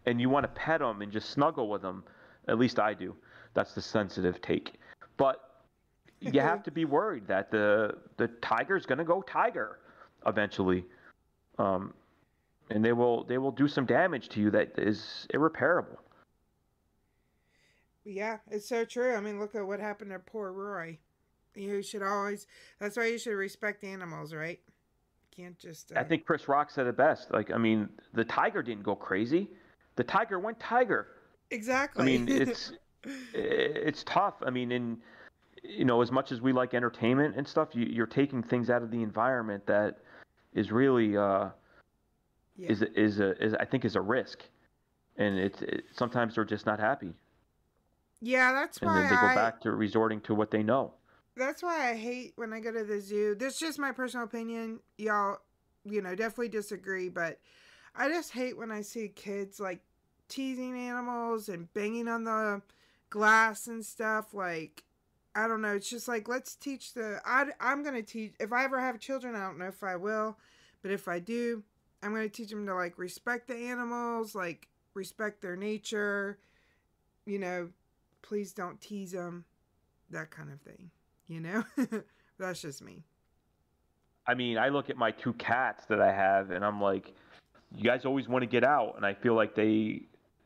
and 0.06 0.20
you 0.20 0.30
want 0.30 0.44
to 0.44 0.50
pet 0.50 0.82
them 0.82 1.02
and 1.02 1.12
just 1.14 1.30
snuggle 1.30 1.70
with 1.70 1.82
them. 1.82 2.04
At 2.50 2.60
least 2.60 2.78
I 2.78 2.94
do. 2.94 3.16
That's 3.54 3.74
the 3.74 3.82
sensitive 3.82 4.42
take. 4.42 4.74
But 5.16 5.54
you 6.20 6.42
have 6.42 6.64
to 6.64 6.72
be 6.72 6.84
worried 6.84 7.26
that 7.28 7.52
the 7.52 7.96
the 8.18 8.28
tiger's 8.42 8.86
going 8.86 8.98
to 8.98 9.06
go 9.06 9.22
tiger 9.22 9.80
eventually, 10.26 10.86
um, 11.58 11.94
and 12.70 12.84
they 12.84 12.92
will 12.92 13.24
they 13.24 13.38
will 13.38 13.52
do 13.52 13.70
some 13.70 13.86
damage 13.86 14.28
to 14.30 14.42
you 14.42 14.52
that 14.52 14.78
is 14.78 15.26
irreparable. 15.34 16.03
Yeah, 18.06 18.38
it's 18.52 18.68
so 18.68 18.86
true. 18.86 19.16
I 19.16 19.20
mean, 19.20 19.40
look 19.40 19.56
at 19.56 19.66
what 19.66 19.80
happened 19.80 20.12
to 20.12 20.20
poor 20.20 20.52
Roy. 20.52 21.00
You 21.56 21.82
should 21.82 22.02
always. 22.04 22.48
That's 22.80 22.98
why 22.98 23.06
you 23.08 23.18
should 23.18 23.36
respect 23.36 23.84
animals, 23.84 24.34
right? 24.34 24.60
Can't 25.36 25.58
just. 25.58 25.92
Uh, 25.92 26.00
I 26.00 26.04
think 26.04 26.26
Chris 26.26 26.48
Rock 26.48 26.70
said 26.72 26.88
it 26.88 26.98
best. 26.98 27.32
Like, 27.32 27.52
I 27.52 27.58
mean, 27.58 27.90
the 28.14 28.26
tiger 28.26 28.62
didn't 28.64 28.84
go 28.84 28.96
crazy. 28.96 29.50
The 29.96 30.04
tiger 30.04 30.40
went 30.40 30.60
tiger. 30.60 31.08
exactly. 31.52 32.02
I 32.02 32.06
mean, 32.06 32.28
it's 32.28 32.72
it's 33.34 34.04
tough. 34.04 34.36
I 34.46 34.50
mean, 34.50 34.72
in 34.72 34.98
you 35.64 35.86
know, 35.86 36.02
as 36.02 36.12
much 36.12 36.32
as 36.32 36.42
we 36.42 36.52
like 36.52 36.74
entertainment 36.74 37.36
and 37.38 37.48
stuff, 37.48 37.70
you, 37.74 37.86
you're 37.86 38.06
taking 38.08 38.44
things 38.44 38.70
out 38.70 38.84
of 38.84 38.92
the 38.92 39.02
environment 39.02 39.66
that 39.68 40.00
is 40.54 40.72
really 40.72 41.16
uh, 41.16 41.50
Yeah. 42.58 42.70
is 42.72 42.82
is 42.82 43.20
a 43.20 43.42
is 43.44 43.54
I 43.54 43.66
think 43.66 43.86
is 43.86 43.96
a 43.96 44.02
risk, 44.02 44.44
and 45.18 45.38
it's 45.38 45.62
it, 45.62 45.86
sometimes 45.94 46.36
they're 46.36 46.44
just 46.46 46.66
not 46.66 46.80
happy, 46.80 47.14
yeah, 48.24 48.54
that's 48.54 48.78
and 48.80 48.90
why 48.90 49.02
And 49.02 49.04
then 49.04 49.16
they 49.16 49.22
go 49.22 49.28
I. 49.28 49.36
back 49.36 49.62
to 49.62 49.72
resorting 49.72 50.22
to 50.22 50.34
what 50.34 50.50
they 50.50 50.64
know. 50.64 50.94
That's 51.36 51.62
why 51.64 51.90
I 51.92 51.96
hate 51.96 52.34
when 52.36 52.54
I 52.54 52.60
go 52.60 52.72
to 52.72 52.84
the 52.84 53.02
zoo. 53.02 53.36
This 53.36 53.56
is 53.56 53.60
just 53.60 53.80
my 53.80 53.92
personal 53.92 54.26
opinion. 54.26 54.80
Y'all, 54.98 55.38
you 55.84 56.02
know, 56.02 56.16
definitely 56.16 56.50
disagree, 56.50 57.10
but 57.10 57.40
I 57.96 58.08
just 58.08 58.32
hate 58.32 58.58
when 58.58 58.72
I 58.72 58.82
see 58.82 59.10
kids 59.10 59.60
like 59.60 59.82
teasing 60.30 60.78
animals 60.78 61.50
and 61.50 61.74
banging 61.74 62.08
on 62.08 62.24
the 62.24 62.62
glass 63.10 63.68
and 63.68 63.84
stuff. 63.84 64.34
Like, 64.34 64.84
I 65.36 65.48
don't 65.48 65.62
know. 65.62 65.76
It's 65.76 65.90
just 65.90 66.08
like, 66.08 66.28
let's 66.28 66.56
teach 66.56 66.94
the. 66.94 67.20
I, 67.26 67.46
I'm 67.60 67.84
going 67.84 67.96
to 67.96 68.04
teach. 68.04 68.36
If 68.40 68.54
I 68.54 68.64
ever 68.64 68.80
have 68.80 69.00
children, 69.00 69.36
I 69.36 69.42
don't 69.42 69.58
know 69.58 69.68
if 69.68 69.84
I 69.84 69.96
will, 69.96 70.38
but 70.82 70.92
if 70.92 71.08
I 71.08 71.20
do, 71.20 71.64
I'm 72.04 72.14
going 72.14 72.30
to 72.30 72.30
teach 72.30 72.50
them 72.52 72.68
to 72.68 72.76
like 72.76 72.98
respect 72.98 73.48
the 73.48 73.56
animals, 73.56 74.36
like 74.36 74.68
respect 74.94 75.42
their 75.42 75.56
nature, 75.56 76.38
you 77.26 77.40
know, 77.40 77.70
please 78.24 78.54
don't 78.54 78.82
tease 78.82 79.12
them, 79.12 79.46
that 80.10 80.32
kind 80.32 80.52
of 80.52 80.60
thing 80.62 80.90
you 81.28 81.40
know 81.40 81.64
that's 82.40 82.62
just 82.62 82.82
me 82.82 83.04
I 84.26 84.36
mean, 84.36 84.58
I 84.58 84.70
look 84.70 84.90
at 84.90 84.96
my 84.96 85.12
two 85.12 85.34
cats 85.34 85.86
that 85.88 86.00
I 86.00 86.10
have, 86.10 86.52
and 86.52 86.64
I'm 86.64 86.80
like, 86.80 87.14
you 87.76 87.84
guys 87.84 88.06
always 88.06 88.30
want 88.30 88.42
to 88.44 88.48
get 88.48 88.64
out, 88.64 88.94
and 88.96 89.06
I 89.06 89.14
feel 89.14 89.36
like 89.36 89.54
they, 89.54 90.04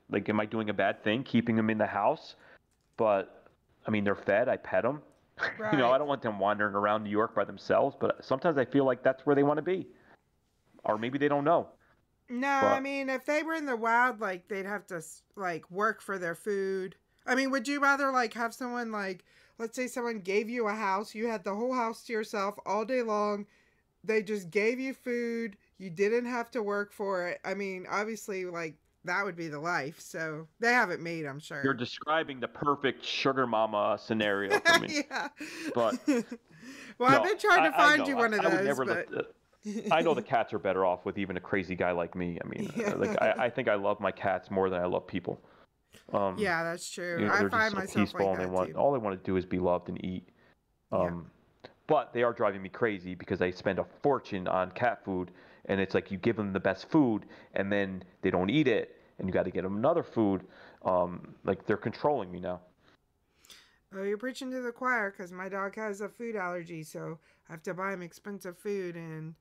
like, 0.09 0.27
am 0.29 0.39
I 0.39 0.47
doing 0.47 0.71
a 0.71 0.73
bad 0.73 1.03
thing 1.03 1.23
keeping 1.23 1.55
them 1.55 1.69
in 1.69 1.77
the 1.77 1.85
house? 1.85 2.35
But 2.97 3.45
I 3.85 3.91
mean, 3.91 4.03
they're 4.03 4.15
fed. 4.15 4.49
I 4.49 4.57
pet 4.57 4.81
them. 4.81 5.03
Right. 5.59 5.71
you 5.73 5.77
know, 5.77 5.91
I 5.91 5.99
don't 5.99 6.07
want 6.07 6.23
them 6.23 6.39
wandering 6.39 6.73
around 6.73 7.03
New 7.03 7.11
York 7.11 7.35
by 7.35 7.43
themselves. 7.45 7.95
But 7.99 8.25
sometimes 8.25 8.57
I 8.57 8.65
feel 8.65 8.83
like 8.83 9.03
that's 9.03 9.27
where 9.27 9.35
they 9.35 9.43
want 9.43 9.57
to 9.59 9.61
be, 9.61 9.85
or 10.83 10.97
maybe 10.97 11.19
they 11.19 11.27
don't 11.27 11.43
know. 11.43 11.67
no 12.29 12.47
i 12.49 12.79
mean 12.79 13.09
if 13.09 13.25
they 13.25 13.43
were 13.43 13.53
in 13.53 13.65
the 13.65 13.75
wild 13.75 14.19
like 14.19 14.47
they'd 14.49 14.65
have 14.65 14.85
to 14.87 15.01
like 15.35 15.69
work 15.71 16.01
for 16.01 16.17
their 16.17 16.35
food 16.35 16.95
i 17.27 17.35
mean 17.35 17.51
would 17.51 17.67
you 17.67 17.79
rather 17.79 18.11
like 18.11 18.33
have 18.33 18.53
someone 18.53 18.91
like 18.91 19.23
let's 19.59 19.75
say 19.75 19.87
someone 19.87 20.19
gave 20.19 20.49
you 20.49 20.67
a 20.67 20.73
house 20.73 21.13
you 21.13 21.27
had 21.27 21.43
the 21.43 21.53
whole 21.53 21.73
house 21.73 22.03
to 22.03 22.13
yourself 22.13 22.55
all 22.65 22.85
day 22.85 23.01
long 23.01 23.45
they 24.03 24.21
just 24.23 24.49
gave 24.49 24.79
you 24.79 24.93
food 24.93 25.57
you 25.77 25.89
didn't 25.89 26.25
have 26.25 26.49
to 26.51 26.63
work 26.63 26.91
for 26.93 27.27
it 27.27 27.39
i 27.45 27.53
mean 27.53 27.85
obviously 27.89 28.45
like 28.45 28.75
that 29.03 29.23
would 29.23 29.35
be 29.35 29.47
the 29.47 29.59
life 29.59 29.99
so 29.99 30.47
they 30.59 30.73
have 30.73 30.89
it 30.89 30.99
made 30.99 31.25
i'm 31.25 31.39
sure 31.39 31.63
You're 31.63 31.73
describing 31.73 32.39
the 32.39 32.47
perfect 32.47 33.05
sugar 33.05 33.47
mama 33.47 33.97
scenario 34.01 34.59
for 34.59 34.79
me. 34.87 35.03
yeah 35.09 35.29
But 35.73 35.99
well 36.97 37.09
i've 37.09 37.23
been 37.23 37.37
trying 37.37 37.71
to 37.71 37.77
I- 37.77 37.83
I 37.83 37.87
find 37.87 37.99
know. 38.03 38.07
you 38.09 38.15
one 38.17 38.33
I- 38.33 38.37
of 38.37 38.45
I 38.45 38.49
would 38.49 38.57
those 38.59 38.65
never 38.65 38.85
but 38.85 39.07
let- 39.11 39.25
I 39.91 40.01
know 40.01 40.13
the 40.13 40.21
cats 40.35 40.53
are 40.53 40.59
better 40.59 40.85
off 40.85 41.05
with 41.05 41.17
even 41.17 41.35
a 41.35 41.41
crazy 41.41 41.75
guy 41.75 41.91
like 41.91 42.15
me. 42.15 42.37
I 42.41 42.47
mean, 42.47 42.71
uh, 42.85 42.95
like 42.95 43.21
I, 43.21 43.33
I 43.37 43.49
think 43.49 43.67
I 43.67 43.75
love 43.75 43.99
my 43.99 44.11
cats 44.11 44.49
more 44.49 44.69
than 44.69 44.79
I 44.81 44.85
love 44.85 45.05
people. 45.05 45.41
Um, 46.13 46.35
yeah 46.37 46.63
that's 46.63 46.89
true 46.89 47.19
you 47.19 47.25
know, 47.25 47.33
i 47.33 47.49
find 47.49 47.73
myself 47.73 48.13
like 48.13 48.25
and 48.25 48.39
they 48.39 48.45
want 48.45 48.69
too 48.69 48.77
all 48.77 48.93
they 48.93 48.97
want 48.97 49.21
to 49.21 49.25
do 49.25 49.35
is 49.35 49.45
be 49.45 49.59
loved 49.59 49.89
and 49.89 50.03
eat. 50.05 50.29
Um, 50.91 51.29
But 51.87 52.11
they 52.13 52.23
are 52.23 52.33
driving 52.33 52.61
me 52.61 52.69
crazy 52.69 53.15
because 53.15 53.39
they 53.39 53.51
spend 53.51 53.79
a 53.79 53.85
fortune 54.03 54.47
on 54.47 54.71
cat 54.71 55.03
food, 55.05 55.31
and 55.65 55.79
it's 55.79 55.93
like 55.93 56.11
you 56.11 56.17
give 56.17 56.35
them 56.35 56.51
the 56.51 56.59
best 56.59 56.89
food, 56.89 57.25
and 57.53 57.71
then 57.71 58.03
they 58.21 58.29
don't 58.29 58.49
eat 58.49 58.67
it, 58.67 59.01
and 59.17 59.27
you 59.27 59.33
got 59.33 59.43
to 59.43 59.51
get 59.51 59.63
them 59.63 59.77
another 59.77 60.03
food. 60.03 60.43
Um, 60.83 61.35
like 61.45 61.65
they're 61.65 61.77
controlling 61.77 62.29
me 62.31 62.39
now. 62.41 62.59
Oh, 63.95 64.03
you're 64.03 64.17
preaching 64.17 64.51
to 64.51 64.61
the 64.61 64.73
choir 64.73 65.11
because 65.11 65.31
my 65.31 65.47
dog 65.47 65.75
has 65.75 66.01
a 66.01 66.09
food 66.09 66.35
allergy, 66.35 66.83
so 66.83 67.19
I 67.47 67.53
have 67.53 67.63
to 67.63 67.73
buy 67.73 67.93
him 67.93 68.01
expensive 68.01 68.57
food, 68.57 68.95
and 68.95 69.35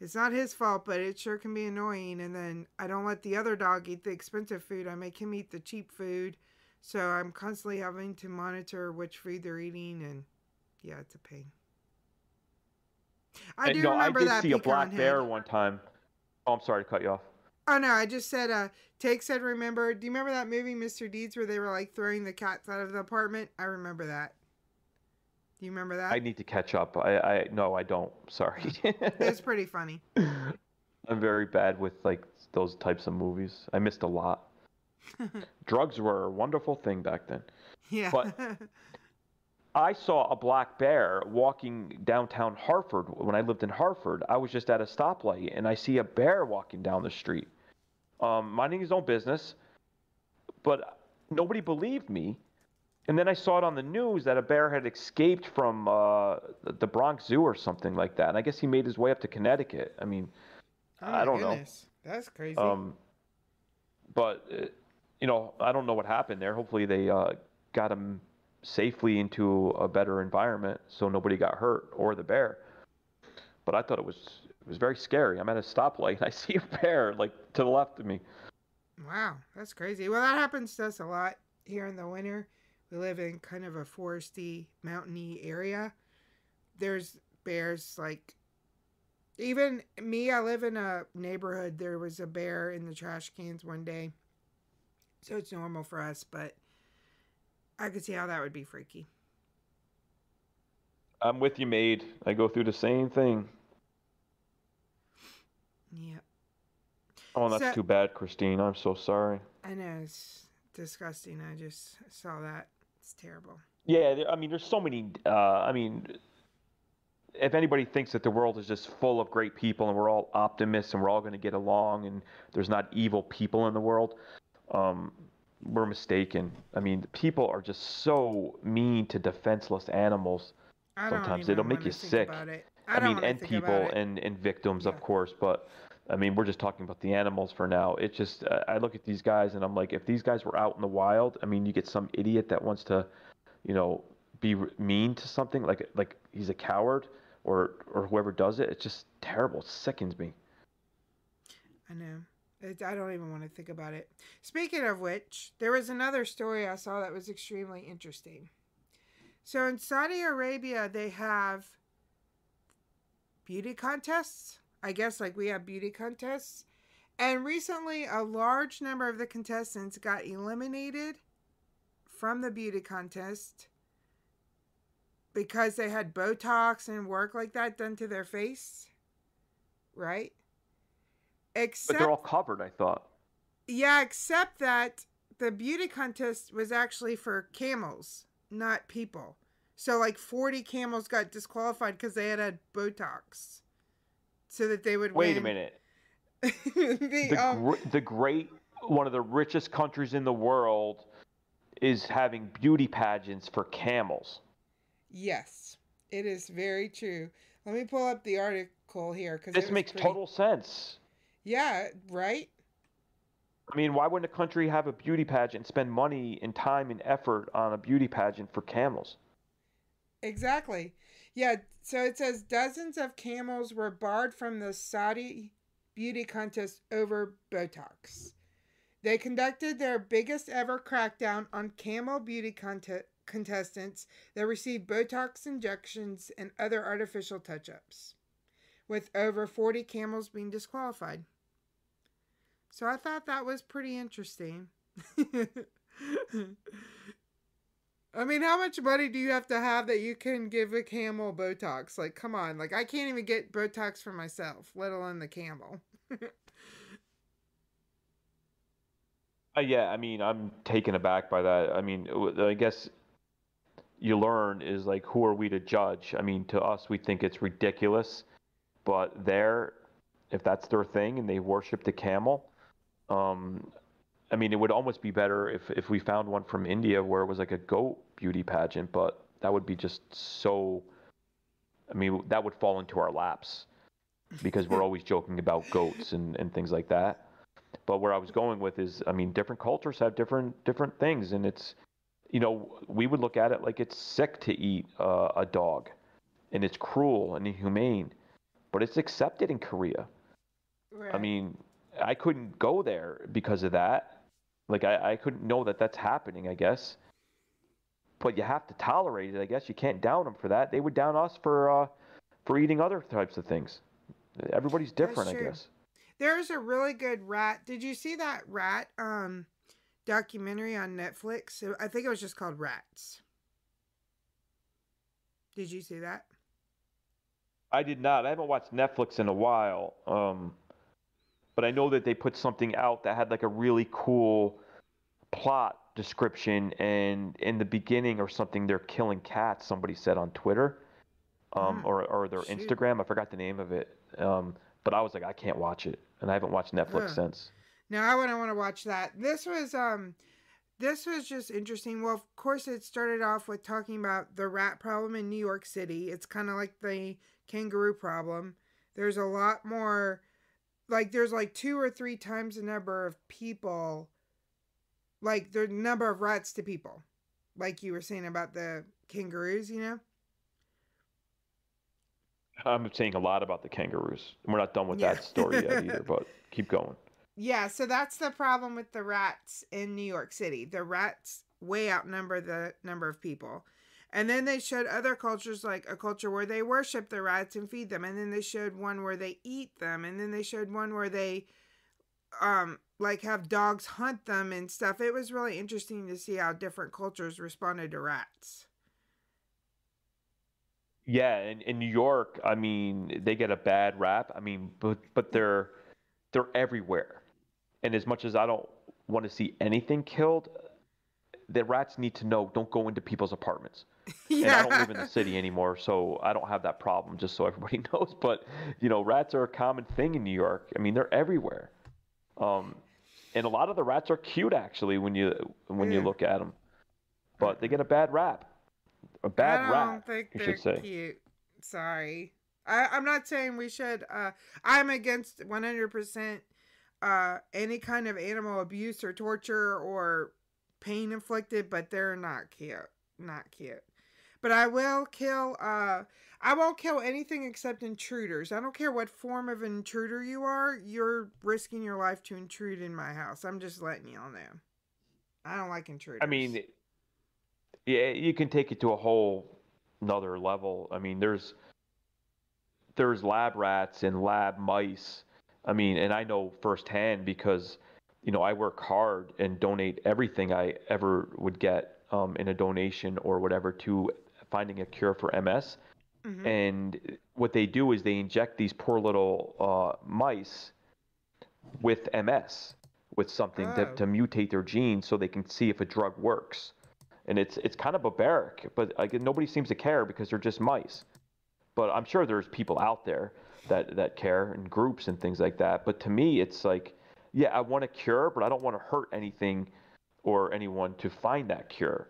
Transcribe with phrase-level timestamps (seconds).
[0.00, 2.20] it's not his fault, but it sure can be annoying.
[2.20, 5.34] And then I don't let the other dog eat the expensive food; I make him
[5.34, 6.36] eat the cheap food,
[6.80, 10.24] so I'm constantly having to monitor which food they're eating, and
[10.82, 11.46] yeah, it's a pain.
[13.56, 15.80] I And, do know, remember I did that see a black bear one time.
[16.46, 17.20] Oh, I'm sorry to cut you off.
[17.68, 18.68] Oh no, I just said uh
[18.98, 21.10] Take said remember do you remember that movie Mr.
[21.10, 23.50] Deeds where they were like throwing the cats out of the apartment?
[23.58, 24.34] I remember that.
[25.60, 26.10] Do you remember that?
[26.10, 26.96] I need to catch up.
[26.96, 28.10] I, I no, I don't.
[28.28, 28.72] Sorry.
[28.82, 30.00] It's pretty funny.
[30.16, 32.22] I'm very bad with like
[32.52, 33.66] those types of movies.
[33.74, 34.48] I missed a lot.
[35.66, 37.42] Drugs were a wonderful thing back then.
[37.90, 38.10] yeah.
[38.10, 38.58] But
[39.74, 44.22] I saw a black bear walking downtown Hartford when I lived in Hartford.
[44.28, 47.48] I was just at a stoplight and I see a bear walking down the street,
[48.20, 49.54] um, minding his own business,
[50.62, 50.98] but
[51.30, 52.36] nobody believed me.
[53.10, 56.36] And then I saw it on the news that a bear had escaped from uh,
[56.78, 58.28] the Bronx Zoo or something like that.
[58.28, 59.96] And I guess he made his way up to Connecticut.
[59.98, 60.28] I mean,
[61.02, 61.86] Oh I don't goodness.
[62.04, 62.56] That's crazy.
[62.56, 62.94] Um,
[64.14, 64.66] but uh,
[65.20, 66.54] you know, I don't know what happened there.
[66.54, 67.32] Hopefully, they uh,
[67.72, 68.20] got him
[68.62, 72.58] safely into a better environment so nobody got hurt or the bear.
[73.64, 75.40] But I thought it was it was very scary.
[75.40, 78.20] I'm at a stoplight and I see a bear like to the left of me.
[79.04, 80.08] Wow, that's crazy.
[80.08, 82.46] Well, that happens to us a lot here in the winter.
[82.90, 85.92] We live in kind of a foresty, mountainy area.
[86.78, 88.34] There's bears like
[89.38, 91.78] even me, I live in a neighborhood.
[91.78, 94.12] There was a bear in the trash cans one day.
[95.22, 96.54] So it's normal for us, but
[97.78, 99.06] I could see how that would be freaky.
[101.22, 102.04] I'm with you, maid.
[102.26, 103.48] I go through the same thing.
[105.92, 106.24] Yep.
[107.34, 108.60] Oh, that's So- too bad, Christine.
[108.60, 109.40] I'm so sorry.
[109.64, 111.40] I know it's disgusting.
[111.40, 112.68] I just saw that.
[113.10, 113.58] It's terrible.
[113.86, 115.06] Yeah, I mean, there's so many.
[115.26, 116.06] Uh, I mean,
[117.34, 120.30] if anybody thinks that the world is just full of great people and we're all
[120.32, 122.22] optimists and we're all going to get along and
[122.52, 124.14] there's not evil people in the world,
[124.72, 125.10] um,
[125.62, 126.52] we're mistaken.
[126.74, 130.52] I mean, people are just so mean to defenseless animals.
[131.08, 132.30] Sometimes it'll make you sick.
[132.30, 135.68] I, I mean, and people and and victims, of course, but
[136.10, 137.94] I mean, we're just talking about the animals for now.
[137.94, 140.56] It just uh, I look at these guys and I'm like, if these guys were
[140.56, 143.06] out in the wild, I mean, you get some idiot that wants to,
[143.64, 144.02] you know,
[144.40, 147.06] be mean to something like like he's a coward
[147.44, 148.68] or or whoever does it.
[148.70, 149.60] It's just terrible.
[149.60, 150.32] It sickens me.
[151.88, 152.16] I know.
[152.62, 154.08] It, I don't even want to think about it.
[154.42, 158.50] Speaking of which, there was another story I saw that was extremely interesting.
[159.44, 161.66] So in Saudi Arabia, they have
[163.44, 164.59] beauty contests.
[164.82, 166.64] I guess like we have beauty contests.
[167.18, 171.16] And recently, a large number of the contestants got eliminated
[172.08, 173.68] from the beauty contest
[175.34, 178.88] because they had Botox and work like that done to their face.
[179.94, 180.32] Right?
[181.54, 182.60] Except But they're all covered.
[182.62, 183.06] I thought.
[183.68, 185.04] yeah, except that
[185.38, 189.36] the beauty contest was actually for camels, not people.
[189.76, 193.60] So like 40 camels got disqualified because they had had Botox,
[194.50, 195.80] so that they would Wait a minute.
[196.42, 198.50] the, the, um, gr- the great
[198.82, 201.04] one of the richest countries in the world
[201.80, 204.40] is having beauty pageants for camels.
[205.10, 205.76] yes,
[206.10, 207.30] it is very true.
[207.64, 210.98] Let me pull up the article here because This makes total sense.
[211.44, 212.48] Yeah, right.
[213.72, 217.00] I mean, why wouldn't a country have a beauty pageant, spend money and time and
[217.04, 219.16] effort on a beauty pageant for camels?
[220.22, 220.92] Exactly.
[221.40, 225.54] Yeah, so it says dozens of camels were barred from the Saudi
[225.94, 228.32] beauty contest over Botox.
[229.02, 236.30] They conducted their biggest ever crackdown on camel beauty conte- contestants that received Botox injections
[236.36, 238.16] and other artificial touch ups,
[238.86, 241.24] with over 40 camels being disqualified.
[242.68, 244.66] So I thought that was pretty interesting.
[248.12, 250.82] I mean, how much money do you have to have that you can give a
[250.82, 251.96] camel Botox?
[251.96, 252.58] Like, come on.
[252.58, 255.80] Like, I can't even get Botox for myself, let alone the camel.
[259.56, 261.70] Uh, yeah, I mean, I'm taken aback by that.
[261.74, 262.08] I mean,
[262.38, 262.88] I guess
[263.98, 266.14] you learn is like, who are we to judge?
[266.16, 268.22] I mean, to us, we think it's ridiculous,
[268.84, 269.72] but there,
[270.30, 272.48] if that's their thing and they worship the camel,
[273.08, 273.72] um,
[274.30, 277.22] I mean, it would almost be better if if we found one from India where
[277.22, 280.82] it was like a goat beauty pageant, but that would be just so.
[281.90, 283.66] I mean, that would fall into our laps
[284.42, 287.26] because we're always joking about goats and, and things like that.
[287.84, 291.32] But where I was going with is, I mean, different cultures have different different things,
[291.32, 291.74] and it's,
[292.30, 295.90] you know, we would look at it like it's sick to eat uh, a dog,
[296.52, 298.12] and it's cruel and inhumane,
[298.70, 300.06] but it's accepted in Korea.
[301.12, 301.56] I mean,
[302.00, 304.19] I couldn't go there because of that.
[304.70, 306.48] Like, I, I couldn't know that that's happening.
[306.48, 306.96] I guess,
[308.18, 309.40] but you have to tolerate it.
[309.40, 310.70] I guess you can't down them for that.
[310.70, 311.86] They would down us for uh,
[312.46, 313.80] for eating other types of things.
[314.52, 315.68] Everybody's different, I guess.
[316.18, 317.66] There's a really good rat.
[317.66, 319.46] Did you see that rat um
[320.06, 321.62] documentary on Netflix?
[321.80, 323.22] I think it was just called Rats.
[325.54, 326.24] Did you see that?
[327.72, 328.26] I did not.
[328.26, 329.94] I haven't watched Netflix in a while.
[330.06, 330.54] Um,
[331.60, 334.58] but I know that they put something out that had like a really cool
[335.30, 339.66] plot description, and in the beginning or something, they're killing cats.
[339.66, 340.78] Somebody said on Twitter,
[341.52, 342.66] um, Mm, or or their shoot.
[342.66, 342.98] Instagram.
[342.98, 343.94] I forgot the name of it.
[344.16, 347.10] Um, but I was like, I can't watch it, and I haven't watched Netflix Ugh.
[347.10, 347.50] since.
[347.90, 349.12] No, I wouldn't want to watch that.
[349.18, 350.14] This was um
[350.78, 352.02] this was just interesting.
[352.02, 355.66] Well, of course it started off with talking about the rat problem in New York
[355.66, 356.08] City.
[356.08, 357.18] It's kind of like the
[357.48, 358.54] kangaroo problem.
[358.96, 360.22] There's a lot more
[360.90, 364.08] like there's like two or three times the number of people
[365.22, 367.02] like the number of rats to people.
[367.58, 369.98] Like you were saying about the kangaroos, you know?
[372.64, 374.34] I'm saying a lot about the kangaroos.
[374.46, 375.14] We're not done with Yeah.
[375.14, 376.96] that story yet either, but keep going.
[377.36, 380.64] Yeah, so that's the problem with the rats in New York City.
[380.66, 383.64] The rats way outnumber the number of people.
[384.12, 387.70] And then they showed other cultures, like a culture where they worship the rats and
[387.70, 388.04] feed them.
[388.04, 390.04] And then they showed one where they eat them.
[390.04, 391.46] And then they showed one where they,
[392.40, 395.00] um, like have dogs hunt them and stuff.
[395.00, 398.66] It was really interesting to see how different cultures responded to rats.
[401.06, 404.30] Yeah, in, in New York, I mean, they get a bad rap.
[404.34, 405.70] I mean, but but they're
[406.32, 407.22] they're everywhere.
[407.82, 408.68] And as much as I don't
[409.08, 410.48] want to see anything killed,
[411.48, 413.86] the rats need to know don't go into people's apartments.
[414.30, 417.18] And I don't live in the city anymore, so I don't have that problem.
[417.18, 418.44] Just so everybody knows, but
[418.80, 420.70] you know, rats are a common thing in New York.
[420.76, 421.70] I mean, they're everywhere.
[422.38, 422.74] Um,
[423.34, 425.34] and a lot of the rats are cute actually when you
[425.66, 426.52] when you look at them,
[427.38, 428.44] but they get a bad rap,
[429.22, 430.80] a bad I don't rap, think you they're should say.
[430.80, 431.18] cute.
[431.60, 432.32] Sorry.
[432.66, 434.04] I, I'm not saying we should.
[434.12, 434.30] Uh,
[434.64, 436.40] I'm against 100%
[437.02, 440.32] uh, any kind of animal abuse or torture or
[440.80, 442.76] pain inflicted, but they're not cute.
[443.18, 443.82] Not cute.
[444.42, 445.56] But I will kill.
[445.60, 446.04] Uh,
[446.42, 448.50] I won't kill anything except intruders.
[448.50, 450.78] I don't care what form of intruder you are.
[450.82, 453.44] You're risking your life to intrude in my house.
[453.44, 454.58] I'm just letting y'all know.
[455.44, 456.20] I don't like intruders.
[456.22, 456.62] I mean,
[457.86, 459.58] yeah, you can take it to a whole
[460.00, 460.88] another level.
[460.90, 461.54] I mean, there's
[462.96, 465.24] there's lab rats and lab mice.
[465.64, 467.78] I mean, and I know firsthand because
[468.22, 472.54] you know I work hard and donate everything I ever would get um, in a
[472.54, 474.10] donation or whatever to
[474.50, 475.78] finding a cure for MS.
[476.24, 476.46] Mhm.
[476.46, 480.72] And what they do is they inject these poor little uh, mice
[481.80, 482.74] with MS,
[483.16, 483.74] with something Oh.
[483.74, 486.72] to, to mutate their genes so they can see if a drug works.
[487.26, 490.60] And it's it's kind of barbaric, but like nobody seems to care because they're just
[490.60, 491.04] mice.
[491.76, 493.32] But I'm sure there's people out there
[493.68, 495.84] that that care and groups and things like that.
[495.84, 496.98] But to me, it's like,
[497.32, 499.68] yeah, I want a cure, but I don't want to hurt anything
[500.24, 502.08] or anyone to find that cure.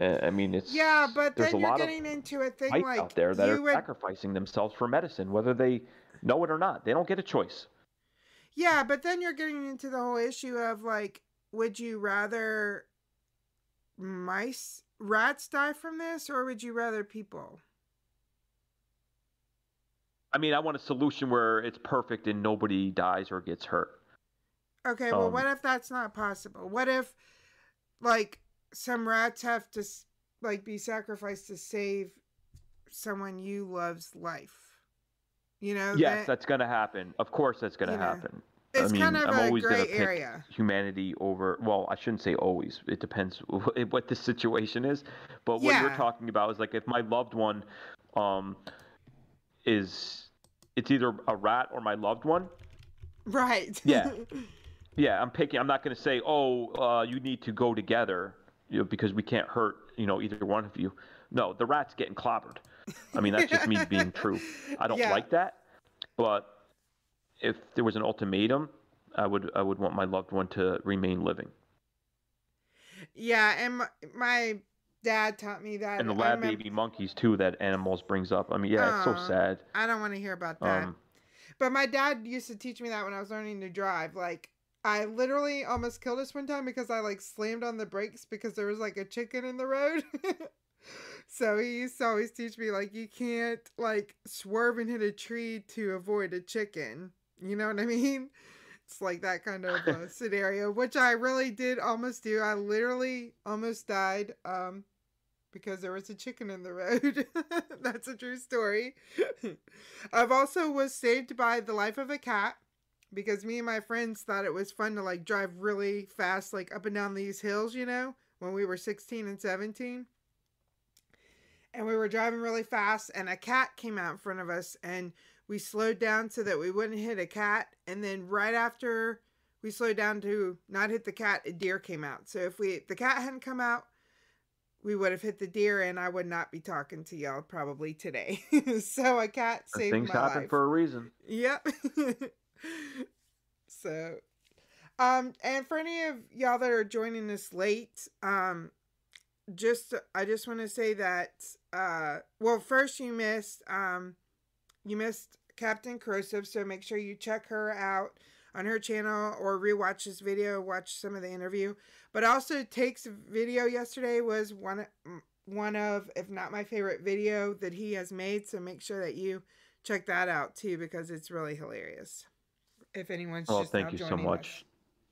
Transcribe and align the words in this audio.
I 0.00 0.30
mean, 0.30 0.54
it's 0.54 0.72
yeah, 0.74 1.06
but 1.14 1.36
there's 1.36 1.52
then 1.52 1.60
you're 1.60 1.72
of 1.72 1.78
getting 1.78 2.06
into 2.06 2.40
a 2.40 2.50
thing 2.50 2.70
like 2.70 2.98
out 2.98 3.14
there 3.14 3.34
that 3.34 3.48
are 3.48 3.60
would 3.60 3.72
sacrificing 3.74 4.32
themselves 4.32 4.74
for 4.74 4.88
medicine, 4.88 5.30
whether 5.30 5.52
they 5.52 5.82
know 6.22 6.42
it 6.44 6.50
or 6.50 6.58
not. 6.58 6.84
They 6.84 6.92
don't 6.92 7.06
get 7.06 7.18
a 7.18 7.22
choice. 7.22 7.66
Yeah, 8.56 8.82
but 8.82 9.02
then 9.02 9.20
you're 9.20 9.34
getting 9.34 9.68
into 9.68 9.90
the 9.90 9.98
whole 9.98 10.16
issue 10.16 10.56
of 10.56 10.82
like, 10.82 11.20
would 11.52 11.78
you 11.78 11.98
rather 11.98 12.86
mice, 13.98 14.84
rats 14.98 15.48
die 15.48 15.74
from 15.74 15.98
this, 15.98 16.30
or 16.30 16.44
would 16.46 16.62
you 16.62 16.72
rather 16.72 17.04
people? 17.04 17.60
I 20.32 20.38
mean, 20.38 20.54
I 20.54 20.60
want 20.60 20.76
a 20.76 20.80
solution 20.80 21.28
where 21.28 21.58
it's 21.58 21.78
perfect 21.82 22.26
and 22.26 22.42
nobody 22.42 22.90
dies 22.90 23.30
or 23.30 23.40
gets 23.40 23.64
hurt. 23.66 23.90
Okay, 24.86 25.10
well, 25.12 25.26
Um, 25.26 25.32
what 25.32 25.46
if 25.46 25.60
that's 25.60 25.90
not 25.90 26.14
possible? 26.14 26.68
What 26.68 26.88
if, 26.88 27.12
like, 28.00 28.38
some 28.72 29.06
rats 29.08 29.42
have 29.42 29.70
to, 29.72 29.84
like, 30.42 30.64
be 30.64 30.78
sacrificed 30.78 31.46
to 31.48 31.56
save 31.56 32.10
someone 32.90 33.42
you 33.42 33.64
love's 33.64 34.14
life? 34.14 34.54
You 35.60 35.74
know? 35.74 35.94
Yes, 35.96 36.18
that- 36.20 36.26
that's 36.26 36.46
going 36.46 36.60
to 36.60 36.66
happen. 36.66 37.14
Of 37.18 37.30
course, 37.32 37.58
that's 37.60 37.76
going 37.76 37.88
to 37.88 37.94
you 37.94 37.98
know, 38.00 38.04
happen. 38.06 38.42
it's 38.74 38.90
I 38.90 38.92
mean, 38.92 39.02
kind 39.02 39.16
of 39.16 39.24
I'm 39.28 39.38
a 39.38 39.42
always 39.42 39.64
gonna 39.64 39.84
pick 39.84 39.98
area. 39.98 40.44
humanity 40.48 41.14
over. 41.20 41.58
Well, 41.62 41.86
I 41.90 41.96
shouldn't 41.96 42.22
say 42.22 42.34
always. 42.36 42.80
It 42.86 43.00
depends 43.00 43.38
wh- 43.50 43.92
what 43.92 44.06
the 44.08 44.14
situation 44.14 44.84
is. 44.84 45.04
But 45.44 45.60
what 45.60 45.80
you're 45.80 45.96
talking 45.96 46.28
about 46.28 46.50
is 46.52 46.58
like 46.58 46.74
if 46.74 46.86
my 46.86 47.00
loved 47.00 47.34
one, 47.34 47.64
um, 48.16 48.56
is 49.66 50.28
it's 50.76 50.90
either 50.90 51.14
a 51.28 51.36
rat 51.36 51.68
or 51.72 51.80
my 51.80 51.94
loved 51.94 52.24
one. 52.24 52.48
Right. 53.26 53.80
Yeah. 53.84 54.10
Yeah, 54.96 55.22
I'm 55.22 55.30
picking. 55.30 55.58
I'm 55.58 55.68
not 55.68 55.82
going 55.84 55.94
to 55.96 56.02
say, 56.02 56.20
oh, 56.26 56.66
uh, 56.74 57.02
you 57.02 57.20
need 57.20 57.40
to 57.42 57.52
go 57.52 57.74
together, 57.74 58.34
you 58.70 58.78
know, 58.78 58.84
because 58.84 59.12
we 59.12 59.22
can't 59.22 59.48
hurt, 59.48 59.76
you 59.96 60.06
know, 60.06 60.22
either 60.22 60.44
one 60.46 60.64
of 60.64 60.76
you. 60.76 60.92
No, 61.30 61.52
the 61.54 61.66
rat's 61.66 61.94
getting 61.94 62.14
clobbered. 62.14 62.58
I 63.16 63.20
mean, 63.20 63.32
that's 63.32 63.50
just 63.50 63.66
me 63.66 63.84
being 63.90 64.12
true. 64.12 64.40
I 64.78 64.88
don't 64.88 64.98
Yeah. 64.98 65.10
like 65.10 65.30
that, 65.30 65.56
but 66.16 66.46
if 67.40 67.56
there 67.74 67.84
was 67.84 67.96
an 67.96 68.02
ultimatum, 68.02 68.70
I 69.16 69.26
would 69.26 69.50
I 69.54 69.62
would 69.62 69.78
want 69.78 69.94
my 69.94 70.04
loved 70.04 70.32
one 70.32 70.48
to 70.48 70.80
remain 70.84 71.22
living. 71.24 71.48
yeah, 73.14 73.54
and 73.58 73.78
my, 73.78 73.88
my 74.14 74.58
dad 75.02 75.38
taught 75.38 75.62
me 75.62 75.76
that. 75.78 76.00
And 76.00 76.08
the 76.08 76.14
lab 76.14 76.40
baby 76.42 76.70
monkeys 76.70 77.14
too 77.14 77.36
that 77.38 77.56
animals 77.60 78.02
brings 78.02 78.32
up. 78.32 78.52
I 78.52 78.58
mean, 78.58 78.72
yeah, 78.72 78.88
it's 78.88 79.02
so 79.04 79.14
sad. 79.14 79.58
I 79.74 79.86
don't 79.86 80.00
want 80.00 80.14
to 80.14 80.20
hear 80.20 80.32
about 80.32 80.60
that. 80.60 80.82
Um, 80.82 80.96
But 81.58 81.72
my 81.72 81.86
dad 81.86 82.26
used 82.26 82.48
to 82.48 82.56
teach 82.56 82.80
me 82.80 82.88
that 82.90 83.04
when 83.04 83.14
I 83.14 83.20
was 83.20 83.30
learning 83.30 83.60
to 83.60 83.68
drive. 83.68 84.14
Like, 84.14 84.50
I 84.84 85.04
literally 85.04 85.64
almost 85.64 86.00
killed 86.00 86.18
us 86.20 86.34
one 86.34 86.46
time 86.46 86.64
because 86.64 86.90
I 86.90 87.00
like 87.00 87.20
slammed 87.20 87.64
on 87.64 87.76
the 87.76 87.86
brakes 87.86 88.24
because 88.28 88.54
there 88.54 88.66
was 88.66 88.78
like 88.78 88.96
a 88.96 89.04
chicken 89.04 89.44
in 89.44 89.56
the 89.56 89.66
road. 89.66 90.04
so 91.26 91.58
he 91.58 91.78
used 91.78 91.98
to 91.98 92.04
always 92.06 92.30
teach 92.30 92.56
me 92.58 92.70
like 92.70 92.94
you 92.94 93.08
can't 93.08 93.60
like 93.78 94.16
swerve 94.26 94.78
and 94.78 94.88
hit 94.88 95.02
a 95.02 95.12
tree 95.12 95.64
to 95.68 95.92
avoid 95.92 96.32
a 96.32 96.40
chicken. 96.40 97.12
You 97.42 97.56
know 97.56 97.68
what 97.68 97.80
I 97.80 97.86
mean? 97.86 98.30
It's 98.86 99.00
like 99.00 99.22
that 99.22 99.44
kind 99.44 99.64
of 99.64 99.86
uh, 99.86 100.08
scenario, 100.10 100.70
which 100.70 100.96
I 100.96 101.12
really 101.12 101.50
did 101.50 101.78
almost 101.78 102.24
do. 102.24 102.40
I 102.40 102.54
literally 102.54 103.34
almost 103.46 103.86
died 103.86 104.34
um 104.44 104.84
because 105.52 105.80
there 105.80 105.92
was 105.92 106.10
a 106.10 106.14
chicken 106.14 106.50
in 106.50 106.62
the 106.62 106.72
road. 106.72 107.26
That's 107.82 108.08
a 108.08 108.16
true 108.16 108.38
story. 108.38 108.94
I've 110.12 110.32
also 110.32 110.70
was 110.70 110.94
saved 110.94 111.36
by 111.36 111.60
the 111.60 111.72
life 111.72 111.98
of 111.98 112.10
a 112.10 112.18
cat 112.18 112.56
because 113.12 113.44
me 113.44 113.58
and 113.58 113.66
my 113.66 113.80
friends 113.80 114.22
thought 114.22 114.44
it 114.44 114.54
was 114.54 114.70
fun 114.70 114.94
to 114.94 115.02
like 115.02 115.24
drive 115.24 115.50
really 115.58 116.06
fast 116.16 116.52
like 116.52 116.74
up 116.74 116.86
and 116.86 116.94
down 116.94 117.14
these 117.14 117.40
hills, 117.40 117.74
you 117.74 117.86
know, 117.86 118.14
when 118.38 118.52
we 118.52 118.64
were 118.64 118.76
16 118.76 119.26
and 119.26 119.40
17. 119.40 120.06
And 121.72 121.86
we 121.86 121.96
were 121.96 122.08
driving 122.08 122.40
really 122.40 122.64
fast 122.64 123.10
and 123.14 123.28
a 123.28 123.36
cat 123.36 123.70
came 123.76 123.98
out 123.98 124.12
in 124.12 124.18
front 124.18 124.40
of 124.40 124.50
us 124.50 124.76
and 124.82 125.12
we 125.46 125.58
slowed 125.58 125.98
down 125.98 126.30
so 126.30 126.42
that 126.42 126.58
we 126.58 126.70
wouldn't 126.70 126.98
hit 126.98 127.18
a 127.18 127.26
cat 127.26 127.68
and 127.86 128.02
then 128.02 128.26
right 128.26 128.54
after 128.54 129.20
we 129.62 129.70
slowed 129.70 129.96
down 129.96 130.20
to 130.22 130.56
not 130.68 130.90
hit 130.90 131.04
the 131.04 131.12
cat, 131.12 131.42
a 131.44 131.52
deer 131.52 131.78
came 131.78 132.02
out. 132.02 132.28
So 132.28 132.38
if 132.38 132.58
we 132.58 132.80
the 132.88 132.96
cat 132.96 133.18
hadn't 133.18 133.40
come 133.40 133.60
out, 133.60 133.84
we 134.82 134.96
would 134.96 135.12
have 135.12 135.22
hit 135.22 135.38
the 135.38 135.46
deer 135.46 135.82
and 135.82 136.00
I 136.00 136.08
would 136.08 136.26
not 136.26 136.50
be 136.50 136.60
talking 136.60 137.04
to 137.04 137.16
y'all 137.16 137.42
probably 137.42 137.94
today. 137.94 138.42
so 138.80 139.20
a 139.20 139.28
cat 139.28 139.64
saved 139.66 139.92
things 139.92 140.08
my 140.08 140.20
happen 140.20 140.42
life. 140.42 140.50
for 140.50 140.64
a 140.64 140.68
reason. 140.68 141.10
Yep. 141.26 141.68
so, 143.68 144.16
um, 144.98 145.32
and 145.42 145.66
for 145.66 145.78
any 145.78 146.04
of 146.04 146.16
y'all 146.30 146.58
that 146.58 146.70
are 146.70 146.84
joining 146.84 147.30
us 147.30 147.52
late, 147.52 148.08
um, 148.22 148.70
just 149.54 149.94
I 150.14 150.24
just 150.24 150.46
want 150.46 150.60
to 150.60 150.68
say 150.68 150.94
that, 150.94 151.32
uh, 151.72 152.18
well, 152.40 152.60
first 152.60 153.00
you 153.00 153.12
missed, 153.12 153.62
um, 153.68 154.16
you 154.84 154.96
missed 154.96 155.36
Captain 155.56 155.98
Kerosive, 155.98 156.46
so 156.46 156.64
make 156.64 156.82
sure 156.82 156.98
you 156.98 157.14
check 157.14 157.48
her 157.48 157.72
out 157.72 158.12
on 158.54 158.66
her 158.66 158.78
channel 158.78 159.34
or 159.40 159.58
rewatch 159.58 160.04
this 160.04 160.20
video, 160.20 160.60
watch 160.60 160.94
some 160.94 161.14
of 161.14 161.22
the 161.22 161.30
interview. 161.30 161.74
But 162.12 162.24
also, 162.24 162.64
Take's 162.64 163.06
video 163.28 163.66
yesterday 163.66 164.20
was 164.20 164.52
one 164.52 164.86
one 165.46 165.76
of, 165.76 166.10
if 166.16 166.28
not 166.28 166.52
my 166.52 166.64
favorite 166.64 167.02
video 167.02 167.54
that 167.54 167.72
he 167.72 167.94
has 167.94 168.12
made. 168.12 168.46
So 168.46 168.60
make 168.60 168.82
sure 168.82 169.04
that 169.04 169.16
you 169.16 169.42
check 169.82 170.06
that 170.06 170.28
out 170.28 170.54
too 170.56 170.78
because 170.78 171.10
it's 171.10 171.30
really 171.30 171.54
hilarious. 171.54 172.24
If 172.94 173.10
anyone's 173.10 173.48
Well, 173.48 173.60
just 173.60 173.72
thank 173.72 173.92
you 173.92 173.98
so 173.98 174.16
much. 174.16 174.46
us. 174.46 174.64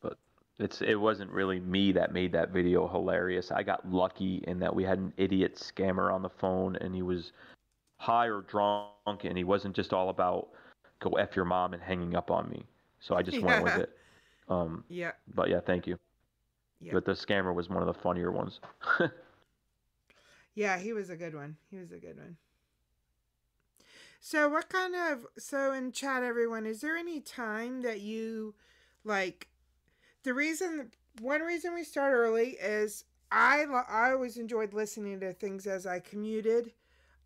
But 0.02 0.18
it's 0.58 0.82
it 0.82 0.94
wasn't 0.96 1.30
really 1.30 1.60
me 1.60 1.92
that 1.92 2.12
made 2.12 2.32
that 2.32 2.50
video 2.50 2.88
hilarious. 2.88 3.50
I 3.50 3.62
got 3.62 3.88
lucky 3.90 4.42
in 4.46 4.58
that 4.60 4.74
we 4.74 4.84
had 4.84 4.98
an 4.98 5.12
idiot 5.16 5.54
scammer 5.56 6.12
on 6.12 6.22
the 6.22 6.30
phone 6.30 6.76
and 6.76 6.94
he 6.94 7.02
was 7.02 7.32
high 7.98 8.26
or 8.26 8.42
drunk 8.42 9.24
and 9.24 9.36
he 9.36 9.44
wasn't 9.44 9.74
just 9.74 9.92
all 9.92 10.08
about 10.10 10.50
go 11.00 11.10
f 11.12 11.36
your 11.36 11.44
mom 11.44 11.74
and 11.74 11.82
hanging 11.82 12.14
up 12.16 12.30
on 12.30 12.48
me. 12.50 12.66
So 13.00 13.14
I 13.14 13.22
just 13.22 13.42
went 13.42 13.60
with 13.60 13.76
it. 13.76 13.96
Um, 14.48 14.84
Yeah. 14.88 15.12
but 15.34 15.48
yeah, 15.48 15.60
thank 15.60 15.86
you. 15.86 15.96
Yeah. 16.80 16.92
But 16.94 17.04
the 17.04 17.12
scammer 17.12 17.54
was 17.54 17.68
one 17.68 17.82
of 17.82 17.86
the 17.86 17.94
funnier 17.94 18.30
ones. 18.32 18.60
Yeah, 20.54 20.78
he 20.78 20.92
was 20.92 21.10
a 21.10 21.16
good 21.16 21.34
one. 21.34 21.56
He 21.70 21.78
was 21.78 21.92
a 21.92 21.98
good 21.98 22.16
one. 22.16 22.36
So, 24.20 24.48
what 24.48 24.68
kind 24.68 24.94
of 24.94 25.26
so 25.38 25.72
in 25.72 25.92
chat, 25.92 26.22
everyone? 26.22 26.66
Is 26.66 26.80
there 26.80 26.96
any 26.96 27.20
time 27.20 27.82
that 27.82 28.00
you 28.00 28.54
like? 29.04 29.48
The 30.24 30.34
reason, 30.34 30.90
one 31.20 31.40
reason 31.42 31.74
we 31.74 31.84
start 31.84 32.12
early 32.12 32.56
is 32.60 33.04
I 33.30 33.64
I 33.88 34.12
always 34.12 34.36
enjoyed 34.36 34.74
listening 34.74 35.20
to 35.20 35.32
things 35.32 35.66
as 35.66 35.86
I 35.86 36.00
commuted. 36.00 36.72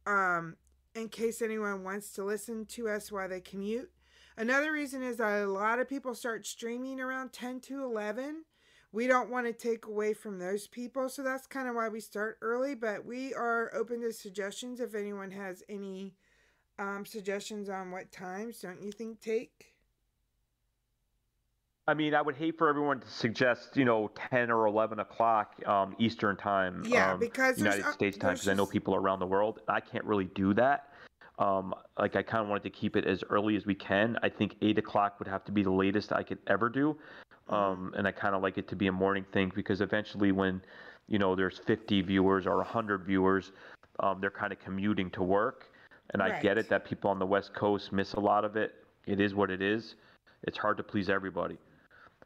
Um, 0.06 0.56
in 0.94 1.09
case 1.09 1.40
anyone 1.40 1.85
wants 1.85 2.12
to 2.14 2.24
listen 2.24 2.66
to 2.66 2.89
us 2.89 3.10
while 3.10 3.28
they 3.28 3.40
commute, 3.40 3.90
Another 4.36 4.73
reason 4.73 5.02
is 5.02 5.19
that 5.19 5.43
a 5.43 5.47
lot 5.47 5.78
of 5.78 5.89
people 5.89 6.14
start 6.14 6.47
streaming 6.47 7.01
around 7.01 7.32
10 7.32 7.60
to 7.60 7.85
11. 7.85 8.44
We 8.90 9.06
don't 9.06 9.31
want 9.31 9.47
to 9.47 9.52
take 9.52 9.86
away 9.86 10.14
from 10.14 10.39
those 10.39 10.66
people, 10.66 11.09
so 11.09 11.23
that's 11.23 11.47
kind 11.47 11.69
of 11.69 11.74
why 11.74 11.89
we 11.89 12.01
start 12.01 12.39
early. 12.40 12.74
But 12.74 13.05
we 13.05 13.35
are 13.35 13.74
open 13.74 14.01
to 14.02 14.12
suggestions 14.12 14.81
if 14.81 14.94
anyone 14.94 15.31
has 15.32 15.62
any 15.69 16.14
um, 16.78 17.05
suggestions 17.07 17.69
on 17.69 17.90
what 17.90 18.11
times. 18.12 18.61
Don't 18.61 18.82
you 18.82 18.93
think, 18.93 19.20
Take? 19.20 19.73
I 21.89 21.94
mean, 21.94 22.15
I 22.15 22.23
would 22.23 22.36
hate 22.36 22.59
for 22.59 22.69
everyone 22.69 23.01
to 23.01 23.09
suggest, 23.09 23.77
you 23.77 23.85
know, 23.85 24.11
10 24.31 24.51
or 24.51 24.66
11 24.66 25.01
o'clock 25.01 25.55
um, 25.66 25.97
Eastern 25.99 26.36
time, 26.36 26.85
Yeah, 26.86 27.15
um, 27.15 27.19
because 27.19 27.59
United 27.59 27.86
States 27.93 28.16
time, 28.16 28.35
because 28.35 28.49
I 28.49 28.55
know 28.55 28.66
people 28.66 28.94
around 28.94 29.19
the 29.19 29.27
world. 29.27 29.61
I 29.66 29.81
can't 29.81 30.05
really 30.05 30.27
do 30.27 30.55
that. 30.55 30.90
Um, 31.40 31.74
like, 31.99 32.15
I 32.15 32.23
kind 32.23 32.44
of 32.44 32.49
wanted 32.49 32.62
to 32.65 32.70
keep 32.70 32.94
it 32.94 33.05
as 33.05 33.24
early 33.31 33.57
as 33.57 33.66
we 33.66 33.74
can. 33.74 34.16
I 34.23 34.28
think 34.28 34.55
8 34.62 34.78
o'clock 34.78 35.19
would 35.19 35.27
have 35.27 35.44
to 35.47 35.53
be 35.53 35.65
the 35.65 35.73
latest 35.73 36.12
I 36.12 36.23
could 36.23 36.39
ever 36.47 36.69
do. 36.69 36.97
Mm-hmm. 37.51 37.55
Um, 37.55 37.94
and 37.97 38.07
I 38.07 38.12
kind 38.12 38.36
of 38.36 38.43
like 38.43 38.59
it 38.59 38.69
to 38.69 38.77
be 38.77 38.86
a 38.86 38.93
morning 38.93 39.24
thing 39.32 39.51
because 39.53 39.81
eventually, 39.81 40.31
when, 40.31 40.62
you 41.09 41.19
know, 41.19 41.35
there's 41.35 41.59
50 41.59 42.03
viewers 42.03 42.47
or 42.47 42.59
100 42.59 43.05
viewers, 43.05 43.51
um, 43.99 44.20
they're 44.20 44.31
kind 44.31 44.53
of 44.53 44.61
commuting 44.61 45.11
to 45.11 45.24
work. 45.24 45.72
And 46.12 46.22
I 46.22 46.40
get 46.40 46.59
it 46.59 46.68
that 46.68 46.84
people 46.84 47.10
on 47.10 47.18
the 47.18 47.26
West 47.26 47.55
Coast 47.55 47.93
miss 47.93 48.12
a 48.14 48.20
lot 48.20 48.44
of 48.44 48.56
it. 48.56 48.74
It 49.06 49.20
is 49.20 49.34
what 49.34 49.51
it 49.51 49.62
is. 49.62 49.94
It's 50.44 50.59
hard 50.59 50.76
to 50.76 50.82
please 50.82 51.09
everybody. 51.09 51.56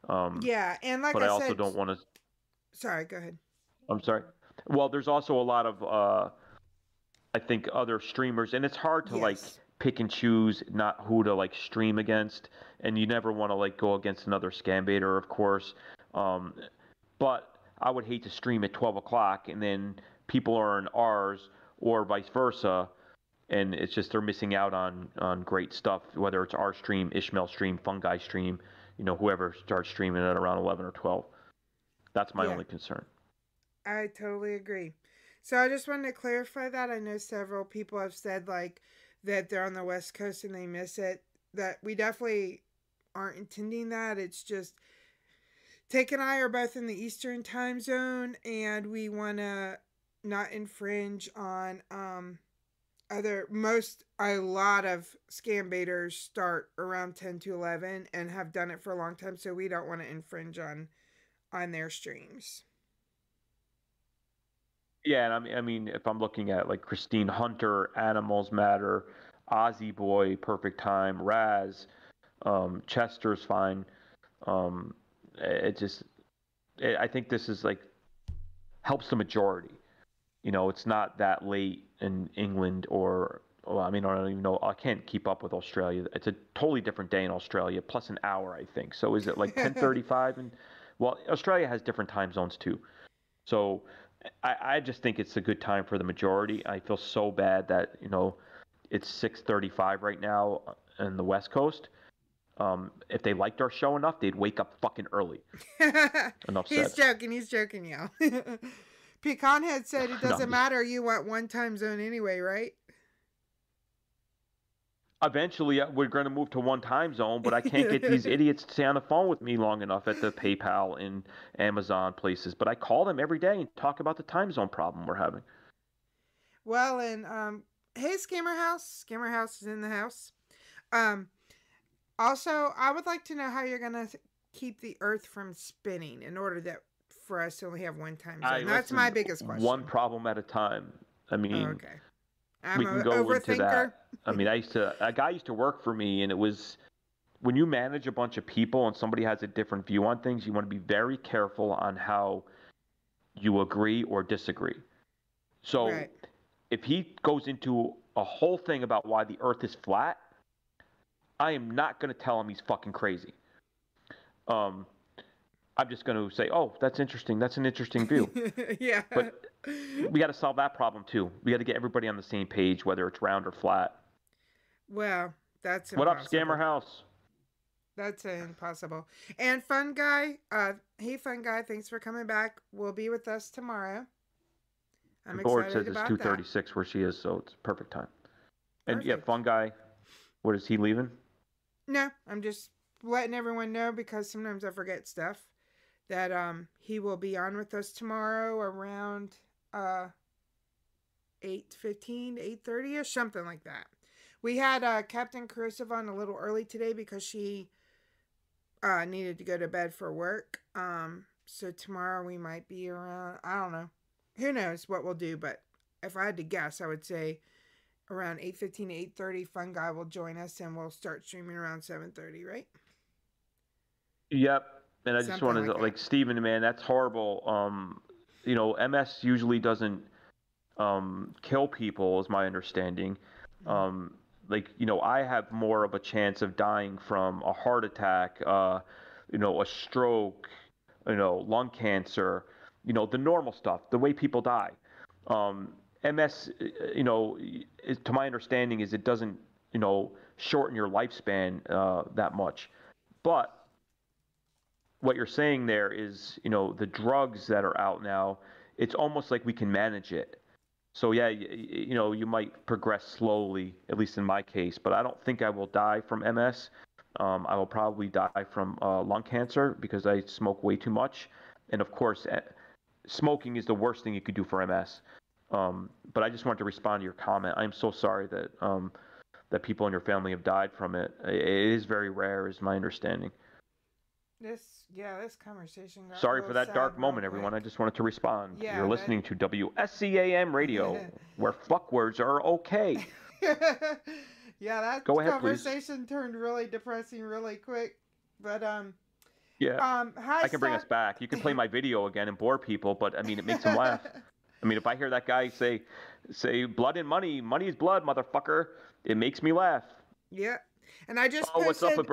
Um, 0.08 0.40
Yeah, 0.42 0.76
and 0.82 1.02
like 1.02 1.12
but 1.12 1.22
I 1.22 1.26
I, 1.26 1.28
also 1.28 1.48
said- 1.48 1.58
don't 1.58 1.76
want 1.76 1.90
to. 1.90 1.96
Sorry, 2.72 3.04
go 3.04 3.16
ahead. 3.16 3.38
I'm 3.88 4.02
sorry. 4.02 4.22
Well, 4.66 4.88
there's 4.88 5.08
also 5.08 5.38
a 5.38 5.42
lot 5.42 5.66
of, 5.66 5.82
uh, 5.82 6.30
I 7.34 7.38
think, 7.38 7.68
other 7.72 8.00
streamers, 8.00 8.54
and 8.54 8.64
it's 8.64 8.76
hard 8.76 9.06
to 9.06 9.16
like 9.16 9.38
pick 9.78 10.00
and 10.00 10.10
choose 10.10 10.62
not 10.70 10.96
who 11.04 11.22
to 11.22 11.34
like 11.34 11.54
stream 11.54 11.98
against, 11.98 12.48
and 12.80 12.98
you 12.98 13.06
never 13.06 13.32
want 13.32 13.50
to 13.50 13.54
like 13.54 13.76
go 13.78 13.94
against 13.94 14.26
another 14.26 14.50
scam 14.50 14.84
baiter, 14.84 15.16
of 15.16 15.28
course. 15.28 15.74
Um, 16.14 16.54
but 17.18 17.56
I 17.80 17.90
would 17.90 18.06
hate 18.06 18.22
to 18.24 18.30
stream 18.30 18.64
at 18.64 18.72
12 18.72 18.96
o'clock 18.96 19.48
and 19.48 19.62
then 19.62 19.96
people 20.26 20.54
are 20.56 20.78
in 20.78 20.88
ours 20.88 21.50
or 21.78 22.04
vice 22.04 22.28
versa, 22.32 22.88
and 23.48 23.74
it's 23.74 23.94
just 23.94 24.12
they're 24.12 24.20
missing 24.20 24.54
out 24.54 24.74
on 24.74 25.08
on 25.18 25.42
great 25.42 25.72
stuff. 25.72 26.02
Whether 26.14 26.42
it's 26.42 26.54
our 26.54 26.74
stream, 26.74 27.10
Ishmael 27.14 27.48
stream, 27.48 27.78
Fungi 27.78 28.18
stream, 28.18 28.58
you 28.98 29.04
know, 29.04 29.16
whoever 29.16 29.54
starts 29.64 29.88
streaming 29.90 30.22
at 30.22 30.36
around 30.36 30.58
11 30.58 30.84
or 30.84 30.92
12. 30.92 31.24
That's 32.14 32.34
my 32.34 32.46
Yeah. 32.46 32.52
only 32.52 32.64
concern. 32.64 33.04
I 33.84 34.08
totally 34.08 34.54
agree. 34.54 34.94
So 35.42 35.58
I 35.58 35.68
just 35.68 35.86
wanted 35.88 36.08
to 36.08 36.12
clarify 36.12 36.68
that. 36.70 36.90
I 36.90 36.98
know 36.98 37.18
several 37.18 37.64
people 37.64 38.00
have 38.00 38.14
said 38.14 38.48
like 38.48 38.80
that 39.24 39.48
they're 39.48 39.64
on 39.64 39.74
the 39.74 39.84
West 39.84 40.14
Coast 40.14 40.44
and 40.44 40.54
they 40.54 40.66
miss 40.66 40.98
it. 40.98 41.22
That 41.54 41.78
we 41.82 41.94
definitely 41.94 42.62
aren't 43.14 43.38
intending 43.38 43.90
that. 43.90 44.18
It's 44.18 44.42
just 44.42 44.74
Take 45.88 46.10
and 46.10 46.22
I 46.22 46.38
are 46.38 46.48
both 46.48 46.76
in 46.76 46.86
the 46.86 47.00
Eastern 47.00 47.42
time 47.44 47.80
zone 47.80 48.36
and 48.44 48.88
we 48.88 49.08
want 49.08 49.38
to 49.38 49.78
not 50.24 50.50
infringe 50.50 51.30
on 51.36 51.82
um 51.92 52.38
other 53.10 53.46
most 53.50 54.04
a 54.20 54.36
lot 54.38 54.84
of 54.84 55.06
scam 55.30 55.70
baiters 55.70 56.16
start 56.16 56.70
around 56.78 57.14
10 57.14 57.38
to 57.40 57.54
11 57.54 58.08
and 58.12 58.30
have 58.30 58.52
done 58.52 58.70
it 58.70 58.82
for 58.82 58.92
a 58.92 58.96
long 58.96 59.14
time 59.14 59.36
so 59.36 59.54
we 59.54 59.68
don't 59.68 59.86
want 59.88 60.00
to 60.00 60.10
infringe 60.10 60.58
on 60.58 60.88
on 61.52 61.70
their 61.70 61.88
streams. 61.90 62.64
Yeah, 65.04 65.26
and 65.26 65.34
I 65.34 65.38
mean, 65.38 65.54
I 65.54 65.60
mean, 65.60 65.88
if 65.88 66.06
I'm 66.06 66.18
looking 66.18 66.50
at 66.50 66.68
like 66.68 66.82
Christine 66.82 67.28
Hunter, 67.28 67.90
Animals 67.96 68.50
Matter, 68.50 69.04
Ozzy 69.52 69.94
Boy, 69.94 70.34
Perfect 70.34 70.80
Time, 70.80 71.22
Raz, 71.22 71.86
um, 72.44 72.82
Chester's 72.88 73.44
fine. 73.44 73.84
Um, 74.48 74.94
it 75.38 75.78
just, 75.78 76.02
it, 76.78 76.96
I 76.98 77.06
think 77.06 77.28
this 77.28 77.48
is 77.48 77.62
like 77.62 77.78
helps 78.82 79.08
the 79.08 79.16
majority. 79.16 79.75
You 80.46 80.52
know, 80.52 80.68
it's 80.68 80.86
not 80.86 81.18
that 81.18 81.44
late 81.44 81.82
in 82.00 82.30
England 82.36 82.86
or, 82.88 83.42
well, 83.64 83.80
I 83.80 83.90
mean, 83.90 84.04
I 84.04 84.14
don't 84.14 84.30
even 84.30 84.42
know. 84.42 84.60
I 84.62 84.74
can't 84.74 85.04
keep 85.04 85.26
up 85.26 85.42
with 85.42 85.52
Australia. 85.52 86.06
It's 86.14 86.28
a 86.28 86.34
totally 86.54 86.80
different 86.80 87.10
day 87.10 87.24
in 87.24 87.32
Australia, 87.32 87.82
plus 87.82 88.10
an 88.10 88.18
hour, 88.22 88.54
I 88.54 88.64
think. 88.72 88.94
So 88.94 89.16
is 89.16 89.26
it 89.26 89.36
like 89.38 89.56
10:35? 89.56 90.36
And 90.38 90.52
well, 91.00 91.18
Australia 91.28 91.66
has 91.66 91.82
different 91.82 92.08
time 92.08 92.32
zones 92.32 92.56
too. 92.56 92.78
So 93.44 93.82
I, 94.44 94.54
I 94.62 94.78
just 94.78 95.02
think 95.02 95.18
it's 95.18 95.36
a 95.36 95.40
good 95.40 95.60
time 95.60 95.84
for 95.84 95.98
the 95.98 96.04
majority. 96.04 96.64
I 96.64 96.78
feel 96.78 96.96
so 96.96 97.32
bad 97.32 97.66
that 97.66 97.96
you 98.00 98.08
know 98.08 98.36
it's 98.92 99.10
6:35 99.10 100.02
right 100.02 100.20
now 100.20 100.62
in 101.00 101.16
the 101.16 101.24
West 101.24 101.50
Coast. 101.50 101.88
Um, 102.58 102.92
if 103.10 103.20
they 103.20 103.34
liked 103.34 103.60
our 103.60 103.70
show 103.72 103.96
enough, 103.96 104.20
they'd 104.20 104.36
wake 104.36 104.60
up 104.60 104.76
fucking 104.80 105.08
early. 105.12 105.40
Enough 106.48 106.68
He's 106.68 106.92
said. 106.92 106.96
joking. 106.96 107.32
He's 107.32 107.48
joking, 107.48 107.84
y'all. 107.84 108.10
Pecan 109.20 109.62
had 109.62 109.86
said 109.86 110.10
it 110.10 110.20
doesn't 110.22 110.50
matter. 110.50 110.82
You 110.82 111.02
want 111.02 111.26
one 111.26 111.48
time 111.48 111.76
zone 111.76 112.00
anyway, 112.00 112.38
right? 112.38 112.72
Eventually, 115.22 115.80
uh, 115.80 115.90
we're 115.90 116.08
going 116.08 116.24
to 116.24 116.30
move 116.30 116.50
to 116.50 116.60
one 116.60 116.80
time 116.80 117.14
zone, 117.14 117.40
but 117.40 117.54
I 117.54 117.62
can't 117.62 117.90
get 117.90 118.02
these 118.02 118.26
idiots 118.26 118.64
to 118.64 118.72
stay 118.72 118.84
on 118.84 118.96
the 118.96 119.00
phone 119.00 119.28
with 119.28 119.40
me 119.40 119.56
long 119.56 119.80
enough 119.80 120.08
at 120.08 120.20
the 120.20 120.30
PayPal 120.30 121.00
and 121.00 121.22
Amazon 121.58 122.12
places. 122.12 122.54
But 122.54 122.68
I 122.68 122.74
call 122.74 123.04
them 123.04 123.18
every 123.18 123.38
day 123.38 123.58
and 123.58 123.68
talk 123.76 124.00
about 124.00 124.18
the 124.18 124.22
time 124.24 124.52
zone 124.52 124.68
problem 124.68 125.06
we're 125.06 125.14
having. 125.14 125.40
Well, 126.66 127.00
and 127.00 127.24
um, 127.24 127.62
hey, 127.94 128.16
Scammer 128.16 128.56
House. 128.56 129.04
Scammer 129.08 129.30
House 129.30 129.62
is 129.62 129.68
in 129.68 129.80
the 129.80 129.88
house. 129.88 130.32
Um, 130.92 131.28
also, 132.18 132.74
I 132.76 132.92
would 132.92 133.06
like 133.06 133.24
to 133.26 133.34
know 133.34 133.50
how 133.50 133.64
you're 133.64 133.78
gonna 133.78 134.08
keep 134.52 134.80
the 134.80 134.96
Earth 135.00 135.26
from 135.26 135.54
spinning 135.54 136.22
in 136.22 136.36
order 136.36 136.60
that 136.62 136.78
for 137.26 137.42
us 137.42 137.56
to 137.58 137.66
only 137.66 137.82
have 137.82 137.96
one 137.96 138.16
time 138.16 138.40
zone. 138.40 138.50
I- 138.50 138.64
That's 138.64 138.92
my 138.92 139.10
biggest 139.10 139.44
question. 139.44 139.64
One 139.64 139.84
problem 139.84 140.26
at 140.26 140.38
a 140.38 140.42
time. 140.42 140.92
I 141.30 141.36
mean, 141.36 141.66
okay. 141.66 141.88
I'm 142.62 142.78
we 142.78 142.84
can 142.84 143.02
go 143.02 143.30
into 143.32 143.56
that. 143.56 144.08
I 144.24 144.32
mean, 144.32 144.48
I 144.48 144.54
used 144.54 144.72
to 144.72 144.94
a 145.04 145.12
guy 145.12 145.30
used 145.30 145.46
to 145.46 145.54
work 145.54 145.82
for 145.82 145.92
me, 145.94 146.22
and 146.22 146.30
it 146.32 146.38
was 146.38 146.78
when 147.40 147.54
you 147.56 147.66
manage 147.66 148.06
a 148.06 148.12
bunch 148.12 148.38
of 148.38 148.46
people 148.46 148.86
and 148.88 148.96
somebody 148.96 149.22
has 149.24 149.42
a 149.42 149.46
different 149.46 149.86
view 149.86 150.06
on 150.06 150.20
things, 150.20 150.46
you 150.46 150.52
want 150.52 150.64
to 150.64 150.70
be 150.74 150.78
very 150.78 151.16
careful 151.18 151.72
on 151.72 151.96
how 151.96 152.42
you 153.34 153.60
agree 153.60 154.02
or 154.04 154.22
disagree. 154.22 154.80
So 155.62 155.90
Right. 155.90 156.10
if 156.70 156.82
he 156.82 157.14
goes 157.22 157.46
into 157.48 157.94
a 158.16 158.24
whole 158.24 158.56
thing 158.56 158.82
about 158.82 159.04
why 159.04 159.24
the 159.24 159.36
Earth 159.40 159.62
is 159.64 159.74
flat, 159.74 160.18
I 161.38 161.50
am 161.52 161.70
not 161.70 162.00
going 162.00 162.12
to 162.12 162.18
tell 162.18 162.40
him 162.40 162.48
he's 162.48 162.62
fucking 162.62 162.92
crazy. 162.92 163.34
Um, 164.48 164.86
I'm 165.78 165.88
just 165.90 166.04
going 166.04 166.16
to 166.16 166.34
say, 166.34 166.48
"Oh, 166.52 166.74
that's 166.80 167.00
interesting. 167.00 167.38
That's 167.38 167.56
an 167.58 167.66
interesting 167.66 168.06
view." 168.06 168.30
yeah. 168.80 169.02
But 169.12 169.44
we 170.10 170.18
got 170.18 170.28
to 170.28 170.34
solve 170.34 170.56
that 170.56 170.74
problem 170.74 171.04
too. 171.06 171.30
We 171.44 171.52
got 171.52 171.58
to 171.58 171.64
get 171.64 171.76
everybody 171.76 172.08
on 172.08 172.16
the 172.16 172.22
same 172.22 172.46
page, 172.46 172.84
whether 172.86 173.06
it's 173.08 173.20
round 173.20 173.46
or 173.46 173.52
flat. 173.52 173.94
Well, 174.88 175.34
that's 175.62 175.92
What 175.92 176.08
up, 176.08 176.18
impossible. 176.18 176.38
Scammer 176.38 176.58
House? 176.58 177.02
That's 177.96 178.24
impossible. 178.24 179.06
And 179.38 179.62
fun 179.64 179.94
guy, 179.94 180.38
uh, 180.52 180.72
hey 180.98 181.16
fun 181.16 181.42
guy, 181.42 181.62
thanks 181.62 181.88
for 181.88 181.98
coming 181.98 182.26
back. 182.26 182.60
We'll 182.72 182.92
be 182.92 183.08
with 183.08 183.26
us 183.26 183.48
tomorrow. 183.50 184.06
I'm 185.26 185.38
Board 185.38 185.66
excited 185.66 185.86
says 185.86 185.96
it's 185.96 186.08
two 186.08 186.16
that. 186.18 186.22
thirty-six 186.22 186.76
where 186.76 186.84
she 186.84 187.02
is, 187.02 187.18
so 187.18 187.38
it's 187.38 187.56
perfect 187.62 187.90
time. 187.90 188.06
And 188.86 189.02
yeah, 189.02 189.14
Perfect. 189.14 189.26
fun 189.26 189.42
guy. 189.42 189.72
What 190.42 190.54
is 190.54 190.66
he 190.66 190.76
leaving? 190.76 191.10
No, 191.88 192.10
I'm 192.30 192.42
just 192.42 192.70
letting 193.02 193.34
everyone 193.34 193.72
know 193.72 193.90
because 193.92 194.30
sometimes 194.30 194.64
I 194.64 194.70
forget 194.70 195.08
stuff. 195.08 195.38
That 196.08 196.32
um 196.32 196.68
he 196.78 197.00
will 197.00 197.16
be 197.16 197.36
on 197.36 197.56
with 197.56 197.74
us 197.74 197.92
tomorrow 197.92 198.58
around 198.58 199.36
uh 199.72 200.08
8:15, 201.42 202.38
8:30 202.38 203.00
ish, 203.00 203.12
something 203.12 203.44
like 203.44 203.64
that. 203.64 203.86
We 204.42 204.56
had 204.56 204.84
uh 204.84 205.02
Captain 205.02 205.48
Kerosive 205.48 205.90
on 205.90 206.08
a 206.08 206.16
little 206.16 206.36
early 206.36 206.64
today 206.64 206.92
because 206.92 207.22
she 207.22 207.68
uh 208.82 209.04
needed 209.04 209.38
to 209.38 209.44
go 209.44 209.58
to 209.58 209.68
bed 209.68 209.94
for 209.94 210.12
work. 210.12 210.60
Um 210.74 211.24
so 211.44 211.70
tomorrow 211.70 212.24
we 212.24 212.38
might 212.38 212.68
be 212.68 212.88
around 212.88 213.38
I 213.42 213.60
don't 213.60 213.72
know. 213.72 213.90
Who 214.36 214.52
knows 214.52 214.88
what 214.88 215.04
we'll 215.04 215.14
do, 215.14 215.36
but 215.36 215.62
if 216.02 216.16
I 216.16 216.26
had 216.26 216.36
to 216.36 216.42
guess, 216.42 216.80
I 216.80 216.86
would 216.86 217.04
say 217.04 217.40
around 218.10 218.38
8.15 218.38 219.16
to 219.16 219.22
8.30 219.22 219.48
fun 219.48 219.72
guy 219.72 219.90
will 219.90 220.04
join 220.04 220.36
us 220.36 220.60
and 220.60 220.76
we'll 220.76 220.90
start 220.90 221.26
streaming 221.26 221.56
around 221.56 221.82
7.30 221.82 222.46
right 222.46 222.66
Yep. 224.30 224.75
And 225.06 225.16
I 225.16 225.22
just 225.22 225.42
want 225.42 225.64
to 225.64 225.72
like 225.72 225.80
like. 225.80 225.98
Steven, 225.98 226.40
man, 226.42 226.60
that's 226.60 226.82
horrible. 226.82 227.42
Um, 227.46 228.00
you 228.44 228.54
know, 228.54 228.76
MS 228.88 229.18
usually 229.22 229.58
doesn't 229.58 230.02
um 230.78 231.34
kill 231.42 231.68
people, 231.68 232.20
is 232.20 232.28
my 232.28 232.46
understanding. 232.46 233.16
Mm-hmm. 233.64 233.70
Um, 233.70 234.14
like 234.48 234.70
you 234.78 234.86
know, 234.86 235.00
I 235.00 235.22
have 235.22 235.50
more 235.52 235.84
of 235.84 235.94
a 235.94 235.98
chance 235.98 236.42
of 236.42 236.56
dying 236.56 236.98
from 237.08 237.42
a 237.42 237.52
heart 237.52 237.84
attack, 237.84 238.42
uh, 238.46 238.80
you 239.32 239.38
know, 239.38 239.62
a 239.62 239.66
stroke, 239.66 240.48
you 241.06 241.16
know, 241.16 241.44
lung 241.46 241.70
cancer, 241.70 242.44
you 242.84 242.92
know, 242.92 243.06
the 243.06 243.18
normal 243.18 243.52
stuff, 243.52 243.82
the 243.90 243.98
way 243.98 244.12
people 244.12 244.40
die. 244.40 244.70
Um, 245.28 245.72
MS, 246.04 246.50
you 246.94 247.04
know, 247.04 247.38
is, 247.82 247.98
to 248.04 248.12
my 248.12 248.26
understanding, 248.26 248.80
is 248.80 248.92
it 248.92 249.04
doesn't, 249.04 249.36
you 249.72 249.80
know, 249.80 250.12
shorten 250.36 250.76
your 250.76 250.88
lifespan 250.88 251.60
uh, 251.70 252.04
that 252.14 252.34
much. 252.34 252.70
But 253.22 253.55
what 255.00 255.16
you're 255.16 255.26
saying 255.26 255.66
there 255.66 255.90
is, 255.90 256.38
you 256.42 256.50
know, 256.50 256.72
the 256.72 256.86
drugs 256.86 257.46
that 257.46 257.64
are 257.64 257.78
out 257.80 258.02
now, 258.02 258.38
it's 258.78 258.94
almost 258.94 259.30
like 259.30 259.44
we 259.44 259.52
can 259.52 259.70
manage 259.70 260.12
it. 260.12 260.40
So 260.94 261.12
yeah, 261.12 261.28
you, 261.28 261.46
you 261.50 261.94
know, 261.94 262.12
you 262.12 262.26
might 262.26 262.64
progress 262.66 263.04
slowly, 263.04 263.74
at 263.90 263.98
least 263.98 264.16
in 264.16 264.24
my 264.24 264.42
case, 264.42 264.78
but 264.78 264.92
I 264.92 265.02
don't 265.02 265.22
think 265.24 265.42
I 265.42 265.50
will 265.50 265.66
die 265.66 266.00
from 266.00 266.20
MS. 266.20 266.70
Um, 267.20 267.46
I 267.48 267.56
will 267.56 267.66
probably 267.66 268.08
die 268.08 268.44
from 268.50 268.78
uh, 268.82 269.02
lung 269.02 269.22
cancer 269.22 269.76
because 269.80 270.06
I 270.06 270.22
smoke 270.22 270.62
way 270.62 270.76
too 270.76 270.90
much, 270.90 271.28
and 271.70 271.80
of 271.80 271.90
course, 271.90 272.26
eh, 272.30 272.40
smoking 273.06 273.56
is 273.56 273.64
the 273.64 273.74
worst 273.74 274.04
thing 274.04 274.14
you 274.14 274.20
could 274.20 274.34
do 274.34 274.44
for 274.44 274.66
MS. 274.66 275.00
Um, 275.50 275.90
but 276.12 276.22
I 276.22 276.28
just 276.28 276.44
wanted 276.44 276.58
to 276.58 276.64
respond 276.64 277.00
to 277.00 277.04
your 277.04 277.14
comment. 277.14 277.54
I'm 277.56 277.72
so 277.72 277.90
sorry 277.90 278.26
that 278.28 278.50
um, 278.60 278.90
that 279.50 279.62
people 279.62 279.86
in 279.86 279.92
your 279.92 280.00
family 280.00 280.30
have 280.32 280.44
died 280.44 280.70
from 280.76 280.94
it. 280.94 281.12
It 281.24 281.46
is 281.46 281.84
very 281.84 282.10
rare, 282.10 282.48
is 282.48 282.60
my 282.60 282.74
understanding. 282.74 283.30
This, 284.40 284.60
yeah, 284.94 285.18
this 285.20 285.34
conversation. 285.34 286.02
Got 286.10 286.20
Sorry 286.20 286.42
for 286.42 286.52
that 286.52 286.74
dark 286.74 286.98
moment, 286.98 287.20
quick. 287.22 287.24
everyone. 287.26 287.54
I 287.54 287.58
just 287.58 287.78
wanted 287.78 287.94
to 287.94 288.02
respond. 288.02 288.58
Yeah, 288.60 288.76
You're 288.76 288.84
that- 288.84 288.90
listening 288.90 289.22
to 289.22 289.34
WSCAM 289.34 290.52
Radio, 290.52 291.00
where 291.36 291.52
fuck 291.52 291.90
words 291.90 292.20
are 292.20 292.42
okay. 292.44 293.06
yeah, 293.42 294.80
that 294.80 295.04
Go 295.04 295.20
ahead, 295.20 295.40
please. 295.40 295.62
conversation 295.62 296.06
turned 296.06 296.34
really 296.34 296.66
depressing 296.66 297.22
really 297.22 297.56
quick. 297.56 297.96
But 298.40 298.62
um, 298.62 298.92
Yeah. 299.58 299.76
um, 299.76 300.12
I 300.18 300.48
can 300.48 300.60
bring 300.60 300.74
us 300.74 300.84
back. 300.84 301.20
You 301.22 301.28
can 301.28 301.40
play 301.40 301.54
my 301.54 301.66
video 301.66 302.06
again 302.06 302.28
and 302.28 302.36
bore 302.36 302.58
people, 302.58 302.94
but 302.94 303.18
I 303.18 303.22
mean, 303.22 303.38
it 303.38 303.46
makes 303.46 303.64
them 303.64 303.74
laugh. 303.78 304.00
I 304.62 304.66
mean, 304.66 304.76
if 304.76 304.86
I 304.86 304.96
hear 304.96 305.08
that 305.10 305.26
guy 305.26 305.48
say, 305.48 305.82
say 306.30 306.66
blood 306.66 306.98
and 306.98 307.08
money, 307.08 307.40
money 307.40 307.68
is 307.68 307.74
blood, 307.74 308.04
motherfucker, 308.04 308.66
it 309.04 309.16
makes 309.16 309.42
me 309.42 309.52
laugh. 309.52 309.84
Yeah, 310.30 310.56
and 311.08 311.18
I 311.18 311.28
just 311.28 311.50
Oh, 311.54 311.60
what's 311.64 311.82
up, 311.82 311.94
posted- 311.94 312.06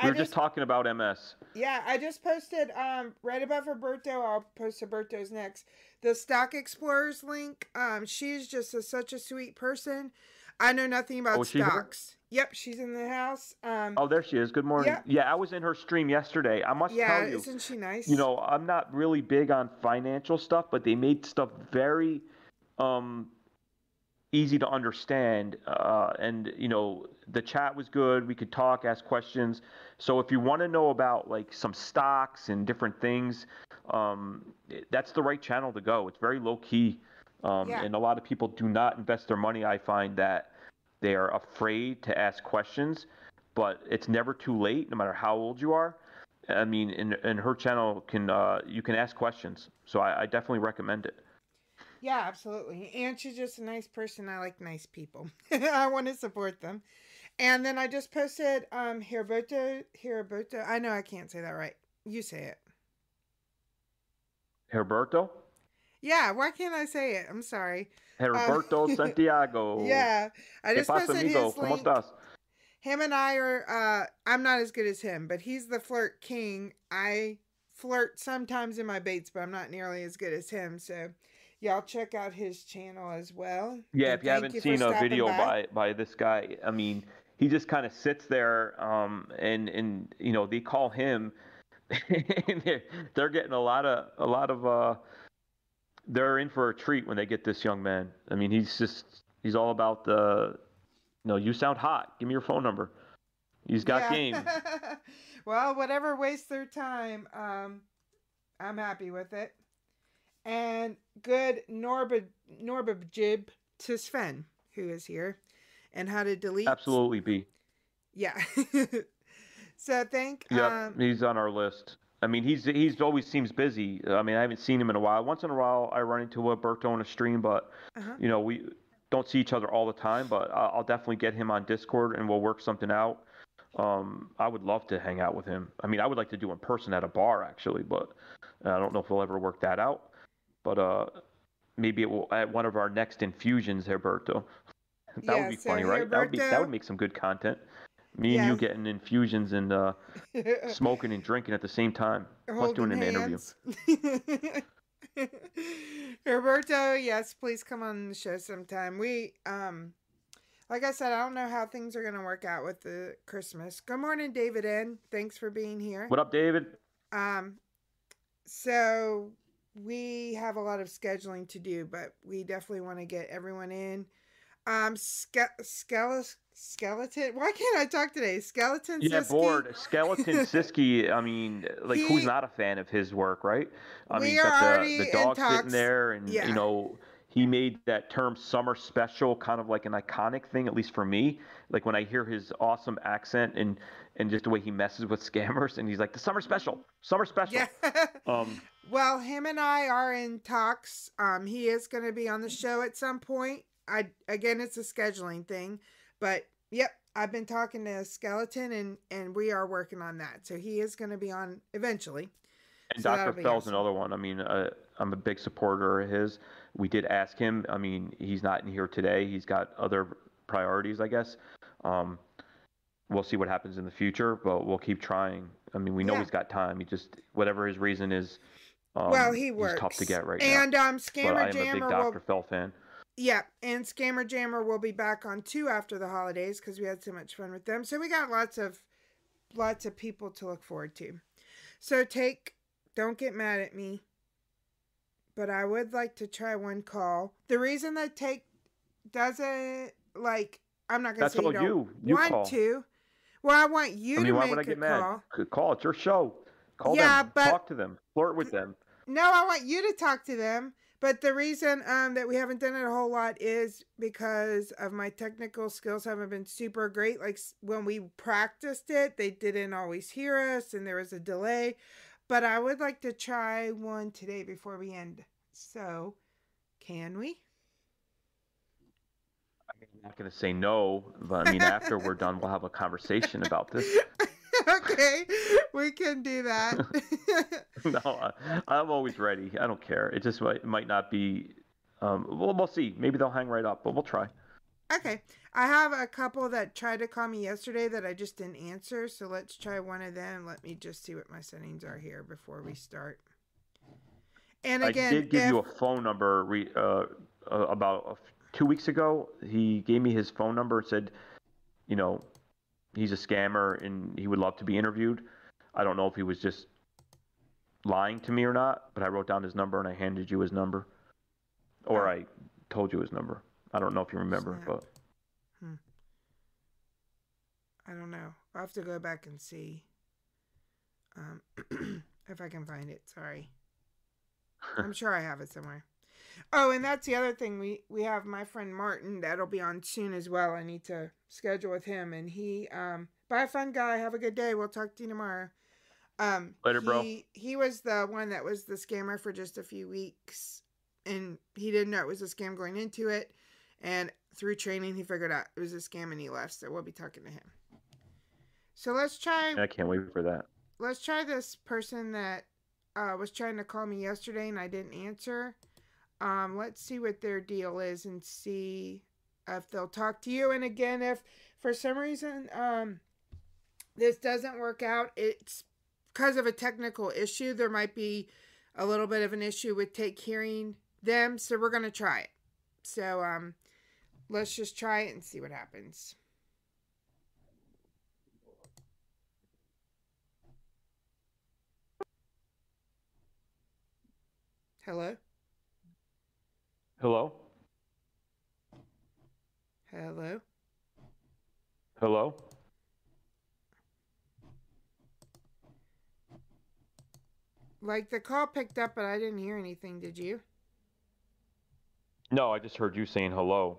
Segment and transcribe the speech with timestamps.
[0.00, 0.06] Alberto?
[0.06, 1.34] I We were just talking about MS.
[1.54, 4.22] Yeah, I just posted um right above Roberto.
[4.22, 5.66] I'll post Roberto's next.
[6.02, 7.68] The Stock Explorers link.
[7.74, 10.12] Um, she's just a, such a sweet person.
[10.58, 11.66] I know nothing about Oh, is she here?
[11.66, 12.16] stocks.
[12.30, 13.54] Yep, she's in the house.
[13.64, 14.52] Um, Oh, there she is.
[14.52, 14.92] Good morning.
[14.92, 15.00] Yeah.
[15.04, 16.62] Yeah, I was in her stream yesterday.
[16.62, 17.30] I must yeah, tell you.
[17.32, 18.08] Yeah, isn't she nice?
[18.08, 22.20] you know, I'm not really big on financial stuff, but they made stuff very
[22.78, 23.26] um,
[24.32, 25.56] easy to understand.
[25.66, 28.26] Uh, and, you know, the chat was good.
[28.26, 29.62] We could talk, ask questions.
[29.98, 33.46] So if you want to know about like some stocks and different things,
[33.90, 34.44] um,
[34.90, 36.08] that's the right channel to go.
[36.08, 37.00] It's very low key.
[37.42, 37.82] Um, Yeah.
[37.84, 39.64] And a lot of people do not invest their money.
[39.64, 40.52] I find that
[41.00, 43.06] they are afraid to ask questions,
[43.54, 45.96] but it's never too late, no matter how old you are.
[46.48, 50.26] I mean, in in her channel can uh, you can ask questions, so I, I
[50.26, 51.14] definitely recommend it.
[52.00, 52.90] Yeah, absolutely.
[52.94, 54.28] And she's just a nice person.
[54.28, 55.28] I like nice people.
[55.52, 56.82] I want to support them.
[57.38, 60.66] And then I just posted um Heriberto Heriberto.
[60.66, 61.74] I know I can't say that right.
[62.04, 62.58] You say it.
[64.72, 65.28] Herberto,
[66.00, 67.26] Yeah, why can't I say it?
[67.28, 67.90] I'm sorry.
[68.20, 69.84] Herberto Um, Santiago.
[69.84, 70.28] Yeah,
[70.62, 71.44] I just pasa, posted amigo?
[71.46, 71.82] his ¿Cómo link.
[71.84, 72.04] estás?
[72.80, 73.64] Him and I are.
[73.68, 76.72] uh I'm not as good as him, but he's the flirt king.
[76.90, 77.38] I
[77.74, 80.78] flirt sometimes in my baits, but I'm not nearly as good as him.
[80.78, 81.10] So,
[81.60, 83.78] y'all check out his channel as well.
[83.92, 85.36] Yeah, And if you haven't for seen a video by.
[85.36, 87.04] by by this guy, I mean,
[87.38, 91.32] he just kind of sits there, um, and and you know they call him,
[91.90, 92.82] and they're,
[93.14, 94.94] they're getting a lot of a lot of uh,
[96.08, 98.10] they're in for a treat when they get this young man.
[98.30, 100.56] I mean, he's just he's all about the,
[101.24, 102.14] you know, you sound hot.
[102.18, 102.90] Give me your phone number.
[103.66, 104.16] He's got Yeah.
[104.16, 104.36] game.
[105.44, 107.82] well, whatever wastes their time, um,
[108.58, 109.52] I'm happy with it.
[110.44, 112.22] And good Norba
[113.10, 114.44] Jib to Sven,
[114.74, 115.38] who is here,
[115.94, 116.68] and how to delete.
[116.68, 117.46] Absolutely, B.
[118.14, 118.34] Yeah.
[119.76, 120.46] so thank.
[120.50, 121.96] Yep, Um, he's on our list.
[122.22, 124.02] I mean, he's he's always seems busy.
[124.06, 125.24] I mean, I haven't seen him in a while.
[125.24, 128.12] Once in a while, I run into Alberto on a stream, but Uh-huh.
[128.18, 128.68] you know, we
[129.10, 130.26] don't see each other all the time.
[130.28, 133.22] But I'll definitely get him on Discord and we'll work something out.
[133.78, 135.70] Um, I would love to hang out with him.
[135.82, 138.08] I mean, I would like to do in person at a bar actually, but
[138.64, 140.09] I don't know if we'll ever work that out.
[140.62, 141.06] But uh,
[141.76, 144.44] maybe it will at one of our next infusions, Herberto.
[145.26, 146.08] That Yeah, would be so funny, right?
[146.08, 147.58] That would be that would make some good content.
[148.16, 149.92] Me and you getting infusions and uh,
[150.68, 153.38] smoking and drinking at the same time, plus doing an Holding interview.
[153.38, 153.54] hands.
[156.26, 158.98] Roberto, yes, please come on the show sometime.
[158.98, 159.94] We, um,
[160.68, 163.80] like I said, I don't know how things are gonna work out with the Christmas.
[163.80, 164.98] Good morning, David N.
[165.10, 166.06] Thanks for being here.
[166.08, 166.66] What up, David?
[167.12, 167.54] Um,
[168.46, 169.32] so
[169.74, 173.70] we have a lot of scheduling to do, but we definitely want to get everyone
[173.70, 174.06] in.
[174.66, 177.32] Um, ske- skele- skeleton.
[177.34, 178.40] Why can't I talk today?
[178.40, 179.00] Skeleton.
[179.00, 179.30] Yeah, Siski?
[179.30, 179.74] bored.
[179.76, 181.10] Skeleton Siski.
[181.10, 183.68] I mean, like, who's not a fan of his work, right?
[184.10, 186.46] I We mean, are got already the, the in dog sitting there, and Yeah.
[186.46, 186.98] you know,
[187.28, 191.04] he made that term "summer special" kind of like an iconic thing, at least for
[191.04, 191.38] me.
[191.70, 193.78] Like when I hear his awesome accent and
[194.16, 197.24] and just the way he messes with scammers, and he's like, "The summer special, summer
[197.24, 198.06] special." Yeah.
[198.26, 201.10] Um, Well, him and I are in talks.
[201.18, 203.62] Um, he is going to be on the show at some point.
[203.86, 205.80] I again, it's a scheduling thing,
[206.20, 210.46] but yep, I've been talking to Skeleton, and and we are working on that.
[210.46, 212.28] So he is going to be on eventually.
[212.94, 213.32] And So Dr.
[213.42, 213.74] Fell's awesome.
[213.74, 214.12] another one.
[214.12, 216.38] I mean, uh, I'm a big supporter of his.
[216.76, 217.64] We did ask him.
[217.68, 219.26] I mean, he's not in here today.
[219.28, 220.16] He's got other
[220.46, 221.36] priorities, I guess.
[221.84, 222.18] Um,
[223.08, 225.48] we'll see what happens in the future, but we'll keep trying.
[225.74, 226.20] I mean, we know Yeah.
[226.20, 226.78] he's got time.
[226.80, 228.38] He just whatever his reason is.
[228.96, 229.80] Um, well, he works.
[229.80, 230.88] tough to get right and now.
[230.88, 232.10] um, but I Scammer am a big Jammer Dr.
[232.10, 232.72] will Fell fan.
[233.16, 237.02] Yeah, and Scammer Jammer will be back on two after the holidays because we had
[237.02, 237.84] so much fun with them.
[237.84, 238.80] So we got lots of
[239.54, 241.20] lots of people to look forward to.
[241.78, 242.54] So take
[242.96, 244.00] don't get mad at me.
[245.36, 247.32] But I would like to try one call.
[247.48, 248.44] The reason that take
[249.12, 251.90] doesn't like I'm not gonna That's say you don't you.
[252.02, 252.46] You want call.
[252.46, 252.84] to.
[253.42, 255.00] Well, I want you I mean, to make would I a get mad?
[255.00, 255.22] call.
[255.36, 255.72] C- Call.
[255.72, 256.34] It's your show.
[256.80, 257.32] Call Yeah, them.
[257.34, 257.98] but- Talk to them.
[258.14, 258.74] Flirt with them.
[259.06, 260.72] No, I want you to talk to them.
[261.00, 264.92] But the reason um, that we haven't done it a whole lot is because of
[264.92, 267.20] my technical skills haven't been super great.
[267.20, 271.76] Like when we practiced it, they didn't always hear us and there was a delay.
[272.28, 275.24] But I would like to try one today before we end.
[275.52, 276.14] So,
[276.86, 277.38] can we?
[279.80, 282.70] I'm not going to say no, but I mean, after we're done, we'll have a
[282.70, 283.98] conversation about this.
[284.68, 285.24] okay,
[285.72, 287.64] we can do that.
[287.84, 289.50] no, I, I'm always ready.
[289.60, 290.08] I don't care.
[290.08, 291.50] It just might, it might not be.
[292.02, 292.94] Um, we'll, we'll see.
[292.96, 294.26] Maybe they'll hang right up, but we'll try.
[294.92, 295.22] Okay.
[295.52, 299.08] I have a couple that tried to call me yesterday that I just didn't answer.
[299.08, 300.46] So let's try one of them.
[300.46, 303.18] Let me just see what my settings are here before we start.
[304.62, 307.04] And again, I did give if, you a phone number re, uh,
[307.50, 308.18] uh, about
[308.52, 309.28] two weeks ago.
[309.44, 311.10] He gave me his phone number and said,
[311.88, 312.22] you know,
[312.94, 315.22] he's a scammer and he would love to be interviewed.
[315.74, 316.66] I don't know if he was just
[317.84, 320.40] lying to me or not, but I wrote down his number and I handed you
[320.40, 320.86] his number,
[321.86, 322.24] or I
[322.68, 323.42] told you his number.
[323.72, 324.66] I don't know if you remember, Snap.
[324.66, 324.84] but
[325.60, 325.74] Hmm.
[327.86, 328.34] I don't know.
[328.54, 329.84] I'll have to go back and see.
[331.16, 331.40] Um,
[332.28, 333.02] if I can find it.
[333.06, 333.48] Sorry.
[334.76, 335.84] I'm sure I have it somewhere.
[336.52, 337.58] Oh, and that's the other thing.
[337.58, 340.52] We we have my friend Martin that'll be on soon as well.
[340.52, 343.08] I need to schedule with him, and he um.
[343.28, 343.96] Bye, fun guy.
[343.98, 344.54] Have a good day.
[344.54, 345.50] We'll talk to you tomorrow.
[346.18, 347.02] Um, Later, bro.
[347.02, 350.62] He, he was the one that was the scammer for just a few weeks,
[351.06, 353.32] and he didn't know it was a scam going into it.
[353.80, 356.54] And through training, he figured out it was a scam, and he left.
[356.54, 357.52] So we'll be talking to him.
[358.74, 360.46] So let's try I can't wait for that.
[360.78, 362.44] let's try this person that
[362.96, 365.54] uh, was trying to call me yesterday and I didn't answer.
[366.20, 369.02] Um, let's see what their deal is and see
[369.48, 370.50] if they'll talk to you.
[370.50, 371.22] And again, if
[371.58, 373.00] for some reason um,
[373.96, 375.64] this doesn't work out, it's
[376.12, 377.54] because of a technical issue.
[377.54, 378.28] There might be
[378.76, 382.30] a little bit of an issue with take hearing them, so we're gonna try it.
[382.82, 383.54] So um,
[384.28, 386.16] let's just try it and see what happens.
[394.84, 395.16] Hello?
[397.00, 397.32] Hello,
[399.90, 400.40] Hello?
[401.98, 402.34] hello.
[407.80, 410.00] Like the call picked up, but I didn't hear anything.
[410.00, 410.40] Did you?
[412.30, 413.78] No, I just heard you saying hello.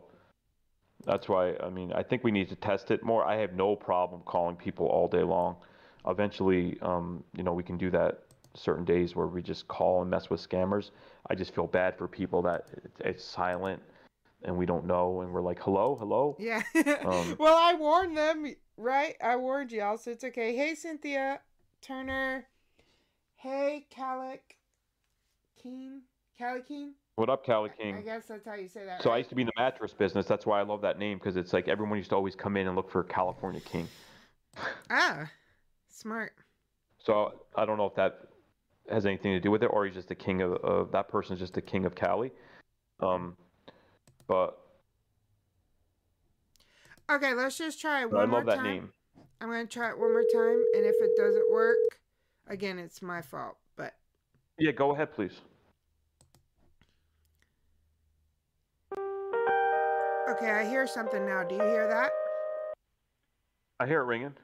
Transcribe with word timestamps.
That's 1.05 1.29
why, 1.29 1.55
I 1.63 1.69
mean, 1.69 1.93
I 1.93 2.03
think 2.03 2.23
we 2.23 2.31
need 2.31 2.49
to 2.49 2.55
test 2.55 2.91
it 2.91 3.03
more. 3.03 3.25
I 3.25 3.37
have 3.37 3.53
no 3.53 3.75
problem 3.75 4.21
calling 4.25 4.55
people 4.55 4.87
all 4.87 5.07
day 5.07 5.23
long. 5.23 5.57
Eventually, 6.07 6.77
um, 6.81 7.23
you 7.35 7.43
know, 7.43 7.53
we 7.53 7.63
can 7.63 7.77
do 7.77 7.91
that 7.91 8.23
certain 8.53 8.85
days 8.85 9.15
where 9.15 9.27
we 9.27 9.41
just 9.41 9.67
call 9.67 10.01
and 10.01 10.09
mess 10.09 10.29
with 10.29 10.47
scammers. 10.47 10.91
I 11.29 11.35
just 11.35 11.53
feel 11.53 11.67
bad 11.67 11.97
for 11.97 12.07
people 12.07 12.41
that 12.43 12.65
it's 12.99 13.23
silent 13.23 13.81
and 14.43 14.55
we 14.55 14.65
don't 14.65 14.85
know 14.85 15.21
and 15.21 15.31
we're 15.31 15.41
like, 15.41 15.61
hello, 15.61 15.95
hello. 15.99 16.35
Yeah. 16.39 16.61
Um, 17.05 17.35
well, 17.39 17.57
I 17.57 17.73
warned 17.75 18.15
them, 18.15 18.55
right? 18.77 19.15
I 19.23 19.35
warned 19.35 19.71
y'all, 19.71 19.97
so 19.97 20.11
it's 20.11 20.23
okay. 20.23 20.55
Hey, 20.55 20.75
Cynthia 20.75 21.41
Turner. 21.81 22.47
Hey, 23.35 23.87
Calic 23.89 24.57
Keen. 25.61 26.01
Callie 26.37 26.61
Keen? 26.67 26.93
What 27.15 27.29
up, 27.29 27.45
Cali 27.45 27.69
King? 27.77 27.97
I 27.97 28.01
guess 28.01 28.25
that's 28.27 28.45
how 28.45 28.55
you 28.55 28.67
say 28.67 28.85
that. 28.85 29.03
So 29.03 29.11
I 29.11 29.17
used 29.17 29.29
to 29.29 29.35
be 29.35 29.43
in 29.43 29.47
the 29.47 29.61
mattress 29.61 29.93
business. 29.93 30.25
That's 30.25 30.45
why 30.45 30.59
I 30.59 30.63
love 30.63 30.81
that 30.81 30.97
name 30.97 31.17
because 31.17 31.37
it's 31.37 31.53
like 31.53 31.67
everyone 31.67 31.97
used 31.97 32.09
to 32.09 32.15
always 32.15 32.35
come 32.35 32.57
in 32.57 32.67
and 32.67 32.75
look 32.75 32.89
for 32.89 33.03
California 33.03 33.61
King. 33.61 33.87
Ah, 34.89 35.29
smart. 35.89 36.33
So 36.97 37.45
I 37.55 37.65
don't 37.65 37.77
know 37.77 37.85
if 37.85 37.95
that 37.95 38.30
has 38.91 39.05
anything 39.05 39.31
to 39.33 39.39
do 39.39 39.51
with 39.51 39.63
it, 39.63 39.67
or 39.67 39.85
he's 39.85 39.95
just 39.95 40.07
the 40.07 40.15
king 40.15 40.41
of, 40.41 40.53
of 40.53 40.91
that 40.91 41.07
person's 41.07 41.39
just 41.39 41.53
the 41.53 41.61
king 41.61 41.85
of 41.85 41.95
Cali. 41.95 42.31
Um, 42.99 43.35
but 44.27 44.57
Okay, 47.09 47.33
let's 47.33 47.57
just 47.57 47.81
try 47.81 48.01
it 48.01 48.11
one 48.11 48.29
more 48.29 48.39
love 48.39 48.45
that 48.47 48.55
time. 48.57 48.63
name. 48.65 48.89
I'm 49.41 49.49
to 49.51 49.65
try 49.65 49.89
it 49.89 49.97
one 49.99 50.11
more 50.11 50.23
time, 50.31 50.63
and 50.75 50.85
if 50.85 50.95
it 51.01 51.11
doesn't 51.17 51.51
work, 51.51 51.75
again, 52.47 52.77
it's 52.79 53.01
my 53.01 53.21
fault. 53.21 53.57
But 53.75 53.95
Yeah, 54.59 54.71
go 54.71 54.91
ahead, 54.93 55.13
please. 55.13 55.41
okay, 60.29 60.51
I 60.51 60.65
hear 60.69 60.87
something 60.87 61.25
now. 61.25 61.43
Do 61.43 61.55
you 61.55 61.61
hear 61.61 61.87
that? 61.87 62.11
I 63.79 63.87
hear 63.87 64.01
it 64.01 64.05
ringing. 64.05 64.35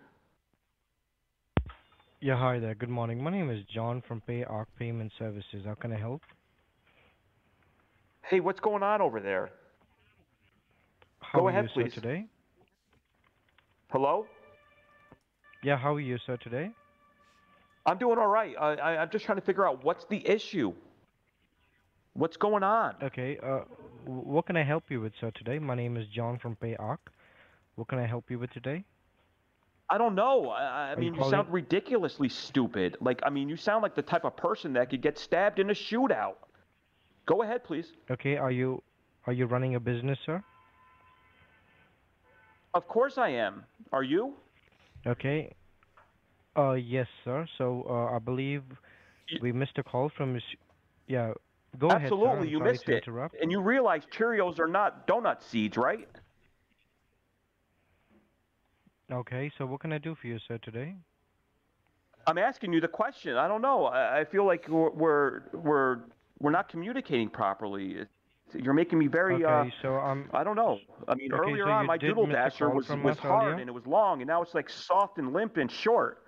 Yeah, 2.19 2.35
hi 2.35 2.57
there. 2.57 2.73
Good 2.73 2.89
morning. 2.89 3.21
My 3.21 3.29
name 3.29 3.51
is 3.51 3.63
John 3.71 4.01
from 4.07 4.23
PayArc 4.27 4.65
Payment 4.79 5.11
Services. 5.19 5.65
How 5.65 5.75
can 5.75 5.93
I 5.93 5.99
help? 5.99 6.23
Hey, 8.23 8.39
what's 8.39 8.59
going 8.59 8.81
on 8.81 9.01
over 9.01 9.19
there? 9.19 9.51
How 11.19 11.39
Go 11.39 11.47
are 11.47 11.51
ahead, 11.51 11.65
you, 11.65 11.69
please. 11.83 11.93
sir, 11.93 12.01
today? 12.01 12.25
Hello? 13.91 14.25
Yeah, 15.63 15.77
how 15.77 15.93
are 15.93 15.99
you, 15.99 16.17
sir, 16.25 16.37
today? 16.37 16.71
I'm 17.85 17.99
doing 17.99 18.17
all 18.17 18.27
right. 18.27 18.55
I, 18.59 18.73
I, 18.73 18.97
I'm 19.03 19.11
just 19.11 19.23
trying 19.25 19.37
to 19.39 19.45
figure 19.45 19.67
out 19.67 19.83
what's 19.83 20.05
the 20.09 20.27
issue. 20.27 20.73
What's 22.13 22.35
going 22.35 22.63
on? 22.63 22.95
Okay, 23.03 23.37
uh, 23.43 23.59
what 24.05 24.47
can 24.47 24.57
I 24.57 24.63
help 24.63 24.85
you 24.89 25.01
with, 25.01 25.13
sir, 25.21 25.31
today? 25.35 25.59
My 25.59 25.75
name 25.75 25.97
is 25.97 26.07
John 26.07 26.39
from 26.39 26.55
PayArc. 26.55 26.97
What 27.75 27.87
can 27.89 27.99
I 27.99 28.07
help 28.07 28.31
you 28.31 28.39
with 28.39 28.49
today? 28.49 28.83
I 29.89 29.97
don't 29.97 30.15
know. 30.15 30.49
I, 30.49 30.91
I 30.91 30.95
mean, 30.95 31.15
you 31.15 31.29
sound 31.29 31.51
ridiculously 31.51 32.29
stupid. 32.29 32.97
Like, 32.99 33.21
I 33.23 33.29
mean, 33.29 33.47
you 33.47 33.55
sound 33.55 33.83
like 33.83 33.95
the 33.95 34.01
type 34.01 34.25
of 34.25 34.35
person 34.35 34.73
that 34.73 34.89
could 34.89 35.01
get 35.01 35.17
stabbed 35.17 35.59
in 35.59 35.69
a 35.69 35.73
shootout. 35.73 36.35
Go 37.25 37.41
ahead, 37.43 37.63
please. 37.63 37.93
Okay, 38.11 38.37
are 38.37 38.51
you 38.51 38.81
are 39.25 39.33
you 39.33 39.45
running 39.45 39.75
a 39.75 39.79
business, 39.79 40.17
sir? 40.25 40.43
Of 42.73 42.87
course 42.87 43.17
I 43.17 43.29
am. 43.29 43.63
Are 43.91 44.03
you? 44.03 44.33
Okay. 45.05 45.53
Uh, 46.57 46.73
yes, 46.73 47.07
sir. 47.23 47.47
So 47.57 47.85
uh, 47.89 48.15
I 48.15 48.19
believe 48.19 48.63
we 49.41 49.51
missed 49.51 49.77
a 49.77 49.83
call 49.83 50.09
from. 50.15 50.39
Yeah, 51.07 51.33
Go 51.79 51.87
ahead, 51.89 52.09
sir. 52.09 52.15
Absolutely, 52.15 52.49
you 52.49 52.59
missed 52.59 52.89
it. 52.89 53.03
interrupt. 53.03 53.35
And 53.41 53.51
you 53.51 53.61
realize 53.61 54.03
Cheerios 54.05 54.59
are 54.59 54.67
not 54.67 55.07
donut 55.07 55.41
seeds, 55.41 55.77
right? 55.77 56.07
Okay, 59.11 59.51
so 59.57 59.65
what 59.65 59.79
can 59.79 59.93
I 59.93 59.97
do 59.99 60.15
for 60.15 60.27
you, 60.27 60.37
sir, 60.47 60.57
today? 60.57 60.95
I'm 62.25 62.37
asking 62.37 62.73
you 62.73 62.81
the 62.81 62.89
question. 62.89 63.37
I 63.37 63.47
don't 63.47 63.61
know. 63.61 63.85
I, 63.85 64.19
I 64.19 64.25
feel 64.25 64.45
like 64.45 64.67
we're 64.67 64.89
we're 64.91 65.41
we're, 65.53 65.99
we're 66.39 66.51
not 66.51 66.67
communicating 66.67 67.29
properly. 67.29 67.99
You're 68.53 68.73
making 68.73 68.99
me 68.99 69.07
very. 69.07 69.35
Okay, 69.35 69.45
uh, 69.45 69.65
so 69.81 69.93
I'm. 69.95 70.29
I 70.33 70.43
don't 70.43 70.57
know. 70.57 70.79
I 71.07 71.15
mean, 71.15 71.31
Okay, 71.31 71.41
earlier 71.51 71.65
so 71.65 71.71
on, 71.71 71.85
my 71.85 71.97
Doodle 71.97 72.25
Dasher 72.25 72.69
was 72.69 72.89
was 72.89 73.17
hard 73.17 73.43
earlier? 73.43 73.59
and 73.59 73.69
it 73.69 73.73
was 73.73 73.85
long, 73.87 74.21
and 74.21 74.27
now 74.27 74.41
it's 74.41 74.53
like 74.53 74.69
soft 74.69 75.17
and 75.19 75.31
limp 75.31 75.55
and 75.55 75.71
short. 75.71 76.23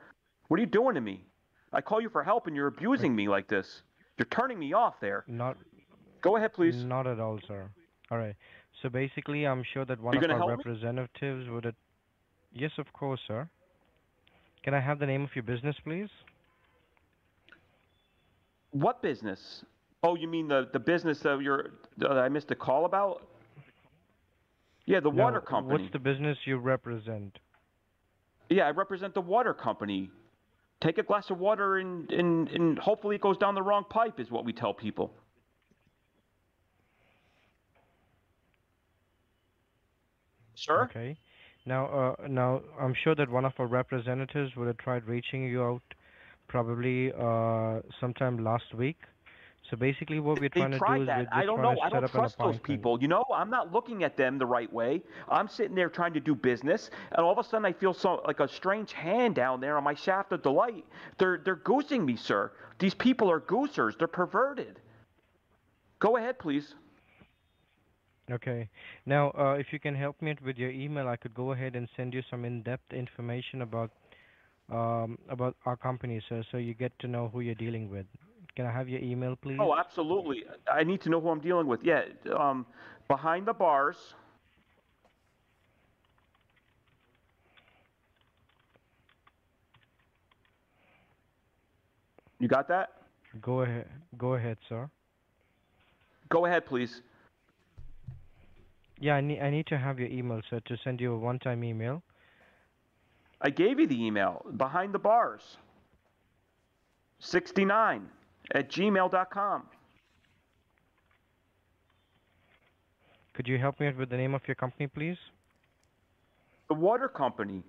What 0.48 0.58
are 0.58 0.62
you 0.62 0.68
doing 0.70 0.96
to 0.96 1.02
me? 1.02 1.26
I 1.74 1.82
call 1.82 2.00
you 2.02 2.10
for 2.10 2.24
help, 2.24 2.48
and 2.48 2.56
you're 2.56 2.68
abusing 2.68 3.14
me 3.14 3.28
like 3.28 3.48
this. 3.50 3.84
You're 4.18 4.26
turning 4.26 4.58
me 4.58 4.72
off 4.74 4.96
there. 5.02 5.26
Not. 5.28 5.58
Go 6.22 6.38
ahead, 6.38 6.54
please. 6.54 6.84
Not 6.84 7.08
at 7.08 7.20
all, 7.20 7.40
sir. 7.46 7.70
All 8.10 8.18
right. 8.18 8.36
So 8.82 8.90
basically, 8.90 9.46
I'm 9.46 9.64
sure 9.74 9.84
that 9.86 10.00
one 10.00 10.14
You 10.16 10.22
of 10.22 10.32
our 10.32 10.38
help 10.38 10.50
me? 10.50 10.56
representatives 10.56 11.50
would. 11.50 11.76
Yes, 12.54 12.72
of 12.78 12.92
course, 12.94 13.20
sir. 13.28 13.48
Can 14.64 14.74
I 14.74 14.80
have 14.80 15.00
the 15.00 15.06
name 15.06 15.24
of 15.24 15.30
your 15.36 15.44
business, 15.44 15.76
please? 15.84 16.10
What 18.72 19.02
business? 19.02 19.64
Oh, 20.04 20.16
you 20.16 20.28
mean 20.28 20.48
the 20.48 20.70
the 20.72 20.80
business 20.80 21.20
that 21.22 21.42
you're 21.42 21.72
that 21.98 22.12
I 22.12 22.30
missed 22.30 22.52
a 22.52 22.56
call 22.56 22.86
about? 22.86 23.28
Yeah, 24.86 25.00
the 25.00 25.12
No, 25.12 25.24
water 25.24 25.42
company. 25.42 25.84
What's 25.84 25.94
the 25.94 26.00
business 26.00 26.38
you 26.46 26.58
represent? 26.58 27.38
Yeah, 28.50 28.64
I 28.64 28.72
represent 28.72 29.14
the 29.14 29.22
water 29.22 29.54
company. 29.54 30.10
Take 30.82 30.98
a 30.98 31.04
glass 31.04 31.30
of 31.30 31.38
water 31.38 31.78
and, 31.78 32.10
and, 32.12 32.48
and 32.50 32.80
hopefully 32.80 33.16
it 33.16 33.22
goes 33.22 33.38
down 33.38 33.54
the 33.54 33.62
wrong 33.62 33.84
pipe, 33.90 34.20
is 34.20 34.32
what 34.32 34.46
we 34.46 34.54
tell 34.54 34.74
people. 34.74 35.14
Sir? 40.56 40.86
Okay. 40.86 41.18
Now, 41.66 41.86
uh, 41.88 42.28
now 42.28 42.62
I'm 42.80 42.94
sure 42.94 43.16
that 43.16 43.30
one 43.30 43.46
of 43.46 43.54
our 43.60 43.68
representatives 43.68 44.56
would 44.56 44.68
have 44.68 44.78
tried 44.78 45.06
reaching 45.06 45.44
you 45.44 45.64
out, 45.64 45.82
probably 46.48 47.12
uh, 47.14 47.82
sometime 48.00 48.44
last 48.44 48.74
week. 48.74 48.98
So 49.70 49.78
basically, 49.78 50.20
what 50.20 50.40
we're 50.40 50.50
They 50.50 50.62
trying 50.62 50.72
to 50.72 50.80
do 50.80 50.86
tried 50.86 51.02
is 51.02 51.08
that. 51.08 51.28
we're 51.32 51.42
I 51.42 51.46
don't 51.46 51.62
know. 51.62 51.76
to 51.76 51.82
I 51.82 51.90
don't 51.90 52.08
trust 52.08 52.40
those 52.40 52.58
people. 52.60 52.98
You 53.02 53.08
know, 53.08 53.24
I'm 53.32 53.52
not 53.52 53.72
looking 53.72 54.04
at 54.04 54.18
them 54.18 54.40
the 54.40 54.46
right 54.46 54.72
way. 54.72 55.04
I'm 55.28 55.48
sitting 55.48 55.76
there 55.76 55.90
trying 55.90 56.14
to 56.14 56.20
do 56.20 56.34
business, 56.34 56.90
and 57.12 57.24
all 57.24 57.32
of 57.32 57.38
a 57.38 57.44
sudden 57.44 57.66
I 57.66 57.74
feel 57.74 57.94
so 57.94 58.24
like 58.26 58.40
a 58.40 58.48
strange 58.48 58.94
hand 58.94 59.36
down 59.36 59.60
there 59.60 59.78
on 59.78 59.84
my 59.84 59.94
shaft 59.94 60.32
of 60.32 60.42
delight. 60.42 60.86
They're 61.20 61.40
they're 61.44 61.58
goosing 61.58 62.04
me, 62.04 62.16
sir. 62.16 62.52
These 62.80 62.96
people 62.96 63.30
are 63.30 63.40
goosers. 63.40 63.98
They're 63.98 64.08
perverted. 64.08 64.80
Go 66.00 66.18
ahead, 66.18 66.40
please. 66.40 66.74
Okay. 68.32 68.70
Now, 69.06 69.32
uh, 69.32 69.54
if 69.54 69.68
you 69.72 69.80
can 69.80 69.96
help 69.96 70.22
me 70.22 70.36
with 70.46 70.58
your 70.58 70.70
email, 70.70 71.08
I 71.08 71.16
could 71.16 71.34
go 71.34 71.52
ahead 71.52 71.76
and 71.76 71.88
send 71.98 72.14
you 72.14 72.22
some 72.30 72.46
in-depth 72.46 72.94
information 72.94 73.62
about 73.62 73.92
um, 74.72 75.18
about 75.30 75.56
our 75.66 75.76
company, 75.76 76.22
sir, 76.30 76.44
so 76.52 76.58
you 76.58 76.76
get 76.76 76.92
to 77.00 77.08
know 77.08 77.28
who 77.34 77.40
you're 77.40 77.56
dealing 77.56 77.90
with. 77.90 78.06
Can 78.56 78.68
I 78.68 78.72
have 78.72 78.88
your 78.88 79.00
email, 79.02 79.36
please? 79.36 79.58
Oh, 79.60 79.76
absolutely. 79.76 80.44
I 80.72 80.84
need 80.84 81.02
to 81.02 81.10
know 81.10 81.20
who 81.20 81.30
I'm 81.30 81.40
dealing 81.40 81.66
with. 81.66 81.84
Yeah, 81.84 82.04
um, 82.38 82.68
behind 83.08 83.48
the 83.48 83.54
bars. 83.54 83.98
You 92.40 92.48
got 92.48 92.68
that? 92.68 92.90
Go 93.42 93.62
ahead. 93.62 93.88
Go 94.20 94.36
ahead, 94.36 94.58
sir. 94.68 94.88
Go 96.30 96.46
ahead, 96.46 96.68
please. 96.68 97.02
Yeah, 99.00 99.16
I 99.16 99.22
need 99.22 99.40
I 99.42 99.50
need 99.50 99.66
to 99.68 99.78
have 99.78 100.00
your 100.00 100.10
email, 100.10 100.42
sir, 100.50 100.60
to 100.66 100.78
send 100.84 101.00
you 101.00 101.14
a 101.14 101.18
one-time 101.18 101.64
email. 101.64 102.04
I 103.42 103.50
gave 103.50 103.80
you 103.80 103.88
the 103.88 104.02
email. 104.04 104.46
Behind 104.58 104.94
the 104.94 105.00
bars. 105.00 105.58
69 107.20 108.08
at 108.54 108.70
gmail.com. 108.70 109.64
Could 113.34 113.48
you 113.48 113.58
help 113.58 113.80
me 113.80 113.88
out 113.88 113.96
with 113.98 114.10
the 114.10 114.18
name 114.18 114.34
of 114.36 114.42
your 114.48 114.56
company, 114.56 114.88
please? 114.88 115.18
The 116.68 116.74
water 116.76 117.08
company, 117.08 117.64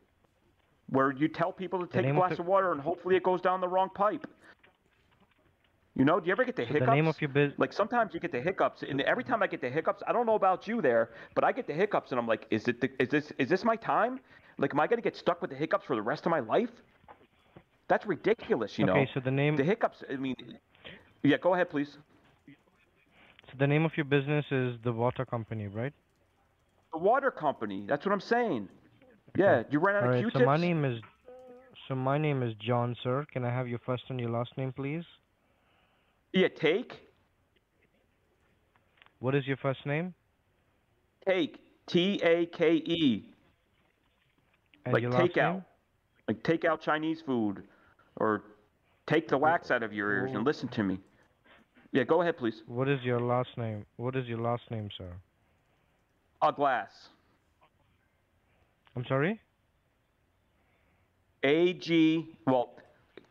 where 0.88 1.12
you 1.12 1.28
tell 1.28 1.52
people 1.52 1.80
to 1.80 1.86
take 1.86 2.00
a 2.00 2.06
name 2.06 2.16
of 2.16 2.22
glass 2.22 2.36
the- 2.36 2.42
of 2.42 2.48
water 2.48 2.72
and 2.72 2.80
hopefully 2.80 3.14
it 3.16 3.22
goes 3.22 3.40
down 3.40 3.60
the 3.60 3.68
wrong 3.68 3.90
pipe. 3.90 4.26
You 6.00 6.06
know, 6.06 6.18
do 6.18 6.28
you 6.28 6.32
ever 6.32 6.44
get 6.44 6.56
the 6.56 6.64
hiccups? 6.64 6.86
the 6.86 6.94
name 6.94 7.06
of 7.08 7.20
your 7.20 7.52
Like 7.58 7.74
sometimes 7.74 8.14
you 8.14 8.20
get 8.20 8.32
the 8.32 8.40
hiccups, 8.40 8.82
and 8.88 9.02
every 9.02 9.22
time 9.22 9.42
I 9.42 9.46
get 9.46 9.60
the 9.60 9.68
hiccups, 9.68 10.02
I 10.08 10.12
don't 10.14 10.24
know 10.24 10.34
about 10.34 10.66
you 10.66 10.80
there, 10.80 11.10
but 11.34 11.44
I 11.44 11.52
get 11.52 11.66
the 11.66 11.74
hiccups, 11.74 12.10
and 12.10 12.18
I'm 12.18 12.26
like, 12.26 12.46
is 12.50 12.66
it? 12.68 12.80
The, 12.80 12.88
is 12.98 13.10
this? 13.10 13.30
Is 13.36 13.50
this 13.50 13.64
my 13.64 13.76
time? 13.76 14.18
Like, 14.56 14.72
am 14.72 14.80
I 14.80 14.86
gonna 14.86 15.02
get 15.02 15.14
stuck 15.14 15.42
with 15.42 15.50
the 15.50 15.56
hiccups 15.56 15.84
for 15.84 15.94
the 15.94 16.00
rest 16.00 16.24
of 16.24 16.30
my 16.30 16.40
life? 16.40 16.70
That's 17.88 18.06
ridiculous, 18.06 18.78
you 18.78 18.86
know. 18.86 18.94
Okay, 18.94 19.10
so 19.12 19.20
the 19.20 19.30
name 19.30 19.56
The 19.56 19.62
hiccups. 19.62 20.02
I 20.10 20.16
mean, 20.16 20.36
yeah. 21.22 21.36
Go 21.36 21.52
ahead, 21.52 21.68
please. 21.68 21.98
so 22.46 23.52
the 23.58 23.66
name 23.66 23.84
of 23.84 23.94
your 23.94 24.06
business 24.06 24.46
is 24.50 24.76
the 24.82 24.94
water 24.94 25.26
company, 25.26 25.66
right? 25.66 25.92
The 26.94 26.98
water 26.98 27.30
company. 27.30 27.84
That's 27.86 28.06
what 28.06 28.12
I'm 28.12 28.22
saying. 28.22 28.70
Yeah. 29.36 29.64
You 29.68 29.80
ran 29.80 29.96
out 29.96 30.04
All 30.04 30.08
of 30.08 30.14
right. 30.14 30.22
Q-tips. 30.22 30.40
So 30.40 30.46
my 30.46 30.56
name 30.56 30.82
is 30.86 31.02
so 31.88 31.94
my 31.94 32.16
name 32.16 32.42
is 32.42 32.54
John, 32.54 32.96
sir. 33.02 33.26
Can 33.30 33.44
I 33.44 33.50
have 33.50 33.68
your 33.68 33.80
first 33.84 34.04
and 34.08 34.18
your 34.18 34.30
last 34.30 34.56
name, 34.56 34.72
please? 34.72 35.04
Yeah. 36.32 36.48
Take. 36.48 37.00
What 39.18 39.34
is 39.34 39.46
your 39.46 39.56
first 39.56 39.84
name 39.84 40.14
Take. 41.26 41.58
T 41.86 42.20
A 42.22 42.46
K 42.46 42.74
E. 42.74 43.24
and 44.84 44.94
Like 44.94 45.04
takeout. 45.04 45.64
Like 46.28 46.42
take 46.44 46.64
out 46.64 46.80
Chinese 46.80 47.20
food, 47.20 47.64
or 48.16 48.44
take 49.06 49.26
the 49.28 49.36
wax 49.36 49.70
out 49.70 49.82
of 49.82 49.92
your 49.92 50.12
ears 50.12 50.30
and 50.32 50.44
listen 50.44 50.68
to 50.68 50.84
me. 50.84 51.00
Yeah. 51.92 52.04
Go 52.04 52.22
ahead, 52.22 52.36
please. 52.36 52.62
What 52.66 52.88
is 52.88 53.02
your 53.02 53.18
last 53.20 53.50
name? 53.56 53.84
What 53.96 54.14
is 54.14 54.26
your 54.26 54.38
last 54.38 54.62
name, 54.70 54.88
sir? 54.96 55.10
A 56.42 56.52
glass. 56.52 57.08
I'm 58.96 59.04
sorry. 59.06 59.40
A 61.42 61.72
G. 61.74 62.28
Well, 62.46 62.74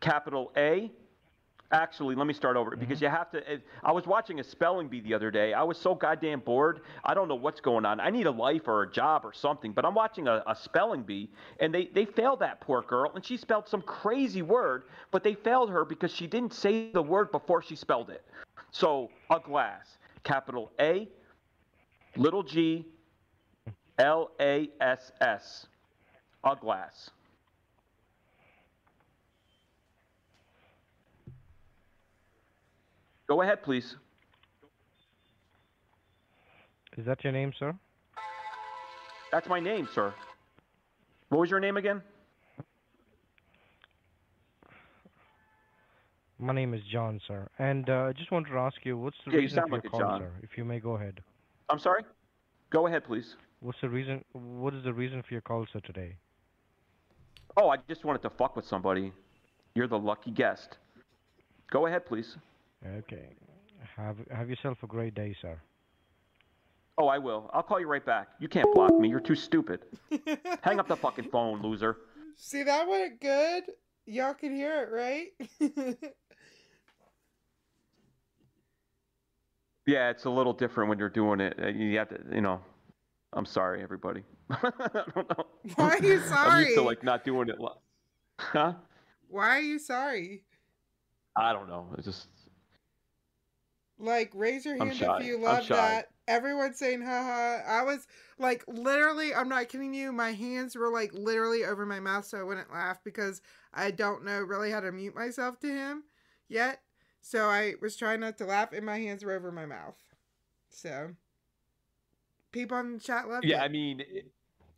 capital 0.00 0.52
A. 0.56 0.90
Actually, 1.72 2.16
let 2.16 2.26
me 2.26 2.34
start 2.34 2.56
over 2.56 2.72
Mm-hmm. 2.72 2.80
because 2.80 3.00
you 3.00 3.08
have 3.08 3.30
to. 3.30 3.42
I 3.84 3.92
was 3.92 4.04
watching 4.06 4.40
a 4.40 4.44
spelling 4.44 4.88
bee 4.88 5.00
the 5.00 5.14
other 5.14 5.30
day. 5.30 5.52
I 5.54 5.62
was 5.62 5.78
so 5.78 5.94
goddamn 5.94 6.40
bored. 6.40 6.80
I 7.04 7.14
don't 7.14 7.28
know 7.28 7.36
what's 7.36 7.60
going 7.60 7.84
on. 7.86 8.00
I 8.00 8.10
need 8.10 8.26
a 8.26 8.30
life 8.30 8.66
or 8.66 8.82
a 8.82 8.90
job 8.90 9.24
or 9.24 9.32
something. 9.32 9.70
But 9.72 9.84
I'm 9.84 9.94
watching 9.94 10.26
a, 10.26 10.42
a 10.48 10.56
spelling 10.56 11.02
bee, 11.02 11.30
and 11.60 11.72
they 11.72 11.86
they 11.94 12.04
failed 12.06 12.40
that 12.40 12.60
poor 12.60 12.82
girl, 12.82 13.12
and 13.14 13.24
she 13.24 13.36
spelled 13.36 13.68
some 13.68 13.82
crazy 13.82 14.42
word, 14.42 14.84
but 15.12 15.22
they 15.22 15.34
failed 15.34 15.70
her 15.70 15.84
because 15.84 16.12
she 16.12 16.26
didn't 16.26 16.52
say 16.54 16.90
the 16.92 17.02
word 17.02 17.30
before 17.30 17.62
she 17.62 17.76
spelled 17.76 18.10
it. 18.10 18.24
So 18.72 19.08
a 19.30 19.38
glass, 19.38 19.98
capital 20.24 20.72
A, 20.80 21.08
little 22.16 22.42
G, 22.42 22.84
L 23.98 24.32
A 24.40 24.68
S 24.80 25.12
S, 25.20 25.66
a 26.42 26.56
glass. 26.56 27.10
Go 33.30 33.42
ahead, 33.42 33.62
please. 33.62 33.94
Is 36.98 37.06
that 37.06 37.22
your 37.22 37.32
name, 37.32 37.52
sir? 37.56 37.72
That's 39.30 39.48
my 39.48 39.60
name, 39.60 39.88
sir. 39.94 40.12
What 41.28 41.38
was 41.38 41.48
your 41.48 41.60
name 41.60 41.76
again? 41.76 42.02
My 46.40 46.52
name 46.52 46.74
is 46.74 46.80
John, 46.90 47.20
sir. 47.28 47.46
And 47.60 47.88
uh, 47.88 48.06
I 48.08 48.12
just 48.14 48.32
wanted 48.32 48.50
to 48.50 48.58
ask 48.58 48.78
you, 48.82 48.98
what's 48.98 49.16
the 49.24 49.30
Yeah, 49.30 49.36
you 49.36 49.42
reason 49.42 49.56
sound 49.58 49.68
for 49.68 49.76
like 49.76 49.84
your 49.84 49.90
call, 49.92 50.00
John. 50.00 50.18
sir? 50.22 50.32
If 50.42 50.58
you 50.58 50.64
may 50.64 50.80
go 50.80 50.96
ahead. 50.96 51.20
I'm 51.68 51.78
sorry? 51.78 52.02
Go 52.70 52.88
ahead, 52.88 53.04
please. 53.04 53.36
What's 53.60 53.80
the 53.80 53.88
reason? 53.88 54.24
What 54.32 54.74
is 54.74 54.82
the 54.82 54.92
reason 54.92 55.22
for 55.22 55.32
your 55.34 55.42
call, 55.42 55.64
sir, 55.72 55.78
today? 55.78 56.16
Oh, 57.56 57.68
I 57.68 57.76
just 57.88 58.04
wanted 58.04 58.22
to 58.22 58.30
fuck 58.30 58.56
with 58.56 58.64
somebody. 58.66 59.12
You're 59.76 59.86
the 59.86 59.98
lucky 60.00 60.32
guest. 60.32 60.78
Go 61.70 61.86
ahead, 61.86 62.06
please. 62.06 62.36
Okay. 62.86 63.28
Have 63.96 64.16
have 64.30 64.48
yourself 64.48 64.78
a 64.82 64.86
great 64.86 65.14
day, 65.14 65.34
sir. 65.40 65.60
Oh, 66.98 67.08
I 67.08 67.18
will. 67.18 67.50
I'll 67.52 67.62
call 67.62 67.80
you 67.80 67.86
right 67.88 68.04
back. 68.04 68.28
You 68.40 68.48
can't 68.48 68.72
block 68.74 68.92
me. 68.98 69.08
You're 69.08 69.20
too 69.20 69.34
stupid. 69.34 69.80
Hang 70.62 70.78
up 70.78 70.88
the 70.88 70.96
fucking 70.96 71.30
phone, 71.30 71.62
loser. 71.62 71.96
See, 72.36 72.62
that 72.62 72.86
went 72.88 73.20
good. 73.20 73.64
Y'all 74.06 74.34
can 74.34 74.54
hear 74.54 74.82
it, 74.82 74.90
right? 74.90 75.96
Yeah, 79.86 80.10
it's 80.10 80.24
a 80.24 80.30
little 80.30 80.52
different 80.52 80.88
when 80.88 80.98
you're 80.98 81.08
doing 81.08 81.40
it. 81.40 81.58
Uh, 81.60 81.68
You 81.68 81.98
have 81.98 82.08
to, 82.10 82.20
you 82.32 82.40
know. 82.40 82.60
I'm 83.32 83.46
sorry, 83.46 83.82
everybody. 83.82 84.22
I 84.50 84.70
don't 85.14 85.28
know. 85.30 85.44
Why 85.76 85.96
are 85.96 86.02
you 86.02 86.20
sorry? 86.20 86.50
I'm 86.50 86.58
used 86.60 86.70
to 86.70 86.74
sorry? 86.76 86.86
like 86.86 87.02
not 87.04 87.24
doing 87.24 87.48
it. 87.48 87.56
Huh? 88.38 88.74
Why 89.28 89.48
are 89.48 89.60
you 89.60 89.78
sorry? 89.78 90.44
I 91.36 91.52
don't 91.52 91.68
know. 91.68 91.86
It's 91.96 92.06
just 92.06 92.28
Like, 94.00 94.30
raise 94.34 94.64
your 94.64 94.76
hand 94.76 95.00
if 95.00 95.26
you 95.26 95.38
love 95.38 95.68
that. 95.68 96.08
Everyone's 96.26 96.78
saying 96.78 97.02
haha. 97.02 97.62
I 97.66 97.82
was 97.82 98.06
like, 98.38 98.64
literally, 98.66 99.34
I'm 99.34 99.48
not 99.48 99.68
kidding 99.68 99.92
you. 99.92 100.12
My 100.12 100.32
hands 100.32 100.76
were 100.76 100.90
like 100.90 101.12
literally 101.12 101.64
over 101.64 101.84
my 101.84 102.00
mouth 102.00 102.24
so 102.24 102.38
I 102.38 102.42
wouldn't 102.42 102.72
laugh 102.72 102.98
because 103.04 103.42
I 103.74 103.90
don't 103.90 104.24
know 104.24 104.40
really 104.40 104.70
how 104.70 104.80
to 104.80 104.92
mute 104.92 105.14
myself 105.14 105.58
to 105.60 105.68
him 105.68 106.04
yet. 106.48 106.82
So 107.20 107.46
I 107.46 107.74
was 107.82 107.96
trying 107.96 108.20
not 108.20 108.38
to 108.38 108.46
laugh 108.46 108.72
and 108.72 108.86
my 108.86 108.98
hands 108.98 109.24
were 109.24 109.32
over 109.32 109.52
my 109.52 109.66
mouth. 109.66 109.96
So, 110.68 111.10
people 112.52 112.78
in 112.78 112.94
the 112.94 113.00
chat 113.00 113.28
loved 113.28 113.44
Yeah, 113.44 113.60
it. 113.60 113.64
I 113.64 113.68
mean, 113.68 114.02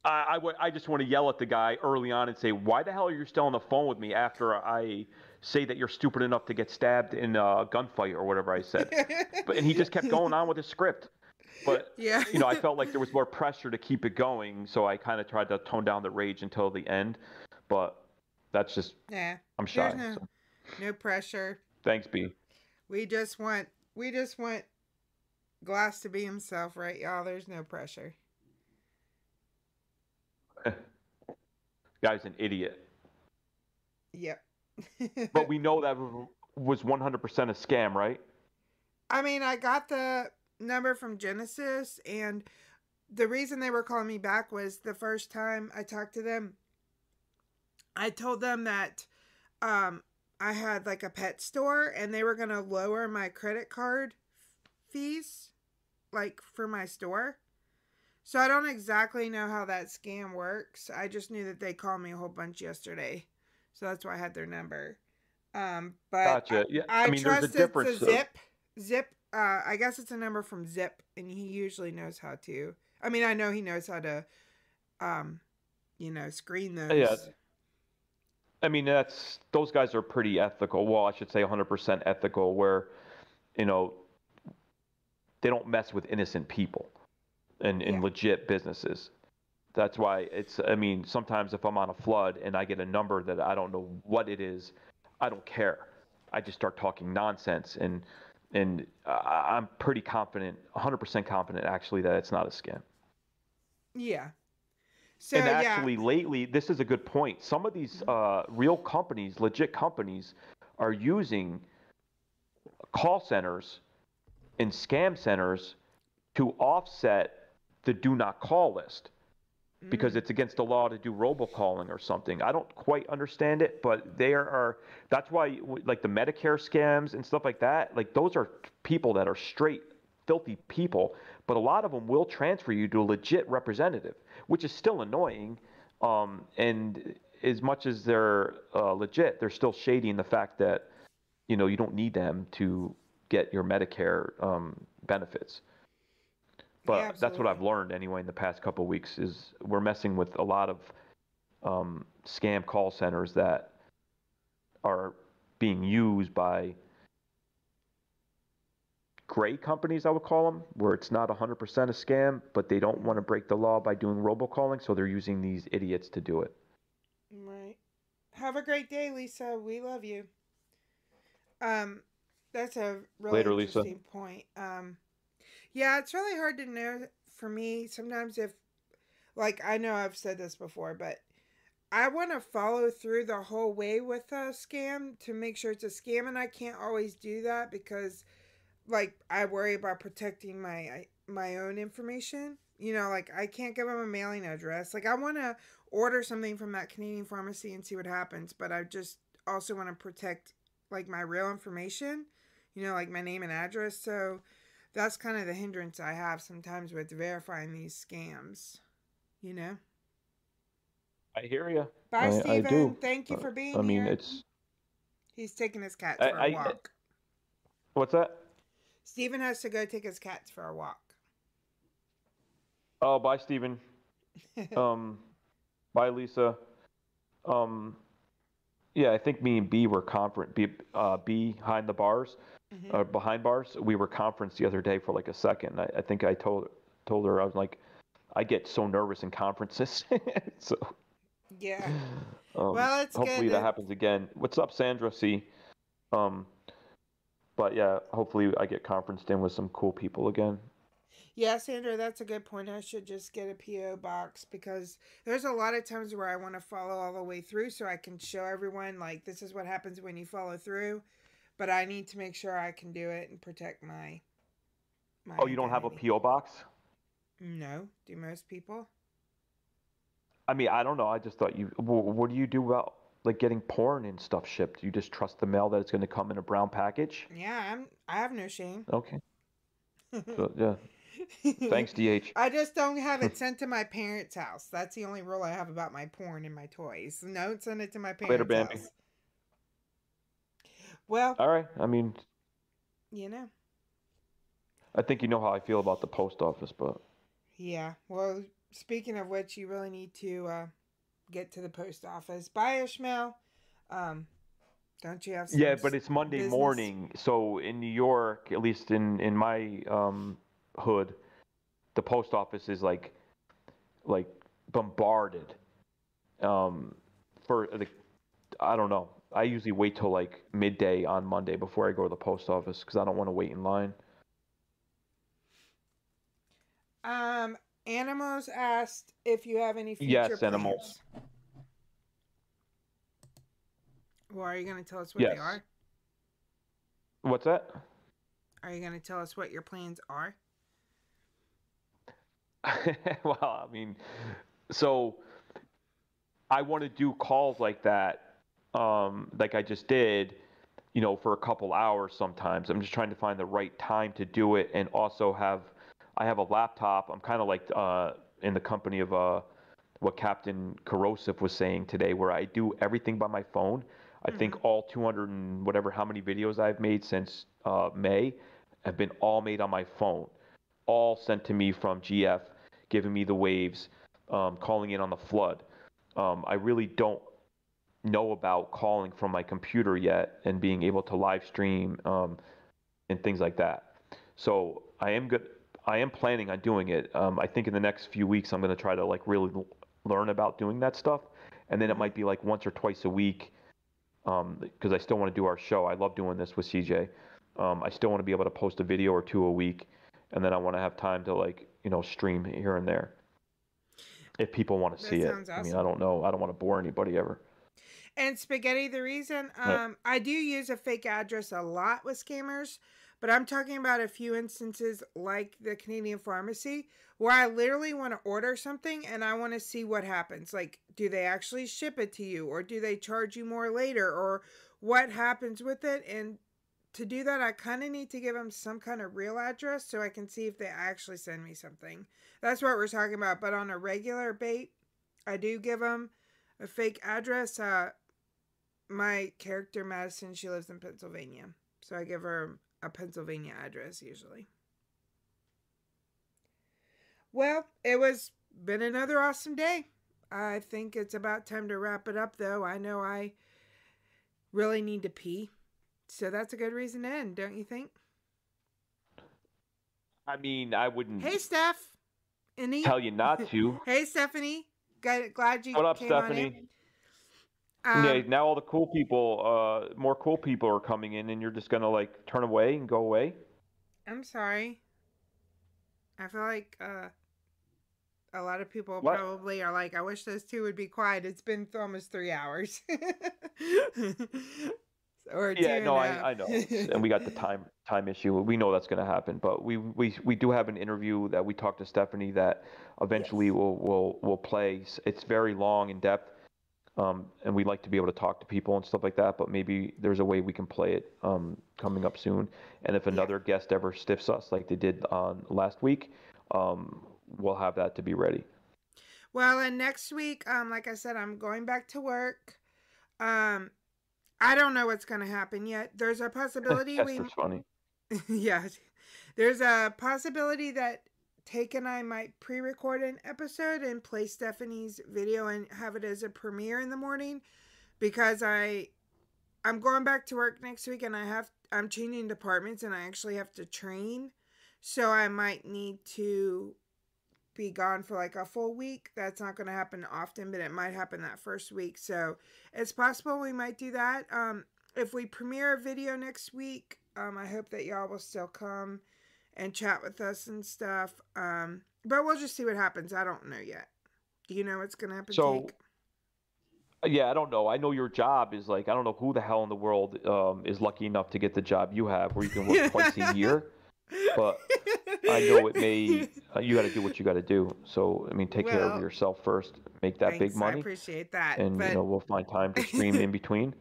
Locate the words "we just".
22.88-23.38, 23.94-24.38, 517.10-517.34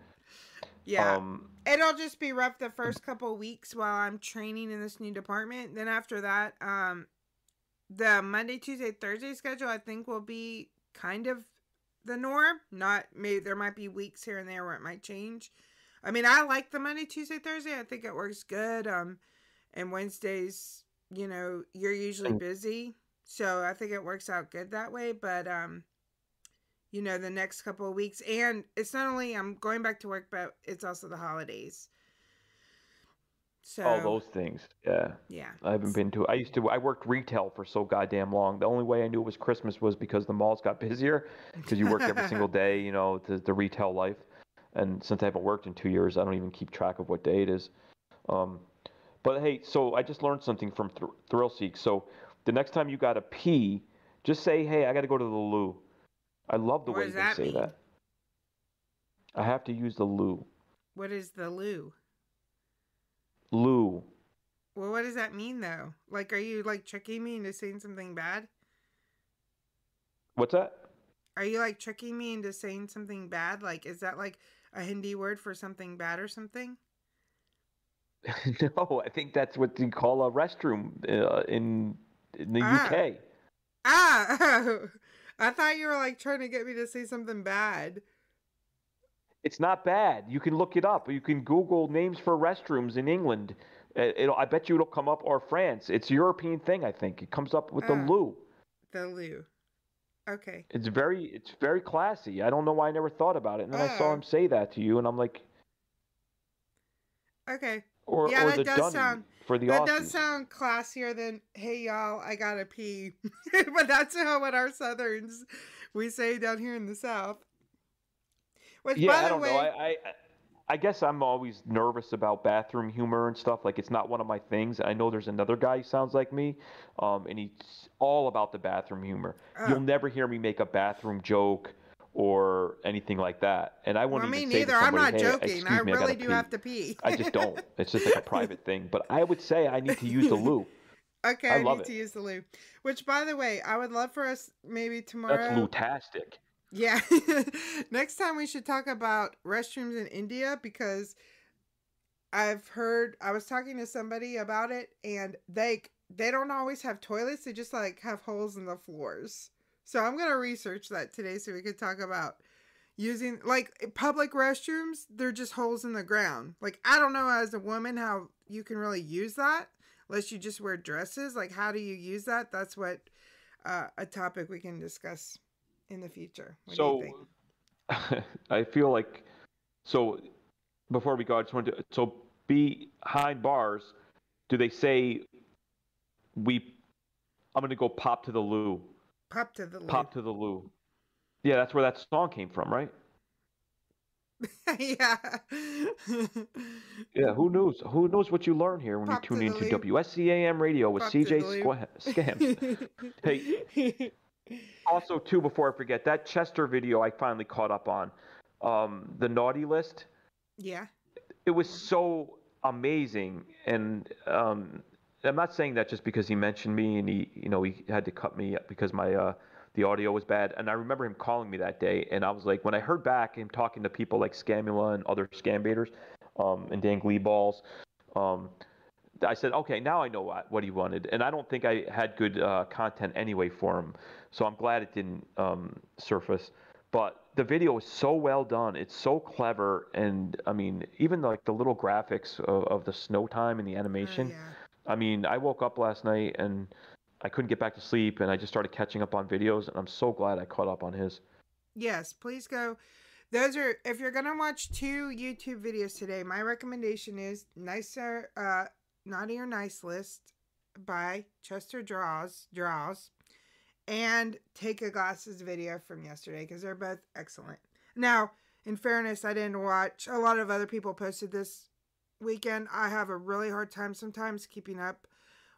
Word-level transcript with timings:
yeah, 0.85 1.16
Um, 1.16 1.50
it'll 1.66 1.93
just 1.93 2.19
be 2.19 2.32
rough 2.32 2.60
the 2.60 2.69
first 2.69 3.03
couple 3.03 3.35
weeks 3.38 3.76
while 3.76 3.93
I'm 3.95 4.19
training 4.19 4.72
in 4.72 4.82
this 4.82 5.00
new 5.00 5.11
department. 5.11 5.76
Then 5.76 5.88
after 5.88 6.22
that, 6.22 6.53
um, 6.61 7.08
the 7.90 8.22
Monday, 8.22 8.58
Tuesday, 8.58 8.92
Thursday 8.92 9.34
schedule 9.34 9.68
I 9.68 9.77
think 9.77 10.08
will 10.08 10.22
be 10.22 10.69
kind 10.93 11.27
of 11.27 11.40
the 12.06 12.18
norm. 12.18 12.60
Not 12.72 13.06
maybe 13.16 13.40
there 13.40 13.56
might 13.56 13.76
be 13.76 13.88
weeks 13.88 14.24
here 14.24 14.38
and 14.38 14.48
there 14.48 14.64
where 14.66 14.76
it 14.76 14.82
might 14.82 15.03
change. 15.03 15.51
I 16.03 16.10
mean, 16.11 16.26
I 16.26 16.42
like 16.43 16.72
the 16.72 16.80
Monday, 16.80 17.06
Tuesday, 17.06 17.38
Thursday. 17.38 17.77
I 17.80 17.84
think 17.84 18.03
it 18.06 18.16
works 18.16 18.43
good. 18.43 18.88
Um, 18.88 19.18
and 19.74 19.91
Wednesdays, 19.91 20.83
you 21.09 21.27
know, 21.27 21.64
you're 21.74 21.93
usually 21.93 22.33
busy, 22.33 22.95
so 23.24 23.64
I 23.64 23.74
think 23.74 23.91
it 23.91 24.03
works 24.03 24.30
out 24.30 24.51
good 24.51 24.72
that 24.72 24.91
way. 24.91 25.11
But 25.11 25.48
um, 25.48 25.83
you 26.91 27.01
know, 27.01 27.17
the 27.17 27.30
next 27.30 27.61
couple 27.61 27.88
of 27.88 27.95
weeks, 27.95 28.22
and 28.22 28.64
it's 28.75 28.93
not 28.93 29.08
only 29.08 29.35
I'm 29.35 29.56
going 29.56 29.82
back 29.82 30.00
to 30.01 30.08
work, 30.08 30.27
but 30.32 30.56
it's 30.64 30.83
also 30.83 31.08
the 31.08 31.17
holidays. 31.17 31.88
So 33.64 33.83
all 33.83 34.01
those 34.01 34.24
things. 34.33 34.61
Yeah. 34.85 35.11
yeah, 35.30 35.51
I 35.64 35.72
haven't 35.72 35.93
been 35.93 36.09
to. 36.11 36.27
I 36.27 36.33
used 36.33 36.53
to. 36.56 36.69
I 36.69 36.77
worked 36.77 37.06
retail 37.06 37.51
for 37.56 37.64
so 37.64 37.83
goddamn 37.83 38.33
long. 38.33 38.59
The 38.59 38.66
only 38.66 38.83
way 38.83 39.03
I 39.03 39.08
knew 39.08 39.22
it 39.22 39.25
was 39.25 39.38
Christmas 39.38 39.80
was 39.80 39.95
because 39.95 40.25
the 40.25 40.33
malls 40.33 40.61
got 40.61 40.80
busier, 40.88 41.27
because 41.56 41.77
you 41.77 41.88
work 41.88 42.01
every 42.01 42.27
single 42.27 42.48
day. 42.64 42.80
You 42.80 42.91
know, 42.91 43.19
the, 43.19 43.38
the 43.38 43.53
retail 43.53 43.93
life. 43.93 44.17
And 44.74 45.03
since 45.03 45.22
I 45.22 45.25
haven't 45.25 45.43
worked 45.43 45.67
in 45.67 45.74
two 45.74 45.90
years, 45.90 46.17
I 46.17 46.24
don't 46.24 46.33
even 46.33 46.50
keep 46.50 46.72
track 46.72 47.00
of 47.00 47.09
what 47.09 47.24
day 47.24 47.43
it 47.43 47.50
is. 47.50 47.69
Um, 48.30 48.59
but 49.24 49.41
hey, 49.41 49.61
so 49.64 49.95
I 49.95 50.03
just 50.03 50.24
learned 50.24 50.43
something 50.43 50.72
from 50.72 50.90
Thr- 50.91 51.06
Thrill 51.30 51.50
Seek. 51.50 51.77
So 51.77 52.06
the 52.45 52.51
next 52.51 52.72
time 52.72 52.90
you 52.90 52.98
got 52.98 53.14
to 53.14 53.22
pee, 53.22 53.83
just 54.24 54.43
say, 54.43 54.66
"Hey, 54.66 54.85
I 54.85 54.93
got 54.93 55.01
to 55.01 55.08
go 55.08 55.17
to 55.17 55.24
the 55.24 55.30
loo." 55.30 55.77
I 56.50 56.58
love 56.58 56.85
the 56.85 56.91
What 56.91 57.00
way 57.00 57.09
they 57.11 57.11
that 57.14 57.35
say 57.35 57.43
mean? 57.43 57.53
that. 57.53 57.77
I 59.35 59.43
have 59.43 59.64
to 59.66 59.74
use 59.74 59.95
the 59.95 60.03
loo. 60.06 60.45
what 60.95 61.11
is 61.11 61.32
the 61.32 61.50
loo? 61.50 61.93
Loo. 63.51 64.03
Well, 64.75 64.91
what 64.91 65.03
does 65.03 65.16
that 65.16 65.33
mean 65.33 65.61
though? 65.61 65.93
Like, 66.09 66.33
are 66.33 66.38
you 66.38 66.64
like 66.64 66.85
tricking 66.85 67.24
me 67.24 67.35
into 67.38 67.53
saying 67.53 67.80
something 67.80 68.16
bad? 68.16 68.48
What's 70.35 70.53
that? 70.53 70.74
Are 71.38 71.45
you 71.45 71.59
like 71.59 71.80
tricking 71.80 72.17
me 72.17 72.33
into 72.33 72.53
saying 72.53 72.88
something 72.90 73.30
bad? 73.30 73.61
Like, 73.64 73.85
is 73.85 74.00
that 74.01 74.17
like 74.17 74.38
a 74.74 74.83
Hindi 74.83 75.16
word 75.16 75.40
for 75.40 75.53
something 75.53 75.98
bad 75.98 76.19
or 76.19 76.27
something? 76.27 76.77
no, 78.61 79.01
I 79.06 79.09
think 79.09 79.33
that's 79.33 79.58
what 79.58 79.80
you 79.80 79.90
call 79.90 80.24
a 80.24 80.32
restroom 80.32 80.91
uh, 81.09 81.41
in 81.48 81.98
in 82.38 82.53
the 82.53 82.61
Ah. 82.64 82.85
UK. 82.85 83.14
Ah, 83.85 84.80
I 85.40 85.50
thought 85.51 85.77
you 85.77 85.88
were 85.88 85.95
like 85.95 86.19
trying 86.19 86.40
to 86.41 86.48
get 86.48 86.66
me 86.66 86.74
to 86.75 86.85
say 86.88 87.06
something 87.06 87.41
bad. 87.43 88.01
It's 89.43 89.59
not 89.59 89.83
bad. 89.83 90.25
You 90.27 90.40
can 90.40 90.56
look 90.56 90.77
it 90.77 90.85
up. 90.85 91.09
You 91.09 91.19
can 91.19 91.41
Google 91.41 91.88
names 91.88 92.19
for 92.19 92.38
restrooms 92.38 92.95
in 92.98 93.08
England. 93.08 93.56
Uh, 93.98 94.03
It'll, 94.16 94.35
I 94.35 94.45
bet 94.45 94.69
you 94.69 94.75
it'll 94.75 94.85
come 94.85 95.09
up, 95.09 95.22
or 95.24 95.40
France. 95.50 95.90
It's 95.90 96.11
a 96.11 96.14
European 96.14 96.59
thing, 96.59 96.85
I 96.85 96.91
think. 96.91 97.24
It 97.24 97.32
comes 97.32 97.56
up 97.56 97.72
with 97.74 97.88
the 97.88 97.93
Ah. 97.93 98.06
loo. 98.06 98.38
The 98.93 99.08
loo. 99.08 99.43
Okay. 100.30 100.66
It's 100.69 100.88
very, 100.88 101.25
it's 101.25 101.56
very 101.59 101.82
classy. 101.82 102.43
I 102.43 102.51
don't 102.51 102.66
know 102.66 102.74
why 102.74 102.90
I 102.90 102.91
never 102.91 103.09
thought 103.09 103.35
about 103.35 103.59
it. 103.59 103.64
And 103.64 103.74
then 103.74 103.82
I 103.82 103.98
saw 103.98 104.11
Ah. 104.11 104.14
him 104.14 104.22
say 104.22 104.45
that 104.48 104.72
to 104.74 104.82
you, 104.82 105.00
and 105.00 105.08
I'm 105.08 105.17
like, 105.17 105.41
Okay. 107.50 107.83
Or 108.06 108.30
yeah, 108.30 108.44
or 108.44 108.50
that 108.52 108.58
the 108.58 108.64
does 108.64 108.78
dunny 108.78 108.94
sound 108.94 109.24
for 109.46 109.58
the 109.58 109.68
that 109.68 109.82
Aussies. 109.82 109.86
does 109.88 110.12
sound 110.12 110.50
classier 110.50 111.16
than 111.16 111.42
"Hey 111.54 111.80
y'all, 111.80 112.20
I 112.20 112.36
gotta 112.36 112.66
pee," 112.66 113.12
but 113.76 113.88
that's 113.88 114.16
how 114.16 114.40
what 114.40 114.54
our 114.56 114.72
Southerns 114.72 115.46
we 115.94 116.10
say 116.10 116.38
down 116.38 116.60
here 116.60 116.76
in 116.76 116.86
the 116.86 116.96
South. 116.96 117.38
Which, 118.84 118.98
yeah, 118.98 119.12
by 119.12 119.18
I 119.18 119.24
the 119.24 119.30
don't 119.30 119.42
way, 119.42 119.50
know. 119.50 119.58
I, 119.58 119.86
I 119.88 119.96
I 120.72 120.78
guess 120.78 121.04
I'm 121.04 121.22
always 121.22 121.64
nervous 121.66 122.14
about 122.14 122.46
bathroom 122.46 122.90
humor 122.90 123.28
and 123.28 123.36
stuff. 123.36 123.66
Like 123.66 123.78
it's 123.78 123.90
not 123.92 124.08
one 124.08 124.22
of 124.22 124.28
my 124.28 124.40
things. 124.40 124.80
I 124.80 124.94
know 124.94 125.10
there's 125.10 125.28
another 125.28 125.58
guy 125.58 125.80
who 125.80 125.84
sounds 125.84 126.14
like 126.14 126.32
me, 126.32 126.56
um, 127.00 127.28
and 127.30 127.38
he's 127.38 127.90
all 128.00 128.30
about 128.30 128.54
the 128.54 128.58
bathroom 128.58 129.04
humor. 129.04 129.36
Oh. 129.60 129.68
You'll 129.68 129.82
never 129.82 130.08
hear 130.08 130.28
me 130.30 130.38
make 130.38 130.62
a 130.62 130.66
bathroom 130.66 131.22
joke 131.24 131.74
or 132.14 132.78
anything 132.84 133.18
like 133.18 133.42
that. 133.42 133.78
And 133.86 133.98
I 133.98 134.06
won't 134.06 134.24
well, 134.24 134.32
me 134.32 134.40
even 134.40 134.52
say 134.52 134.60
neither. 134.60 134.74
to 134.74 134.80
I'm 134.80 134.96
not 134.96 135.14
"Hey, 135.14 135.20
joking. 135.20 135.64
I 135.68 135.82
me, 135.82 135.92
really 135.92 136.00
gotta 136.00 136.16
do 136.16 136.26
pee." 136.28 136.32
have 136.32 136.50
to 136.50 136.60
pee. 136.60 136.98
I 137.04 137.16
just 137.16 137.32
don't. 137.32 137.60
It's 137.78 137.92
just 137.92 138.06
like 138.06 138.16
a 138.16 138.22
private 138.22 138.64
thing. 138.66 138.90
But 138.92 139.06
I 139.10 139.24
would 139.24 139.42
say 139.42 139.68
I 139.68 139.80
need 139.80 139.98
to 140.00 140.08
use 140.08 140.30
the 140.30 140.36
loo. 140.36 140.66
Okay, 141.24 141.50
I 141.50 141.58
I, 141.58 141.64
need 141.64 141.82
it. 141.82 141.86
to 141.86 141.94
use 141.94 142.14
the 142.14 142.20
loo. 142.20 142.44
Which, 142.82 143.06
by 143.06 143.26
the 143.26 143.38
way, 143.38 143.62
I 143.62 143.78
would 143.78 143.92
love 143.92 144.12
for 144.12 144.26
us 144.26 144.50
maybe 144.68 145.04
tomorrow. 145.04 145.38
That's 145.38 145.56
loo-tastic. 145.56 146.40
Yeah. 146.72 147.00
Next 147.92 148.16
time 148.16 148.38
we 148.38 148.48
should 148.48 148.66
talk 148.66 148.88
about 148.88 149.36
restrooms 149.46 150.00
in 150.02 150.08
India 150.08 150.60
because 150.64 151.16
I've 152.34 152.68
heard 152.70 153.18
I 153.22 153.32
was 153.34 153.46
talking 153.46 153.78
to 153.78 153.86
somebody 153.86 154.38
about 154.38 154.72
it 154.72 154.90
and 155.04 155.36
they 155.48 155.84
they 156.10 156.32
don't 156.32 156.52
always 156.52 156.82
have 156.82 157.02
toilets, 157.02 157.44
they 157.44 157.54
just 157.54 157.74
like 157.74 158.00
have 158.02 158.22
holes 158.22 158.58
in 158.58 158.66
the 158.66 158.78
floors. 158.78 159.52
So 159.92 160.00
I'm 160.00 160.16
going 160.16 160.30
to 160.30 160.38
research 160.38 160.88
that 160.88 161.11
today 161.11 161.38
so 161.38 161.52
we 161.52 161.61
could 161.61 161.78
talk 161.78 162.00
about 162.00 162.38
using 162.95 163.40
like 163.44 163.92
public 163.94 164.32
restrooms, 164.32 165.06
they're 165.14 165.34
just 165.34 165.52
holes 165.52 165.84
in 165.84 165.92
the 165.92 166.02
ground. 166.02 166.56
Like 166.61 166.80
I 166.86 166.98
don't 166.98 167.11
know 167.11 167.28
as 167.28 167.53
a 167.53 167.60
woman 167.60 167.98
how 167.98 168.30
you 168.48 168.64
can 168.64 168.78
really 168.78 169.02
use 169.02 169.34
that 169.34 169.66
unless 170.08 170.32
you 170.32 170.38
just 170.38 170.61
wear 170.61 170.78
dresses. 170.78 171.36
Like 171.36 171.52
how 171.52 171.74
do 171.74 171.80
you 171.80 171.94
use 171.94 172.24
that? 172.24 172.53
That's 172.53 172.78
what 172.78 173.02
uh, 173.66 173.88
a 173.98 174.06
topic 174.06 174.50
we 174.50 174.61
can 174.61 174.80
discuss 174.80 175.38
in 175.90 176.00
the 176.00 176.08
future. 176.08 176.56
What 176.64 176.78
do 176.78 176.84
you 176.84 177.28
So? 177.92 178.24
I 178.50 178.64
feel 178.64 178.92
like 178.92 179.24
so 179.84 180.22
before 180.90 181.18
we 181.18 181.26
go, 181.26 181.38
I 181.38 181.42
just 181.42 181.53
wanted 181.53 181.76
to 181.76 181.84
so 181.92 182.14
behind 182.48 183.42
bars, 183.42 183.84
do 184.48 184.56
they 184.56 184.70
say 184.70 185.20
we 186.38 186.76
I'm 187.53 187.61
gonna 187.61 187.76
go 187.76 187.90
pop 187.90 188.24
to 188.28 188.32
the 188.32 188.40
loo. 188.40 188.82
Pop 189.32 189.53
to 189.56 189.66
the 189.66 189.80
loo. 189.80 189.88
Pop 189.88 190.14
to 190.14 190.22
the 190.22 190.30
loo. 190.30 190.69
Yeah, 191.43 191.56
that's 191.56 191.74
where 191.74 191.84
that 191.84 192.06
song 192.14 192.30
came 192.30 192.50
from, 192.50 192.72
right? 192.72 192.90
yeah. 194.80 195.18
Yeah, 197.14 197.34
who 197.34 197.50
knows? 197.50 197.82
Who 197.88 198.08
knows 198.08 198.32
what 198.32 198.45
you 198.45 198.56
learn 198.56 198.80
here 198.80 199.00
when 199.00 199.08
Pop 199.08 199.24
you 199.24 199.30
tune 199.30 199.40
to 199.40 199.45
into 199.45 199.66
the. 199.66 199.92
WSCAM 199.92 200.60
radio 200.60 200.90
with 200.90 201.03
Pop 201.03 201.11
CJ 201.11 201.64
Scams. 202.00 202.88
hey, 203.24 204.11
also 204.85 205.18
too, 205.19 205.42
before 205.42 205.74
I 205.74 205.77
forget, 205.77 206.03
that 206.06 206.26
Chester 206.26 206.68
video 206.68 207.01
I 207.01 207.10
finally 207.10 207.45
caught 207.45 207.72
up 207.72 207.88
on, 207.88 208.11
um, 208.61 209.14
the 209.19 209.30
naughty 209.30 209.66
list. 209.66 210.06
yeah. 210.58 210.85
it 211.45 211.51
was 211.51 211.69
so 211.69 212.38
amazing 212.64 213.43
and 213.66 214.08
um 214.27 214.84
i'm 215.24 215.35
not 215.35 215.53
saying 215.53 215.74
that 215.74 215.90
just 215.90 216.03
because 216.03 216.27
he 216.27 216.35
mentioned 216.35 216.75
me 216.75 216.98
and 216.98 217.08
he 217.08 217.30
you 217.35 217.50
know 217.50 217.64
he 217.64 217.83
had 217.90 218.06
to 218.06 218.11
cut 218.11 218.38
me 218.38 218.58
because 218.67 218.93
my 218.93 219.14
uh 219.14 219.33
the 219.74 219.83
audio 219.85 220.11
was 220.11 220.25
bad. 220.25 220.53
And 220.58 220.69
i 220.69 220.74
remember 220.74 221.06
him 221.06 221.16
calling 221.16 221.50
me 221.50 221.58
that 221.59 221.80
day 221.80 222.08
and 222.11 222.25
i 222.25 222.32
was 222.32 222.45
like 222.45 222.66
when 222.66 222.74
i 222.74 222.80
heard 222.80 223.03
back 223.03 223.35
him 223.35 223.50
talking 223.50 223.83
to 223.83 223.90
people 223.90 224.19
like 224.19 224.33
scamula 224.33 224.95
and 224.95 225.06
other 225.06 225.27
scam 225.33 225.64
baiters 225.64 225.90
um 226.38 226.67
and 226.72 226.82
dan 226.82 227.00
gleeballs 227.00 227.61
um 228.16 228.50
I 229.24 229.33
said, 229.35 229.51
okay, 229.53 229.80
now 229.80 230.01
I 230.01 230.08
know 230.08 230.22
what, 230.22 230.51
what 230.51 230.64
he 230.64 230.72
wanted, 230.72 231.08
and 231.11 231.22
I 231.22 231.30
don't 231.30 231.48
think 231.48 231.64
I 231.64 231.83
had 231.91 232.16
good 232.16 232.40
uh, 232.40 232.66
content 232.72 233.14
anyway 233.16 233.50
for 233.50 233.77
him, 233.77 233.93
so 234.32 234.45
I'm 234.45 234.56
glad 234.56 234.82
it 234.82 234.93
didn't 234.93 235.25
um, 235.38 235.75
surface. 236.00 236.50
But 236.91 237.24
the 237.35 237.43
video 237.43 237.77
is 237.77 237.85
so 237.85 238.14
well 238.14 238.43
done; 238.43 238.75
it's 238.75 238.95
so 238.95 239.19
clever, 239.19 239.88
and 239.93 240.41
I 240.48 240.53
mean, 240.53 240.85
even 240.98 241.22
like 241.22 241.43
the 241.45 241.53
little 241.53 241.75
graphics 241.75 242.40
of, 242.40 242.64
of 242.66 242.83
the 242.83 242.93
snow 242.93 243.27
time 243.27 243.59
and 243.59 243.67
the 243.67 243.75
animation. 243.75 244.33
I 244.92 244.95
mean, 244.95 245.26
I 245.26 245.38
woke 245.38 245.61
up 245.61 245.78
last 245.78 246.03
night 246.03 246.36
and 246.38 246.68
I 247.22 247.30
couldn't 247.30 247.48
get 247.48 247.60
back 247.60 247.76
to 247.76 247.82
sleep, 247.82 248.20
and 248.20 248.30
I 248.30 248.36
just 248.36 248.52
started 248.52 248.72
catching 248.72 249.02
up 249.02 249.16
on 249.16 249.28
videos, 249.28 249.68
and 249.68 249.78
I'm 249.78 249.88
so 249.88 250.11
glad 250.11 250.40
I 250.40 250.45
caught 250.45 250.68
up 250.68 250.84
on 250.84 250.92
his. 250.92 251.22
Yes, 251.76 252.14
please 252.14 252.48
go. 252.48 252.78
Those 253.32 253.56
are 253.56 253.76
if 253.86 254.00
you're 254.00 254.11
gonna 254.11 254.36
watch 254.38 254.72
two 254.72 255.11
YouTube 255.16 255.61
videos 255.64 255.98
today, 255.98 256.24
my 256.24 256.42
recommendation 256.42 257.18
is 257.18 257.45
nicer 257.56 258.30
uh 258.36 258.66
Naughty 259.06 259.38
or 259.38 259.45
Nice 259.45 259.84
List 259.84 260.34
by 260.86 261.26
Chester 261.42 261.82
Draws 261.82 262.48
Draws 262.53 263.11
and 263.88 264.38
Take 264.53 264.82
a 264.82 264.92
Glasses 264.92 265.42
video 265.42 265.80
from 265.88 266.03
yesterday 266.03 266.42
because 266.42 266.61
they're 266.61 266.76
both 266.76 267.00
excellent. 267.16 267.60
Now, 267.95 268.32
in 268.66 268.76
fairness, 268.76 269.24
I 269.24 269.34
didn't 269.34 269.61
watch 269.61 270.08
a 270.08 270.20
lot 270.20 270.38
of 270.38 270.52
other 270.52 270.68
people 270.68 270.94
posted 270.94 271.32
this 271.32 271.70
weekend. 272.22 272.67
I 272.72 272.90
have 272.90 273.09
a 273.09 273.17
really 273.17 273.50
hard 273.50 273.72
time 273.72 273.93
sometimes 273.93 274.45
keeping 274.45 274.80
up 274.80 275.08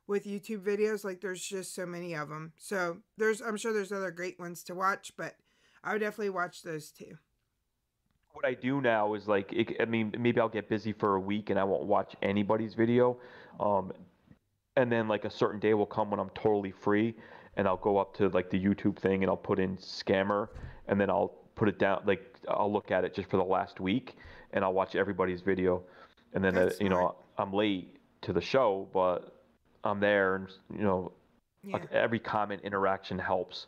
with 0.08 0.26
YouTube 0.26 0.62
videos. 0.62 1.04
Like 1.04 1.22
there's 1.22 1.44
just 1.44 1.76
so 1.76 1.86
many 1.86 2.14
of 2.14 2.30
them. 2.30 2.54
So 2.58 2.98
there's 3.18 3.42
I'm 3.42 3.58
sure 3.58 3.74
there's 3.74 3.92
other 3.92 4.12
great 4.12 4.40
ones 4.40 4.64
to 4.64 4.76
watch, 4.76 5.14
but 5.18 5.36
I 5.84 5.94
would 5.94 6.00
definitely 6.00 6.30
watch 6.30 6.64
those 6.64 6.92
two. 6.92 7.18
What 8.32 8.46
I 8.46 8.54
do 8.56 8.82
now 8.82 9.14
is 9.14 9.28
like, 9.28 9.54
it, 9.54 9.76
I 9.80 9.86
mean, 9.86 10.14
maybe 10.18 10.40
I'll 10.40 10.50
get 10.50 10.68
busy 10.68 10.92
for 10.92 11.16
a 11.16 11.20
week 11.20 11.52
and 11.52 11.60
I 11.60 11.64
won't 11.64 11.84
watch 11.84 12.16
anybody's 12.22 12.74
video. 12.74 13.18
Um, 13.60 13.94
and 14.76 14.92
then 14.92 15.08
like 15.08 15.26
a 15.26 15.30
certain 15.30 15.60
day 15.60 15.74
will 15.74 15.86
come 15.86 16.10
when 16.10 16.20
I'm 16.20 16.32
totally 16.32 16.72
free, 16.72 17.14
and 17.58 17.68
I'll 17.68 17.78
go 17.78 17.98
up 17.98 18.16
to 18.18 18.30
like 18.30 18.50
the 18.50 18.60
YouTube 18.60 18.98
thing 18.98 19.24
and 19.24 19.30
I'll 19.30 19.38
put 19.38 19.60
in 19.60 19.78
scammer, 19.78 20.48
and 20.88 21.00
then 21.00 21.10
I'll 21.10 21.36
put 21.56 21.70
it 21.70 21.78
down 21.78 22.02
like 22.06 22.38
I'll 22.48 22.72
look 22.72 22.90
at 22.90 23.04
it 23.06 23.14
just 23.14 23.30
for 23.30 23.38
the 23.38 23.44
last 23.44 23.80
week, 23.80 24.16
and 24.52 24.64
I'll 24.64 24.74
watch 24.74 24.96
everybody's 24.96 25.42
video, 25.42 25.84
and 26.34 26.44
then 26.44 26.58
uh, 26.58 26.66
That's 26.66 26.80
you 26.80 26.90
know 26.90 27.16
I'm 27.38 27.54
late 27.54 27.98
to 28.22 28.34
the 28.34 28.42
show, 28.42 28.88
but 28.94 29.44
I'm 29.84 30.00
there, 30.00 30.36
and 30.36 30.48
you 30.76 30.84
know 30.84 31.12
like, 31.66 31.92
every 31.92 32.20
comment 32.20 32.62
interaction 32.64 33.18
helps. 33.18 33.68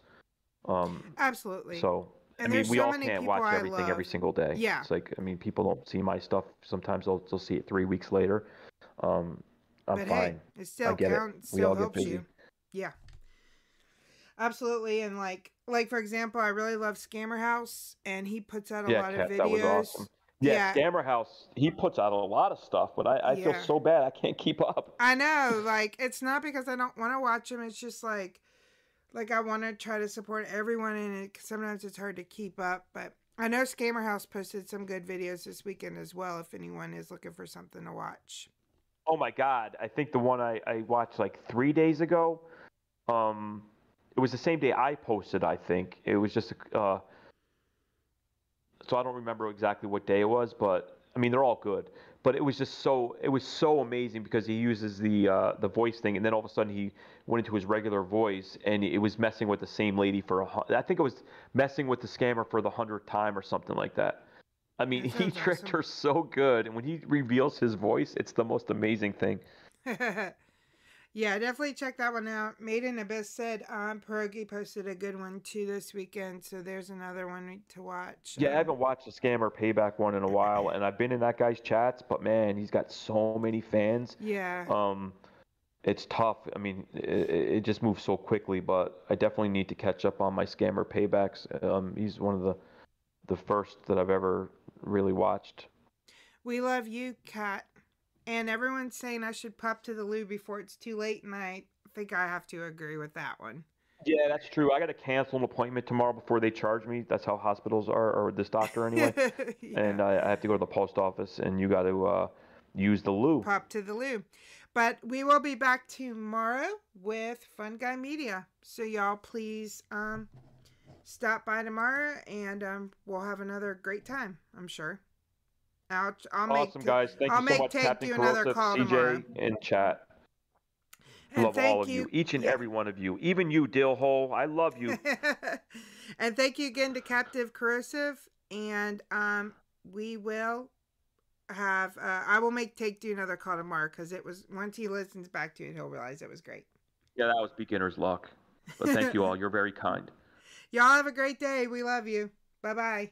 Um, 0.68 1.14
Absolutely. 1.18 1.80
so 1.80 2.12
And 2.40 2.52
I 2.52 2.58
mean, 2.58 2.68
we 2.70 2.78
so 2.78 2.86
all 2.86 2.94
can't 2.94 3.24
watch 3.24 3.54
everything 3.54 3.90
every 3.90 4.06
single 4.06 4.32
day. 4.32 4.54
Yeah. 4.58 4.82
It's 4.82 4.92
like 4.92 5.14
I 5.18 5.22
mean, 5.22 5.38
people 5.38 5.64
don't 5.64 5.88
see 5.88 6.02
my 6.02 6.20
stuff. 6.20 6.46
Sometimes 6.64 7.06
they'll 7.06 7.24
they'll 7.30 7.40
see 7.40 7.56
it 7.56 7.68
three 7.68 7.86
weeks 7.86 8.12
later. 8.12 8.48
Um, 9.02 9.44
I'm 9.88 10.00
but 10.00 10.08
fine. 10.08 10.42
hey, 10.56 10.62
it 10.62 10.68
still 10.68 10.92
I 10.92 10.96
get 10.96 11.12
counts. 11.12 11.54
it. 11.54 11.56
We 11.56 11.64
all 11.64 11.76
get 11.76 11.82
helps 11.82 11.96
busy. 11.96 12.10
you. 12.12 12.26
Yeah. 12.74 12.92
Absolutely, 14.38 15.02
and 15.02 15.18
like, 15.18 15.52
like 15.66 15.88
for 15.88 15.98
example, 15.98 16.42
I 16.42 16.50
really 16.50 16.76
love 16.76 16.96
Scammer 16.96 17.40
House, 17.40 17.96
and 18.06 18.28
he 18.28 18.42
puts 18.42 18.70
out 18.70 18.90
a 18.90 18.92
yeah, 18.92 19.02
lot 19.02 19.14
Kat, 19.14 19.32
of 19.32 19.32
videos. 19.32 19.38
that 19.38 19.50
was 19.50 19.62
awesome. 19.64 20.08
Yeah, 20.42 20.74
Scammer 20.74 21.04
House. 21.04 21.48
He 21.56 21.72
puts 21.72 21.98
out 21.98 22.12
a 22.12 22.16
lot 22.16 22.52
of 22.52 22.60
stuff, 22.60 22.92
but 22.96 23.08
I, 23.08 23.32
I 23.32 23.36
feel 23.36 23.54
so 23.66 23.80
bad. 23.80 24.04
I 24.04 24.10
can't 24.10 24.38
keep 24.38 24.62
up. 24.62 24.94
I 25.00 25.16
know, 25.16 25.62
like 25.66 25.96
it's 26.00 26.22
not 26.22 26.42
because 26.44 26.68
I 26.68 26.76
don't 26.76 26.96
want 26.98 27.14
to 27.14 27.20
watch 27.20 27.52
him. 27.52 27.62
It's 27.62 27.80
just 27.80 28.04
like, 28.04 28.42
like 29.14 29.32
I 29.32 29.40
want 29.40 29.64
to 29.64 29.74
try 29.74 29.98
to 29.98 30.10
support 30.10 30.48
everyone, 30.52 30.96
and 30.98 31.26
it 31.26 31.38
sometimes 31.42 31.84
it's 31.86 31.98
hard 31.98 32.18
to 32.18 32.24
keep 32.24 32.60
up. 32.60 32.86
But 32.94 33.14
I 33.38 33.48
know 33.48 33.62
Scammer 33.64 34.04
House 34.04 34.26
posted 34.26 34.70
some 34.70 34.86
good 34.86 35.06
videos 35.08 35.46
this 35.46 35.64
weekend 35.64 35.98
as 35.98 36.14
well. 36.14 36.40
If 36.40 36.54
anyone 36.54 36.94
is 36.94 37.12
looking 37.12 37.32
for 37.32 37.46
something 37.46 37.86
to 37.86 37.94
watch, 37.94 38.50
Oh 39.08 39.16
my 39.18 39.32
god! 39.32 39.78
I 39.82 39.88
think 39.88 40.12
the 40.12 40.20
one 40.20 40.42
I, 40.42 40.60
I 40.68 40.84
watched 40.88 41.18
like 41.18 41.46
three 41.48 41.72
days 41.72 42.02
ago. 42.02 42.42
Um, 43.08 43.64
it 44.18 44.20
was 44.20 44.32
the 44.32 44.38
same 44.38 44.60
day 44.60 44.74
I 44.74 44.96
posted. 44.96 45.44
I 45.46 45.56
think 45.56 45.98
it 46.06 46.18
was 46.18 46.34
just. 46.34 46.52
a- 46.74 46.78
Uh, 46.78 47.00
so 48.88 48.98
I 48.98 49.04
don't 49.04 49.16
remember 49.16 49.50
exactly 49.50 49.90
what 49.90 50.06
day 50.06 50.22
it 50.22 50.30
was, 50.30 50.54
but 50.54 50.98
I 51.16 51.20
mean 51.20 51.32
they're 51.32 51.44
all 51.44 51.60
good. 51.62 51.90
But 52.24 52.36
it 52.36 52.44
was 52.44 52.58
just 52.58 52.80
so 52.80 53.16
it 53.22 53.30
was 53.30 53.44
so 53.44 53.82
amazing 53.82 54.24
because 54.24 54.48
he 54.48 54.54
uses 54.54 54.98
the 54.98 55.30
uh, 55.30 55.54
the 55.60 55.68
voice 55.68 56.00
thing, 56.00 56.18
and 56.18 56.26
then 56.26 56.34
all 56.34 56.40
of 56.40 56.46
a 56.46 56.50
sudden 56.50 56.74
he 56.74 56.92
went 57.28 57.46
into 57.46 57.56
his 57.56 57.66
regular 57.66 58.02
voice, 58.02 58.58
and 58.66 58.84
it 58.84 58.98
was 58.98 59.20
messing 59.20 59.48
with 59.48 59.60
the 59.60 59.68
same 59.68 59.98
lady 59.98 60.22
for 60.22 60.42
a. 60.42 60.76
I 60.76 60.82
think 60.82 61.00
it 61.00 61.04
was 61.04 61.24
messing 61.54 61.88
with 61.88 62.02
the 62.02 62.08
scammer 62.08 62.50
for 62.50 62.62
the 62.62 62.70
hundredth 62.70 63.06
time 63.06 63.38
or 63.38 63.42
something 63.42 63.76
like 63.76 63.96
that. 63.96 64.24
I 64.80 64.86
mean, 64.86 65.04
he 65.04 65.32
tricked 65.32 65.66
awesome. 65.66 65.70
her 65.70 65.84
so 65.84 66.24
good, 66.24 66.66
and 66.66 66.76
when 66.76 66.84
he 66.84 67.02
reveals 67.06 67.60
his 67.60 67.76
voice, 67.76 68.14
it's 68.18 68.32
the 68.32 68.44
most 68.44 68.72
amazing 68.72 69.14
thing. 69.14 69.40
yeah, 71.16 71.40
definitely 71.40 71.74
check 71.74 71.98
that 71.98 72.12
one 72.12 72.28
out. 72.28 72.60
Made 72.60 72.84
in 72.84 73.00
Abyss 73.00 73.30
said 73.30 73.64
um, 73.70 74.02
Pierogi 74.06 74.46
posted 74.46 74.86
a 74.86 74.94
good 74.94 75.18
one 75.18 75.40
too 75.46 75.66
this 75.66 75.94
weekend, 75.94 76.44
so 76.44 76.62
there's 76.62 76.90
another 76.90 77.26
one 77.28 77.62
to 77.70 77.82
watch. 77.82 78.36
Yeah, 78.38 78.50
I 78.50 78.58
haven't 78.58 78.78
watched 78.78 79.06
the 79.06 79.12
scammer 79.12 79.50
payback 79.50 79.98
one 79.98 80.14
in 80.16 80.24
a 80.24 80.28
while, 80.28 80.70
and 80.70 80.84
I've 80.84 80.98
been 80.98 81.14
in 81.14 81.22
that 81.22 81.38
guy's 81.38 81.62
chats, 81.62 82.04
but 82.08 82.22
man, 82.22 82.58
he's 82.58 82.70
got 82.70 82.92
so 82.92 83.40
many 83.42 83.62
fans. 83.62 84.18
Yeah. 84.20 84.66
Um, 84.70 85.14
it's 85.86 86.06
tough. 86.08 86.50
I 86.54 86.60
mean, 86.60 86.86
it, 86.94 87.30
it 87.30 87.64
just 87.64 87.82
moves 87.82 88.04
so 88.04 88.18
quickly, 88.18 88.60
but 88.60 89.06
I 89.10 89.16
definitely 89.16 89.50
need 89.50 89.70
to 89.70 89.76
catch 89.76 90.04
up 90.04 90.20
on 90.20 90.34
my 90.34 90.44
scammer 90.44 90.86
paybacks. 90.86 91.48
Um, 91.64 91.96
he's 91.96 92.20
one 92.20 92.36
of 92.36 92.42
the 92.42 92.56
the 93.28 93.38
first 93.38 93.78
that 93.88 93.98
I've 93.98 94.10
ever 94.10 94.52
really 94.82 95.14
watched. 95.14 95.68
We 96.44 96.60
love 96.62 96.88
you, 96.88 97.16
Kat. 97.26 97.66
And 98.28 98.50
everyone's 98.50 98.96
saying 98.96 99.24
I 99.24 99.32
should 99.32 99.58
pop 99.58 99.84
to 99.84 99.94
the 99.94 100.04
loo 100.04 100.26
before 100.26 100.60
it's 100.60 100.76
too 100.76 100.98
late, 100.98 101.24
and 101.24 101.36
I 101.36 101.64
think 101.94 102.12
I 102.12 102.28
have 102.28 102.48
to 102.48 102.66
agree 102.66 102.98
with 102.98 103.14
that 103.14 103.40
one. 103.40 103.64
Yeah, 104.06 104.28
that's 104.28 104.50
true. 104.50 104.72
I 104.72 104.80
got 104.80 104.88
to 104.88 104.94
cancel 104.94 105.38
an 105.38 105.44
appointment 105.44 105.88
tomorrow 105.88 106.14
before 106.14 106.40
they 106.40 106.52
charge 106.52 106.86
me. 106.86 107.06
That's 107.08 107.26
how 107.26 107.38
hospitals 107.38 107.88
are, 107.90 108.12
or 108.12 108.32
this 108.32 108.50
doctor 108.50 108.88
anyway. 108.88 109.14
And 109.76 110.02
I, 110.02 110.20
I 110.24 110.30
have 110.30 110.42
to 110.42 110.48
go 110.48 110.54
to 110.54 110.60
the 110.60 110.66
post 110.66 110.98
office, 110.98 111.40
and 111.40 111.60
you 111.60 111.68
got 111.68 111.84
to 111.84 112.06
uh, 112.06 112.28
use 112.76 113.02
the 113.02 113.12
loo. 113.12 113.42
Pop 113.44 113.70
to 113.70 113.82
the 113.82 113.94
loo. 113.94 114.24
But 114.74 115.00
we 115.04 115.24
will 115.24 115.40
be 115.40 115.56
back 115.56 115.88
tomorrow 115.88 116.68
with 117.02 117.48
Fun 117.56 117.78
Guy 117.78 117.96
Media. 117.96 118.46
So 118.62 118.84
y'all 118.84 119.16
please 119.16 119.84
um 119.90 120.28
stop 121.06 121.46
by 121.46 121.64
tomorrow 121.64 122.16
and 122.28 122.62
um 122.62 122.92
we'll 123.06 123.22
have 123.22 123.40
another 123.40 123.80
great 123.82 124.04
time, 124.04 124.38
I'm 124.58 124.68
sure. 124.68 125.00
I'll, 125.96 126.16
I'll 126.32 126.48
make 126.48 126.70
awesome, 126.70 126.82
guys. 126.84 127.16
Thank 127.18 127.32
I'll 127.32 127.42
you 127.42 127.48
so 127.48 127.54
make 127.54 127.60
much, 127.60 127.72
take 127.72 127.82
Captain 127.84 128.10
you 128.10 128.16
another 128.16 128.46
Kerosive, 128.46 128.54
call 128.54 128.76
CJ, 128.76 128.88
tomorrow. 128.88 129.24
in 129.36 129.58
chat. 129.62 130.02
And 131.34 131.44
love 131.44 131.56
thank 131.56 131.76
all 131.76 131.82
of 131.82 131.90
you. 131.90 132.02
you- 132.02 132.10
each 132.12 132.34
and 132.34 132.46
every 132.46 132.68
one 132.68 132.88
of 132.88 132.98
you, 132.98 133.18
even 133.22 133.52
you, 133.52 133.68
Dillhole. 133.68 134.32
I 134.34 134.46
love 134.46 134.76
you. 134.80 134.98
and 136.20 136.36
thank 136.36 136.60
you 136.60 136.68
again 136.68 136.94
to 136.94 137.02
Captain 137.02 137.50
Kerosive. 137.50 138.18
And 138.52 139.02
um, 139.12 139.54
we 139.92 140.18
will 140.18 140.70
have. 141.50 141.98
Uh, 141.98 142.24
I 142.26 142.40
will 142.40 142.52
make 142.52 142.76
Take 142.78 143.02
do 143.02 143.12
another 143.12 143.36
call 143.36 143.58
tomorrow 143.58 143.90
because 143.90 144.12
it 144.12 144.24
was 144.24 144.46
once 144.54 144.78
he 144.78 144.88
listens 144.88 145.28
back 145.28 145.56
to 145.56 145.64
it, 145.66 145.74
he'll 145.74 145.88
realize 145.88 146.22
it 146.22 146.30
was 146.30 146.42
great. 146.42 146.66
yeah, 147.18 147.26
that 147.26 147.36
was 147.36 147.52
beginner's 147.58 147.98
luck. 147.98 148.30
But 148.80 148.90
thank 148.90 149.14
you 149.14 149.24
all. 149.24 149.36
You're 149.40 149.50
very 149.50 149.72
kind. 149.72 150.10
Y'all 150.72 150.84
have 150.96 151.08
a 151.08 151.12
great 151.12 151.40
day. 151.40 151.68
We 151.68 151.84
love 151.84 152.08
you. 152.08 152.30
Bye 152.62 152.74
bye. 152.74 153.12